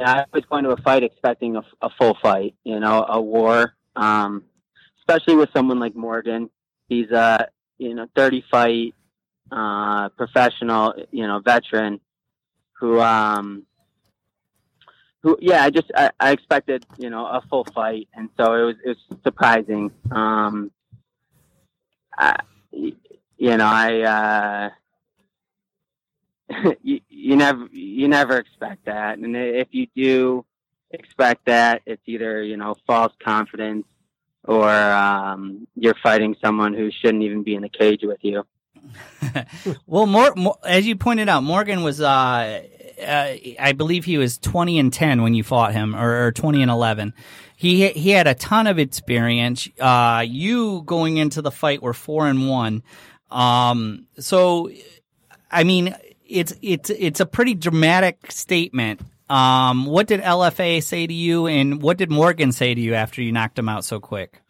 I 0.00 0.24
was 0.32 0.44
going 0.50 0.64
to 0.64 0.70
a 0.70 0.76
fight 0.78 1.02
expecting 1.02 1.56
a, 1.56 1.62
a 1.80 1.90
full 1.90 2.16
fight. 2.22 2.54
You 2.64 2.80
know, 2.80 3.04
a 3.08 3.20
war. 3.20 3.74
Um, 3.96 4.44
especially 5.00 5.36
with 5.36 5.50
someone 5.52 5.78
like 5.78 5.94
Morgan, 5.94 6.50
he's 6.88 7.10
a 7.10 7.48
you 7.78 7.94
know 7.94 8.06
thirty 8.14 8.44
fight 8.50 8.94
uh, 9.50 10.08
professional. 10.10 10.94
You 11.10 11.26
know, 11.26 11.40
veteran 11.40 12.00
who 12.82 13.00
um 13.00 13.64
who 15.22 15.38
yeah 15.40 15.62
i 15.62 15.70
just 15.70 15.90
I, 15.94 16.10
I 16.18 16.32
expected 16.32 16.84
you 16.98 17.10
know 17.10 17.26
a 17.26 17.40
full 17.48 17.64
fight 17.64 18.08
and 18.12 18.28
so 18.36 18.54
it 18.54 18.64
was 18.64 18.76
it 18.84 18.88
was 18.88 19.18
surprising 19.22 19.92
um 20.10 20.72
I, 22.18 22.40
you 22.72 23.56
know 23.56 23.66
i 23.66 24.00
uh 24.00 24.70
you, 26.82 27.00
you 27.08 27.36
never 27.36 27.66
you 27.70 28.08
never 28.08 28.38
expect 28.38 28.86
that 28.86 29.18
and 29.18 29.36
if 29.36 29.68
you 29.70 29.86
do 29.94 30.44
expect 30.90 31.46
that 31.46 31.82
it's 31.86 32.02
either 32.06 32.42
you 32.42 32.56
know 32.56 32.74
false 32.86 33.12
confidence 33.22 33.86
or 34.44 34.68
um 34.70 35.66
you're 35.74 35.96
fighting 36.02 36.36
someone 36.42 36.74
who 36.74 36.90
shouldn't 36.90 37.22
even 37.22 37.42
be 37.42 37.54
in 37.54 37.62
the 37.62 37.68
cage 37.68 38.00
with 38.02 38.18
you 38.22 38.44
well, 39.86 40.06
more, 40.06 40.34
more 40.34 40.58
as 40.64 40.86
you 40.86 40.96
pointed 40.96 41.28
out, 41.28 41.42
Morgan 41.42 41.82
was, 41.82 42.00
uh, 42.00 42.62
uh, 43.00 43.34
I 43.58 43.72
believe 43.76 44.04
he 44.04 44.18
was 44.18 44.38
twenty 44.38 44.78
and 44.78 44.92
ten 44.92 45.22
when 45.22 45.34
you 45.34 45.42
fought 45.42 45.72
him, 45.72 45.94
or, 45.94 46.26
or 46.26 46.32
twenty 46.32 46.62
and 46.62 46.70
eleven. 46.70 47.14
He 47.56 47.88
he 47.88 48.10
had 48.10 48.26
a 48.26 48.34
ton 48.34 48.66
of 48.66 48.78
experience. 48.78 49.68
Uh, 49.78 50.24
you 50.26 50.82
going 50.82 51.16
into 51.16 51.42
the 51.42 51.50
fight 51.50 51.82
were 51.82 51.94
four 51.94 52.26
and 52.26 52.48
one. 52.48 52.82
Um, 53.30 54.06
so, 54.18 54.70
I 55.50 55.64
mean, 55.64 55.94
it's 56.32 56.54
it's 56.62 56.90
it's 56.90 57.20
a 57.20 57.26
pretty 57.26 57.54
dramatic 57.54 58.30
statement. 58.32 59.00
Um, 59.28 59.86
what 59.86 60.06
did 60.08 60.20
LFA 60.20 60.82
say 60.82 61.06
to 61.06 61.14
you, 61.14 61.46
and 61.46 61.80
what 61.80 61.96
did 61.96 62.10
Morgan 62.10 62.52
say 62.52 62.74
to 62.74 62.80
you 62.80 62.94
after 62.94 63.22
you 63.22 63.32
knocked 63.32 63.58
him 63.58 63.68
out 63.68 63.84
so 63.84 64.00
quick? 64.00 64.40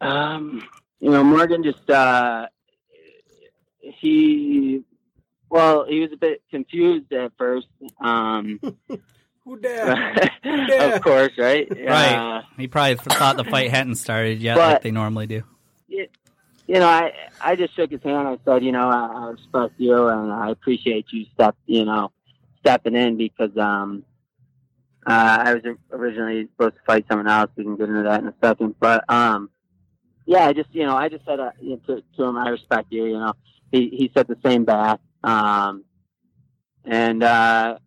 Um, 0.00 0.62
you 1.00 1.10
know, 1.10 1.22
Morgan 1.24 1.62
just 1.62 1.88
uh, 1.90 2.46
he 3.80 4.82
well, 5.50 5.84
he 5.86 6.00
was 6.00 6.12
a 6.12 6.16
bit 6.16 6.42
confused 6.50 7.12
at 7.12 7.32
first. 7.36 7.66
Um, 8.00 8.60
Who 9.44 9.58
dare? 9.58 10.12
of 10.94 11.02
course, 11.02 11.32
right? 11.38 11.66
Right. 11.70 12.12
Uh, 12.14 12.42
He 12.56 12.68
probably 12.68 12.96
thought 12.96 13.36
the 13.36 13.44
fight 13.44 13.70
hadn't 13.70 13.96
started 13.96 14.38
yet, 14.40 14.56
But- 14.56 14.72
like 14.74 14.82
they 14.82 14.90
normally 14.90 15.26
do. 15.26 15.42
You 16.70 16.78
know, 16.78 16.86
I 16.86 17.12
I 17.40 17.56
just 17.56 17.74
shook 17.74 17.90
his 17.90 18.00
hand. 18.04 18.28
I 18.28 18.38
said, 18.44 18.62
you 18.62 18.70
know, 18.70 18.88
I, 18.88 19.10
I 19.12 19.26
respect 19.30 19.74
you 19.78 20.06
and 20.06 20.30
I 20.30 20.50
appreciate 20.50 21.06
you 21.10 21.26
step, 21.34 21.56
you 21.66 21.84
know, 21.84 22.12
stepping 22.60 22.94
in 22.94 23.16
because 23.16 23.50
um, 23.56 24.04
uh, 25.04 25.38
I 25.40 25.54
was 25.54 25.64
originally 25.90 26.48
supposed 26.52 26.76
to 26.76 26.80
fight 26.86 27.06
someone 27.08 27.26
else. 27.26 27.50
We 27.56 27.64
can 27.64 27.74
get 27.74 27.88
into 27.88 28.04
that 28.04 28.20
in 28.20 28.28
a 28.28 28.34
second, 28.40 28.76
but 28.78 29.02
um, 29.12 29.50
yeah, 30.26 30.46
I 30.46 30.52
just, 30.52 30.72
you 30.72 30.86
know, 30.86 30.96
I 30.96 31.08
just 31.08 31.24
said 31.24 31.40
uh, 31.40 31.50
you 31.60 31.70
know, 31.70 31.96
to, 31.96 32.04
to 32.16 32.22
him, 32.22 32.36
I 32.36 32.50
respect 32.50 32.92
you. 32.92 33.04
You 33.06 33.18
know, 33.18 33.32
he 33.72 33.88
he 33.88 34.12
said 34.14 34.28
the 34.28 34.38
same 34.44 34.64
back, 34.64 35.00
um, 35.24 35.82
and 36.84 37.24
uh, 37.24 37.78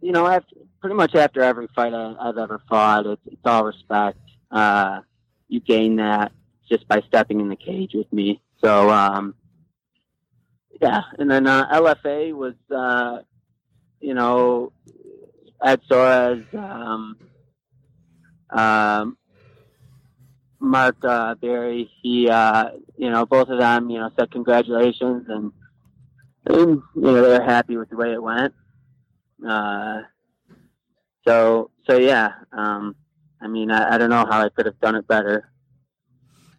you 0.00 0.12
know, 0.12 0.26
after 0.26 0.56
pretty 0.80 0.96
much 0.96 1.14
after 1.14 1.42
every 1.42 1.68
fight 1.76 1.92
I, 1.92 2.16
I've 2.18 2.38
ever 2.38 2.62
fought, 2.66 3.04
it's, 3.04 3.20
it's 3.26 3.42
all 3.44 3.64
respect. 3.64 4.20
Uh, 4.50 5.00
you 5.48 5.60
gain 5.60 5.96
that 5.96 6.32
just 6.68 6.86
by 6.88 7.02
stepping 7.08 7.40
in 7.40 7.48
the 7.48 7.56
cage 7.56 7.92
with 7.94 8.12
me. 8.12 8.40
So, 8.62 8.90
um, 8.90 9.34
yeah. 10.80 11.02
And 11.18 11.30
then 11.30 11.46
uh, 11.46 11.68
LFA 11.72 12.32
was, 12.34 12.54
uh, 12.74 13.22
you 14.00 14.14
know, 14.14 14.72
Ed 15.62 15.80
Soares, 15.88 16.52
um, 16.54 17.16
um, 18.50 19.16
Mark 20.58 20.96
uh, 21.04 21.34
Berry. 21.36 21.90
He, 22.02 22.28
uh, 22.28 22.70
you 22.96 23.10
know, 23.10 23.26
both 23.26 23.48
of 23.48 23.58
them, 23.58 23.90
you 23.90 23.98
know, 23.98 24.10
said 24.18 24.30
congratulations, 24.30 25.26
and, 25.28 25.52
and 26.46 26.82
you 26.94 27.02
know 27.02 27.22
they're 27.22 27.44
happy 27.44 27.76
with 27.76 27.90
the 27.90 27.96
way 27.96 28.12
it 28.12 28.22
went. 28.22 28.54
Uh, 29.46 30.02
so, 31.26 31.70
so 31.88 31.96
yeah. 31.96 32.32
Um, 32.52 32.96
I 33.40 33.48
mean, 33.48 33.70
I, 33.70 33.94
I 33.94 33.98
don't 33.98 34.10
know 34.10 34.26
how 34.28 34.40
I 34.44 34.48
could 34.48 34.66
have 34.66 34.80
done 34.80 34.94
it 34.94 35.06
better. 35.06 35.51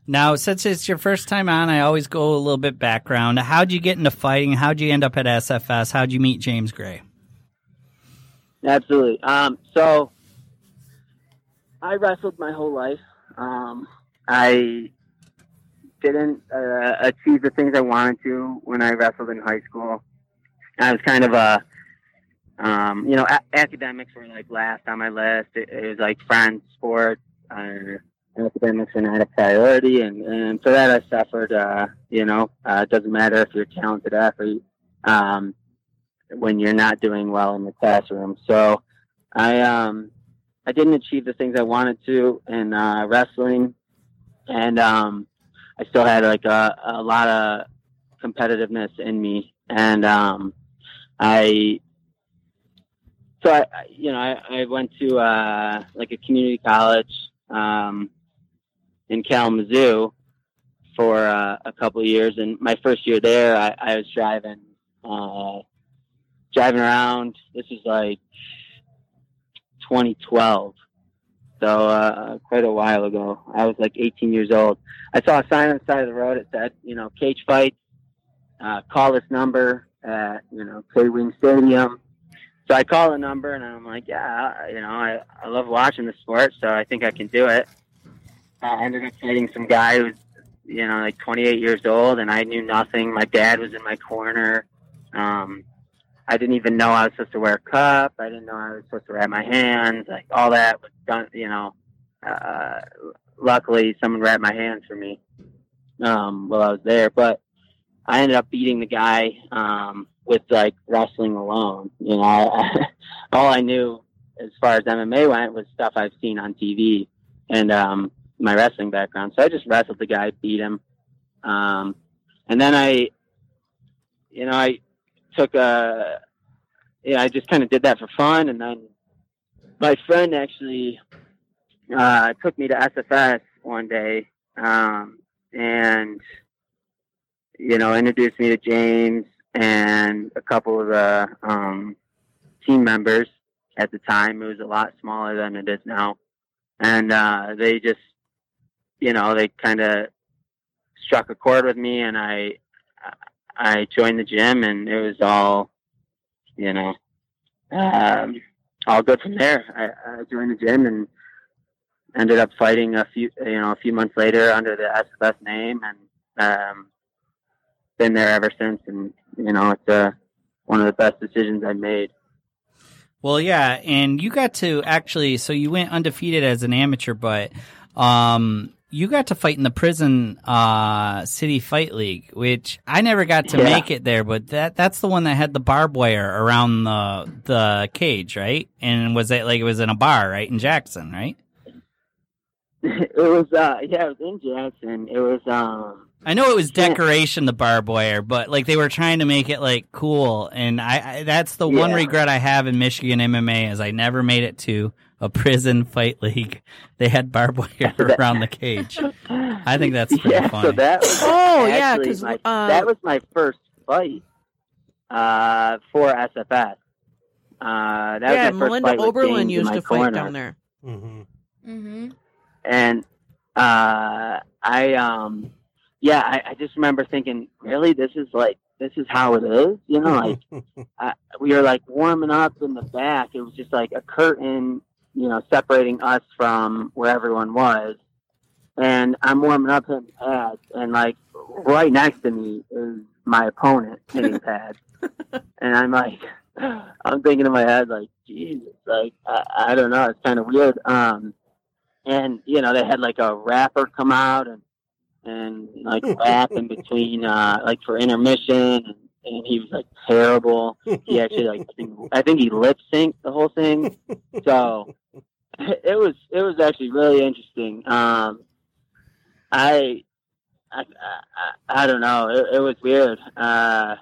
Now, 0.06 0.36
since 0.36 0.66
it's 0.66 0.88
your 0.88 0.98
first 0.98 1.30
time 1.30 1.48
on, 1.48 1.70
I 1.70 1.80
always 1.82 2.08
go 2.08 2.34
a 2.34 2.38
little 2.38 2.58
bit 2.58 2.78
background. 2.78 3.40
How'd 3.40 3.72
you 3.72 3.80
get 3.80 3.98
into 3.98 4.12
fighting? 4.12 4.54
How'd 4.54 4.82
you 4.82 4.92
end 4.92 5.04
up 5.04 5.16
at 5.16 5.26
SFS? 5.26 5.94
How'd 5.94 6.12
you 6.12 6.20
meet 6.20 6.42
James 6.42 6.72
Gray? 6.74 7.02
Absolutely. 8.66 9.22
Um, 9.24 9.58
so 9.74 10.12
I 11.82 11.96
wrestled 11.96 12.38
my 12.38 12.52
whole 12.52 12.74
life. 12.74 13.00
Um, 13.38 13.88
I 14.28 14.92
didn't 16.02 16.42
uh, 16.54 16.94
achieve 17.00 17.42
the 17.42 17.52
things 17.56 17.76
I 17.76 17.82
wanted 17.82 18.18
to 18.24 18.60
when 18.64 18.82
I 18.82 18.92
wrestled 18.92 19.30
in 19.30 19.40
high 19.40 19.62
school. 19.62 20.04
I 20.80 20.92
was 20.92 21.02
kind 21.06 21.24
of 21.24 21.34
a, 21.34 21.64
um, 22.60 23.08
you 23.08 23.16
know, 23.16 23.26
a- 23.30 23.58
academics 23.58 24.14
were 24.16 24.28
like 24.28 24.48
last 24.50 24.82
on 24.88 25.00
my 25.00 25.10
list. 25.10 25.50
It, 25.56 25.70
it 25.70 25.88
was 25.88 26.00
like 26.00 26.20
friends, 26.28 26.62
sports, 26.74 27.22
uh, 27.50 28.00
academics 28.38 28.94
were 28.94 29.02
not 29.02 29.22
a 29.22 29.26
priority, 29.28 30.02
and, 30.02 30.22
and 30.24 30.62
for 30.62 30.72
that 30.72 30.90
I 30.92 31.08
suffered. 31.10 31.52
Uh, 31.54 31.88
you 32.10 32.26
know, 32.26 32.50
uh, 32.66 32.82
it 32.84 32.90
doesn't 32.90 33.12
matter 33.12 33.38
if 33.38 33.50
you're 33.54 33.64
a 33.64 33.82
talented 33.82 34.14
athlete 34.14 34.64
um, 35.04 35.54
when 36.32 36.60
you're 36.60 36.74
not 36.74 37.00
doing 37.00 37.32
well 37.32 37.56
in 37.56 37.66
the 37.66 37.72
classroom. 37.74 38.38
So 38.48 38.82
I 39.34 39.62
um, 39.62 40.12
I 40.66 40.72
didn't 40.72 40.94
achieve 40.94 41.26
the 41.26 41.34
things 41.34 41.56
I 41.58 41.64
wanted 41.64 41.98
to 42.06 42.42
in 42.48 42.74
uh, 42.74 43.06
wrestling, 43.08 43.76
and 44.48 44.80
um, 44.80 45.28
I 45.80 45.86
still 45.86 46.06
had 46.06 46.24
like 46.24 46.46
a, 46.46 46.76
a 46.86 47.02
lot 47.02 47.28
of 47.28 47.68
competitiveness 48.24 49.00
in 49.00 49.22
me, 49.22 49.54
and 49.70 50.06
um, 50.06 50.54
I 51.20 51.82
so 53.44 53.52
I, 53.52 53.60
I- 53.60 53.86
you 53.90 54.12
know, 54.12 54.18
I, 54.20 54.62
I 54.62 54.66
went 54.66 54.92
to 55.00 55.18
uh, 55.20 55.84
like 55.96 56.12
a 56.12 56.18
community 56.18 56.60
college 56.66 57.12
um, 57.50 58.10
in 59.14 59.24
Kalamazoo 59.24 60.12
for 60.96 61.18
uh, 61.18 61.58
a 61.66 61.72
couple 61.72 62.04
years, 62.04 62.38
and 62.38 62.60
my 62.60 62.76
first 62.84 63.06
year 63.08 63.20
there, 63.20 63.56
I, 63.56 63.76
I 63.78 63.96
was 63.98 64.06
driving, 64.14 64.60
uh, 65.04 65.60
driving 66.54 66.82
around. 66.82 67.38
This 67.54 67.66
is 67.70 67.80
like 67.86 68.20
2012, 69.90 70.74
so 71.62 71.68
uh, 71.68 72.38
quite 72.40 72.64
a 72.64 72.72
while 72.72 73.06
ago. 73.06 73.40
I 73.56 73.66
was 73.66 73.76
like 73.80 73.94
18 73.96 74.34
years 74.34 74.52
old. 74.52 74.80
I 75.14 75.22
saw 75.22 75.40
a 75.40 75.48
sign 75.48 75.70
on 75.70 75.80
the 75.80 75.92
side 75.92 76.02
of 76.02 76.08
the 76.08 76.14
road. 76.14 76.38
It 76.38 76.48
said, 76.52 76.74
you 76.84 76.96
know, 76.96 77.10
cage 77.20 77.44
fights. 77.48 77.78
Uh, 78.64 78.82
call 78.92 79.12
this 79.12 79.24
number 79.30 79.88
at 80.04 80.42
you 80.52 80.64
know 80.64 80.84
K 80.94 81.10
Wing 81.10 81.34
Stadium. 81.38 82.00
So 82.70 82.76
I 82.76 82.86
call 82.86 83.12
the 83.12 83.18
number 83.18 83.54
and 83.54 83.64
I'm 83.64 83.86
like, 83.86 84.08
yeah, 84.08 84.70
you 84.70 84.80
know, 84.80 84.88
I, 84.88 85.20
I 85.44 85.50
love 85.50 85.68
watching 85.68 86.06
the 86.06 86.14
sport, 86.22 86.54
so 86.62 86.70
I 86.70 86.86
think 86.86 87.04
I 87.04 87.12
can 87.12 87.28
do 87.28 87.48
it. 87.48 87.68
I 88.64 88.84
ended 88.84 89.06
up 89.06 89.14
fighting 89.22 89.50
some 89.54 89.68
guy 89.68 90.00
who's, 90.00 90.16
you 90.66 90.88
know, 90.88 91.00
like 91.00 91.18
28 91.20 91.60
years 91.60 91.86
old, 91.86 92.20
and 92.20 92.32
I 92.32 92.44
knew 92.44 92.62
nothing. 92.62 93.14
My 93.14 93.26
dad 93.26 93.60
was 93.60 93.74
in 93.74 93.84
my 93.84 93.96
corner. 93.96 94.66
Um, 95.14 95.64
I 96.28 96.38
didn't 96.38 96.56
even 96.56 96.78
know 96.78 96.90
I 96.90 97.06
was 97.06 97.14
supposed 97.14 97.34
to 97.34 97.40
wear 97.40 97.56
a 97.56 97.60
cup. 97.60 98.14
I 98.18 98.30
didn't 98.30 98.46
know 98.46 98.56
I 98.56 98.76
was 98.76 98.84
supposed 98.86 99.08
to 99.08 99.14
wrap 99.14 99.30
my 99.30 99.44
hands. 99.44 100.08
Like 100.08 100.26
all 100.32 100.52
that 100.52 100.82
was 100.82 100.92
done, 101.06 101.28
you 101.34 101.50
know. 101.50 101.74
Uh, 102.26 102.80
luckily, 103.38 103.96
someone 104.02 104.22
wrapped 104.22 104.42
my 104.42 104.54
hands 104.54 104.84
for 104.88 104.96
me 104.96 105.20
um, 106.02 106.48
while 106.48 106.62
I 106.62 106.72
was 106.72 106.80
there, 106.84 107.10
but 107.10 107.42
I 108.06 108.22
ended 108.22 108.38
up 108.38 108.50
beating 108.50 108.80
the 108.80 108.86
guy 108.86 109.38
um, 109.52 110.08
with 110.26 110.44
like 110.50 110.76
wrestling 110.88 111.36
alone. 111.36 111.92
You 112.00 112.16
know, 112.16 112.22
all 113.34 113.48
I 113.48 113.62
knew 113.62 114.02
as 114.40 114.52
far 114.62 114.76
as 114.76 114.84
MMA 114.84 115.30
went 115.30 115.54
was 115.54 115.66
stuff 115.74 115.94
I've 115.96 116.14
seen 116.22 116.40
on 116.40 116.54
TV 116.54 117.08
and 117.50 117.72
um, 117.72 118.12
my 118.44 118.56
wrestling 118.56 118.92
background. 118.92 119.34
So 119.36 119.44
I 119.44 119.50
just 119.50 119.66
wrestled 119.66 120.00
the 120.00 120.06
guy, 120.06 120.32
beat 120.42 120.60
him, 120.60 120.82
um, 121.44 121.96
and 122.48 122.60
then 122.60 122.76
I, 122.76 123.10
you 124.30 124.46
know, 124.46 124.52
I 124.52 124.80
took 125.38 125.56
a, 125.56 126.20
yeah, 127.04 127.22
I 127.22 127.30
just 127.30 127.48
kind 127.48 127.64
of 127.64 127.70
did 127.70 127.84
that 127.84 128.00
for 128.00 128.08
fun, 128.16 128.50
and 128.50 128.60
then 128.60 128.88
my 129.80 129.96
friend 130.06 130.36
actually 130.36 131.00
uh, 131.96 132.34
took 132.44 132.58
me 132.58 132.68
to 132.68 132.76
SFS 132.76 133.42
one 133.62 133.88
day, 133.88 134.28
um, 134.58 135.20
and 135.54 136.20
you 137.60 137.78
know, 137.78 137.96
introduced 137.96 138.40
me 138.40 138.50
to 138.50 138.58
James 138.58 139.26
and 139.54 140.32
a 140.36 140.42
couple 140.42 140.82
of 140.82 140.88
the 140.88 141.30
um, 141.44 141.96
team 142.66 142.84
members 142.84 143.28
at 143.78 143.92
the 143.92 144.00
time. 144.00 144.42
It 144.42 144.48
was 144.48 144.60
a 144.60 144.66
lot 144.66 144.94
smaller 145.00 145.36
than 145.36 145.56
it 145.56 145.70
is 145.70 145.80
now, 145.86 146.18
and 146.80 147.12
uh, 147.12 147.56
they 147.58 147.80
just, 147.80 148.00
you 149.00 149.14
know, 149.14 149.36
they 149.36 149.48
kind 149.48 149.80
of 149.80 150.08
struck 151.06 151.30
a 151.30 151.36
chord 151.36 151.66
with 151.66 151.78
me, 151.78 152.02
and 152.02 152.18
I, 152.18 152.60
I 153.58 153.88
joined 153.96 154.20
the 154.20 154.24
gym, 154.24 154.64
and 154.64 154.88
it 154.88 155.02
was 155.02 155.18
all, 155.22 155.70
you 156.56 156.74
know, 156.74 156.94
um, 157.72 158.42
all 158.88 159.02
good 159.02 159.22
from 159.22 159.38
there. 159.38 159.64
I, 159.76 160.20
I 160.20 160.24
joined 160.32 160.52
the 160.52 160.66
gym 160.66 160.86
and 160.86 161.08
ended 162.16 162.40
up 162.40 162.52
fighting 162.58 162.96
a 162.96 163.06
few, 163.14 163.30
you 163.44 163.60
know, 163.60 163.72
a 163.72 163.76
few 163.76 163.94
months 163.94 164.16
later 164.16 164.52
under 164.52 164.76
the 164.76 165.06
SFS 165.22 165.36
name, 165.42 165.82
and 165.84 165.98
um, 166.38 166.88
been 167.98 168.14
there 168.14 168.30
ever 168.30 168.52
since. 168.58 168.82
And 168.88 169.14
you 169.38 169.52
know, 169.54 169.72
it's 169.72 169.90
uh, 169.90 170.12
one 170.66 170.80
of 170.80 170.86
the 170.86 170.94
best 170.94 171.20
decisions 171.20 171.64
I 171.64 171.74
made. 171.74 172.12
Well, 173.22 173.40
yeah, 173.40 173.80
and 173.84 174.22
you 174.22 174.30
got 174.30 174.56
to 174.56 174.84
actually. 174.84 175.38
So 175.38 175.54
you 175.54 175.72
went 175.72 175.92
undefeated 175.92 176.44
as 176.44 176.64
an 176.64 176.74
amateur, 176.74 177.14
but 177.14 177.52
um, 177.96 178.74
you 178.94 179.08
got 179.08 179.28
to 179.28 179.36
fight 179.36 179.58
in 179.58 179.64
the 179.64 179.72
prison 179.72 180.38
uh, 180.46 181.26
city 181.26 181.60
fight 181.60 181.94
league, 181.94 182.30
which 182.34 182.80
I 182.86 183.02
never 183.02 183.26
got 183.26 183.48
to 183.50 183.58
Yeah. 183.58 183.64
make 183.64 183.90
it 183.90 184.04
there. 184.04 184.24
But 184.24 184.48
that 184.48 184.76
that's 184.76 185.00
the 185.00 185.08
one 185.08 185.24
that 185.24 185.36
had 185.36 185.52
the 185.54 185.60
barbed 185.60 185.96
wire 185.96 186.44
around 186.44 186.84
the 186.84 187.32
the 187.46 187.90
cage, 187.94 188.38
right? 188.38 188.70
And 188.82 189.16
was 189.16 189.32
it 189.32 189.46
like 189.46 189.60
it 189.60 189.64
was 189.64 189.80
in 189.80 189.90
a 189.90 189.96
bar, 189.96 190.30
right, 190.30 190.50
in 190.50 190.60
Jackson, 190.60 191.12
right? 191.12 191.36
it 192.84 193.16
was 193.18 193.52
uh, 193.54 193.78
yeah, 193.88 194.06
it 194.10 194.18
was 194.20 194.40
in 194.42 194.42
Jackson. 194.42 195.08
It 195.08 195.20
was 195.20 195.42
um, 195.48 196.08
I 196.26 196.34
know 196.34 196.50
it 196.52 196.56
was 196.56 196.70
decoration, 196.72 197.46
the 197.46 197.54
barbed 197.54 197.88
wire, 197.88 198.22
but 198.22 198.50
like 198.50 198.66
they 198.66 198.78
were 198.78 198.90
trying 198.90 199.20
to 199.20 199.26
make 199.26 199.50
it 199.50 199.60
like 199.60 199.92
cool, 199.92 200.50
and 200.54 200.80
I, 200.80 201.18
I 201.20 201.24
that's 201.24 201.56
the 201.56 201.68
one 201.68 201.94
regret 201.94 202.30
I 202.30 202.38
have 202.38 202.68
in 202.68 202.78
Michigan 202.80 203.20
MMA 203.20 203.72
is 203.72 203.80
I 203.80 203.92
never 203.92 204.22
made 204.22 204.44
it 204.44 204.58
to 204.60 204.94
a 205.24 205.30
prison 205.30 205.86
fight 205.86 206.22
league. 206.22 206.62
They 207.00 207.10
had 207.10 207.32
barbed 207.32 207.58
wire 207.58 207.70
That- 207.98 208.18
around 208.20 208.40
the 208.40 208.48
cage. 208.48 208.98
I 209.30 209.78
think 209.78 209.94
that's 209.94 210.12
pretty 210.18 210.36
yeah. 210.36 210.48
funny. 210.48 210.68
So 210.70 210.72
that 210.74 211.02
was 211.02 211.20
Oh, 211.24 211.66
yeah, 211.66 211.74
actually 211.76 212.06
'cause, 212.08 212.24
my, 212.24 212.40
uh, 212.46 212.68
that 212.68 212.86
was 212.86 212.96
my 213.04 213.20
first 213.34 213.60
fight 213.86 214.22
uh, 215.10 215.80
for 215.92 216.14
SFS. 216.14 216.76
Uh, 217.60 218.20
that 218.20 218.22
yeah, 218.22 218.50
was 218.50 218.54
my 218.56 218.60
first 218.60 218.60
Melinda 218.70 218.88
fight 218.90 219.00
Oberlin 219.00 219.50
used 219.50 219.66
my 219.66 219.76
to 219.76 219.82
fight 219.82 219.88
corner. 219.98 220.12
down 220.12 220.34
there. 220.34 220.56
Mm-hmm. 220.86 221.22
Mm-hmm. 221.70 222.10
and 222.66 223.06
uh, 223.56 224.40
I 224.62 224.94
um, 224.96 225.52
yeah, 226.02 226.20
I, 226.26 226.52
I 226.52 226.54
just 226.56 226.76
remember 226.76 227.06
thinking, 227.06 227.48
really, 227.62 227.94
this 227.94 228.12
is 228.16 228.28
like 228.34 228.58
this 228.80 228.92
is 228.98 229.06
how 229.10 229.36
it 229.36 229.44
is, 229.44 229.78
you 229.88 230.00
know, 230.00 230.38
like 230.56 230.64
I, 231.00 231.14
we 231.40 231.54
were 231.54 231.62
like 231.62 231.82
warming 231.88 232.32
up 232.32 232.54
in 232.62 232.74
the 232.74 232.82
back. 232.82 233.30
It 233.34 233.42
was 233.42 233.54
just 233.54 233.72
like 233.74 233.92
a 233.96 234.02
curtain, 234.02 234.82
you 235.14 235.28
know, 235.28 235.42
separating 235.52 236.02
us 236.02 236.22
from 236.38 236.92
where 236.96 237.14
everyone 237.14 237.54
was. 237.54 237.96
And 238.78 239.16
I'm 239.22 239.42
warming 239.42 239.70
up 239.70 239.86
hitting 239.86 240.12
pads, 240.20 240.62
and 240.74 240.92
like 240.92 241.16
right 241.50 241.92
next 241.92 242.24
to 242.24 242.32
me 242.32 242.64
is 242.72 243.00
my 243.26 243.48
opponent 243.48 244.00
hitting 244.12 244.40
pads. 244.40 244.80
and 245.60 245.76
I'm 245.76 245.92
like, 245.92 246.20
I'm 246.58 247.22
thinking 247.22 247.46
in 247.46 247.52
my 247.52 247.62
head, 247.62 247.90
like, 247.90 248.10
Jesus, 248.26 248.74
like, 248.86 249.14
I, 249.28 249.44
I 249.58 249.76
don't 249.76 249.92
know, 249.92 250.10
it's 250.10 250.20
kind 250.26 250.40
of 250.40 250.48
weird. 250.48 250.80
Um, 250.86 251.34
and 252.06 252.40
you 252.46 252.62
know, 252.62 252.74
they 252.74 252.84
had 252.84 253.00
like 253.00 253.20
a 253.20 253.36
rapper 253.36 253.86
come 253.86 254.12
out 254.12 254.48
and 254.48 254.62
and 255.26 255.70
like 255.84 256.04
rap 256.20 256.52
in 256.52 256.68
between, 256.68 257.26
uh, 257.26 257.62
like 257.64 257.80
for 257.86 257.98
intermission, 257.98 258.84
and, 258.86 258.96
and 259.26 259.46
he 259.46 259.60
was 259.60 259.70
like 259.72 259.86
terrible. 260.08 260.78
He 261.06 261.20
actually 261.20 261.46
like 261.46 261.70
I 262.12 262.22
think, 262.22 262.40
he 262.40 262.50
lip 262.50 262.78
synced 262.94 263.16
the 263.24 263.32
whole 263.32 263.50
thing. 263.50 263.98
So 264.44 264.96
it 265.60 265.98
was 265.98 266.16
it 266.30 266.42
was 266.42 266.60
actually 266.60 266.92
really 266.92 267.26
interesting. 267.26 267.84
Um, 267.86 268.44
I, 269.52 270.04
I 270.72 270.82
I 270.82 271.52
I 271.70 271.88
don't 271.88 272.02
know. 272.02 272.30
It, 272.30 272.56
it 272.56 272.60
was 272.60 272.76
weird. 272.82 273.20
Uh, 273.38 273.96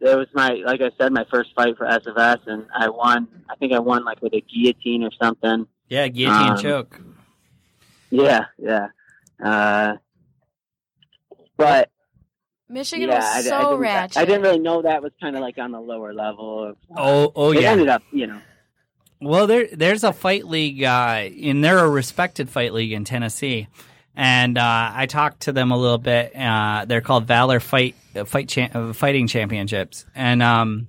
it 0.00 0.16
was 0.16 0.28
my 0.34 0.50
like 0.64 0.80
I 0.80 0.90
said 0.98 1.12
my 1.12 1.26
first 1.30 1.54
fight 1.54 1.76
for 1.76 1.86
SFS, 1.86 2.46
and 2.46 2.66
I 2.74 2.88
won. 2.88 3.28
I 3.48 3.56
think 3.56 3.72
I 3.72 3.78
won 3.78 4.04
like 4.04 4.22
with 4.22 4.34
a 4.34 4.40
guillotine 4.40 5.02
or 5.02 5.10
something. 5.20 5.66
yeah, 5.88 6.08
guillotine 6.08 6.50
um, 6.50 6.58
choke. 6.58 7.00
Yeah, 8.10 8.46
yeah. 8.58 8.88
Uh, 9.42 9.96
but 11.56 11.90
Michigan 12.68 13.08
yeah, 13.08 13.16
was 13.16 13.24
I, 13.24 13.38
I 13.38 13.42
so 13.42 13.58
didn't, 13.70 13.78
ratchet. 13.78 14.16
I 14.16 14.24
didn't 14.24 14.42
really 14.42 14.58
know 14.58 14.82
that 14.82 15.02
was 15.02 15.12
kind 15.20 15.36
of 15.36 15.42
like 15.42 15.58
on 15.58 15.70
the 15.70 15.80
lower 15.80 16.12
level. 16.12 16.70
Of, 16.70 16.76
Oh, 16.96 17.32
oh 17.36 17.52
it 17.52 17.62
yeah. 17.62 17.70
ended 17.72 17.88
up, 17.88 18.02
you 18.12 18.26
know. 18.26 18.40
Well, 19.20 19.46
there 19.46 19.68
there's 19.72 20.04
a 20.04 20.12
fight 20.12 20.44
league, 20.46 20.82
uh, 20.82 21.28
and 21.42 21.64
they're 21.64 21.78
a 21.78 21.88
respected 21.88 22.50
fight 22.50 22.74
league 22.74 22.92
in 22.92 23.04
Tennessee, 23.04 23.66
and 24.14 24.58
uh, 24.58 24.90
I 24.94 25.06
talked 25.06 25.40
to 25.42 25.52
them 25.52 25.70
a 25.70 25.76
little 25.78 25.96
bit. 25.98 26.36
Uh, 26.36 26.84
they're 26.86 27.00
called 27.00 27.24
Valor 27.26 27.60
Fight 27.60 27.94
uh, 28.14 28.24
Fight 28.24 28.48
Cha- 28.50 28.68
uh, 28.74 28.92
Fighting 28.92 29.26
Championships, 29.26 30.04
and 30.14 30.42
um, 30.42 30.88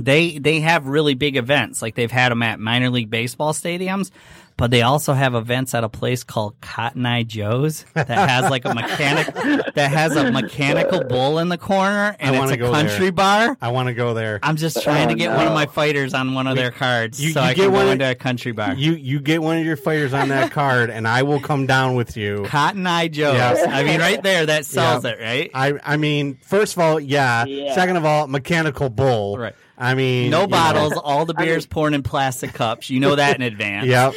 they 0.00 0.38
they 0.38 0.60
have 0.60 0.86
really 0.86 1.14
big 1.14 1.36
events. 1.36 1.82
Like 1.82 1.94
they've 1.94 2.10
had 2.10 2.30
them 2.32 2.42
at 2.42 2.58
minor 2.60 2.90
league 2.90 3.10
baseball 3.10 3.52
stadiums, 3.52 4.10
but 4.56 4.70
they 4.70 4.82
also 4.82 5.12
have 5.14 5.34
events 5.34 5.74
at 5.74 5.84
a 5.84 5.88
place 5.88 6.22
called 6.24 6.60
Cotton 6.60 7.06
Eye 7.06 7.22
Joe's 7.22 7.84
that 7.94 8.08
has 8.08 8.50
like 8.50 8.64
a 8.64 8.74
mechanic 8.74 9.26
that 9.74 9.90
has 9.90 10.16
a 10.16 10.30
mechanical 10.30 11.04
bull 11.04 11.38
in 11.38 11.48
the 11.48 11.56
corner 11.58 12.14
and 12.20 12.30
I 12.30 12.32
it's 12.34 12.38
wanna 12.40 12.52
a 12.52 12.56
go 12.56 12.72
country 12.72 12.98
there. 13.06 13.12
bar. 13.12 13.56
I 13.60 13.68
want 13.70 13.86
to 13.88 13.94
go 13.94 14.12
there. 14.14 14.38
I'm 14.42 14.56
just 14.56 14.82
trying 14.82 15.08
to 15.08 15.14
Oh, 15.14 15.16
get 15.16 15.34
one 15.36 15.46
of 15.46 15.54
my 15.54 15.66
fighters 15.66 16.12
on 16.14 16.34
one 16.34 16.46
of 16.46 16.56
their 16.56 16.70
cards 16.70 17.20
You- 17.20 17.32
so 17.32 17.40
you 17.40 17.46
I 17.46 17.54
get 17.54 17.62
can 17.64 17.72
one 17.72 17.82
go 17.82 17.86
of- 17.88 17.92
into 17.92 18.10
a 18.10 18.14
country 18.14 18.52
bar. 18.52 18.74
You 18.74 18.92
you 18.92 19.20
get 19.20 19.42
one 19.42 19.56
of 19.58 19.64
your 19.64 19.76
fighters 19.76 20.12
on 20.12 20.28
that 20.28 20.50
card, 20.60 20.90
and 20.90 21.08
I 21.08 21.22
will 21.22 21.40
come 21.40 21.66
down 21.66 21.94
with 21.94 22.16
you. 22.16 22.44
Cotton 22.46 22.86
Eye 22.86 23.08
Joe's. 23.08 23.34
Yes. 23.36 23.66
I 23.66 23.82
mean, 23.84 24.00
right 24.00 24.22
there, 24.22 24.46
that 24.46 24.66
sells 24.66 25.04
Yeah. 25.04 25.10
it, 25.12 25.20
right? 25.20 25.50
I 25.54 25.94
I 25.94 25.96
mean, 25.96 26.36
first 26.42 26.74
of 26.76 26.82
all, 26.82 27.00
yeah. 27.00 27.44
Yeah. 27.46 27.74
Second 27.74 27.96
of 27.96 28.04
all, 28.04 28.26
mechanical 28.26 28.90
bull. 28.90 29.38
Right. 29.38 29.54
I 29.80 29.94
mean, 29.94 30.30
No 30.30 30.42
you 30.42 30.46
know. 30.46 30.50
bottles, 30.50 30.92
all 31.02 31.24
the 31.24 31.34
beers 31.34 31.66
poured 31.66 31.94
in 31.94 32.02
plastic 32.02 32.52
cups. 32.52 32.90
You 32.90 33.00
know 33.00 33.16
that 33.16 33.34
in 33.36 33.42
advance. 33.42 33.86
Yep. 33.86 34.14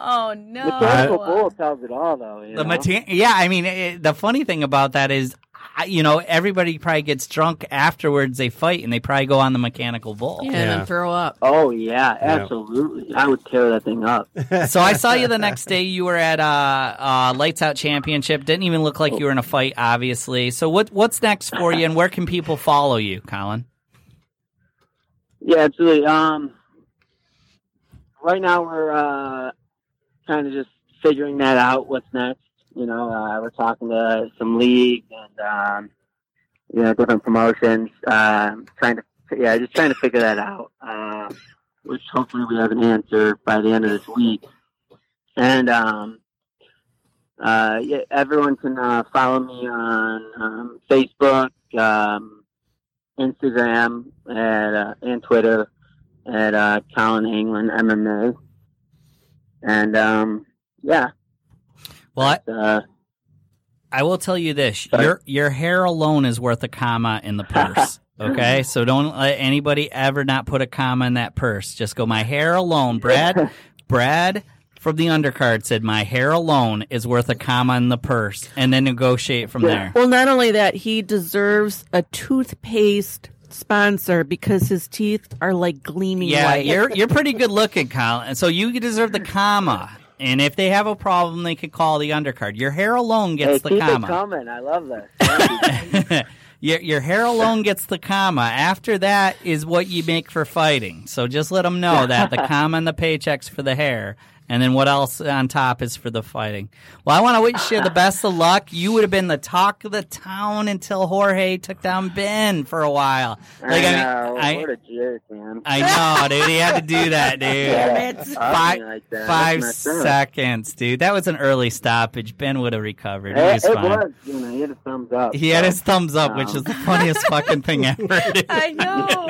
Oh 0.00 0.34
no! 0.36 0.64
The 0.64 0.70
mechanical 0.80 1.18
bull 1.18 1.50
tells 1.52 1.82
it 1.82 1.90
all, 1.92 2.16
though. 2.16 2.42
You 2.42 2.56
The 2.56 2.64
know? 2.64 2.68
mate- 2.84 3.04
yeah, 3.08 3.32
I 3.34 3.48
mean, 3.48 3.64
it, 3.64 4.02
the 4.02 4.12
funny 4.12 4.44
thing 4.44 4.62
about 4.64 4.92
that 4.92 5.10
is, 5.12 5.34
I- 5.76 5.84
you 5.84 6.02
know, 6.02 6.18
everybody 6.18 6.78
probably 6.78 7.02
gets 7.02 7.26
drunk 7.28 7.64
afterwards 7.70 8.36
they 8.36 8.48
fight, 8.50 8.82
and 8.82 8.92
they 8.92 8.98
probably 9.00 9.26
go 9.26 9.38
on 9.38 9.52
the 9.52 9.58
mechanical 9.60 10.14
bull. 10.14 10.40
Yeah, 10.42 10.50
and 10.50 10.70
then 10.80 10.86
throw 10.86 11.10
up. 11.12 11.38
Oh 11.40 11.70
yeah, 11.70 12.18
absolutely. 12.20 13.14
I 13.14 13.26
would 13.28 13.44
tear 13.46 13.70
that 13.70 13.84
thing 13.84 14.04
up. 14.04 14.28
So 14.68 14.80
I 14.80 14.94
saw 14.94 15.12
you 15.14 15.28
the 15.28 15.38
next 15.38 15.66
day. 15.66 15.82
You 15.82 16.04
were 16.06 16.16
at 16.16 16.40
uh, 16.40 16.96
uh, 16.98 17.34
Lights 17.36 17.62
Out 17.62 17.76
Championship. 17.76 18.44
Didn't 18.44 18.64
even 18.64 18.82
look 18.82 18.98
like 19.00 19.18
you 19.18 19.24
were 19.26 19.30
in 19.32 19.38
a 19.38 19.42
fight, 19.44 19.74
obviously. 19.76 20.50
So 20.50 20.68
what 20.68 20.90
what's 20.92 21.22
next 21.22 21.50
for 21.56 21.72
you, 21.72 21.84
and 21.84 21.94
where 21.94 22.08
can 22.08 22.26
people 22.26 22.56
follow 22.56 22.96
you, 22.96 23.20
Colin? 23.22 23.64
Yeah, 25.46 25.58
absolutely. 25.58 26.06
Um, 26.06 26.54
right 28.22 28.40
now 28.40 28.62
we're 28.62 28.92
uh, 28.92 29.50
kind 30.26 30.46
of 30.46 30.54
just 30.54 30.70
figuring 31.02 31.36
that 31.38 31.58
out. 31.58 31.86
What's 31.86 32.06
next? 32.14 32.40
You 32.74 32.86
know, 32.86 33.12
uh, 33.12 33.40
we're 33.42 33.50
talking 33.50 33.90
to 33.90 34.30
some 34.38 34.58
leagues 34.58 35.06
and 35.10 35.40
um, 35.46 35.90
you 36.72 36.82
know 36.82 36.94
different 36.94 37.22
promotions. 37.22 37.90
Um, 38.06 38.66
trying 38.78 38.96
to 38.96 39.02
yeah, 39.36 39.58
just 39.58 39.74
trying 39.74 39.90
to 39.90 39.94
figure 39.96 40.20
that 40.20 40.38
out. 40.38 40.72
Uh, 40.80 41.28
which 41.84 42.02
hopefully 42.10 42.46
we 42.48 42.56
have 42.56 42.72
an 42.72 42.82
answer 42.82 43.36
by 43.44 43.60
the 43.60 43.70
end 43.70 43.84
of 43.84 43.90
this 43.90 44.08
week. 44.08 44.42
And 45.36 45.68
um, 45.68 46.20
uh, 47.38 47.80
yeah, 47.82 47.98
everyone 48.10 48.56
can 48.56 48.78
uh, 48.78 49.02
follow 49.12 49.40
me 49.40 49.68
on 49.68 50.22
um, 50.40 50.80
Facebook. 50.90 51.50
Um, 51.76 52.43
Instagram 53.18 54.06
at, 54.30 54.74
uh, 54.74 54.94
and 55.02 55.22
Twitter 55.22 55.70
at 56.32 56.54
uh, 56.54 56.80
Colin 56.96 57.26
England 57.26 57.70
MMA. 57.70 58.34
And 59.62 59.96
um, 59.96 60.46
yeah, 60.82 61.08
Well, 62.14 62.38
I, 62.46 62.50
uh, 62.50 62.80
I 63.90 64.02
will 64.02 64.18
tell 64.18 64.36
you 64.36 64.52
this: 64.52 64.80
Sorry? 64.90 65.04
your 65.04 65.20
your 65.24 65.50
hair 65.50 65.84
alone 65.84 66.24
is 66.24 66.38
worth 66.38 66.62
a 66.62 66.68
comma 66.68 67.20
in 67.22 67.36
the 67.36 67.44
purse. 67.44 68.00
Okay, 68.20 68.62
so 68.62 68.84
don't 68.84 69.16
let 69.16 69.32
anybody 69.40 69.90
ever 69.90 70.24
not 70.24 70.46
put 70.46 70.62
a 70.62 70.68
comma 70.68 71.04
in 71.06 71.14
that 71.14 71.34
purse. 71.34 71.74
Just 71.74 71.96
go, 71.96 72.06
my 72.06 72.22
hair 72.22 72.54
alone, 72.54 73.00
Brad. 73.00 73.50
Brad 73.88 74.44
from 74.84 74.96
the 74.96 75.06
undercard 75.06 75.64
said, 75.64 75.82
my 75.82 76.04
hair 76.04 76.30
alone 76.30 76.84
is 76.90 77.06
worth 77.06 77.28
a 77.30 77.34
comma 77.34 77.76
in 77.76 77.88
the 77.88 77.96
purse, 77.98 78.48
and 78.54 78.72
then 78.72 78.84
negotiate 78.84 79.48
from 79.50 79.62
Yeah. 79.62 79.68
there. 79.68 79.92
Well, 79.94 80.08
not 80.08 80.28
only 80.28 80.52
that, 80.52 80.74
he 80.74 81.00
deserves 81.02 81.84
a 81.92 82.02
toothpaste 82.02 83.30
sponsor 83.48 84.24
because 84.24 84.68
his 84.68 84.86
teeth 84.86 85.26
are 85.40 85.54
like 85.54 85.82
gleaming 85.82 86.28
Yeah, 86.28 86.44
white. 86.46 86.66
you're 86.66 86.90
you're 86.94 87.08
pretty 87.08 87.32
good 87.32 87.50
looking, 87.50 87.88
Colin. 87.88 88.34
So 88.34 88.46
you 88.48 88.78
deserve 88.78 89.12
the 89.12 89.20
comma. 89.20 89.90
And 90.20 90.40
if 90.40 90.54
they 90.54 90.68
have 90.68 90.86
a 90.86 90.94
problem, 90.94 91.42
they 91.42 91.54
could 91.54 91.72
call 91.72 91.98
the 91.98 92.10
undercard. 92.10 92.56
Your 92.56 92.70
hair 92.70 92.94
alone 92.94 93.30
hey, 93.38 93.44
gets 93.46 93.62
the 93.62 93.70
keep 93.70 93.78
it 93.78 93.80
comma. 93.80 94.06
coming. 94.06 94.48
I 94.48 94.60
love 94.60 94.86
this. 94.88 96.22
Your 96.60 96.80
your 96.80 97.00
hair 97.00 97.24
alone 97.26 97.62
gets 97.62 97.84
the 97.86 97.98
comma. 97.98 98.40
After 98.42 98.96
that 98.96 99.36
is 99.44 99.66
what 99.66 99.86
you 99.86 100.02
make 100.04 100.30
for 100.30 100.46
fighting. 100.46 101.06
So 101.06 101.26
just 101.26 101.50
let 101.52 101.62
them 101.62 101.78
know 101.80 102.06
that 102.06 102.30
the 102.30 102.38
comma 102.48 102.78
and 102.78 102.86
the 102.88 102.94
paychecks 102.94 103.50
for 103.50 103.62
the 103.62 103.74
hair, 103.74 104.16
and 104.48 104.62
then 104.62 104.74
what 104.74 104.88
else 104.88 105.20
on 105.20 105.48
top 105.48 105.80
is 105.82 105.96
for 105.96 106.10
the 106.10 106.22
fighting. 106.22 106.68
Well, 107.04 107.16
I 107.16 107.20
want 107.20 107.36
to 107.36 107.40
wish 107.40 107.70
you 107.70 107.82
the 107.82 107.90
best 107.90 108.24
of 108.24 108.34
luck. 108.34 108.72
You 108.72 108.92
would 108.92 109.02
have 109.02 109.10
been 109.10 109.28
the 109.28 109.38
talk 109.38 109.84
of 109.84 109.92
the 109.92 110.02
town 110.02 110.68
until 110.68 111.06
Jorge 111.06 111.56
took 111.58 111.80
down 111.80 112.08
Ben 112.10 112.64
for 112.64 112.82
a 112.82 112.90
while. 112.90 113.38
Like 113.62 113.84
I 113.84 113.88
I, 113.88 114.02
know. 114.02 114.34
mean, 114.34 114.42
I, 114.44 114.56
what 114.56 114.70
a 114.70 114.76
jerk, 114.76 115.22
man. 115.30 115.62
I 115.64 115.80
know, 115.80 116.28
dude. 116.28 116.48
He 116.48 116.56
had 116.56 116.74
to 116.80 116.86
do 116.86 117.10
that, 117.10 117.40
dude. 117.40 117.48
Yeah, 117.74 118.22
Five- 118.24 118.80
like 118.80 119.10
that. 119.10 119.26
Five 119.26 119.60
That's 119.62 119.86
up. 119.86 120.02
seconds, 120.02 120.74
dude. 120.74 121.00
That 121.00 121.12
was 121.12 121.26
an 121.26 121.36
early 121.36 121.70
stoppage. 121.70 122.36
Ben 122.36 122.60
would 122.60 122.72
have 122.72 122.82
recovered. 122.82 123.36
He 123.36 123.42
It, 123.42 123.52
was 123.54 123.64
it 123.64 123.74
fine. 123.74 123.84
was, 123.90 124.12
you 124.24 124.34
know, 124.40 124.50
he 124.50 124.60
had 124.60 124.70
a 124.70 124.74
thumbs 124.76 125.12
up. 125.12 125.34
He 125.34 125.48
had 125.48 125.64
his 125.64 125.80
thumbs 125.80 126.14
up, 126.14 126.36
which 126.36 126.48
um, 126.48 126.56
is 126.56 126.62
the 126.64 126.74
funniest 126.74 127.26
fucking 127.28 127.62
thing 127.62 127.84
ever. 127.86 128.06
dude. 128.32 128.46
I 128.50 128.72
know. 128.72 129.28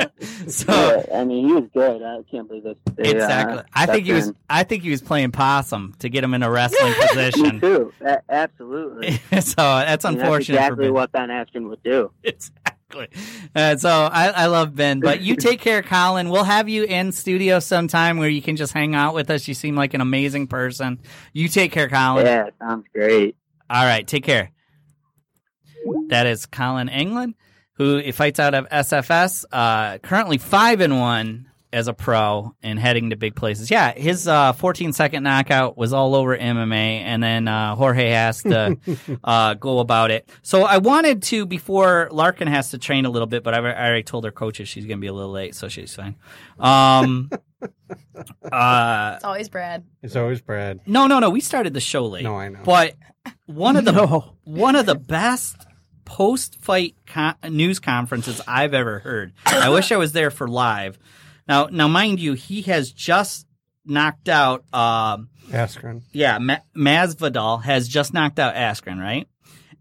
So 0.48 0.72
yeah, 1.08 1.20
I 1.20 1.24
mean, 1.24 1.46
he 1.46 1.52
was 1.52 1.64
good. 1.72 2.02
I 2.02 2.22
can't 2.30 2.48
believe 2.48 2.64
this. 2.64 2.76
They, 2.96 3.10
exactly, 3.12 3.58
Uh, 3.58 3.62
I 3.74 3.86
think 3.86 4.06
he 4.06 4.12
was. 4.12 4.24
stepped 4.24 4.38
I 4.50 4.62
think 4.64 4.82
he 4.82 4.90
was 4.90 5.00
playing 5.04 5.32
possum 5.32 5.94
to 6.00 6.08
get 6.08 6.24
him 6.24 6.34
in 6.34 6.42
a 6.42 6.50
wrestling 6.50 6.92
in. 6.92 6.98
Me 7.00 7.06
position. 7.08 7.60
too. 7.60 7.92
A- 8.00 8.22
absolutely. 8.28 9.12
so 9.40 9.54
that's 9.56 10.04
that's 10.04 10.04
unfortunate 10.04 10.58
for 10.58 10.62
exactly 10.64 10.90
what 10.90 11.12
Ben 11.12 11.28
Askren 11.28 11.68
would 11.68 11.82
do. 11.82 12.10
Exactly. 12.24 13.08
Uh, 13.56 13.76
so 13.76 13.88
I, 13.90 14.28
I 14.28 14.46
love 14.46 14.76
Ben, 14.76 15.00
but 15.00 15.20
you 15.20 15.34
take 15.34 15.58
care, 15.58 15.82
Colin. 15.82 16.30
We'll 16.30 16.44
have 16.44 16.68
you 16.68 16.84
in 16.84 17.10
studio 17.10 17.58
sometime 17.58 18.18
where 18.18 18.28
you 18.28 18.40
can 18.40 18.54
just 18.54 18.72
hang 18.72 18.94
out 18.94 19.14
with 19.14 19.30
us. 19.30 19.48
You 19.48 19.54
seem 19.54 19.74
like 19.74 19.94
an 19.94 20.00
amazing 20.00 20.46
person. 20.46 21.00
You 21.32 21.48
take 21.48 21.72
care, 21.72 21.88
Colin. 21.88 22.24
Yeah, 22.24 22.50
sounds 22.60 22.84
great. 22.94 23.36
All 23.68 23.84
right, 23.84 24.06
take 24.06 24.22
care. 24.22 24.52
That 26.08 26.26
is 26.28 26.46
Colin 26.46 26.88
England, 26.88 27.34
who 27.72 28.12
fights 28.12 28.38
out 28.38 28.54
of 28.54 28.68
SFS, 28.68 29.44
uh, 29.50 29.98
currently 29.98 30.38
five 30.38 30.80
and 30.80 31.00
one 31.00 31.50
as 31.74 31.88
a 31.88 31.92
pro 31.92 32.54
and 32.62 32.78
heading 32.78 33.10
to 33.10 33.16
big 33.16 33.34
places. 33.34 33.70
Yeah, 33.70 33.92
his 33.92 34.28
uh, 34.28 34.52
14 34.52 34.92
second 34.92 35.24
knockout 35.24 35.76
was 35.76 35.92
all 35.92 36.14
over 36.14 36.36
MMA, 36.38 37.00
and 37.02 37.22
then 37.22 37.48
uh, 37.48 37.74
Jorge 37.74 38.10
has 38.10 38.42
to 38.44 38.78
uh, 39.24 39.54
go 39.54 39.80
about 39.80 40.10
it. 40.10 40.28
So 40.42 40.62
I 40.62 40.78
wanted 40.78 41.22
to 41.24 41.44
before 41.46 42.08
Larkin 42.12 42.48
has 42.48 42.70
to 42.70 42.78
train 42.78 43.04
a 43.06 43.10
little 43.10 43.26
bit, 43.26 43.42
but 43.42 43.54
I, 43.54 43.58
I 43.58 43.86
already 43.88 44.02
told 44.04 44.24
her 44.24 44.30
coaches 44.30 44.68
she's 44.68 44.86
going 44.86 44.98
to 44.98 45.00
be 45.00 45.08
a 45.08 45.12
little 45.12 45.32
late, 45.32 45.54
so 45.54 45.68
she's 45.68 45.94
fine. 45.94 46.14
Um, 46.58 47.30
uh, 48.50 49.12
It's 49.16 49.24
always 49.24 49.48
Brad. 49.48 49.84
It's 50.02 50.16
always 50.16 50.40
Brad. 50.40 50.80
no, 50.86 51.06
no, 51.06 51.18
no. 51.18 51.30
We 51.30 51.40
started 51.40 51.74
the 51.74 51.80
show 51.80 52.06
late. 52.06 52.24
No, 52.24 52.36
I 52.36 52.48
know. 52.48 52.60
But 52.64 52.94
one 53.46 53.76
of 53.76 53.84
the 53.84 53.92
No. 53.92 54.36
one 54.44 54.76
of 54.76 54.86
the 54.86 54.94
best 54.94 55.56
post 56.04 56.60
fight 56.60 56.94
con- 57.06 57.36
news 57.48 57.80
conferences 57.80 58.40
I've 58.46 58.74
ever 58.74 58.98
heard. 58.98 59.32
I 59.46 59.70
wish 59.70 59.90
I 59.90 59.96
was 59.96 60.12
there 60.12 60.30
for 60.30 60.46
live. 60.46 60.98
Now, 61.46 61.66
now, 61.70 61.88
mind 61.88 62.20
you, 62.20 62.32
he 62.34 62.62
has 62.62 62.90
just 62.90 63.46
knocked 63.84 64.28
out. 64.28 64.64
Um, 64.72 65.28
Askren. 65.50 66.02
yeah, 66.12 66.38
Ma- 66.38 66.60
Masvidal 66.74 67.62
has 67.62 67.86
just 67.86 68.14
knocked 68.14 68.38
out 68.38 68.54
Askren, 68.54 68.98
right? 69.00 69.28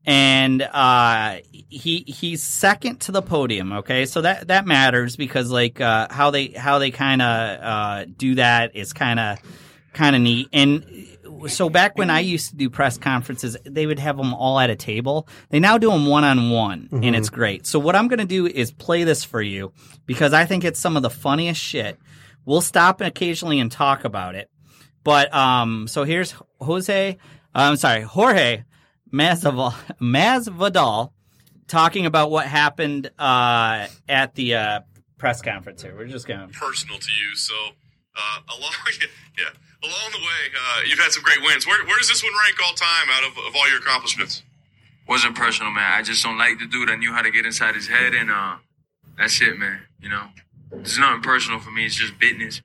And 0.06 0.62
uh, 0.62 1.38
he 1.70 2.00
he's 2.00 2.44
second 2.44 2.98
to 3.02 3.14
the 3.14 3.22
podium. 3.22 3.72
Okay, 3.72 4.06
so 4.06 4.22
that 4.22 4.48
that 4.50 4.66
matters 4.66 5.16
because 5.16 5.50
like 5.50 5.80
uh, 5.80 6.08
how 6.12 6.30
they 6.32 6.48
how 6.48 6.80
they 6.80 6.92
kind 6.92 7.22
of 7.22 7.60
uh, 7.64 8.06
do 8.18 8.36
that 8.36 8.76
is 8.76 8.92
kind 8.92 9.18
of 9.18 9.40
kind 9.94 10.16
of 10.16 10.22
neat. 10.22 10.50
And 10.52 11.08
so 11.48 11.70
back 11.70 11.98
when 11.98 12.10
I 12.10 12.20
used 12.20 12.50
to 12.50 12.56
do 12.56 12.70
press 12.70 12.98
conferences, 12.98 13.58
they 13.66 13.86
would 13.86 14.00
have 14.00 14.18
them 14.18 14.34
all 14.34 14.60
at 14.60 14.70
a 14.70 14.76
table. 14.76 15.28
They 15.50 15.60
now 15.60 15.78
do 15.78 15.90
them 15.90 16.06
one 16.06 16.24
on 16.24 16.50
one, 16.50 16.90
and 16.92 17.16
it's 17.16 17.30
great. 17.30 17.66
So 17.66 17.80
what 17.80 17.96
I'm 17.96 18.08
going 18.08 18.20
to 18.20 18.26
do 18.26 18.48
is 18.48 18.72
play 18.72 19.04
this 19.04 19.24
for 19.24 19.42
you 19.42 19.74
because 20.06 20.34
I 20.34 20.46
think 20.46 20.64
it's 20.64 20.80
some 20.80 20.96
of 20.98 21.04
the 21.04 21.10
funniest 21.10 21.62
shit. 21.62 21.98
We'll 22.46 22.62
stop 22.62 23.02
occasionally 23.02 23.60
and 23.60 23.72
talk 23.72 24.04
about 24.04 24.36
it. 24.36 24.50
But 25.04 25.34
um, 25.34 25.88
so 25.88 26.04
here's 26.04 26.34
Jose. 26.62 27.10
uh, 27.12 27.14
I'm 27.54 27.76
sorry, 27.76 28.02
Jorge 28.02 28.64
Masvidal, 29.12 29.74
Masvidal 30.02 31.12
talking 31.68 32.06
about 32.06 32.32
what 32.32 32.48
happened 32.48 33.12
uh, 33.20 33.88
at 34.10 34.36
the 34.36 34.56
uh, 34.56 34.80
press 35.18 35.42
conference. 35.42 35.84
Here, 35.84 35.96
we're 35.96 36.08
just 36.08 36.28
gonna. 36.28 36.48
personal 36.48 37.00
to 37.00 37.12
you. 37.12 37.36
So, 37.36 37.54
uh, 38.16 38.40
along 38.58 38.74
yeah, 39.38 39.46
along 39.84 40.12
the 40.12 40.20
way, 40.20 40.42
uh, 40.56 40.82
you've 40.88 41.00
had 41.00 41.12
some 41.12 41.24
great 41.24 41.42
wins. 41.42 41.68
Where, 41.68 41.84
where 41.86 41.98
does 41.98 42.10
this 42.10 42.24
one 42.24 42.34
rank 42.46 42.58
all 42.66 42.74
time 42.74 43.08
out 43.12 43.24
of, 43.24 43.38
of 43.38 43.56
all 43.56 43.70
your 43.70 43.80
accomplishments? 43.80 44.44
wasn't 45.08 45.36
personal, 45.36 45.72
man. 45.72 45.92
I 45.94 46.02
just 46.02 46.24
don't 46.24 46.38
like 46.38 46.60
the 46.60 46.66
dude. 46.66 46.90
I 46.90 46.96
knew 46.96 47.12
how 47.12 47.22
to 47.22 47.32
get 47.32 47.46
inside 47.46 47.76
his 47.76 47.88
head, 47.88 48.14
and 48.14 48.32
uh, 48.32 48.56
that's 49.18 49.42
it, 49.42 49.58
man. 49.58 49.82
You 50.02 50.10
know, 50.10 50.28
it's 50.74 50.98
nothing 50.98 51.22
personal 51.22 51.60
for 51.60 51.72
me. 51.72 51.86
It's 51.86 51.96
just 51.96 52.18
business. 52.20 52.62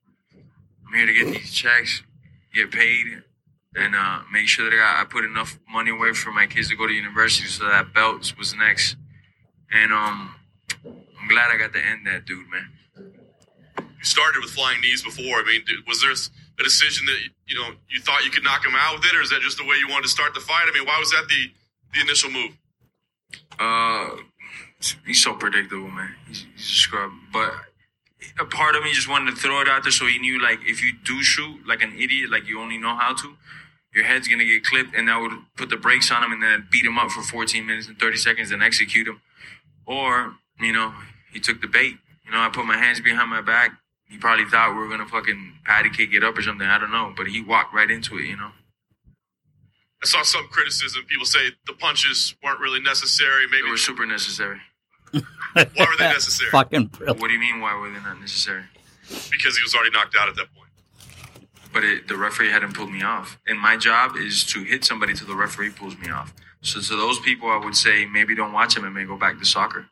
I'm 0.86 0.94
here 0.94 1.06
to 1.06 1.12
get 1.12 1.26
these 1.26 1.52
checks, 1.52 2.02
get 2.54 2.70
paid, 2.70 3.22
and 3.74 3.94
uh, 3.94 4.20
make 4.32 4.48
sure 4.48 4.70
that 4.70 4.76
I, 4.76 5.02
I 5.02 5.04
put 5.04 5.24
enough 5.24 5.58
money 5.70 5.90
away 5.90 6.12
for 6.12 6.32
my 6.32 6.46
kids 6.46 6.68
to 6.70 6.76
go 6.76 6.86
to 6.86 6.92
university. 6.92 7.48
So 7.48 7.64
that 7.64 7.92
belt 7.92 8.32
was 8.38 8.54
next, 8.54 8.96
and 9.72 9.92
um, 9.92 10.34
I'm 10.84 11.28
glad 11.28 11.50
I 11.52 11.58
got 11.58 11.72
to 11.74 11.84
end 11.84 12.06
that, 12.06 12.24
dude, 12.24 12.48
man. 12.48 12.70
You 12.96 14.04
started 14.04 14.40
with 14.42 14.52
flying 14.52 14.80
knees 14.80 15.02
before. 15.02 15.40
I 15.40 15.44
mean, 15.44 15.62
was 15.86 16.00
there 16.00 16.14
a 16.58 16.62
decision 16.62 17.06
that 17.06 17.18
you 17.46 17.56
know 17.56 17.70
you 17.88 18.00
thought 18.00 18.24
you 18.24 18.30
could 18.30 18.44
knock 18.44 18.64
him 18.64 18.74
out 18.76 18.96
with 18.96 19.04
it, 19.06 19.14
or 19.16 19.22
is 19.22 19.30
that 19.30 19.40
just 19.40 19.58
the 19.58 19.64
way 19.64 19.76
you 19.76 19.88
wanted 19.88 20.04
to 20.04 20.08
start 20.08 20.34
the 20.34 20.40
fight? 20.40 20.66
I 20.68 20.72
mean, 20.72 20.86
why 20.86 20.98
was 20.98 21.10
that 21.10 21.26
the 21.28 21.50
the 21.94 22.00
initial 22.00 22.30
move? 22.30 22.56
Uh, 23.58 24.16
he's 25.06 25.22
so 25.22 25.34
predictable, 25.34 25.88
man. 25.88 26.14
He's, 26.26 26.46
he's 26.54 26.66
a 26.66 26.74
scrub. 26.74 27.10
But 27.32 27.52
a 28.38 28.44
part 28.44 28.74
of 28.76 28.82
me 28.82 28.92
just 28.92 29.08
wanted 29.08 29.30
to 29.34 29.36
throw 29.36 29.60
it 29.60 29.68
out 29.68 29.82
there 29.82 29.92
so 29.92 30.06
he 30.06 30.18
knew, 30.18 30.40
like, 30.40 30.60
if 30.62 30.82
you 30.82 30.92
do 31.04 31.22
shoot 31.22 31.66
like 31.66 31.82
an 31.82 31.92
idiot, 31.98 32.30
like 32.30 32.46
you 32.46 32.60
only 32.60 32.78
know 32.78 32.94
how 32.96 33.14
to, 33.14 33.34
your 33.94 34.04
head's 34.04 34.28
gonna 34.28 34.44
get 34.44 34.64
clipped, 34.64 34.94
and 34.94 35.08
that 35.08 35.20
would 35.20 35.32
put 35.56 35.70
the 35.70 35.76
brakes 35.76 36.10
on 36.10 36.22
him, 36.22 36.32
and 36.32 36.42
then 36.42 36.66
beat 36.70 36.84
him 36.84 36.98
up 36.98 37.10
for 37.10 37.22
14 37.22 37.66
minutes 37.66 37.88
and 37.88 37.98
30 37.98 38.16
seconds, 38.16 38.50
and 38.50 38.62
execute 38.62 39.08
him. 39.08 39.20
Or, 39.86 40.34
you 40.60 40.72
know, 40.72 40.92
he 41.32 41.40
took 41.40 41.60
the 41.60 41.68
bait. 41.68 41.96
You 42.24 42.32
know, 42.32 42.40
I 42.40 42.50
put 42.50 42.66
my 42.66 42.76
hands 42.76 43.00
behind 43.00 43.30
my 43.30 43.40
back. 43.40 43.72
He 44.08 44.16
probably 44.16 44.46
thought 44.46 44.70
we 44.72 44.78
were 44.78 44.88
gonna 44.88 45.06
fucking 45.06 45.60
patty 45.64 45.90
cake 45.90 46.12
it 46.12 46.24
up 46.24 46.36
or 46.38 46.42
something. 46.42 46.66
I 46.66 46.78
don't 46.78 46.90
know, 46.90 47.12
but 47.16 47.26
he 47.28 47.40
walked 47.42 47.74
right 47.74 47.90
into 47.90 48.18
it. 48.18 48.24
You 48.24 48.36
know. 48.36 48.50
I 50.02 50.06
saw 50.06 50.22
some 50.22 50.46
criticism. 50.48 51.02
People 51.08 51.26
say 51.26 51.50
the 51.66 51.72
punches 51.74 52.34
weren't 52.42 52.60
really 52.60 52.80
necessary. 52.80 53.46
Maybe 53.50 53.64
They 53.64 53.70
were 53.70 53.76
super 53.76 54.06
necessary. 54.06 54.60
why 55.12 55.22
were 55.54 55.96
they 55.98 56.04
necessary? 56.04 56.50
Fucking 56.52 56.86
brilliant. 56.86 57.20
What 57.20 57.28
do 57.28 57.34
you 57.34 57.40
mean? 57.40 57.60
Why 57.60 57.74
were 57.74 57.90
they 57.90 58.00
not 58.00 58.20
necessary? 58.20 58.62
Because 59.30 59.56
he 59.56 59.62
was 59.62 59.74
already 59.74 59.90
knocked 59.90 60.14
out 60.16 60.28
at 60.28 60.36
that 60.36 60.54
point. 60.54 60.70
but 61.72 61.82
it, 61.84 62.06
the 62.08 62.16
referee 62.16 62.50
hadn't 62.50 62.74
pulled 62.74 62.92
me 62.92 63.02
off. 63.02 63.38
And 63.46 63.58
my 63.58 63.76
job 63.76 64.16
is 64.16 64.44
to 64.44 64.62
hit 64.64 64.84
somebody 64.84 65.14
till 65.14 65.26
the 65.26 65.34
referee 65.34 65.70
pulls 65.70 65.96
me 65.98 66.10
off. 66.10 66.32
So 66.60 66.80
to 66.80 66.96
those 66.96 67.18
people, 67.20 67.50
I 67.50 67.56
would 67.56 67.76
say 67.76 68.04
maybe 68.06 68.34
don't 68.34 68.52
watch 68.52 68.76
him 68.76 68.84
and 68.84 68.94
may 68.94 69.04
go 69.04 69.16
back 69.16 69.38
to 69.38 69.44
soccer. 69.44 69.86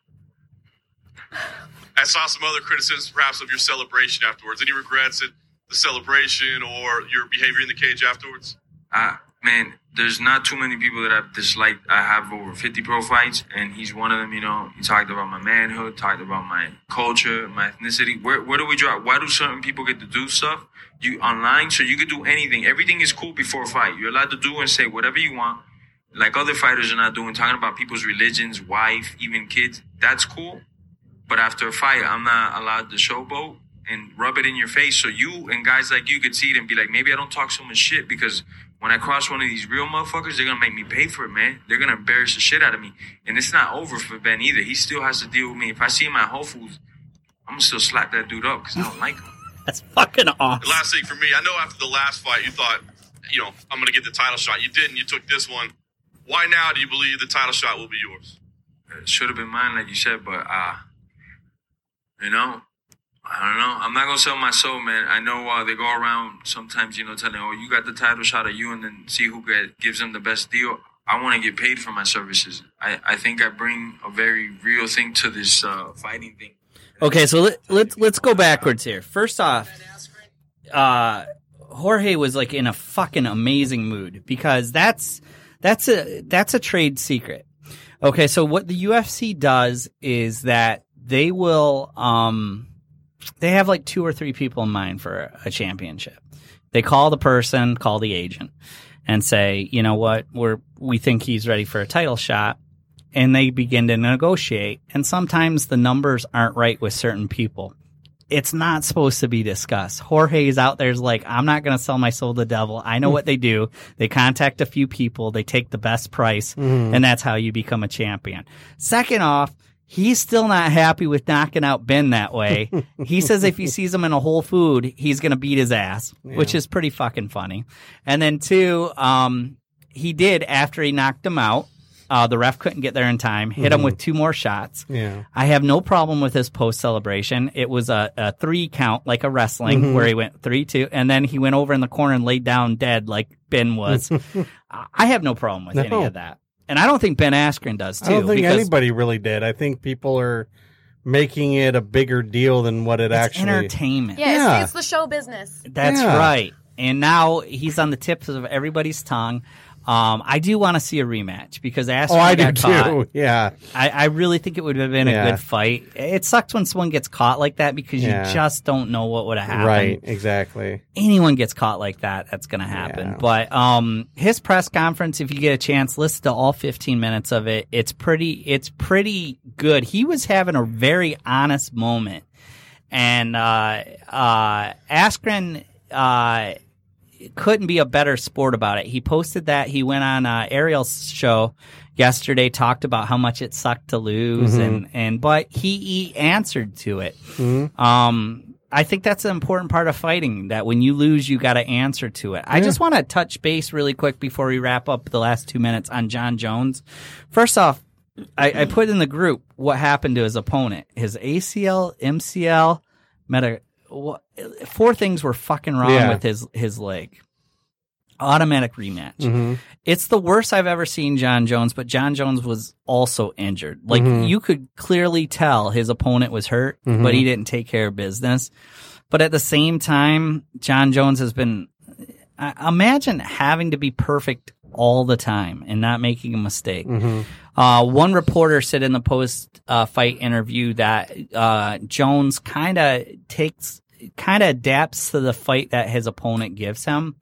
I 1.97 2.03
saw 2.03 2.27
some 2.27 2.43
other 2.43 2.61
criticisms, 2.61 3.09
perhaps, 3.09 3.41
of 3.41 3.49
your 3.49 3.57
celebration 3.57 4.25
afterwards. 4.25 4.61
Any 4.61 4.71
regrets 4.71 5.23
at 5.23 5.29
the 5.69 5.75
celebration 5.75 6.61
or 6.61 7.01
your 7.11 7.25
behavior 7.29 7.61
in 7.61 7.67
the 7.67 7.73
cage 7.73 8.03
afterwards? 8.03 8.57
I, 8.91 9.17
man, 9.43 9.73
there's 9.95 10.19
not 10.19 10.45
too 10.45 10.57
many 10.57 10.77
people 10.77 11.01
that 11.03 11.11
I've 11.11 11.33
disliked. 11.33 11.79
I 11.89 12.03
have 12.03 12.31
over 12.31 12.53
50 12.53 12.81
pro 12.83 13.01
fights, 13.01 13.43
and 13.55 13.73
he's 13.73 13.95
one 13.95 14.11
of 14.11 14.19
them. 14.19 14.31
You 14.31 14.41
know, 14.41 14.69
he 14.77 14.83
talked 14.83 15.09
about 15.09 15.25
my 15.25 15.41
manhood, 15.41 15.97
talked 15.97 16.21
about 16.21 16.43
my 16.43 16.69
culture, 16.89 17.47
my 17.47 17.71
ethnicity. 17.71 18.21
Where 18.21 18.43
where 18.43 18.59
do 18.59 18.67
we 18.67 18.75
draw? 18.75 18.99
Why 19.01 19.19
do 19.19 19.27
certain 19.27 19.61
people 19.61 19.83
get 19.83 19.99
to 19.99 20.05
do 20.05 20.27
stuff? 20.27 20.65
You 20.99 21.19
online, 21.19 21.71
so 21.71 21.83
you 21.83 21.97
could 21.97 22.09
do 22.09 22.25
anything. 22.25 22.65
Everything 22.65 23.01
is 23.01 23.11
cool 23.11 23.33
before 23.33 23.63
a 23.63 23.67
fight. 23.67 23.97
You're 23.97 24.09
allowed 24.09 24.31
to 24.31 24.37
do 24.37 24.59
and 24.59 24.69
say 24.69 24.87
whatever 24.87 25.17
you 25.17 25.35
want. 25.35 25.61
Like 26.15 26.37
other 26.37 26.53
fighters 26.53 26.91
are 26.91 26.95
not 26.95 27.13
doing, 27.13 27.33
talking 27.33 27.57
about 27.57 27.75
people's 27.75 28.05
religions, 28.05 28.61
wife, 28.61 29.15
even 29.19 29.47
kids. 29.47 29.81
That's 29.99 30.25
cool. 30.25 30.61
But 31.27 31.39
after 31.39 31.67
a 31.67 31.71
fight, 31.73 32.03
I'm 32.03 32.23
not 32.23 32.61
allowed 32.61 32.89
to 32.91 32.95
showboat 32.95 33.57
and 33.89 34.11
rub 34.17 34.37
it 34.37 34.45
in 34.45 34.55
your 34.55 34.67
face. 34.67 34.95
So 34.95 35.07
you 35.07 35.49
and 35.49 35.65
guys 35.65 35.91
like 35.91 36.09
you 36.09 36.19
could 36.19 36.35
see 36.35 36.51
it 36.51 36.57
and 36.57 36.67
be 36.67 36.75
like, 36.75 36.89
maybe 36.89 37.11
I 37.11 37.15
don't 37.15 37.31
talk 37.31 37.51
so 37.51 37.63
much 37.63 37.77
shit 37.77 38.07
because 38.07 38.43
when 38.79 38.91
I 38.91 38.97
cross 38.97 39.29
one 39.29 39.41
of 39.41 39.47
these 39.47 39.67
real 39.69 39.85
motherfuckers, 39.87 40.37
they're 40.37 40.45
gonna 40.45 40.59
make 40.59 40.73
me 40.73 40.83
pay 40.83 41.07
for 41.07 41.25
it, 41.25 41.29
man. 41.29 41.59
They're 41.67 41.79
gonna 41.79 41.93
embarrass 41.95 42.35
the 42.35 42.41
shit 42.41 42.61
out 42.63 42.73
of 42.75 42.79
me. 42.81 42.93
And 43.25 43.37
it's 43.37 43.51
not 43.51 43.73
over 43.73 43.97
for 43.97 44.19
Ben 44.19 44.41
either. 44.41 44.61
He 44.61 44.75
still 44.75 45.01
has 45.01 45.21
to 45.21 45.27
deal 45.27 45.49
with 45.49 45.57
me. 45.57 45.69
If 45.71 45.81
I 45.81 45.87
see 45.87 46.05
him 46.05 46.15
at 46.15 46.29
Whole 46.29 46.43
Foods, 46.43 46.79
I'm 47.47 47.53
gonna 47.55 47.61
still 47.61 47.79
slap 47.79 48.11
that 48.11 48.27
dude 48.27 48.45
up 48.45 48.63
because 48.63 48.77
I 48.77 48.83
don't 48.83 48.99
like 48.99 49.15
him. 49.15 49.23
That's 49.65 49.81
fucking 49.81 50.25
The 50.25 50.35
awesome. 50.39 50.69
last 50.69 50.93
thing 50.93 51.03
for 51.03 51.15
me, 51.15 51.27
I 51.35 51.41
know 51.41 51.53
after 51.59 51.77
the 51.79 51.87
last 51.87 52.21
fight, 52.23 52.45
you 52.45 52.51
thought, 52.51 52.79
you 53.31 53.41
know, 53.41 53.49
I'm 53.69 53.79
going 53.79 53.87
to 53.87 53.91
get 53.91 54.05
the 54.05 54.11
title 54.11 54.37
shot. 54.37 54.61
You 54.61 54.69
didn't. 54.69 54.95
You 54.95 55.03
took 55.03 55.27
this 55.27 55.49
one. 55.49 55.71
Why 56.25 56.45
now 56.45 56.71
do 56.71 56.79
you 56.79 56.87
believe 56.87 57.19
the 57.19 57.25
title 57.27 57.51
shot 57.51 57.77
will 57.77 57.89
be 57.89 57.97
yours? 58.01 58.39
It 59.01 59.09
should 59.09 59.27
have 59.27 59.35
been 59.35 59.49
mine, 59.49 59.75
like 59.75 59.89
you 59.89 59.95
said, 59.95 60.23
but 60.23 60.45
uh, 60.49 60.75
you 62.21 62.29
know, 62.29 62.61
I 63.29 63.49
don't 63.49 63.57
know. 63.57 63.77
I'm 63.79 63.93
not 63.93 64.05
gonna 64.05 64.17
sell 64.17 64.37
my 64.37 64.51
soul, 64.51 64.79
man. 64.79 65.05
I 65.07 65.19
know 65.19 65.49
uh, 65.49 65.63
they 65.63 65.75
go 65.75 65.83
around 65.83 66.39
sometimes, 66.45 66.97
you 66.97 67.05
know, 67.05 67.15
telling, 67.15 67.35
"Oh, 67.35 67.51
you 67.51 67.69
got 67.69 67.85
the 67.85 67.93
title 67.93 68.23
shot 68.23 68.47
of 68.47 68.55
you," 68.55 68.71
and 68.71 68.83
then 68.83 69.03
see 69.07 69.27
who 69.27 69.45
get, 69.45 69.77
gives 69.79 69.99
them 69.99 70.13
the 70.13 70.19
best 70.19 70.51
deal. 70.51 70.79
I 71.05 71.21
want 71.21 71.35
to 71.35 71.41
get 71.41 71.57
paid 71.57 71.79
for 71.79 71.91
my 71.91 72.03
services. 72.03 72.63
I, 72.81 72.99
I 73.05 73.15
think 73.15 73.41
I 73.41 73.49
bring 73.49 73.99
a 74.05 74.09
very 74.09 74.49
real 74.63 74.87
thing 74.87 75.13
to 75.15 75.29
this 75.29 75.63
uh, 75.63 75.93
fighting 75.95 76.35
thing. 76.37 76.51
Okay, 77.01 77.25
so 77.25 77.41
let, 77.41 77.59
let's 77.69 77.97
let's 77.97 78.19
go 78.19 78.33
backwards 78.33 78.83
here. 78.83 79.01
First 79.01 79.39
off, 79.39 79.69
uh, 80.71 81.25
Jorge 81.59 82.15
was 82.15 82.35
like 82.35 82.53
in 82.53 82.67
a 82.67 82.73
fucking 82.73 83.25
amazing 83.25 83.85
mood 83.85 84.23
because 84.25 84.71
that's 84.71 85.21
that's 85.61 85.87
a 85.87 86.21
that's 86.21 86.53
a 86.53 86.59
trade 86.59 86.97
secret. 86.97 87.45
Okay, 88.01 88.27
so 88.27 88.45
what 88.45 88.67
the 88.67 88.83
UFC 88.85 89.37
does 89.37 89.89
is 90.01 90.43
that 90.43 90.83
they 91.07 91.31
will 91.31 91.91
um 91.95 92.67
they 93.39 93.51
have 93.51 93.67
like 93.67 93.85
two 93.85 94.05
or 94.05 94.13
three 94.13 94.33
people 94.33 94.63
in 94.63 94.69
mind 94.69 95.01
for 95.01 95.31
a 95.43 95.49
championship. 95.49 96.17
They 96.71 96.81
call 96.81 97.09
the 97.09 97.17
person, 97.17 97.75
call 97.77 97.99
the 97.99 98.13
agent, 98.13 98.51
and 99.07 99.23
say, 99.23 99.67
you 99.71 99.83
know 99.83 99.95
what, 99.95 100.25
we're 100.33 100.59
we 100.79 100.97
think 100.97 101.23
he's 101.23 101.47
ready 101.47 101.65
for 101.65 101.81
a 101.81 101.87
title 101.87 102.17
shot 102.17 102.59
and 103.13 103.35
they 103.35 103.49
begin 103.49 103.87
to 103.87 103.97
negotiate. 103.97 104.81
And 104.93 105.05
sometimes 105.05 105.67
the 105.67 105.77
numbers 105.77 106.25
aren't 106.33 106.55
right 106.55 106.79
with 106.79 106.93
certain 106.93 107.27
people. 107.27 107.73
It's 108.29 108.53
not 108.53 108.83
supposed 108.83 109.21
to 109.21 109.29
be 109.29 109.41
discussed. 109.41 110.01
Jorge's 110.01 110.57
out 110.57 110.77
there's 110.77 110.99
like, 110.99 111.23
I'm 111.25 111.45
not 111.45 111.63
going 111.63 111.77
to 111.77 111.81
sell 111.81 111.97
my 111.97 112.09
soul 112.09 112.33
to 112.33 112.39
the 112.39 112.45
devil. 112.45 112.81
I 112.83 112.99
know 112.99 113.09
what 113.09 113.25
they 113.25 113.37
do. 113.37 113.69
They 113.95 114.09
contact 114.09 114.59
a 114.59 114.65
few 114.65 114.85
people, 114.87 115.31
they 115.31 115.43
take 115.43 115.69
the 115.69 115.77
best 115.77 116.11
price, 116.11 116.53
and 116.93 117.03
that's 117.03 117.21
how 117.21 117.35
you 117.35 117.53
become 117.53 117.83
a 117.83 117.87
champion. 117.87 118.43
Second 118.77 119.21
off, 119.21 119.53
he's 119.87 120.19
still 120.19 120.47
not 120.47 120.71
happy 120.71 121.07
with 121.07 121.27
knocking 121.27 121.63
out 121.63 121.85
Ben 121.87 122.11
that 122.11 122.33
way. 122.33 122.69
he 123.03 123.21
says 123.21 123.43
if 123.43 123.57
he 123.57 123.67
sees 123.67 123.93
him 123.93 124.03
in 124.03 124.11
a 124.13 124.19
Whole 124.19 124.41
Food, 124.41 124.93
he's 124.97 125.19
going 125.21 125.31
to 125.31 125.37
beat 125.37 125.57
his 125.57 125.71
ass, 125.71 126.13
which 126.21 126.53
is 126.53 126.67
pretty 126.67 126.89
fucking 126.91 127.29
funny. 127.29 127.63
And 128.05 128.21
then 128.21 128.39
two, 128.39 128.91
um, 128.97 129.57
he 129.89 130.13
did 130.13 130.43
after 130.43 130.83
he 130.83 130.91
knocked 130.91 131.25
him 131.25 131.39
out. 131.39 131.67
Uh, 132.09 132.25
the 132.25 132.37
ref 132.37 132.57
couldn't 132.57 132.79
get 132.79 132.93
there 132.93 133.09
in 133.09 133.17
time. 133.17 133.51
Hit 133.51 133.73
him 133.73 133.83
with 133.83 133.97
two 133.97 134.13
more 134.13 134.31
shots. 134.31 134.85
Yeah. 134.87 135.25
I 135.35 135.47
have 135.47 135.61
no 135.61 135.81
problem 135.81 136.21
with 136.21 136.33
his 136.33 136.49
post 136.49 136.79
celebration. 136.79 137.51
It 137.53 137.69
was 137.69 137.89
a, 137.89 138.13
a 138.15 138.31
three 138.31 138.69
count, 138.69 139.05
like 139.05 139.25
a 139.25 139.29
wrestling, 139.29 139.93
where 139.93 140.07
he 140.07 140.13
went 140.13 140.41
three 140.41 140.63
two, 140.63 140.87
and 140.93 141.09
then 141.09 141.25
he 141.25 141.37
went 141.37 141.55
over 141.55 141.73
in 141.73 141.81
the 141.81 141.89
corner 141.89 142.13
and 142.13 142.23
laid 142.23 142.45
down 142.45 142.77
dead, 142.77 143.09
like 143.09 143.27
Ben 143.49 143.75
was. 143.75 144.09
I 144.71 144.85
I 144.93 145.05
have 145.07 145.21
no 145.21 145.35
problem 145.35 145.65
with 145.65 145.75
any 145.77 146.05
of 146.05 146.13
that, 146.13 146.39
and 146.67 146.77
I 146.79 146.85
don't 146.87 146.99
think 146.99 147.17
Ben 147.17 147.33
Askren 147.33 147.77
does 147.77 147.99
too. 147.99 148.05
I 148.07 148.09
don't 148.11 148.27
think 148.27 148.37
because 148.37 148.55
anybody 148.59 148.91
really 148.91 149.19
did. 149.19 149.43
I 149.43 149.53
think 149.53 149.81
people 149.81 150.19
are 150.19 150.47
making 151.05 151.53
it 151.53 151.75
a 151.75 151.81
bigger 151.81 152.21
deal 152.21 152.63
than 152.63 152.83
what 152.85 152.99
it 152.99 153.11
it's 153.11 153.15
actually. 153.15 153.49
entertainment. 153.49 154.19
Yeah, 154.19 154.33
Yeah. 154.33 154.55
It's, 154.57 154.63
it's 154.63 154.73
the 154.73 154.81
show 154.95 155.07
business. 155.07 155.61
That's 155.65 156.01
Yeah. 156.01 156.17
right. 156.17 156.53
And 156.77 156.99
now 156.99 157.39
he's 157.39 157.79
on 157.79 157.89
the 157.89 157.97
tips 157.97 158.29
of 158.29 158.45
everybody's 158.45 159.01
tongue. 159.03 159.41
Um, 159.87 160.21
I 160.25 160.39
do 160.39 160.59
want 160.59 160.75
to 160.75 160.81
see 160.81 160.99
a 160.99 161.05
rematch 161.05 161.61
because 161.61 161.87
Askren 161.87 162.07
Oh, 162.09 162.15
I 162.19 162.35
do 162.35 162.51
caught. 162.51 162.83
too. 162.85 163.07
Yeah. 163.13 163.51
I, 163.73 163.87
I 163.87 164.05
really 164.05 164.37
think 164.37 164.57
it 164.57 164.61
would 164.61 164.75
have 164.75 164.91
been 164.91 165.07
a 165.07 165.31
good 165.31 165.39
fight. 165.39 165.87
It 165.95 166.25
sucks 166.25 166.53
when 166.53 166.65
someone 166.65 166.89
gets 166.89 167.07
caught 167.07 167.39
like 167.39 167.55
that 167.55 167.73
because 167.73 168.03
Yeah. 168.03 168.27
you 168.27 168.33
just 168.33 168.65
don't 168.65 168.91
know 168.91 169.05
what 169.05 169.27
would 169.27 169.37
have 169.37 169.47
happened. 169.47 169.65
Right. 169.65 169.99
Exactly. 170.03 170.81
Anyone 170.97 171.35
gets 171.35 171.53
caught 171.53 171.79
like 171.79 172.01
that, 172.01 172.29
that's 172.29 172.47
going 172.47 172.59
to 172.59 172.67
happen. 172.67 173.11
Yeah. 173.11 173.17
But 173.17 173.51
um, 173.53 174.09
his 174.15 174.41
press 174.41 174.67
conference, 174.67 175.21
if 175.21 175.31
you 175.31 175.39
get 175.39 175.53
a 175.53 175.57
chance, 175.57 175.97
listen 175.97 176.23
to 176.23 176.33
all 176.33 176.51
15 176.51 176.99
minutes 176.99 177.31
of 177.31 177.47
it. 177.47 177.69
It's 177.71 177.93
pretty. 177.93 178.31
It's 178.45 178.69
pretty 178.69 179.39
good. 179.55 179.85
He 179.85 180.03
was 180.03 180.25
having 180.25 180.55
a 180.57 180.63
very 180.65 181.15
honest 181.25 181.73
moment, 181.73 182.25
and 182.91 183.35
uh, 183.37 183.83
uh, 184.09 184.73
Askren. 184.91 185.63
Uh, 185.89 186.55
couldn't 187.35 187.67
be 187.67 187.77
a 187.79 187.85
better 187.85 188.17
sport 188.17 188.53
about 188.53 188.77
it. 188.79 188.85
He 188.85 189.01
posted 189.01 189.45
that 189.47 189.67
he 189.67 189.83
went 189.83 190.03
on 190.03 190.25
uh, 190.25 190.47
Ariel's 190.51 191.09
show 191.09 191.53
yesterday, 191.95 192.49
talked 192.49 192.83
about 192.83 193.07
how 193.07 193.17
much 193.17 193.41
it 193.41 193.53
sucked 193.53 193.89
to 193.89 193.97
lose, 193.97 194.55
and 194.63 194.89
and 194.93 195.21
but 195.21 195.47
he, 195.49 195.77
he 195.77 196.15
answered 196.15 196.75
to 196.77 196.99
it. 196.99 197.15
Um, 197.77 198.55
I 198.71 198.83
think 198.83 199.03
that's 199.03 199.23
an 199.25 199.31
important 199.31 199.71
part 199.71 199.87
of 199.87 199.95
fighting. 199.95 200.49
That 200.49 200.65
when 200.65 200.81
you 200.81 200.93
lose, 200.93 201.27
you 201.29 201.37
got 201.37 201.53
to 201.53 201.65
answer 201.67 202.09
to 202.09 202.35
it. 202.35 202.43
I 202.47 202.59
just 202.65 202.79
want 202.79 202.95
to 202.95 203.03
touch 203.03 203.41
base 203.41 203.71
really 203.73 203.93
quick 203.93 204.19
before 204.19 204.47
we 204.47 204.59
wrap 204.59 204.89
up 204.89 205.09
the 205.09 205.19
last 205.19 205.47
two 205.47 205.59
minutes 205.59 205.89
on 205.89 206.09
Jon 206.09 206.37
Jones. 206.37 206.83
First 207.29 207.57
off, 207.57 207.81
I, 208.37 208.51
I 208.61 208.65
put 208.65 208.89
in 208.89 208.99
the 208.99 209.07
group 209.07 209.41
what 209.55 209.77
happened 209.77 210.15
to 210.15 210.23
his 210.23 210.35
opponent. 210.35 210.85
His 210.95 211.17
ACL, 211.17 211.97
MCL, 211.99 212.81
meta. 213.27 213.61
What, 213.89 214.21
four 214.67 214.93
things 214.93 215.23
were 215.23 215.33
fucking 215.33 215.75
wrong 215.75 215.91
Yeah. 215.91 216.09
with 216.09 216.23
his 216.23 216.47
his 216.53 216.77
leg. 216.79 217.19
Automatic 218.19 218.73
rematch. 218.75 219.17
Mm-hmm. 219.19 219.53
It's 219.85 220.07
the 220.07 220.17
worst 220.17 220.51
I've 220.51 220.65
ever 220.65 220.87
seen 220.87 221.17
Jon 221.17 221.45
Jones, 221.45 221.73
but 221.73 221.85
Jon 221.85 222.15
Jones 222.15 222.41
was 222.43 222.73
also 222.87 223.31
injured. 223.37 223.81
Like 223.85 224.01
Mhm. 224.01 224.27
you 224.27 224.39
could 224.39 224.67
clearly 224.75 225.27
tell 225.27 225.69
his 225.69 225.89
opponent 225.89 226.31
was 226.31 226.47
hurt, 226.47 226.79
Mhm. 226.83 227.03
but 227.03 227.13
he 227.13 227.23
didn't 227.23 227.45
take 227.45 227.67
care 227.67 227.85
of 227.87 227.95
business. 227.95 228.49
But 229.11 229.21
at 229.21 229.29
the 229.31 229.39
same 229.39 229.77
time, 229.77 230.43
Jon 230.57 230.91
Jones 230.93 231.19
has 231.19 231.31
been. 231.31 231.67
I- 232.39 232.67
Imagine 232.67 233.19
having 233.19 233.71
to 233.71 233.77
be 233.77 233.91
perfect 233.91 234.51
all 234.73 235.05
the 235.05 235.17
time 235.17 235.63
and 235.67 235.81
not 235.81 235.99
making 236.01 236.33
a 236.33 236.37
mistake. 236.37 236.87
Mm-hmm. 236.87 237.59
Uh, 237.59 237.83
one 237.83 238.13
reporter 238.13 238.61
said 238.61 238.83
in 238.83 238.91
the 238.91 238.99
post 238.99 239.61
uh, 239.67 239.85
fight 239.85 240.17
interview 240.21 240.73
that 240.75 241.11
uh, 241.33 241.77
Jones 241.79 242.39
kind 242.39 242.77
of 242.77 243.05
takes 243.27 243.81
kind 244.15 244.43
of 244.43 244.49
adapts 244.49 245.11
to 245.11 245.19
the 245.19 245.33
fight 245.33 245.71
that 245.71 245.89
his 245.89 246.05
opponent 246.07 246.55
gives 246.55 246.85
him. 246.85 247.15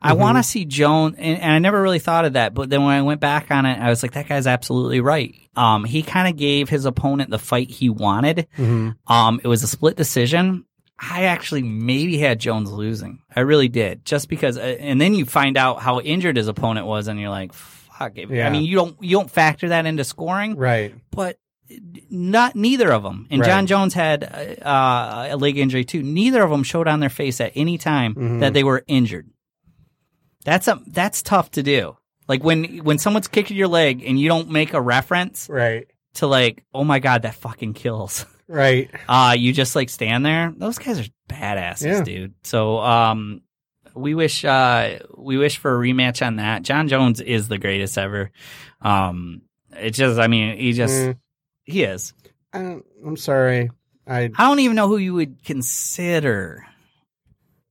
I 0.00 0.12
Mm-hmm. 0.12 0.20
want 0.20 0.36
to 0.38 0.42
see 0.42 0.64
Jones, 0.66 1.16
and, 1.18 1.40
and 1.40 1.52
I 1.52 1.58
never 1.58 1.80
really 1.80 1.98
thought 1.98 2.26
of 2.26 2.34
that, 2.34 2.52
but 2.54 2.68
then 2.70 2.84
when 2.84 2.94
I 2.94 3.02
went 3.02 3.20
back 3.20 3.50
on 3.50 3.64
it, 3.66 3.78
I 3.78 3.88
was 3.90 4.02
like, 4.02 4.12
that 4.12 4.28
guy's 4.28 4.46
absolutely 4.46 5.00
right. 5.00 5.34
Um, 5.56 5.84
he 5.84 6.02
kind 6.02 6.28
of 6.28 6.36
gave 6.36 6.68
his 6.68 6.84
opponent 6.84 7.30
the 7.30 7.38
fight 7.38 7.70
he 7.70 7.88
wanted. 7.88 8.46
Mhm. 8.58 8.96
Um, 9.06 9.40
it 9.42 9.48
was 9.48 9.62
a 9.62 9.66
split 9.66 9.96
decision. 9.96 10.64
I 10.98 11.24
actually 11.24 11.62
maybe 11.62 12.16
had 12.18 12.38
Jones 12.40 12.70
losing. 12.72 13.20
I 13.34 13.40
really 13.40 13.68
did, 13.68 14.04
just 14.04 14.28
because. 14.28 14.56
Uh, 14.56 14.60
and 14.80 15.00
then 15.00 15.14
you 15.14 15.24
find 15.26 15.56
out 15.58 15.80
how 15.80 16.00
injured 16.00 16.36
his 16.36 16.48
opponent 16.48 16.86
was, 16.86 17.06
and 17.08 17.20
you're 17.20 17.28
like, 17.30 17.52
"Fuck!" 17.52 18.16
it. 18.16 18.30
Yeah. 18.30 18.46
I 18.46 18.50
mean, 18.50 18.64
you 18.64 18.76
don't 18.76 18.96
you 19.02 19.10
don't 19.16 19.30
factor 19.30 19.68
that 19.68 19.84
into 19.84 20.04
scoring, 20.04 20.56
Right. 20.56 20.94
but 21.10 21.38
not 22.08 22.54
neither 22.56 22.90
of 22.92 23.02
them. 23.02 23.26
And 23.30 23.40
Right. 23.42 23.48
Jon 23.48 23.66
Jones 23.66 23.92
had 23.92 24.24
uh, 24.24 25.28
a 25.30 25.36
leg 25.36 25.58
injury 25.58 25.84
too. 25.84 26.02
Neither 26.02 26.42
of 26.42 26.50
them 26.50 26.62
showed 26.62 26.88
on 26.88 27.00
their 27.00 27.10
face 27.10 27.40
at 27.40 27.52
any 27.56 27.76
time 27.76 28.14
Mhm. 28.14 28.40
that 28.40 28.54
they 28.54 28.64
were 28.64 28.82
injured. 28.86 29.28
That's 30.44 30.68
a 30.68 30.80
that's 30.86 31.22
tough 31.22 31.50
to 31.52 31.62
do. 31.62 31.96
Like 32.28 32.42
when 32.44 32.78
when 32.84 32.98
someone's 32.98 33.28
kicking 33.28 33.56
your 33.56 33.68
leg 33.68 34.02
and 34.06 34.18
you 34.18 34.28
don't 34.28 34.48
make 34.50 34.74
a 34.74 34.80
reference 34.80 35.48
Right. 35.50 35.86
to 36.14 36.26
like, 36.26 36.62
oh 36.72 36.84
my 36.84 37.00
god, 37.00 37.22
that 37.22 37.34
fucking 37.34 37.74
kills. 37.74 38.24
Right. 38.48 38.90
Uh 39.08 39.34
you 39.36 39.52
just 39.52 39.74
like 39.74 39.88
stand 39.90 40.24
there. 40.24 40.52
Those 40.56 40.78
guys 40.78 41.00
are 41.00 41.10
badasses, 41.28 41.86
Yeah. 41.86 42.02
dude. 42.04 42.34
So 42.44 42.78
um 42.78 43.42
we 43.94 44.14
wish 44.14 44.44
uh 44.44 44.98
we 45.16 45.36
wish 45.38 45.56
for 45.58 45.74
a 45.74 45.78
rematch 45.78 46.24
on 46.24 46.36
that. 46.36 46.62
Jon 46.62 46.88
Jones 46.88 47.20
is 47.20 47.48
the 47.48 47.58
greatest 47.58 47.98
ever. 47.98 48.30
Um 48.80 49.42
it's 49.72 49.98
just 49.98 50.18
I 50.20 50.26
mean, 50.28 50.56
he 50.58 50.72
just 50.72 50.94
Mm. 50.94 51.18
he 51.64 51.82
is. 51.82 52.12
I 52.52 52.58
don't, 52.62 52.84
I'm 53.04 53.16
sorry. 53.16 53.70
I 54.06 54.30
I 54.36 54.48
don't 54.48 54.60
even 54.60 54.76
know 54.76 54.88
who 54.88 54.98
you 54.98 55.14
would 55.14 55.42
consider 55.44 56.64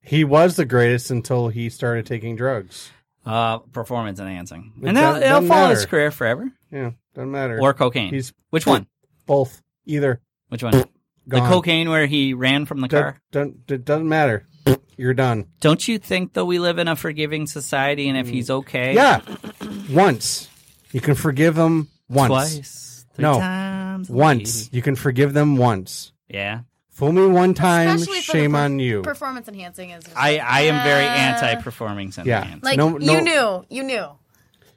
he 0.02 0.24
was 0.24 0.56
the 0.56 0.66
greatest 0.66 1.10
until 1.10 1.48
he 1.48 1.70
started 1.70 2.06
taking 2.06 2.36
drugs. 2.36 2.92
uh 3.26 3.60
performance 3.60 4.20
enhancing. 4.20 4.74
It 4.82 4.88
And 4.90 4.98
that'll, 4.98 5.22
it'll 5.24 5.48
follow 5.48 5.70
his 5.70 5.86
career 5.86 6.12
forever. 6.12 6.52
Yeah, 6.72 6.92
doesn't 7.16 7.32
matter. 7.32 7.60
Or 7.62 7.74
cocaine. 7.74 8.14
He's 8.14 8.34
Which 8.50 8.66
one? 8.68 8.88
both. 9.26 9.62
Either. 9.86 10.20
Which 10.50 10.64
one? 10.64 10.84
the 11.28 11.40
cocaine 11.40 11.90
where 11.90 12.06
he 12.06 12.34
ran 12.36 12.66
from 12.66 12.82
the 12.82 12.88
Do- 12.88 12.98
car. 12.98 13.22
Don't, 13.32 13.58
it 13.68 13.84
doesn't 13.84 14.08
matter. 14.08 14.46
You're 14.98 15.14
done. 15.16 15.48
Don't 15.60 15.86
you 15.88 15.98
think 15.98 16.34
though 16.34 16.46
we 16.46 16.60
live 16.60 16.78
in 16.78 16.88
a 16.88 16.96
forgiving 16.96 17.48
society 17.48 18.08
and 18.10 18.18
if 18.18 18.28
he's 18.30 18.50
okay 18.50 18.94
Yeah. 18.94 19.22
Once. 19.92 20.50
You 20.92 21.02
can 21.02 21.16
forgive 21.16 21.56
them 21.56 21.90
once. 22.08 22.30
twice, 22.30 23.06
three 23.16 23.24
No. 23.24 23.40
times, 23.40 24.10
Once. 24.10 24.70
You 24.72 24.82
can 24.82 24.96
forgive 24.96 25.34
them 25.34 25.58
once. 25.58 26.14
Yeah. 26.30 26.62
Fool 26.92 27.12
me 27.12 27.26
one 27.28 27.54
time, 27.54 27.96
Especially 27.98 28.22
shame 28.22 28.52
per- 28.54 28.60
on 28.60 28.80
you. 28.80 29.02
Performance 29.02 29.48
enhancing 29.50 29.90
is. 29.90 30.04
I, 30.16 30.34
like, 30.34 30.42
I 30.44 30.62
am 30.62 30.84
very 30.86 31.06
uh, 31.06 31.10
anti-performance 31.10 32.18
Yeah. 32.24 32.56
Like 32.62 32.78
No- 32.78 32.92
no- 32.98 33.14
you 33.14 33.22
knew, 33.22 33.66
you 33.70 33.84
knew 33.84 34.08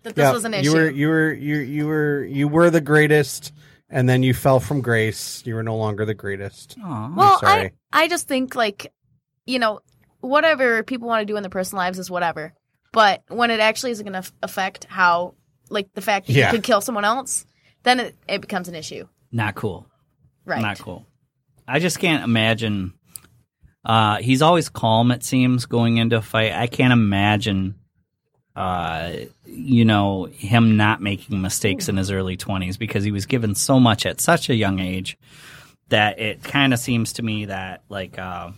that 0.02 0.16
this 0.16 0.22
Yeah, 0.24 0.32
was 0.32 0.44
an 0.44 0.54
issue. 0.54 0.64
You 0.64 0.70
issue. 0.72 0.78
were 0.84 0.90
you 0.90 1.08
were 1.08 1.32
you 1.32 1.56
you 1.58 1.86
were 1.86 2.24
you 2.24 2.48
were 2.48 2.70
the 2.70 2.80
greatest 2.80 3.52
and 3.90 4.08
then 4.08 4.22
you 4.22 4.34
fell 4.34 4.60
from 4.60 4.80
grace. 4.80 5.42
You 5.46 5.54
were 5.54 5.62
no 5.62 5.76
longer 5.76 6.04
the 6.04 6.14
greatest. 6.14 6.76
Aw. 6.82 7.12
well, 7.16 7.38
sorry. 7.40 7.72
I 7.92 8.04
I 8.04 8.08
just 8.08 8.28
think 8.28 8.54
like, 8.54 8.92
you 9.46 9.58
know, 9.58 9.80
whatever 10.20 10.82
people 10.82 11.08
want 11.08 11.22
to 11.22 11.26
do 11.32 11.36
in 11.36 11.42
their 11.42 11.50
personal 11.50 11.82
lives 11.84 11.98
is 11.98 12.10
whatever. 12.10 12.52
But 12.92 13.22
when 13.28 13.50
it 13.50 13.60
actually 13.60 13.92
is 13.92 14.02
going 14.02 14.14
to 14.14 14.24
affect 14.42 14.84
how, 14.84 15.34
like, 15.68 15.92
the 15.94 16.00
fact 16.00 16.26
that 16.26 16.32
Yeah. 16.32 16.46
you 16.46 16.52
could 16.56 16.64
kill 16.64 16.80
someone 16.80 17.04
else, 17.04 17.44
then 17.82 18.00
it, 18.00 18.16
it 18.26 18.40
becomes 18.40 18.68
an 18.68 18.74
issue, 18.74 19.06
not 19.30 19.54
cool. 19.54 19.86
right? 20.46 20.60
Not 20.62 20.78
cool. 20.78 21.06
I 21.66 21.78
just 21.80 21.98
can't 21.98 22.24
imagine. 22.24 22.94
Uh, 23.84 24.16
he's 24.16 24.40
always 24.42 24.68
calm. 24.70 25.10
It 25.10 25.22
seems 25.22 25.66
going 25.66 25.98
into 25.98 26.16
a 26.16 26.22
fight. 26.22 26.52
I 26.52 26.66
can't 26.66 26.92
imagine. 26.92 27.74
Uh, 28.58 29.26
you 29.46 29.84
know 29.84 30.24
him 30.24 30.76
not 30.76 31.00
making 31.00 31.40
mistakes 31.40 31.88
in 31.88 31.96
his 31.96 32.10
early 32.10 32.36
twenties 32.36 32.76
because 32.76 33.04
he 33.04 33.12
was 33.12 33.24
given 33.24 33.54
so 33.54 33.78
much 33.78 34.04
at 34.04 34.20
such 34.20 34.50
a 34.50 34.54
young 34.56 34.80
age 34.80 35.16
that 35.90 36.18
it 36.18 36.42
kind 36.42 36.74
of 36.74 36.80
seems 36.80 37.12
to 37.12 37.22
me 37.22 37.44
that 37.44 37.84
like 37.88 38.18
uh, 38.18 38.50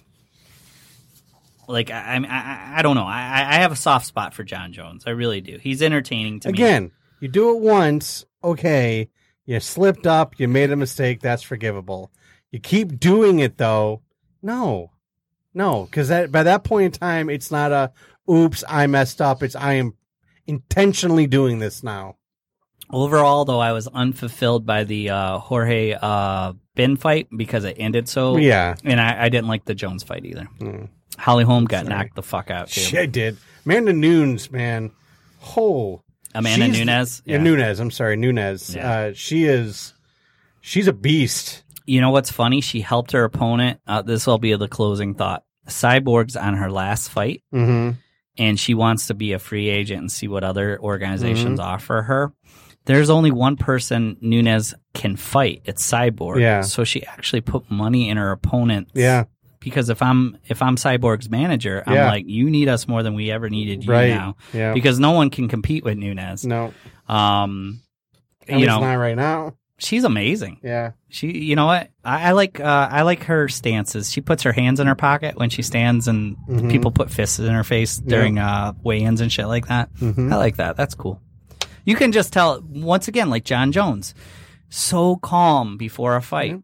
like 1.68 1.90
I, 1.90 2.18
I 2.26 2.78
I 2.78 2.82
don't 2.82 2.96
know. 2.96 3.04
I 3.04 3.44
I 3.46 3.54
have 3.56 3.72
a 3.72 3.76
soft 3.76 4.06
spot 4.06 4.32
for 4.32 4.42
Jon 4.42 4.72
Jones. 4.72 5.04
I 5.06 5.10
really 5.10 5.42
do. 5.42 5.58
He's 5.58 5.82
entertaining 5.82 6.40
to 6.40 6.48
me. 6.48 6.54
Again, 6.54 6.92
you 7.20 7.28
do 7.28 7.50
it 7.54 7.60
once, 7.60 8.24
okay. 8.42 9.10
You 9.44 9.60
slipped 9.60 10.06
up, 10.06 10.40
you 10.40 10.48
made 10.48 10.70
a 10.70 10.76
mistake, 10.76 11.20
that's 11.20 11.42
forgivable. 11.42 12.10
You 12.50 12.58
keep 12.58 12.98
doing 12.98 13.40
it 13.40 13.58
though, 13.58 14.00
no, 14.40 14.92
no, 15.52 15.84
because 15.84 16.08
that 16.08 16.32
by 16.32 16.44
that 16.44 16.64
point 16.64 16.94
in 16.94 16.98
time, 16.98 17.28
it's 17.28 17.50
not 17.50 17.70
a 17.70 17.92
oops, 18.30 18.62
I 18.68 18.86
messed 18.86 19.20
up. 19.20 19.42
It's 19.42 19.56
I 19.56 19.74
am 19.74 19.94
intentionally 20.46 21.26
doing 21.26 21.58
this 21.58 21.82
now. 21.82 22.16
Overall, 22.92 23.44
though, 23.44 23.60
I 23.60 23.72
was 23.72 23.86
unfulfilled 23.86 24.66
by 24.66 24.82
the 24.84 25.10
uh, 25.10 25.38
Jorge 25.38 25.94
uh, 26.00 26.54
Ben 26.74 26.96
fight 26.96 27.28
because 27.36 27.64
it 27.64 27.76
ended 27.78 28.08
so. 28.08 28.36
Yeah. 28.36 28.74
and 28.84 29.00
I, 29.00 29.24
I 29.24 29.28
didn't 29.28 29.46
like 29.48 29.64
the 29.64 29.74
Jones 29.76 30.02
fight 30.02 30.24
either. 30.24 30.48
Mm. 30.58 30.88
Holly 31.16 31.44
Holm 31.44 31.66
got 31.66 31.86
Sorry. 31.86 31.96
knocked 31.96 32.16
the 32.16 32.22
fuck 32.22 32.50
out 32.50 32.68
too. 32.68 32.98
I 32.98 33.06
did. 33.06 33.36
Amanda 33.64 33.92
Nunes, 33.92 34.50
man. 34.50 34.90
Oh, 35.56 36.02
Amanda 36.34 36.66
she's- 36.74 36.86
Nunes. 36.86 37.22
Yeah. 37.24 37.38
Nunez. 37.38 37.78
I'm 37.78 37.90
sorry, 37.92 38.16
Nunez. 38.16 38.74
Yeah. 38.74 38.90
Uh, 38.90 39.12
she 39.14 39.44
is. 39.44 39.94
She's 40.60 40.88
a 40.88 40.92
beast. 40.92 41.62
You 41.86 42.00
know 42.00 42.10
what's 42.10 42.30
funny? 42.30 42.60
She 42.60 42.80
helped 42.80 43.12
her 43.12 43.22
opponent. 43.24 43.80
Uh, 43.86 44.02
this 44.02 44.26
will 44.26 44.38
be 44.38 44.54
the 44.56 44.68
closing 44.68 45.14
thought. 45.14 45.44
Cyborg's 45.68 46.36
on 46.36 46.54
her 46.54 46.70
last 46.70 47.08
fight, 47.10 47.42
Mm-hmm. 47.54 47.98
And 48.38 48.58
she 48.58 48.74
wants 48.74 49.06
to 49.08 49.14
be 49.14 49.32
a 49.32 49.38
free 49.38 49.68
agent 49.68 50.00
and 50.00 50.12
see 50.12 50.28
what 50.28 50.44
other 50.44 50.78
organizations 50.80 51.58
Mm-hmm. 51.58 51.68
offer 51.68 52.02
her. 52.02 52.32
There's 52.86 53.10
only 53.10 53.30
one 53.30 53.56
person 53.56 54.16
Nunez 54.20 54.74
can 54.94 55.16
fight. 55.16 55.62
It's 55.64 55.88
Cyborg. 55.88 56.40
Yeah. 56.40 56.62
So 56.62 56.82
she 56.84 57.04
actually 57.04 57.42
put 57.42 57.70
money 57.70 58.08
in 58.08 58.16
her 58.16 58.30
opponent. 58.32 58.88
Yeah. 58.94 59.24
Because 59.60 59.90
if 59.90 60.00
I'm 60.00 60.38
if 60.48 60.62
I'm 60.62 60.76
Cyborg's 60.76 61.28
manager, 61.28 61.82
I'm 61.86 61.94
Yeah. 61.94 62.06
like, 62.10 62.24
you 62.26 62.48
need 62.48 62.68
us 62.68 62.88
more 62.88 63.02
than 63.02 63.12
we 63.14 63.30
ever 63.30 63.50
needed 63.50 63.84
you 63.84 63.92
Right. 63.92 64.08
now. 64.08 64.36
Yeah. 64.54 64.72
Because 64.72 64.98
no 64.98 65.10
one 65.12 65.28
can 65.28 65.48
compete 65.48 65.84
with 65.84 65.98
Nunez. 65.98 66.46
No. 66.46 66.72
Um, 67.06 67.80
At 68.48 68.54
you 68.54 68.56
least 68.60 68.68
know, 68.68 68.80
not 68.80 68.94
right 68.94 69.16
now. 69.16 69.54
She's 69.80 70.04
amazing. 70.04 70.60
Yeah. 70.62 70.92
She, 71.08 71.32
you 71.38 71.56
know 71.56 71.66
what? 71.66 71.90
I, 72.04 72.28
I 72.28 72.32
like 72.32 72.60
uh, 72.60 72.88
I 72.90 73.02
like 73.02 73.24
her 73.24 73.48
stances. 73.48 74.12
She 74.12 74.20
puts 74.20 74.42
her 74.44 74.52
hands 74.52 74.78
in 74.78 74.86
her 74.86 74.94
pocket 74.94 75.36
when 75.36 75.48
she 75.50 75.62
stands, 75.62 76.06
and 76.06 76.36
Mhm. 76.48 76.70
people 76.70 76.90
put 76.90 77.10
fists 77.10 77.38
in 77.38 77.50
her 77.52 77.64
face 77.64 77.96
during 77.96 78.38
uh, 78.38 78.74
weigh-ins 78.82 79.20
and 79.20 79.32
shit 79.32 79.46
like 79.46 79.68
that. 79.68 79.92
Mhm. 79.94 80.32
I 80.32 80.36
like 80.36 80.56
that. 80.56 80.76
That's 80.76 80.94
cool. 80.94 81.20
You 81.84 81.96
can 81.96 82.12
just 82.12 82.32
tell 82.32 82.62
once 82.68 83.08
again, 83.08 83.30
like 83.30 83.44
Jon 83.44 83.72
Jones, 83.72 84.14
so 84.68 85.16
calm 85.16 85.76
before 85.78 86.14
a 86.14 86.22
fight. 86.22 86.60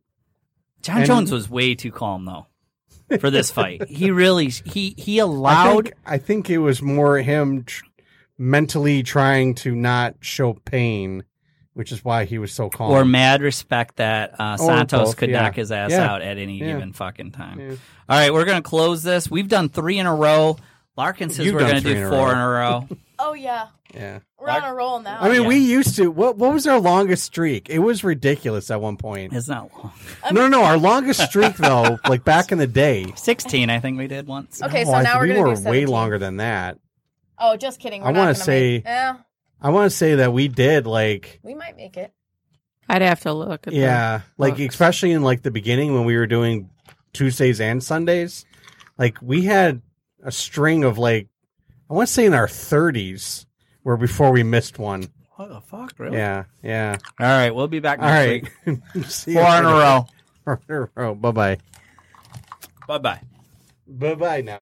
John 0.82 0.98
And- 0.98 1.06
Jones 1.06 1.32
was 1.32 1.48
way 1.50 1.74
too 1.74 1.90
calm 1.90 2.26
though 2.26 2.46
for 3.18 3.30
this 3.30 3.50
fight. 3.50 3.82
He 3.88 4.10
really 4.10 4.48
he 4.50 4.94
he 4.98 5.20
I 5.20 5.24
allowed. 5.24 5.84
think, 5.86 5.94
I 6.04 6.18
think 6.18 6.50
it 6.50 6.58
was 6.58 6.82
more 6.82 7.16
him 7.18 7.64
tr- 7.64 7.84
mentally 8.38 9.02
trying 9.02 9.54
to 9.54 9.74
not 9.74 10.16
show 10.20 10.52
pain, 10.52 11.24
which 11.76 11.92
is 11.92 12.02
why 12.04 12.24
he 12.24 12.38
was 12.38 12.52
so 12.52 12.70
calm. 12.70 12.90
or 12.90 13.04
mad 13.04 13.42
respect 13.42 13.96
that 13.96 14.34
uh, 14.40 14.56
Santos 14.56 15.08
both, 15.10 15.16
could 15.18 15.28
yeah. 15.30 15.42
knock 15.42 15.54
his 15.56 15.70
ass 15.70 15.90
Yeah. 15.90 16.10
out 16.10 16.22
at 16.22 16.38
any 16.38 16.58
Yeah. 16.58 16.72
given 16.72 16.92
fucking 16.94 17.32
time. 17.32 17.60
Yeah. 17.60 17.76
All 18.08 18.18
right, 18.18 18.32
we're 18.32 18.44
gonna 18.46 18.62
close 18.62 19.02
this. 19.02 19.30
We've 19.30 19.48
done 19.48 19.68
three 19.68 19.98
in 19.98 20.06
a 20.06 20.14
row. 20.14 20.56
Larkin 20.96 21.28
says 21.28 21.44
You've 21.44 21.54
we're 21.54 21.60
gonna 21.60 21.80
do 21.82 21.90
in 21.90 22.08
four 22.08 22.26
row. 22.26 22.30
in 22.32 22.38
a 22.38 22.48
row. 22.48 22.88
Oh 23.18 23.32
yeah, 23.32 23.68
yeah. 23.94 24.18
we're 24.38 24.50
on 24.50 24.62
a 24.62 24.74
roll 24.74 25.00
now. 25.00 25.16
I 25.22 25.30
mean, 25.30 25.40
yeah. 25.42 25.48
we 25.48 25.56
used 25.56 25.96
to. 25.96 26.10
What 26.10 26.36
What 26.36 26.52
was 26.52 26.66
our 26.66 26.78
longest 26.78 27.24
streak? 27.24 27.70
It 27.70 27.78
was 27.78 28.04
ridiculous 28.04 28.70
at 28.70 28.78
one 28.78 28.98
point. 28.98 29.32
It's 29.32 29.48
not 29.48 29.70
long. 29.74 29.90
no, 30.32 30.42
no, 30.42 30.48
no. 30.48 30.64
our 30.64 30.76
longest 30.76 31.20
streak 31.22 31.56
though, 31.56 31.98
like 32.08 32.22
back 32.24 32.52
in 32.52 32.58
the 32.58 32.66
day. 32.66 33.06
Sixteen, 33.16 33.70
I 33.70 33.80
think 33.80 33.96
we 33.96 34.06
did 34.06 34.26
once. 34.26 34.62
okay, 34.62 34.82
Oh, 34.82 34.84
so 34.84 34.92
now 35.00 35.02
think 35.02 35.14
we're 35.14 35.26
gonna 35.28 35.42
We 35.44 35.48
were 35.48 35.56
do 35.56 35.70
way 35.70 35.86
longer 35.86 36.18
than 36.18 36.36
that. 36.38 36.76
Oh, 37.38 37.56
just 37.56 37.80
kidding. 37.80 38.02
We're 38.02 38.08
I 38.08 38.12
wanna 38.12 38.34
say- 38.34 38.76
Make, 38.76 38.84
yeah, 38.84 39.16
I 39.60 39.70
want 39.70 39.90
to 39.90 39.96
say 39.96 40.16
that 40.16 40.32
we 40.32 40.48
did 40.48 40.86
like 40.86 41.40
we 41.42 41.54
might 41.54 41.76
make 41.76 41.96
it. 41.96 42.12
I'd 42.88 43.02
have 43.02 43.20
to 43.22 43.32
look 43.32 43.66
at 43.66 43.72
the 43.72 43.78
Yeah, 43.80 44.20
like 44.38 44.58
books. 44.58 44.74
especially 44.74 45.12
in 45.12 45.22
like 45.22 45.42
the 45.42 45.50
beginning 45.50 45.94
when 45.94 46.04
we 46.04 46.16
were 46.16 46.26
doing 46.26 46.70
Tuesdays 47.12 47.60
and 47.60 47.82
Sundays, 47.82 48.44
like 48.98 49.18
we 49.20 49.42
had 49.42 49.82
a 50.22 50.30
string 50.30 50.84
of 50.84 50.98
like 50.98 51.28
I 51.90 51.94
want 51.94 52.08
to 52.08 52.12
say 52.14 52.26
in 52.26 52.34
our 52.34 52.46
30s 52.46 53.46
where 53.82 53.96
before 53.96 54.30
we 54.32 54.42
missed 54.42 54.78
one. 54.78 55.08
What 55.36 55.48
the 55.50 55.60
fuck, 55.60 55.94
really? 55.98 56.16
Yeah, 56.16 56.44
yeah. 56.62 56.96
All 57.20 57.26
right, 57.26 57.54
we'll 57.54 57.68
be 57.68 57.80
back 57.80 57.98
All 57.98 58.06
next 58.08 58.26
right. 58.66 58.76
week. 58.96 59.04
See 59.06 59.32
you 59.32 59.40
Four 59.40 59.56
in 59.58 59.64
a 59.64 59.68
later. 59.68 59.78
row. 59.80 60.06
Four 60.44 60.60
in 60.68 60.74
a 60.76 60.88
row. 61.02 61.14
Bye 61.14 61.30
bye. 61.32 61.58
Bye 62.88 62.98
bye. 62.98 63.20
Bye 63.86 64.14
bye 64.14 64.40
now. 64.40 64.54